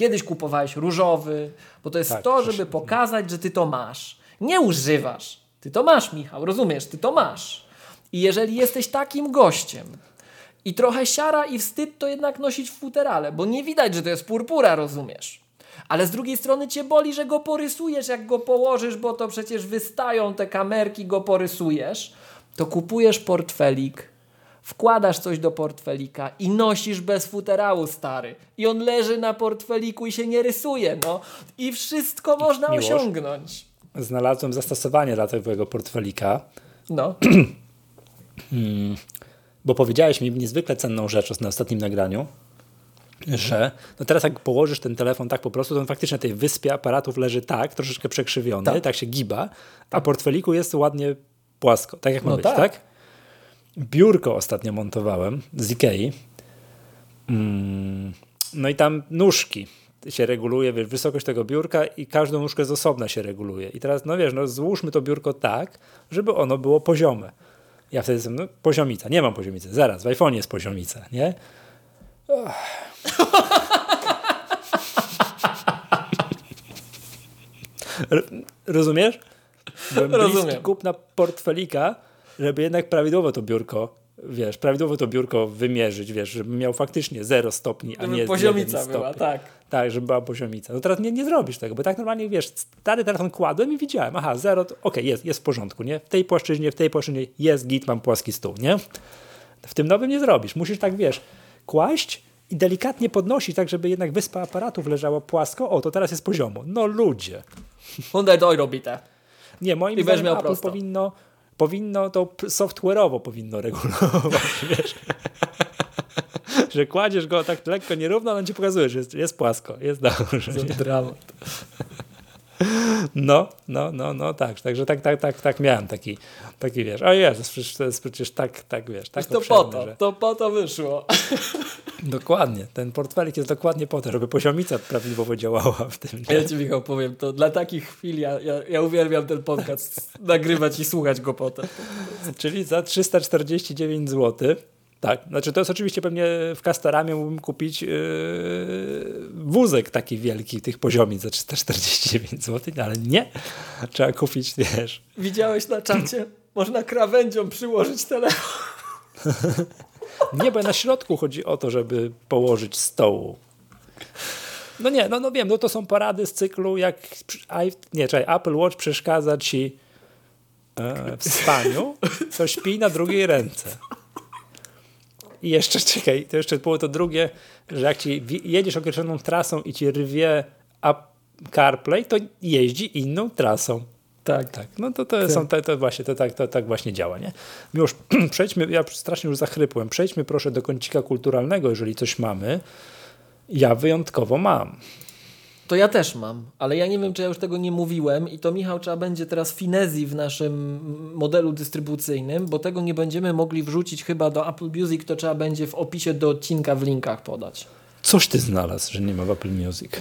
Kiedyś 0.00 0.22
kupowałeś 0.22 0.76
różowy, 0.76 1.50
bo 1.84 1.90
to 1.90 1.98
jest 1.98 2.10
tak, 2.10 2.22
to, 2.22 2.42
żeby 2.42 2.66
pokazać, 2.66 3.30
że 3.30 3.38
ty 3.38 3.50
to 3.50 3.66
masz. 3.66 4.18
Nie 4.40 4.60
używasz. 4.60 5.39
Ty 5.60 5.70
to 5.70 5.82
masz, 5.82 6.12
Michał, 6.12 6.44
rozumiesz? 6.44 6.86
Ty 6.86 6.98
to 6.98 7.12
masz. 7.12 7.64
I 8.12 8.20
jeżeli 8.20 8.56
jesteś 8.56 8.88
takim 8.88 9.32
gościem 9.32 9.86
I 10.64 10.74
trochę 10.74 11.06
siara 11.06 11.46
i 11.46 11.58
wstyd 11.58 11.98
to 11.98 12.06
jednak 12.06 12.38
nosić 12.38 12.70
w 12.70 12.78
futerale, 12.78 13.32
bo 13.32 13.44
nie 13.44 13.64
widać, 13.64 13.94
że 13.94 14.02
to 14.02 14.08
jest 14.08 14.26
purpura, 14.26 14.74
rozumiesz? 14.74 15.40
Ale 15.88 16.06
z 16.06 16.10
drugiej 16.10 16.36
strony 16.36 16.68
cię 16.68 16.84
boli, 16.84 17.14
że 17.14 17.26
go 17.26 17.40
porysujesz, 17.40 18.08
jak 18.08 18.26
go 18.26 18.38
położysz, 18.38 18.96
bo 18.96 19.12
to 19.12 19.28
przecież 19.28 19.66
wystają 19.66 20.34
te 20.34 20.46
kamerki, 20.46 21.06
go 21.06 21.20
porysujesz. 21.20 22.12
To 22.56 22.66
kupujesz 22.66 23.18
portfelik, 23.18 24.08
wkładasz 24.62 25.18
coś 25.18 25.38
do 25.38 25.50
portfelika 25.50 26.30
i 26.38 26.48
nosisz 26.48 27.00
bez 27.00 27.26
futerału, 27.26 27.86
stary. 27.86 28.34
I 28.58 28.66
on 28.66 28.78
leży 28.78 29.18
na 29.18 29.34
portfeliku 29.34 30.06
i 30.06 30.12
się 30.12 30.26
nie 30.26 30.42
rysuje, 30.42 30.98
no. 31.04 31.20
I 31.58 31.72
wszystko 31.72 32.36
można 32.36 32.68
Miłosz, 32.68 32.90
osiągnąć. 32.90 33.69
Znalazłem 33.94 34.52
zastosowanie 34.52 35.14
dla 35.14 35.26
tego 35.26 35.66
portfelika. 35.66 36.40
No. 36.90 37.14
hmm, 38.50 38.96
bo 39.64 39.74
powiedziałeś 39.74 40.20
mi 40.20 40.30
niezwykle 40.30 40.76
cenną 40.76 41.08
rzecz 41.08 41.40
na 41.40 41.48
ostatnim 41.48 41.80
nagraniu, 41.80 42.26
że 43.26 43.70
no 44.00 44.06
teraz 44.06 44.22
jak 44.22 44.40
położysz 44.40 44.80
ten 44.80 44.96
telefon 44.96 45.28
tak 45.28 45.40
po 45.40 45.50
prostu, 45.50 45.74
to 45.74 45.80
on 45.80 45.86
faktycznie 45.86 46.14
na 46.14 46.22
tej 46.22 46.34
wyspie 46.34 46.72
aparatów 46.72 47.16
leży 47.16 47.42
tak, 47.42 47.74
troszeczkę 47.74 48.08
przekrzywiony, 48.08 48.64
tak, 48.64 48.82
tak 48.82 48.96
się 48.96 49.06
giba, 49.06 49.38
a 49.38 49.48
tak. 49.88 50.04
portfeliku 50.04 50.54
jest 50.54 50.74
ładnie 50.74 51.16
płasko, 51.60 51.96
tak 51.96 52.14
jak 52.14 52.24
ma 52.24 52.30
no 52.30 52.36
być, 52.36 52.44
tak? 52.44 52.56
tak? 52.56 52.80
Biurko 53.78 54.36
ostatnio 54.36 54.72
montowałem 54.72 55.42
z 55.56 55.70
Ikei. 55.70 56.12
Mm, 57.28 58.12
no 58.54 58.68
i 58.68 58.74
tam 58.74 59.02
nóżki 59.10 59.66
się 60.08 60.26
reguluje, 60.26 60.72
wiesz, 60.72 60.86
wysokość 60.86 61.26
tego 61.26 61.44
biurka 61.44 61.84
i 61.84 62.06
każdą 62.06 62.40
nóżkę 62.40 62.64
z 62.64 62.70
osobna 62.70 63.08
się 63.08 63.22
reguluje. 63.22 63.68
I 63.68 63.80
teraz, 63.80 64.04
no 64.04 64.16
wiesz, 64.16 64.32
no 64.34 64.46
złóżmy 64.46 64.90
to 64.90 65.02
biurko 65.02 65.32
tak, 65.32 65.78
żeby 66.10 66.34
ono 66.34 66.58
było 66.58 66.80
poziome. 66.80 67.32
Ja 67.92 68.02
wtedy 68.02 68.16
jestem, 68.16 68.36
no 68.36 68.46
poziomica, 68.62 69.08
nie 69.08 69.22
mam 69.22 69.34
poziomicy, 69.34 69.74
zaraz, 69.74 70.02
w 70.02 70.06
iPhone 70.06 70.34
jest 70.34 70.50
poziomica, 70.50 71.04
nie? 71.12 71.34
Rozumiesz? 78.66 79.18
Byłem 79.92 80.14
Rozumiem. 80.14 80.62
kupna 80.62 80.92
portfelika, 80.92 81.94
żeby 82.38 82.62
jednak 82.62 82.88
prawidłowo 82.88 83.32
to 83.32 83.42
biurko, 83.42 83.99
wiesz, 84.22 84.58
prawidłowo 84.58 84.96
to 84.96 85.06
biurko 85.06 85.46
wymierzyć, 85.46 86.12
wiesz, 86.12 86.30
żeby 86.30 86.56
miał 86.56 86.72
faktycznie 86.72 87.24
0 87.24 87.52
stopni, 87.52 87.96
a 87.98 88.06
nie 88.06 88.24
poziomica 88.24 88.86
była, 88.86 89.14
tak. 89.14 89.40
Tak, 89.70 89.90
żeby 89.90 90.06
była 90.06 90.20
poziomica. 90.20 90.72
No 90.72 90.80
teraz 90.80 91.00
nie, 91.00 91.12
nie 91.12 91.24
zrobisz 91.24 91.58
tego, 91.58 91.74
bo 91.74 91.82
tak 91.82 91.96
normalnie, 91.96 92.28
wiesz, 92.28 92.46
stary 92.46 93.04
telefon 93.04 93.30
kładłem 93.30 93.72
i 93.72 93.78
widziałem, 93.78 94.16
aha, 94.16 94.34
0, 94.34 94.62
okej, 94.62 94.76
okay, 94.82 95.02
jest, 95.02 95.24
jest 95.24 95.40
w 95.40 95.42
porządku, 95.42 95.82
nie? 95.82 96.00
W 96.00 96.08
tej 96.08 96.24
płaszczyźnie, 96.24 96.72
w 96.72 96.74
tej 96.74 96.90
płaszczyźnie 96.90 97.26
jest 97.38 97.66
git, 97.66 97.86
mam 97.86 98.00
płaski 98.00 98.32
stół, 98.32 98.54
nie? 98.58 98.76
W 99.66 99.74
tym 99.74 99.88
nowym 99.88 100.10
nie 100.10 100.20
zrobisz. 100.20 100.56
Musisz 100.56 100.78
tak, 100.78 100.96
wiesz, 100.96 101.20
kłaść 101.66 102.22
i 102.50 102.56
delikatnie 102.56 103.10
podnosić, 103.10 103.56
tak 103.56 103.68
żeby 103.68 103.88
jednak 103.88 104.12
wyspa 104.12 104.42
aparatów 104.42 104.86
leżała 104.86 105.20
płasko. 105.20 105.70
O, 105.70 105.80
to 105.80 105.90
teraz 105.90 106.10
jest 106.10 106.24
poziomo. 106.24 106.62
No 106.66 106.86
ludzie. 106.86 107.42
Hyundai 108.12 108.38
to 108.38 108.56
robi 108.56 108.80
te. 108.80 108.98
Nie, 109.62 109.76
moim 109.76 110.02
zdaniem 110.02 110.26
Apple 110.26 110.42
prosto. 110.42 110.68
powinno, 110.68 111.12
powinno 111.60 112.10
to 112.10 112.24
software'owo 112.48 113.20
powinno 113.20 113.60
regulować, 113.60 114.42
wiesz. 114.70 114.94
że 116.70 116.86
kładziesz 116.86 117.26
go 117.26 117.44
tak 117.44 117.66
lekko 117.66 117.94
nierówno, 117.94 118.32
on 118.32 118.46
ci 118.46 118.54
pokazuje, 118.54 118.88
że 118.88 118.98
jest, 118.98 119.14
jest 119.14 119.38
płasko, 119.38 119.76
jest 119.80 120.00
dobrze. 120.00 120.52
Dramat. 120.78 121.32
No, 123.14 123.48
no, 123.68 123.92
no, 123.92 124.14
no, 124.14 124.34
tak. 124.34 124.60
Także 124.60 124.86
tak, 124.86 125.00
tak, 125.00 125.20
tak, 125.20 125.40
tak 125.40 125.60
miałem 125.60 125.86
taki, 125.86 126.18
taki 126.58 126.84
wiesz, 126.84 127.02
o 127.02 127.12
Jezus, 127.12 127.50
przecież 127.50 127.74
to 127.74 127.84
jest 127.84 128.00
przecież 128.00 128.30
tak, 128.30 128.62
tak, 128.62 128.90
wiesz, 128.90 129.08
tak 129.08 129.26
To 129.26 129.40
po 129.40 129.64
to, 129.64 129.86
że... 129.86 129.96
to 129.96 130.12
po 130.12 130.34
to 130.34 130.50
wyszło. 130.50 131.06
Dokładnie, 132.02 132.66
ten 132.74 132.92
portfelik 132.92 133.36
jest 133.36 133.48
dokładnie 133.48 133.86
po 133.86 134.00
to, 134.00 134.12
żeby 134.12 134.28
poziomica 134.28 134.78
prawidłowo 134.78 135.36
działała 135.36 135.72
w 135.90 135.98
tym. 135.98 136.22
Ja 136.30 136.44
ci 136.44 136.54
Michał 136.54 136.82
powiem, 136.82 137.16
to 137.16 137.32
dla 137.32 137.50
takich 137.50 137.88
chwil 137.88 138.20
ja, 138.20 138.40
ja, 138.40 138.54
ja 138.68 138.82
uwielbiam 138.82 139.26
ten 139.26 139.42
podcast 139.42 140.18
nagrywać 140.20 140.80
i 140.80 140.84
słuchać 140.84 141.20
go 141.20 141.34
potem. 141.34 141.66
Czyli 142.38 142.64
za 142.64 142.82
349 142.82 144.10
zł 144.10 144.56
tak, 145.00 145.20
znaczy 145.28 145.52
to 145.52 145.60
jest 145.60 145.70
oczywiście 145.70 146.02
pewnie 146.02 146.26
w 146.56 146.60
Castoramie 146.62 147.14
mógłbym 147.14 147.38
kupić 147.38 147.82
yy, 147.82 147.88
wózek 149.34 149.90
taki 149.90 150.18
wielki 150.18 150.60
tych 150.60 150.78
poziomic 150.78 151.22
za 151.22 151.30
349 151.30 152.44
zł, 152.44 152.74
ale 152.84 152.94
nie, 152.96 153.30
trzeba 153.90 154.12
kupić, 154.12 154.54
wiesz. 154.56 155.02
Widziałeś 155.18 155.68
na 155.68 155.82
czacie? 155.82 156.26
Można 156.54 156.82
krawędzią 156.82 157.48
przyłożyć 157.48 158.04
telefon. 158.04 158.62
nie, 160.42 160.52
bo 160.52 160.62
na 160.62 160.72
środku 160.72 161.16
chodzi 161.16 161.44
o 161.44 161.56
to, 161.56 161.70
żeby 161.70 162.10
położyć 162.28 162.78
stołu. 162.78 163.36
No 164.80 164.90
nie, 164.90 165.08
no, 165.08 165.20
no 165.20 165.30
wiem, 165.30 165.48
no 165.48 165.58
to 165.58 165.68
są 165.68 165.86
porady 165.86 166.26
z 166.26 166.32
cyklu, 166.32 166.76
jak 166.76 166.96
nie, 167.94 168.08
czekaj, 168.08 168.36
Apple 168.36 168.56
Watch 168.56 168.76
przeszkadza 168.76 169.36
ci 169.36 169.76
e, 170.76 171.16
w 171.16 171.24
spaniu, 171.24 171.94
to 172.36 172.46
śpi 172.46 172.78
na 172.78 172.90
drugiej 172.90 173.26
ręce. 173.26 173.76
I 175.42 175.50
jeszcze, 175.50 175.80
czekaj, 175.94 176.26
to 176.30 176.36
jeszcze 176.36 176.58
było 176.58 176.78
to 176.78 176.88
drugie, 176.88 177.30
że 177.70 177.80
jak 177.80 177.96
ci 177.96 178.22
jedziesz 178.44 178.76
określoną 178.76 179.18
trasą 179.18 179.62
i 179.62 179.72
ci 179.72 179.90
rwie 179.90 180.44
CarPlay, 181.50 182.04
to 182.04 182.16
jeździ 182.42 182.98
inną 182.98 183.30
trasą. 183.30 183.82
Tak, 184.24 184.50
tak. 184.50 184.66
No 184.78 184.92
to, 184.92 185.04
to, 185.04 185.30
są, 185.30 185.48
to, 185.48 185.62
to 185.62 185.78
właśnie, 185.78 186.04
to, 186.04 186.14
tak, 186.14 186.32
to 186.32 186.48
tak 186.48 186.66
właśnie 186.66 186.92
działa, 186.92 187.18
nie? 187.18 187.32
Już 187.74 187.94
przejdźmy, 188.30 188.66
ja 188.70 188.84
strasznie 188.90 189.28
już 189.30 189.36
zachrypłem, 189.36 189.88
przejdźmy 189.88 190.24
proszę 190.24 190.50
do 190.50 190.62
kącika 190.62 191.02
kulturalnego, 191.02 191.70
jeżeli 191.70 191.94
coś 191.94 192.18
mamy. 192.18 192.60
Ja 193.48 193.74
wyjątkowo 193.74 194.38
mam. 194.38 194.76
To 195.70 195.76
ja 195.76 195.88
też 195.88 196.14
mam, 196.14 196.50
ale 196.58 196.76
ja 196.76 196.86
nie 196.86 196.98
wiem, 196.98 197.12
czy 197.12 197.22
ja 197.22 197.28
już 197.28 197.38
tego 197.38 197.56
nie 197.56 197.72
mówiłem 197.72 198.28
i 198.28 198.38
to 198.38 198.52
Michał 198.52 198.80
trzeba 198.80 198.96
będzie 198.96 199.26
teraz 199.26 199.52
finezji 199.52 200.06
w 200.06 200.14
naszym 200.14 200.80
modelu 201.14 201.52
dystrybucyjnym, 201.52 202.46
bo 202.46 202.58
tego 202.58 202.80
nie 202.80 202.94
będziemy 202.94 203.32
mogli 203.32 203.62
wrzucić 203.62 204.04
chyba 204.04 204.30
do 204.30 204.48
Apple 204.48 204.70
Music, 204.80 205.04
to 205.04 205.16
trzeba 205.16 205.34
będzie 205.34 205.66
w 205.66 205.74
opisie 205.74 206.14
do 206.14 206.28
odcinka 206.28 206.74
w 206.74 206.82
linkach 206.82 207.22
podać. 207.22 207.66
Coś 208.02 208.28
ty 208.28 208.38
znalazł, 208.38 208.92
że 208.92 209.00
nie 209.00 209.14
ma 209.14 209.24
w 209.24 209.30
Apple 209.30 209.50
Music. 209.50 209.92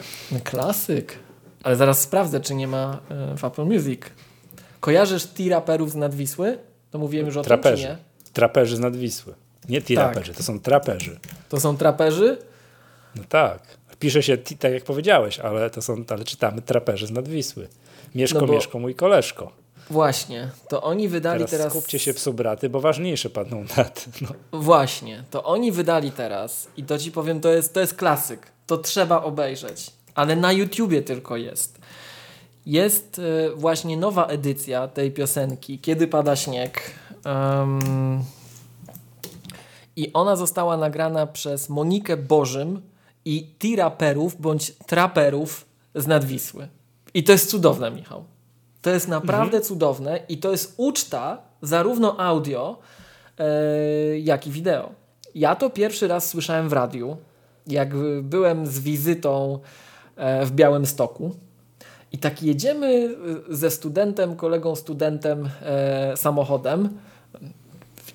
Klasyk. 0.43 1.19
Ale 1.63 1.75
zaraz 1.75 2.01
sprawdzę, 2.01 2.39
czy 2.39 2.55
nie 2.55 2.67
ma 2.67 2.99
e, 3.09 3.37
w 3.37 3.43
Apple 3.43 3.65
Music. 3.65 4.01
Kojarzysz 4.79 5.25
T-raperów 5.25 5.91
z 5.91 5.95
Nadwisły? 5.95 6.57
To 6.91 6.99
mówiłem 6.99 7.25
już 7.25 7.37
o 7.37 7.41
traperzy. 7.41 7.83
tym, 7.83 7.91
nie? 7.91 7.97
Traperzy 8.33 8.75
z 8.75 8.79
Nadwisły. 8.79 9.33
Nie 9.69 9.81
T-raperzy, 9.81 10.31
tak. 10.31 10.37
to 10.37 10.43
są 10.43 10.59
traperzy. 10.59 11.19
To 11.49 11.59
są 11.59 11.77
traperzy? 11.77 12.37
No 13.15 13.23
tak 13.29 13.78
pisze 13.99 14.23
się 14.23 14.37
tak 14.37 14.73
jak 14.73 14.83
powiedziałeś, 14.83 15.39
ale 15.39 15.69
to 15.69 15.81
są, 15.81 16.03
ale 16.09 16.23
czytamy 16.23 16.61
traperzy 16.61 17.07
z 17.07 17.11
Nadwisły. 17.11 17.67
Mieszko, 18.15 18.41
no 18.41 18.47
bo... 18.47 18.53
Mieszko, 18.53 18.79
mój 18.79 18.95
koleżko. 18.95 19.51
Właśnie, 19.89 20.49
to 20.67 20.81
oni 20.83 21.07
wydali 21.07 21.39
teraz... 21.39 21.51
teraz... 21.51 21.73
skupcie 21.73 21.99
się 21.99 22.13
psu 22.13 22.33
braty, 22.33 22.69
bo 22.69 22.79
ważniejsze 22.79 23.29
padną 23.29 23.65
daty. 23.77 24.01
No. 24.21 24.59
Właśnie, 24.59 25.23
to 25.29 25.43
oni 25.43 25.71
wydali 25.71 26.11
teraz 26.11 26.67
i 26.77 26.83
to 26.83 26.97
ci 26.97 27.11
powiem, 27.11 27.41
to 27.41 27.49
jest, 27.49 27.73
to 27.73 27.79
jest 27.79 27.93
klasyk. 27.93 28.51
To 28.67 28.77
trzeba 28.77 29.23
obejrzeć, 29.23 29.91
ale 30.15 30.35
na 30.35 30.51
YouTubie 30.51 31.01
tylko 31.01 31.37
jest. 31.37 31.79
Jest 32.65 33.19
y, 33.19 33.55
właśnie 33.55 33.97
nowa 33.97 34.25
edycja 34.25 34.87
tej 34.87 35.11
piosenki 35.11 35.79
Kiedy 35.79 36.07
pada 36.07 36.35
śnieg. 36.35 36.91
Um, 37.25 38.23
I 39.95 40.13
ona 40.13 40.35
została 40.35 40.77
nagrana 40.77 41.27
przez 41.27 41.69
Monikę 41.69 42.17
Bożym, 42.17 42.81
i 43.29 43.55
tiraperów 43.59 44.41
bądź 44.41 44.71
traperów 44.71 45.65
z 45.95 46.07
Nadwisły. 46.07 46.67
I 47.13 47.23
to 47.23 47.31
jest 47.31 47.49
cudowne, 47.49 47.91
Michał. 47.91 48.23
To 48.81 48.89
jest 48.89 49.07
naprawdę 49.07 49.57
mhm. 49.57 49.63
cudowne 49.63 50.19
i 50.29 50.37
to 50.37 50.51
jest 50.51 50.73
uczta 50.77 51.41
zarówno 51.61 52.19
audio, 52.19 52.79
e, 53.37 54.19
jak 54.19 54.47
i 54.47 54.51
wideo. 54.51 54.91
Ja 55.35 55.55
to 55.55 55.69
pierwszy 55.69 56.07
raz 56.07 56.27
słyszałem 56.27 56.69
w 56.69 56.73
radiu, 56.73 57.17
jak 57.67 57.95
byłem 58.23 58.67
z 58.67 58.79
wizytą 58.79 59.59
e, 60.15 60.45
w 60.45 60.51
Białym 60.51 60.85
Stoku. 60.85 61.35
I 62.11 62.17
tak 62.17 62.43
jedziemy 62.43 63.15
ze 63.49 63.71
studentem, 63.71 64.35
kolegą 64.35 64.75
studentem 64.75 65.49
e, 65.61 66.17
samochodem 66.17 66.89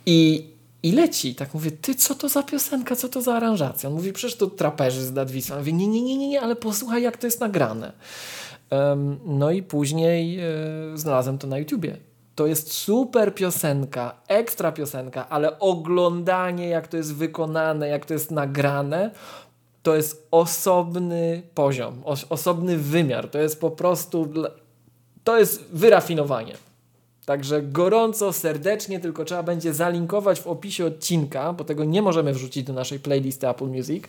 i 0.06 0.48
i 0.84 0.92
leci. 0.92 1.34
Tak 1.34 1.54
mówię, 1.54 1.70
ty 1.70 1.94
co 1.94 2.14
to 2.14 2.28
za 2.28 2.42
piosenka, 2.42 2.96
co 2.96 3.08
to 3.08 3.22
za 3.22 3.34
aranżacja? 3.34 3.88
On 3.88 3.94
mówi, 3.94 4.12
przecież 4.12 4.36
to 4.36 4.46
traperzy 4.46 5.04
z 5.04 5.12
Dadwisą. 5.12 5.58
Mówię, 5.58 5.72
nie, 5.72 5.86
nie, 5.86 6.02
nie, 6.02 6.18
nie, 6.18 6.28
nie, 6.28 6.40
ale 6.40 6.56
posłuchaj 6.56 7.02
jak 7.02 7.16
to 7.16 7.26
jest 7.26 7.40
nagrane. 7.40 7.92
Um, 8.70 9.18
no 9.24 9.50
i 9.50 9.62
później 9.62 10.38
e, 10.40 10.44
znalazłem 10.94 11.38
to 11.38 11.46
na 11.46 11.58
YouTubie. 11.58 11.96
To 12.34 12.46
jest 12.46 12.72
super 12.72 13.34
piosenka, 13.34 14.14
ekstra 14.28 14.72
piosenka, 14.72 15.28
ale 15.28 15.58
oglądanie, 15.58 16.68
jak 16.68 16.88
to 16.88 16.96
jest 16.96 17.14
wykonane, 17.14 17.88
jak 17.88 18.06
to 18.06 18.14
jest 18.14 18.30
nagrane, 18.30 19.10
to 19.82 19.96
jest 19.96 20.28
osobny 20.30 21.42
poziom, 21.54 22.02
os 22.04 22.26
osobny 22.28 22.78
wymiar. 22.78 23.30
To 23.30 23.38
jest 23.38 23.60
po 23.60 23.70
prostu, 23.70 24.32
to 25.24 25.38
jest 25.38 25.64
wyrafinowanie. 25.72 26.54
Także 27.26 27.62
gorąco, 27.62 28.32
serdecznie, 28.32 29.00
tylko 29.00 29.24
trzeba 29.24 29.42
będzie 29.42 29.74
zalinkować 29.74 30.40
w 30.40 30.46
opisie 30.46 30.86
odcinka, 30.86 31.52
bo 31.52 31.64
tego 31.64 31.84
nie 31.84 32.02
możemy 32.02 32.32
wrzucić 32.32 32.64
do 32.64 32.72
naszej 32.72 33.00
playlisty 33.00 33.48
Apple 33.48 33.66
Music, 33.66 34.04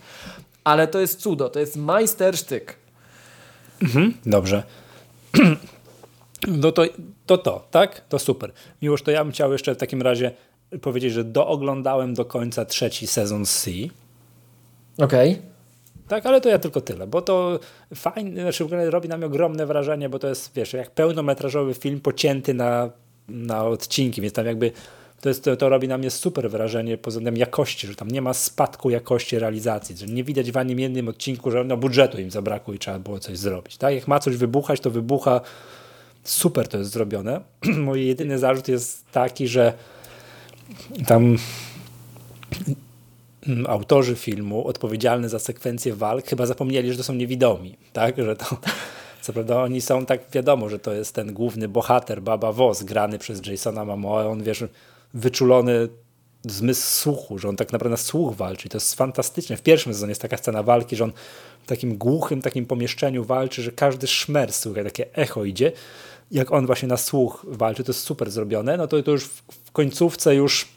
ale 0.64 0.88
to 0.88 1.00
jest 1.00 1.20
cudo, 1.20 1.50
to 1.50 1.60
jest 1.60 1.76
majstersztyk. 1.76 2.76
Mhm, 3.82 4.14
dobrze. 4.26 4.64
No 6.48 6.72
to, 6.72 6.84
to 7.26 7.38
to, 7.38 7.68
tak? 7.72 8.02
To 8.10 8.20
super. 8.20 8.52
Miłoż, 8.82 9.02
to 9.02 9.12
ja 9.12 9.24
bym 9.24 9.34
chciał 9.34 9.52
jeszcze 9.52 9.76
w 9.76 9.78
takim 9.78 10.02
razie 10.02 10.32
powiedzieć, 10.82 11.14
że 11.14 11.24
dooglądałem 11.24 12.14
do 12.14 12.26
końca 12.26 12.66
trzeci 12.66 13.08
sezon 13.08 13.46
C. 13.46 13.72
Okej. 14.98 15.32
Okay. 15.32 15.42
Tak, 16.08 16.26
ale 16.26 16.42
to 16.42 16.50
ja 16.50 16.60
tylko 16.60 16.82
tyle, 16.82 17.08
bo 17.08 17.22
to 17.22 17.60
fajnie, 17.96 18.42
znaczy 18.42 18.68
robi 18.90 19.10
na 19.10 19.18
mnie 19.18 19.26
ogromne 19.26 19.66
wrażenie, 19.66 20.10
bo 20.10 20.20
to 20.20 20.28
jest, 20.28 20.52
wiesz, 20.56 20.74
jak 20.74 20.92
pełnometrażowy 20.92 21.74
film 21.74 22.02
pocięty 22.02 22.54
na, 22.54 22.90
na 23.30 23.66
odcinki, 23.66 24.22
więc 24.22 24.34
tam 24.34 24.46
jakby 24.46 24.72
to, 25.22 25.30
jest, 25.30 25.44
to, 25.44 25.56
to 25.56 25.70
robi 25.70 25.88
na 25.88 25.98
mnie 25.98 26.12
super 26.12 26.50
wrażenie 26.50 26.98
pod 26.98 27.14
względem 27.14 27.38
jakości, 27.38 27.88
że 27.88 27.96
tam 27.96 28.08
nie 28.08 28.22
ma 28.22 28.34
spadku 28.34 28.90
jakości 28.90 29.40
realizacji, 29.40 29.98
że 29.98 30.06
nie 30.06 30.24
widać 30.24 30.52
w 30.52 30.58
ani 30.58 30.82
jednym 30.82 31.08
odcinku, 31.08 31.52
że 31.52 31.64
no 31.64 31.78
budżetu 31.78 32.22
im 32.22 32.32
zabrakło 32.32 32.74
i 32.74 32.80
trzeba 32.80 33.00
było 33.00 33.20
coś 33.20 33.38
zrobić. 33.38 33.78
Tak? 33.78 33.96
Jak 33.96 34.08
ma 34.08 34.20
coś 34.20 34.38
wybuchać, 34.38 34.80
to 34.80 34.92
wybucha. 34.92 35.42
Super 36.24 36.68
to 36.68 36.78
jest 36.78 36.92
zrobione. 36.92 37.42
Mój 37.86 38.06
jedyny 38.06 38.40
zarzut 38.40 38.68
jest 38.68 39.12
taki, 39.12 39.48
że 39.48 39.74
tam 41.08 41.38
autorzy 43.68 44.16
filmu 44.16 44.68
odpowiedzialni 44.68 45.30
za 45.30 45.40
sekwencję 45.40 45.94
walk 45.94 46.28
chyba 46.28 46.46
zapomnieli, 46.46 46.92
że 46.92 46.98
to 46.98 47.04
są 47.04 47.14
niewidomi, 47.14 47.78
tak? 47.94 48.18
Że 48.18 48.36
to, 48.36 48.58
co 49.26 49.34
prawda 49.34 49.62
oni 49.62 49.82
są 49.82 50.06
tak, 50.06 50.22
wiadomo, 50.32 50.70
że 50.70 50.80
to 50.80 50.94
jest 50.94 51.16
ten 51.16 51.34
główny 51.34 51.68
bohater, 51.68 52.22
Baba 52.22 52.52
Voss, 52.52 52.84
grany 52.84 53.20
przez 53.20 53.48
Jasona 53.48 53.86
Momoa, 53.86 54.26
on 54.26 54.44
wiesz, 54.44 54.64
wyczulony 55.14 55.88
zmysł 56.44 56.88
słuchu, 56.88 57.38
że 57.40 57.50
on 57.50 57.56
tak 57.56 57.72
naprawdę 57.72 57.90
na 57.90 57.98
słuch 57.98 58.36
walczy. 58.36 58.70
To 58.70 58.78
jest 58.78 58.96
fantastyczne. 58.96 59.58
W 59.58 59.62
pierwszym 59.62 59.94
sezonie 59.94 60.12
jest 60.12 60.22
taka 60.22 60.38
scena 60.38 60.64
walki, 60.64 60.96
że 60.96 61.04
on 61.04 61.12
w 61.64 61.68
takim 61.68 61.98
głuchym 61.98 62.42
takim 62.42 62.66
pomieszczeniu 62.66 63.24
walczy, 63.24 63.62
że 63.62 63.72
każdy 63.72 64.08
szmer 64.08 64.54
słychać, 64.54 64.84
takie 64.84 65.16
echo 65.16 65.46
idzie. 65.46 65.72
Jak 66.32 66.52
on 66.52 66.66
właśnie 66.66 66.88
na 66.88 66.98
słuch 66.98 67.46
walczy, 67.50 67.84
to 67.84 67.92
jest 67.92 68.04
super 68.04 68.32
zrobione. 68.32 68.78
No 68.78 68.88
to, 68.88 69.04
to 69.04 69.12
już 69.12 69.26
w 69.66 69.72
końcówce 69.72 70.36
już 70.36 70.68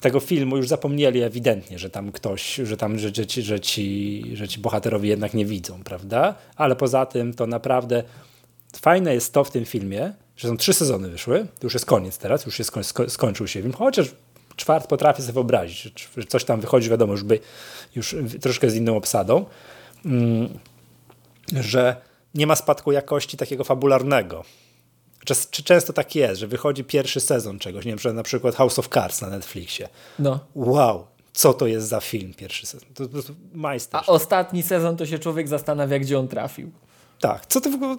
tego 0.00 0.20
filmu 0.20 0.56
już 0.56 0.68
zapomnieli 0.68 1.22
ewidentnie, 1.22 1.78
że 1.78 1.90
tam 1.90 2.12
ktoś, 2.12 2.54
że 2.54 2.76
tam, 2.76 2.98
że, 2.98 3.14
że, 3.14 3.26
ci, 3.26 3.42
że, 3.42 3.60
ci, 3.60 4.24
że 4.34 4.48
ci 4.48 4.60
bohaterowie 4.60 5.08
jednak 5.08 5.34
nie 5.34 5.46
widzą, 5.46 5.84
prawda? 5.84 6.34
Ale 6.56 6.76
poza 6.76 7.06
tym 7.06 7.34
to 7.34 7.46
naprawdę 7.46 8.02
fajne 8.76 9.14
jest 9.14 9.32
to 9.32 9.44
w 9.44 9.50
tym 9.50 9.64
filmie, 9.64 10.12
że 10.36 10.48
są 10.48 10.56
trzy 10.56 10.74
sezony 10.74 11.08
wyszły, 11.08 11.46
to 11.58 11.66
już 11.66 11.74
jest 11.74 11.86
koniec 11.86 12.18
teraz, 12.18 12.46
już 12.46 12.56
się 12.56 12.64
sko 12.64 12.84
sko 12.84 13.10
skończył 13.10 13.46
się 13.46 13.62
film, 13.62 13.72
chociaż 13.72 14.14
czwart 14.56 14.86
potrafię 14.86 15.22
sobie 15.22 15.32
wyobrazić, 15.32 16.08
że 16.16 16.24
coś 16.24 16.44
tam 16.44 16.60
wychodzi, 16.60 16.90
wiadomo, 16.90 17.12
już, 17.12 17.22
by, 17.22 17.40
już 17.96 18.16
troszkę 18.40 18.70
z 18.70 18.74
inną 18.74 18.96
obsadą, 18.96 19.44
mm, 20.04 20.58
że 21.60 21.96
nie 22.34 22.46
ma 22.46 22.56
spadku 22.56 22.92
jakości 22.92 23.36
takiego 23.36 23.64
fabularnego. 23.64 24.44
Czy 25.50 25.62
często 25.62 25.92
tak 25.92 26.14
jest, 26.14 26.40
że 26.40 26.46
wychodzi 26.46 26.84
pierwszy 26.84 27.20
sezon 27.20 27.58
czegoś, 27.58 27.84
nie 27.84 27.96
wiem, 27.96 28.16
na 28.16 28.22
przykład 28.22 28.54
House 28.54 28.78
of 28.78 28.88
Cards 28.88 29.20
na 29.20 29.28
Netflixie. 29.28 29.88
No. 30.18 30.40
Wow, 30.54 31.06
co 31.32 31.54
to 31.54 31.66
jest 31.66 31.88
za 31.88 32.00
film 32.00 32.34
pierwszy 32.34 32.66
sezon? 32.66 32.88
To, 32.94 33.06
to, 33.06 33.22
to 33.22 33.32
majster. 33.54 34.00
A 34.00 34.06
ostatni 34.06 34.62
sezon 34.62 34.96
to 34.96 35.06
się 35.06 35.18
człowiek 35.18 35.48
zastanawia, 35.48 35.98
gdzie 35.98 36.18
on 36.18 36.28
trafił. 36.28 36.70
Tak, 37.20 37.46
co 37.46 37.60
to 37.60 37.70
w 37.70 37.74
ogóle 37.74 37.96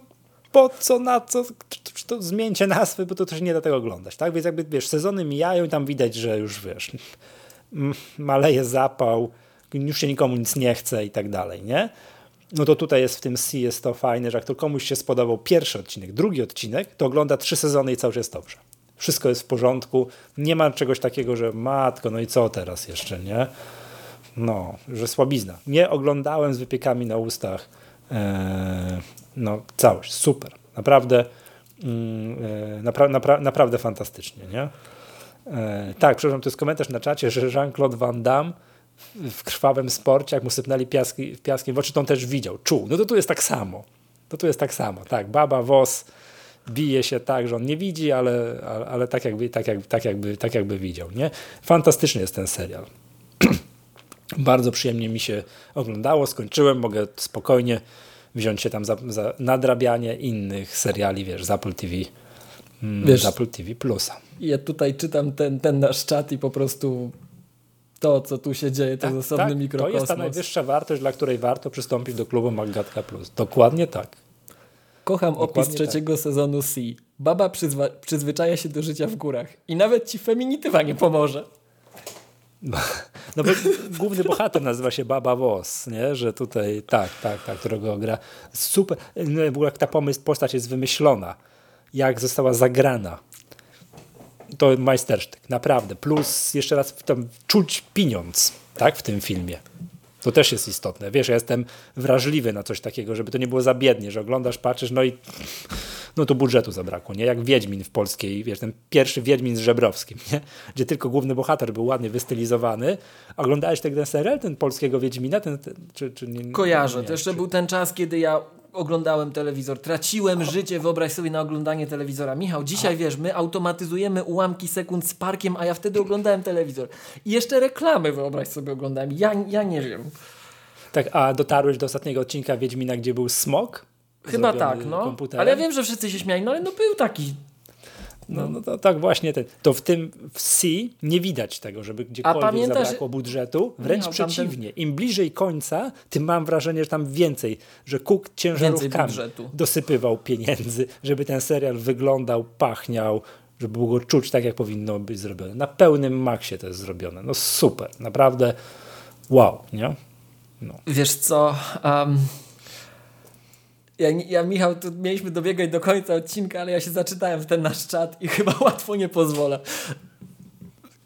po 0.52 0.70
co, 0.80 1.00
na 1.00 1.22
co, 1.22 1.44
to, 1.44 2.06
to 2.08 2.22
zmieńcie 2.22 2.68
nazwy, 2.68 3.06
bo 3.06 3.16
to 3.16 3.26
też 3.26 3.42
nie 3.42 3.54
da 3.54 3.62
tego 3.62 3.76
oglądać, 3.76 4.18
tak? 4.18 4.34
Więc 4.34 4.46
jakby, 4.46 4.64
wiesz, 4.64 4.88
sezony 4.88 5.26
mijają 5.26 5.64
i 5.64 5.70
tam 5.70 5.86
widać, 5.86 6.16
że 6.16 6.40
już, 6.40 6.62
wiesz, 6.62 6.92
maleje 8.18 8.66
zapał, 8.66 9.32
już 9.74 9.98
się 9.98 10.08
nikomu 10.08 10.36
nic 10.36 10.56
nie 10.56 10.76
chce 10.76 11.06
i 11.06 11.12
tak 11.12 11.30
dalej, 11.30 11.64
nie? 11.64 11.90
No 12.52 12.66
to 12.66 12.76
tutaj 12.76 13.02
jest 13.02 13.18
w 13.18 13.22
tym 13.22 13.36
C 13.36 13.58
jest 13.58 13.84
to 13.84 13.94
fajne, 13.94 14.32
że 14.32 14.38
jak 14.38 14.46
to 14.46 14.56
komuś 14.56 14.84
się 14.84 14.96
spodobał 14.96 15.38
pierwszy 15.38 15.80
odcinek, 15.80 16.14
drugi 16.14 16.42
odcinek, 16.42 16.96
to 16.96 17.06
ogląda 17.06 17.38
trzy 17.38 17.56
sezony 17.56 17.92
i 17.92 17.98
cały 17.98 18.14
czas 18.14 18.18
jest 18.18 18.34
dobrze. 18.34 18.58
Wszystko 18.96 19.30
jest 19.30 19.42
w 19.42 19.46
porządku, 19.46 20.08
nie 20.38 20.56
ma 20.56 20.72
czegoś 20.72 21.00
takiego, 21.00 21.36
że 21.36 21.52
matko, 21.52 22.10
no 22.10 22.20
i 22.20 22.28
co 22.28 22.50
teraz 22.50 22.88
jeszcze, 22.88 23.20
nie? 23.20 23.48
No, 24.38 24.76
że 24.94 25.08
słabizna. 25.08 25.58
Nie 25.68 25.90
oglądałem 25.90 26.54
z 26.54 26.58
wypiekami 26.58 27.06
na 27.06 27.18
ustach 27.18 27.70
eee, 28.12 28.20
no, 29.36 29.62
całość, 29.78 30.14
super. 30.14 30.52
Naprawdę, 30.78 31.26
mm, 31.84 32.38
e, 32.80 32.84
napra 32.84 33.08
napra 33.08 33.40
naprawdę 33.40 33.78
fantastycznie, 33.78 34.44
nie? 34.48 34.70
E, 35.58 35.94
tak, 36.00 36.18
przepraszam, 36.18 36.42
to 36.42 36.50
jest 36.50 36.58
komentarz 36.58 36.90
na 36.90 37.00
czacie, 37.00 37.32
że 37.32 37.42
Jean-Claude 37.42 37.98
Van 37.98 38.24
Damme 38.24 38.54
w 39.16 39.44
krwawym 39.44 39.90
sporcie, 39.90 40.36
jak 40.36 40.44
mu 40.44 40.50
sypnęli 40.50 40.88
piaski, 40.88 41.38
piaskiem 41.38 41.76
w 41.76 41.80
oczy, 41.80 41.94
to 41.94 42.00
on 42.00 42.06
też 42.06 42.26
widział, 42.26 42.58
czuł. 42.64 42.88
No 42.90 42.98
to 42.98 43.06
tu 43.06 43.16
jest 43.16 43.28
tak 43.28 43.44
samo. 43.44 43.84
To 44.30 44.38
tu 44.38 44.48
jest 44.48 44.60
tak 44.60 44.74
samo, 44.74 45.06
tak. 45.06 45.32
Baba 45.32 45.64
Wos 45.64 46.06
bije 46.70 47.04
się 47.04 47.20
tak, 47.20 47.48
że 47.48 47.56
on 47.56 47.66
nie 47.66 47.78
widzi, 47.78 48.12
ale, 48.12 48.62
ale, 48.68 48.86
ale 48.86 49.08
tak, 49.08 49.26
jakby, 49.26 49.50
tak, 49.50 49.68
jak, 49.68 49.88
tak, 49.88 50.06
jakby, 50.06 50.38
tak 50.38 50.56
jakby 50.56 50.80
widział, 50.80 51.12
nie? 51.12 51.32
Fantastyczny 51.62 52.22
jest 52.22 52.36
ten 52.36 52.48
serial. 52.48 52.86
Bardzo 54.38 54.72
przyjemnie 54.72 55.10
mi 55.10 55.20
się 55.20 55.44
oglądało, 55.76 56.28
skończyłem, 56.28 56.80
mogę 56.80 57.08
spokojnie 57.16 57.82
wziąć 58.36 58.62
się 58.62 58.70
tam 58.70 58.86
za, 58.86 58.98
za 59.08 59.34
nadrabianie 59.40 60.16
innych 60.16 60.78
seriali, 60.78 61.26
wiesz, 61.26 61.46
z 61.46 61.52
Apple 61.52 61.74
TV, 61.74 61.94
mm, 62.84 63.08
wiesz, 63.08 63.24
z 63.24 63.26
Apple 63.26 63.48
TV 63.48 63.76
Plusa. 63.76 64.16
Ja 64.40 64.58
tutaj 64.58 64.96
czytam 64.96 65.32
ten, 65.32 65.60
ten 65.60 65.80
nasz 65.80 66.06
czat 66.06 66.32
i 66.32 66.38
po 66.38 66.50
prostu 66.50 67.12
to, 68.00 68.22
co 68.22 68.38
tu 68.38 68.54
się 68.54 68.72
dzieje, 68.72 68.98
to 68.98 69.08
tak, 69.08 69.16
osobny 69.16 69.50
tak, 69.50 69.58
mikrokosmos. 69.58 69.94
To 69.94 70.00
jest 70.00 70.08
ta 70.08 70.16
najwyższa 70.16 70.64
wartość, 70.64 71.02
dla 71.02 71.12
której 71.12 71.38
warto 71.38 71.70
przystąpić 71.70 72.16
do 72.16 72.26
klubu 72.26 72.52
Magatka 72.52 73.04
Plus. 73.04 73.32
Dokładnie 73.36 73.88
tak. 73.88 74.08
Kocham 75.04 75.34
Dokładnie 75.34 75.62
opis 75.62 75.76
trzeciego 75.76 76.14
tak. 76.14 76.22
sezonu 76.22 76.62
C. 76.62 76.82
Baba 77.20 77.50
przyzwyczaja 78.02 78.58
się 78.58 78.70
do 78.70 78.82
życia 78.82 79.08
w 79.08 79.16
górach 79.16 79.48
i 79.68 79.76
nawet 79.76 80.10
ci 80.10 80.20
feminitywa 80.20 80.82
nie 80.82 80.96
pomoże. 80.96 81.46
No, 82.62 82.78
no 83.36 83.44
bo 83.44 83.52
główny 83.98 84.24
bohater 84.24 84.62
nazywa 84.62 84.92
się 84.92 85.06
Baba 85.06 85.36
Wos, 85.36 85.88
nie? 85.88 86.16
że 86.16 86.34
tutaj 86.34 86.84
tak, 86.88 87.10
tak, 87.24 87.44
tak, 87.44 87.58
którego 87.58 87.98
gra 87.98 88.18
super, 88.54 88.98
no, 89.16 89.42
w 89.46 89.48
ogóle 89.48 89.66
jak 89.66 89.78
ta 89.78 89.88
pomysł, 89.88 90.22
postać 90.22 90.54
jest 90.54 90.70
wymyślona, 90.70 91.36
jak 91.94 92.20
została 92.20 92.54
zagrana, 92.54 93.20
to 94.60 94.78
majstersztyk, 94.78 95.50
naprawdę. 95.50 95.96
Plus 95.96 96.54
jeszcze 96.54 96.76
raz 96.76 96.96
tam 96.96 97.28
czuć 97.48 97.84
pieniądz 97.94 98.54
tak, 98.78 98.98
w 98.98 99.04
tym 99.04 99.22
filmie. 99.22 99.60
To 100.22 100.32
też 100.32 100.52
jest 100.52 100.68
istotne. 100.68 101.12
Wiesz, 101.12 101.28
ja 101.28 101.34
jestem 101.34 101.66
wrażliwy 101.98 102.54
na 102.54 102.64
coś 102.64 102.82
takiego, 102.82 103.16
żeby 103.16 103.32
to 103.32 103.38
nie 103.38 103.48
było 103.48 103.62
za 103.62 103.74
biednie, 103.74 104.12
że 104.12 104.22
oglądasz, 104.22 104.58
patrzysz, 104.58 104.92
no 104.92 105.04
i 105.04 105.18
no 106.18 106.26
to 106.26 106.36
budżetu 106.36 106.72
zabrakło, 106.72 107.16
nie? 107.16 107.26
Jak 107.26 107.44
Wiedźmin 107.44 107.84
w 107.84 107.90
polskiej, 107.90 108.44
wiesz, 108.44 108.60
ten 108.60 108.74
pierwszy 108.90 109.22
Wiedźmin 109.22 109.56
z 109.56 109.60
Żebrowskim, 109.60 110.18
nie? 110.32 110.42
Gdzie 110.76 110.86
tylko 110.86 111.10
główny 111.10 111.36
bohater 111.36 111.74
był 111.74 111.86
ładnie 111.86 112.10
wystylizowany. 112.10 112.98
Oglądałeś 113.38 113.82
ten 113.82 114.06
serial, 114.06 114.40
ten 114.40 114.56
polskiego 114.56 115.00
Wiedźmina? 115.00 115.40
Ten, 115.40 115.58
ten 115.58 115.74
czy, 115.94 116.12
czy 116.12 116.28
nie, 116.28 116.52
Kojarzę. 116.52 117.00
Nie, 117.00 117.06
to 117.06 117.14
jeszcze 117.14 117.32
czy... 117.32 117.36
był 117.36 117.48
ten 117.48 117.68
czas, 117.68 117.94
kiedy 117.94 118.20
ja 118.20 118.42
oglądałem 118.74 119.32
telewizor, 119.32 119.80
traciłem 119.80 120.44
życie, 120.44 120.80
wyobraź 120.80 121.12
sobie 121.12 121.32
na 121.32 121.42
oglądanie 121.42 121.88
telewizora. 121.88 122.36
Michał, 122.36 122.64
dzisiaj 122.64 122.98
wiesz, 122.98 123.18
my 123.18 123.36
automatyzujemy 123.36 124.24
ułamki 124.24 124.68
sekund 124.68 125.08
z 125.08 125.14
parkiem, 125.14 125.58
a 125.58 125.66
ja 125.66 125.74
wtedy 125.74 126.02
oglądałem 126.02 126.44
telewizor. 126.44 126.88
I 127.26 127.32
jeszcze 127.32 127.60
reklamy, 127.60 128.12
wyobraź 128.12 128.48
sobie, 128.48 128.72
oglądałem. 128.72 129.12
Ja, 129.12 129.32
ja 129.48 129.64
nie 129.64 129.82
wiem. 129.82 130.04
Tak, 130.92 131.10
a 131.12 131.34
dotarłeś 131.34 131.78
do 131.78 131.86
ostatniego 131.86 132.22
odcinka 132.22 132.58
Wiedźmina, 132.58 132.98
gdzie 132.98 133.14
był 133.14 133.30
smok? 133.30 133.86
Chyba 134.26 134.54
tak, 134.54 134.86
no. 134.86 135.04
Komputerem? 135.04 135.42
Ale 135.42 135.52
ja 135.52 135.58
wiem, 135.58 135.72
że 135.72 135.84
wszyscy 135.84 136.12
się 136.12 136.20
śmiali, 136.20 136.42
no 136.42 136.52
ale 136.52 136.62
no 136.62 136.72
był 136.72 136.96
taki 136.96 137.34
no, 138.30 138.50
no 138.50 138.62
to 138.62 138.78
tak 138.78 139.00
właśnie 139.00 139.34
ten. 139.34 139.44
To 139.62 139.74
w 139.74 139.82
tym 139.82 140.12
w 140.34 140.42
C 140.42 140.68
nie 141.04 141.20
widać 141.20 141.60
tego, 141.60 141.84
żeby 141.84 142.06
gdziekolwiek 142.06 142.42
pamiętasz, 142.42 142.84
zabrakło 142.84 143.10
budżetu. 143.10 143.74
Wręcz 143.80 144.08
Michał, 144.08 144.28
przeciwnie. 144.28 144.70
Im 144.70 144.94
bliżej 144.94 145.32
końca, 145.32 145.92
tym 146.10 146.24
mam 146.24 146.46
wrażenie, 146.46 146.84
że 146.84 146.90
tam 146.90 147.12
więcej, 147.12 147.58
że 147.86 148.00
Cook 148.00 148.30
ciężarówkami 148.36 149.14
dosypywał 149.54 150.18
pieniędzy, 150.18 150.88
żeby 151.04 151.26
ten 151.26 151.42
serial 151.42 151.78
wyglądał, 151.78 152.44
pachniał, 152.44 153.22
żeby 153.60 153.74
było 153.74 153.88
go 153.88 154.06
czuć 154.06 154.32
tak, 154.32 154.44
jak 154.44 154.56
powinno 154.56 155.00
być 155.00 155.20
zrobione. 155.20 155.56
Na 155.56 155.68
pełnym 155.68 156.22
maksie 156.22 156.58
to 156.58 156.68
jest 156.68 156.80
zrobione. 156.80 157.24
No 157.24 157.34
super, 157.34 157.90
naprawdę 158.00 158.54
wow, 159.30 159.60
nie? 159.74 159.96
No. 160.62 160.74
Wiesz 160.88 161.16
co, 161.16 161.56
um, 161.84 162.18
ja, 164.00 164.10
ja, 164.10 164.44
Michał, 164.44 164.76
tu 164.76 164.92
mieliśmy 164.92 165.32
dobiegać 165.32 165.70
do 165.70 165.80
końca 165.80 166.14
odcinka, 166.14 166.62
ale 166.62 166.72
ja 166.72 166.80
się 166.80 166.92
zaczytałem 166.92 167.40
w 167.40 167.46
ten 167.46 167.62
nasz 167.62 167.88
czat 167.88 168.22
i 168.22 168.28
chyba 168.38 168.56
łatwo 168.62 168.96
nie 168.96 169.10
pozwolę. 169.10 169.60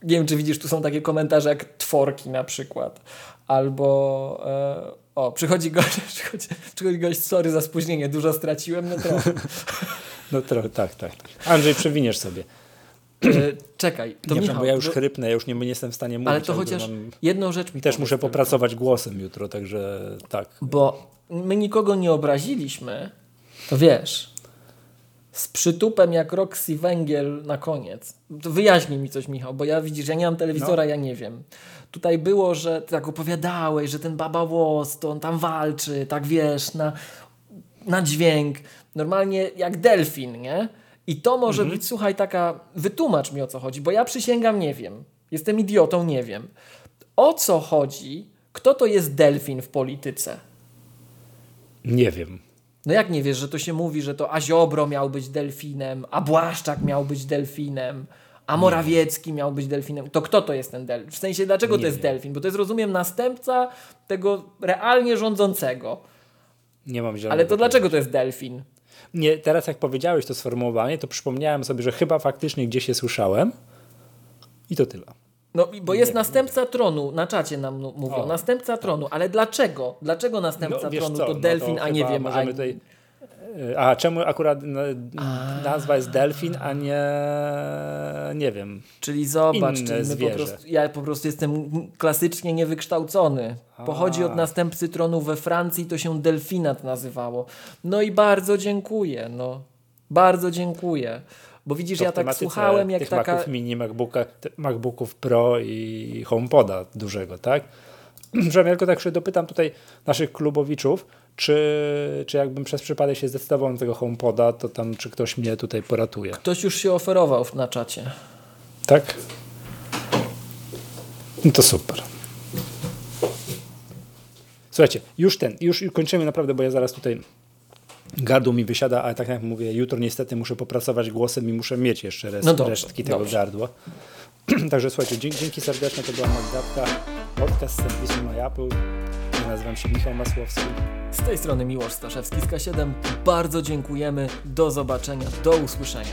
Nie 0.03 0.15
wiem, 0.18 0.26
czy 0.26 0.36
widzisz, 0.36 0.60
tu 0.60 0.68
są 0.68 0.82
takie 0.82 1.02
komentarze 1.02 1.49
jak 1.49 1.65
tworki 1.78 2.30
na 2.30 2.44
przykład. 2.44 3.02
Albo 3.48 4.44
e, 4.45 4.91
o, 5.15 5.32
przychodzi 5.32 5.72
gość, 5.72 5.99
przychodzi, 6.15 6.48
przychodzi 6.76 6.99
gość, 6.99 7.24
sorry 7.24 7.52
za 7.52 7.61
spóźnienie, 7.61 8.10
dużo 8.10 8.34
straciłem, 8.34 8.90
no 8.90 8.95
trochę. 8.95 9.34
No 10.32 10.41
trochę, 10.41 10.70
tak, 10.70 10.95
tak. 10.95 11.15
tak. 11.15 11.48
Andrzej, 11.48 11.76
przewiniesz 11.76 12.18
sobie. 12.18 12.44
E, 13.26 13.30
czekaj, 13.78 14.18
to 14.28 14.36
nie, 14.36 14.41
Michał, 14.41 14.57
bo 14.57 14.65
ja 14.65 14.74
już 14.74 14.86
bo- 14.86 14.91
chrypnę, 14.91 15.28
ja 15.28 15.34
już 15.34 15.48
nie, 15.48 15.53
nie 15.53 15.68
jestem 15.68 15.91
w 15.91 15.95
stanie 15.95 16.20
mówić. 16.20 16.32
ale 16.32 16.41
to 16.41 16.53
chociaż 16.53 16.82
mam- 16.90 17.11
jedną 17.22 17.52
rzecz 17.52 17.74
mi 17.74 17.82
Też 17.82 17.98
muszę 17.99 18.18
popracować 18.18 18.76
głosem 18.76 19.20
jutro, 19.20 19.48
także 19.48 20.02
tak. 20.30 20.49
Bo 20.61 21.11
my 21.34 21.56
nikogo 21.56 21.96
nie 21.96 22.12
obraziliśmy, 22.12 23.10
to 23.70 23.78
wiesz, 23.78 24.34
z 25.32 25.48
przytupem 25.48 26.14
jak 26.14 26.34
Roxy 26.34 26.78
Węgiel 26.78 27.44
na 27.46 27.58
koniec. 27.58 28.14
To 28.42 28.50
wyjaśnij 28.50 29.00
mi 29.00 29.10
coś, 29.10 29.28
Michał, 29.28 29.54
bo 29.54 29.66
ja 29.66 29.82
widzisz, 29.82 30.08
ja 30.08 30.16
nie 30.16 30.26
mam 30.26 30.36
telewizora, 30.36 30.86
ja 30.86 30.96
nie 30.96 31.16
wiem. 31.16 31.44
Tutaj 31.92 32.18
było, 32.18 32.56
że 32.56 32.82
ty 32.82 32.92
tak 32.92 33.08
opowiadałeś, 33.08 33.90
że 33.92 34.00
ten 34.00 34.18
baba 34.18 34.46
włos, 34.46 35.00
to 35.00 35.10
on 35.10 35.20
tam 35.20 35.38
walczy, 35.38 36.06
tak 36.06 36.28
wiesz, 36.28 36.74
na, 36.74 36.94
na 37.86 38.02
dźwięk, 38.02 38.58
normalnie 38.96 39.52
jak 39.56 39.78
delfin, 39.78 40.42
nie? 40.42 40.70
I 41.08 41.22
to 41.22 41.38
może 41.38 41.66
być, 41.66 41.88
słuchaj, 41.88 42.16
taka, 42.16 42.60
wytłumacz 42.76 43.32
mi 43.32 43.42
o 43.42 43.48
co 43.48 43.60
chodzi, 43.60 43.82
bo 43.82 43.92
ja 43.92 44.06
przysięgam, 44.06 44.60
nie 44.60 44.74
wiem. 44.74 45.04
Jestem 45.32 45.60
idiotą, 45.60 46.04
nie 46.04 46.24
wiem. 46.24 46.48
O 47.16 47.34
co 47.34 47.60
chodzi? 47.60 48.28
Kto 48.52 48.74
to 48.74 48.86
jest 48.86 49.16
delfin 49.16 49.62
w 49.62 49.68
polityce? 49.68 50.38
Nie 51.86 52.12
wiem. 52.12 52.40
No 52.86 52.94
jak 52.94 53.10
nie 53.10 53.24
wiesz, 53.24 53.38
że 53.38 53.50
to 53.50 53.58
się 53.60 53.74
mówi, 53.74 54.02
że 54.02 54.16
to 54.16 54.34
Aziobro 54.34 54.88
miał 54.88 55.10
być 55.10 55.30
delfinem, 55.30 56.06
a 56.12 56.22
Błaszczak 56.22 56.82
miał 56.82 57.06
być 57.06 57.26
delfinem, 57.26 58.06
a 58.48 58.58
Morawiecki 58.58 59.34
miał 59.34 59.52
być 59.52 59.68
delfinem. 59.68 60.10
To 60.10 60.22
kto 60.22 60.42
to 60.42 60.54
jest 60.54 60.72
ten 60.72 60.86
delfin? 60.86 61.12
W 61.12 61.18
sensie, 61.18 61.46
dlaczego 61.46 61.76
Nie 61.76 61.82
to 61.82 61.86
jest 61.88 61.98
wiem. 61.98 62.04
delfin? 62.04 62.34
Bo 62.34 62.42
to 62.42 62.48
jest, 62.48 62.58
rozumiem, 62.58 62.92
następca 62.92 63.70
tego 64.08 64.44
realnie 64.62 65.18
rządzącego. 65.18 66.02
Nie 66.88 67.02
mam 67.02 67.18
zielonego 67.18 67.34
Ale 67.42 67.46
to 67.46 67.58
dlaczego 67.58 67.90
to 67.90 67.96
jest 67.96 68.10
delfin? 68.10 68.64
Nie, 69.14 69.38
teraz 69.38 69.68
jak 69.68 69.78
powiedziałeś 69.78 70.26
to 70.26 70.36
sformułowanie, 70.36 70.98
to 70.98 71.08
przypomniałem 71.08 71.64
sobie, 71.64 71.84
że 71.84 71.92
chyba 71.92 72.20
faktycznie 72.20 72.68
gdzieś 72.68 72.88
je 72.88 72.96
słyszałem. 72.96 73.52
I 74.70 74.76
to 74.76 74.86
tyle. 74.86 75.06
No, 75.56 75.68
bo 75.82 75.94
jest 75.94 76.14
następca 76.14 76.66
tronu, 76.66 77.12
na 77.12 77.28
czacie 77.28 77.58
nam 77.58 77.80
mówią, 77.96 78.16
O, 78.16 78.26
następca 78.26 78.78
tronu, 78.78 79.08
ale 79.12 79.30
dlaczego? 79.30 79.96
Dlaczego 80.02 80.42
następca 80.42 80.90
No, 80.90 81.00
tronu 81.00 81.18
co, 81.18 81.26
to 81.26 81.34
no 81.34 81.40
delfin, 81.40 81.76
to 81.76 81.82
a 81.84 81.90
nie 81.90 82.06
wiem, 82.06 82.28
a... 82.28 82.46
tutaj- 82.46 82.80
E, 83.72 83.80
A 83.80 83.96
czemu 83.96 84.22
akurat 84.22 84.60
no, 84.64 84.82
nazwa 85.64 85.96
jest 85.96 86.10
delfin, 86.10 86.58
a 86.62 86.74
nie 86.74 87.04
nie 88.36 88.52
wiem. 88.52 88.82
Czyli 89.00 89.28
zobacz, 89.28 89.78
czyli 89.78 90.10
my 90.10 90.18
po 90.18 90.36
prostu, 90.36 90.68
ja 90.68 90.90
po 90.90 91.02
prostu 91.02 91.28
jestem 91.28 91.70
klasycznie 91.98 92.54
niewykształcony. 92.54 93.56
Pochodzi 93.86 94.24
od 94.24 94.36
następcy 94.36 94.90
tronu 94.90 95.22
we 95.22 95.36
Francji, 95.36 95.86
to 95.86 95.98
się 95.98 96.22
delfinat 96.22 96.84
nazywało. 96.84 97.46
No 97.84 98.02
i 98.02 98.12
bardzo 98.12 98.58
dziękuję, 98.58 99.30
no. 99.30 99.62
Bardzo 100.10 100.52
dziękuję. 100.52 101.22
Bo 101.65 101.76
widzisz, 101.76 101.98
To 101.98 102.03
ja 102.03 102.11
tak 102.11 102.35
słuchałem, 102.35 102.90
jak 102.90 102.99
tych 102.99 103.10
taka... 103.10 103.34
Maców 103.35 103.48
mini, 103.48 103.76
MacBooka, 103.76 104.26
MacBooków 104.57 105.15
Pro 105.15 105.60
i 105.60 106.23
HomePoda 106.27 106.85
dużego, 106.95 107.38
tak? 107.38 107.64
Że 108.52 108.60
ja 108.60 108.65
tylko 108.65 108.85
tak 108.85 108.99
się 108.99 109.11
dopytam 109.11 109.48
tutaj 109.48 109.72
naszych 110.06 110.31
klubowiczów, 110.31 111.06
czy, 111.35 112.23
czy 112.27 112.38
jakbym 112.38 112.64
przez 112.64 112.81
przypadek 112.81 113.18
się 113.18 113.27
zdecydował 113.27 113.72
na 113.72 113.77
tego 113.77 113.94
HomePoda, 113.94 114.53
to 114.53 114.69
tam 114.69 114.95
czy 114.95 115.10
ktoś 115.10 115.38
mnie 115.38 115.57
tutaj 115.57 115.84
poratuje. 115.84 116.31
Ktoś 116.31 116.64
już 116.64 116.76
się 116.76 116.94
oferował 116.94 117.45
na 117.53 117.68
czacie. 117.68 118.11
Tak? 118.85 119.15
No 121.45 121.52
to 121.52 121.61
super. 121.64 122.02
Słuchajcie, 124.72 125.02
już 125.18 125.38
ten, 125.38 125.57
już 125.61 125.84
kończymy 125.94 126.26
naprawdę, 126.26 126.53
bo 126.53 126.64
ja 126.64 126.72
zaraz 126.72 126.94
tutaj 126.94 127.22
gardło 128.18 128.53
mi 128.53 128.65
wysiada, 128.65 129.03
ale 129.03 129.15
tak 129.15 129.27
jak 129.27 129.44
mówię, 129.44 129.73
jutro 129.73 129.99
niestety 129.99 130.35
muszę 130.35 130.56
popracować 130.56 131.11
głosem 131.11 131.49
i 131.49 131.53
muszę 131.53 131.77
mieć 131.77 132.03
jeszcze 132.03 132.31
rest, 132.31 132.45
No 132.45 132.53
dobrze, 132.53 132.69
resztki 132.69 133.03
tego 133.03 133.19
dobrze. 133.19 133.38
gardła. 133.38 133.68
Także 134.72 134.90
słuchajcie, 134.90 135.18
dzięki, 135.18 135.38
dzięki 135.38 135.61
serdeczne, 135.61 136.03
to 136.03 136.14
była 136.14 136.27
Magdatka, 136.27 136.99
podcast 137.35 137.76
z 137.76 137.77
serwisu 137.77 138.23
MyApple. 138.23 138.68
Ja 139.41 139.48
nazywam 139.49 139.76
się 139.76 139.90
Michał 139.90 140.14
Masłowski. 140.14 140.61
Z 141.11 141.18
tej 141.18 141.38
strony 141.38 141.65
Miłosz 141.65 141.91
Staszewski 141.94 142.41
z 142.41 142.44
K7. 142.44 142.91
Bardzo 143.26 143.61
dziękujemy. 143.61 144.27
Do 144.45 144.72
zobaczenia. 144.72 145.27
Do 145.44 145.52
usłyszenia. 145.52 146.11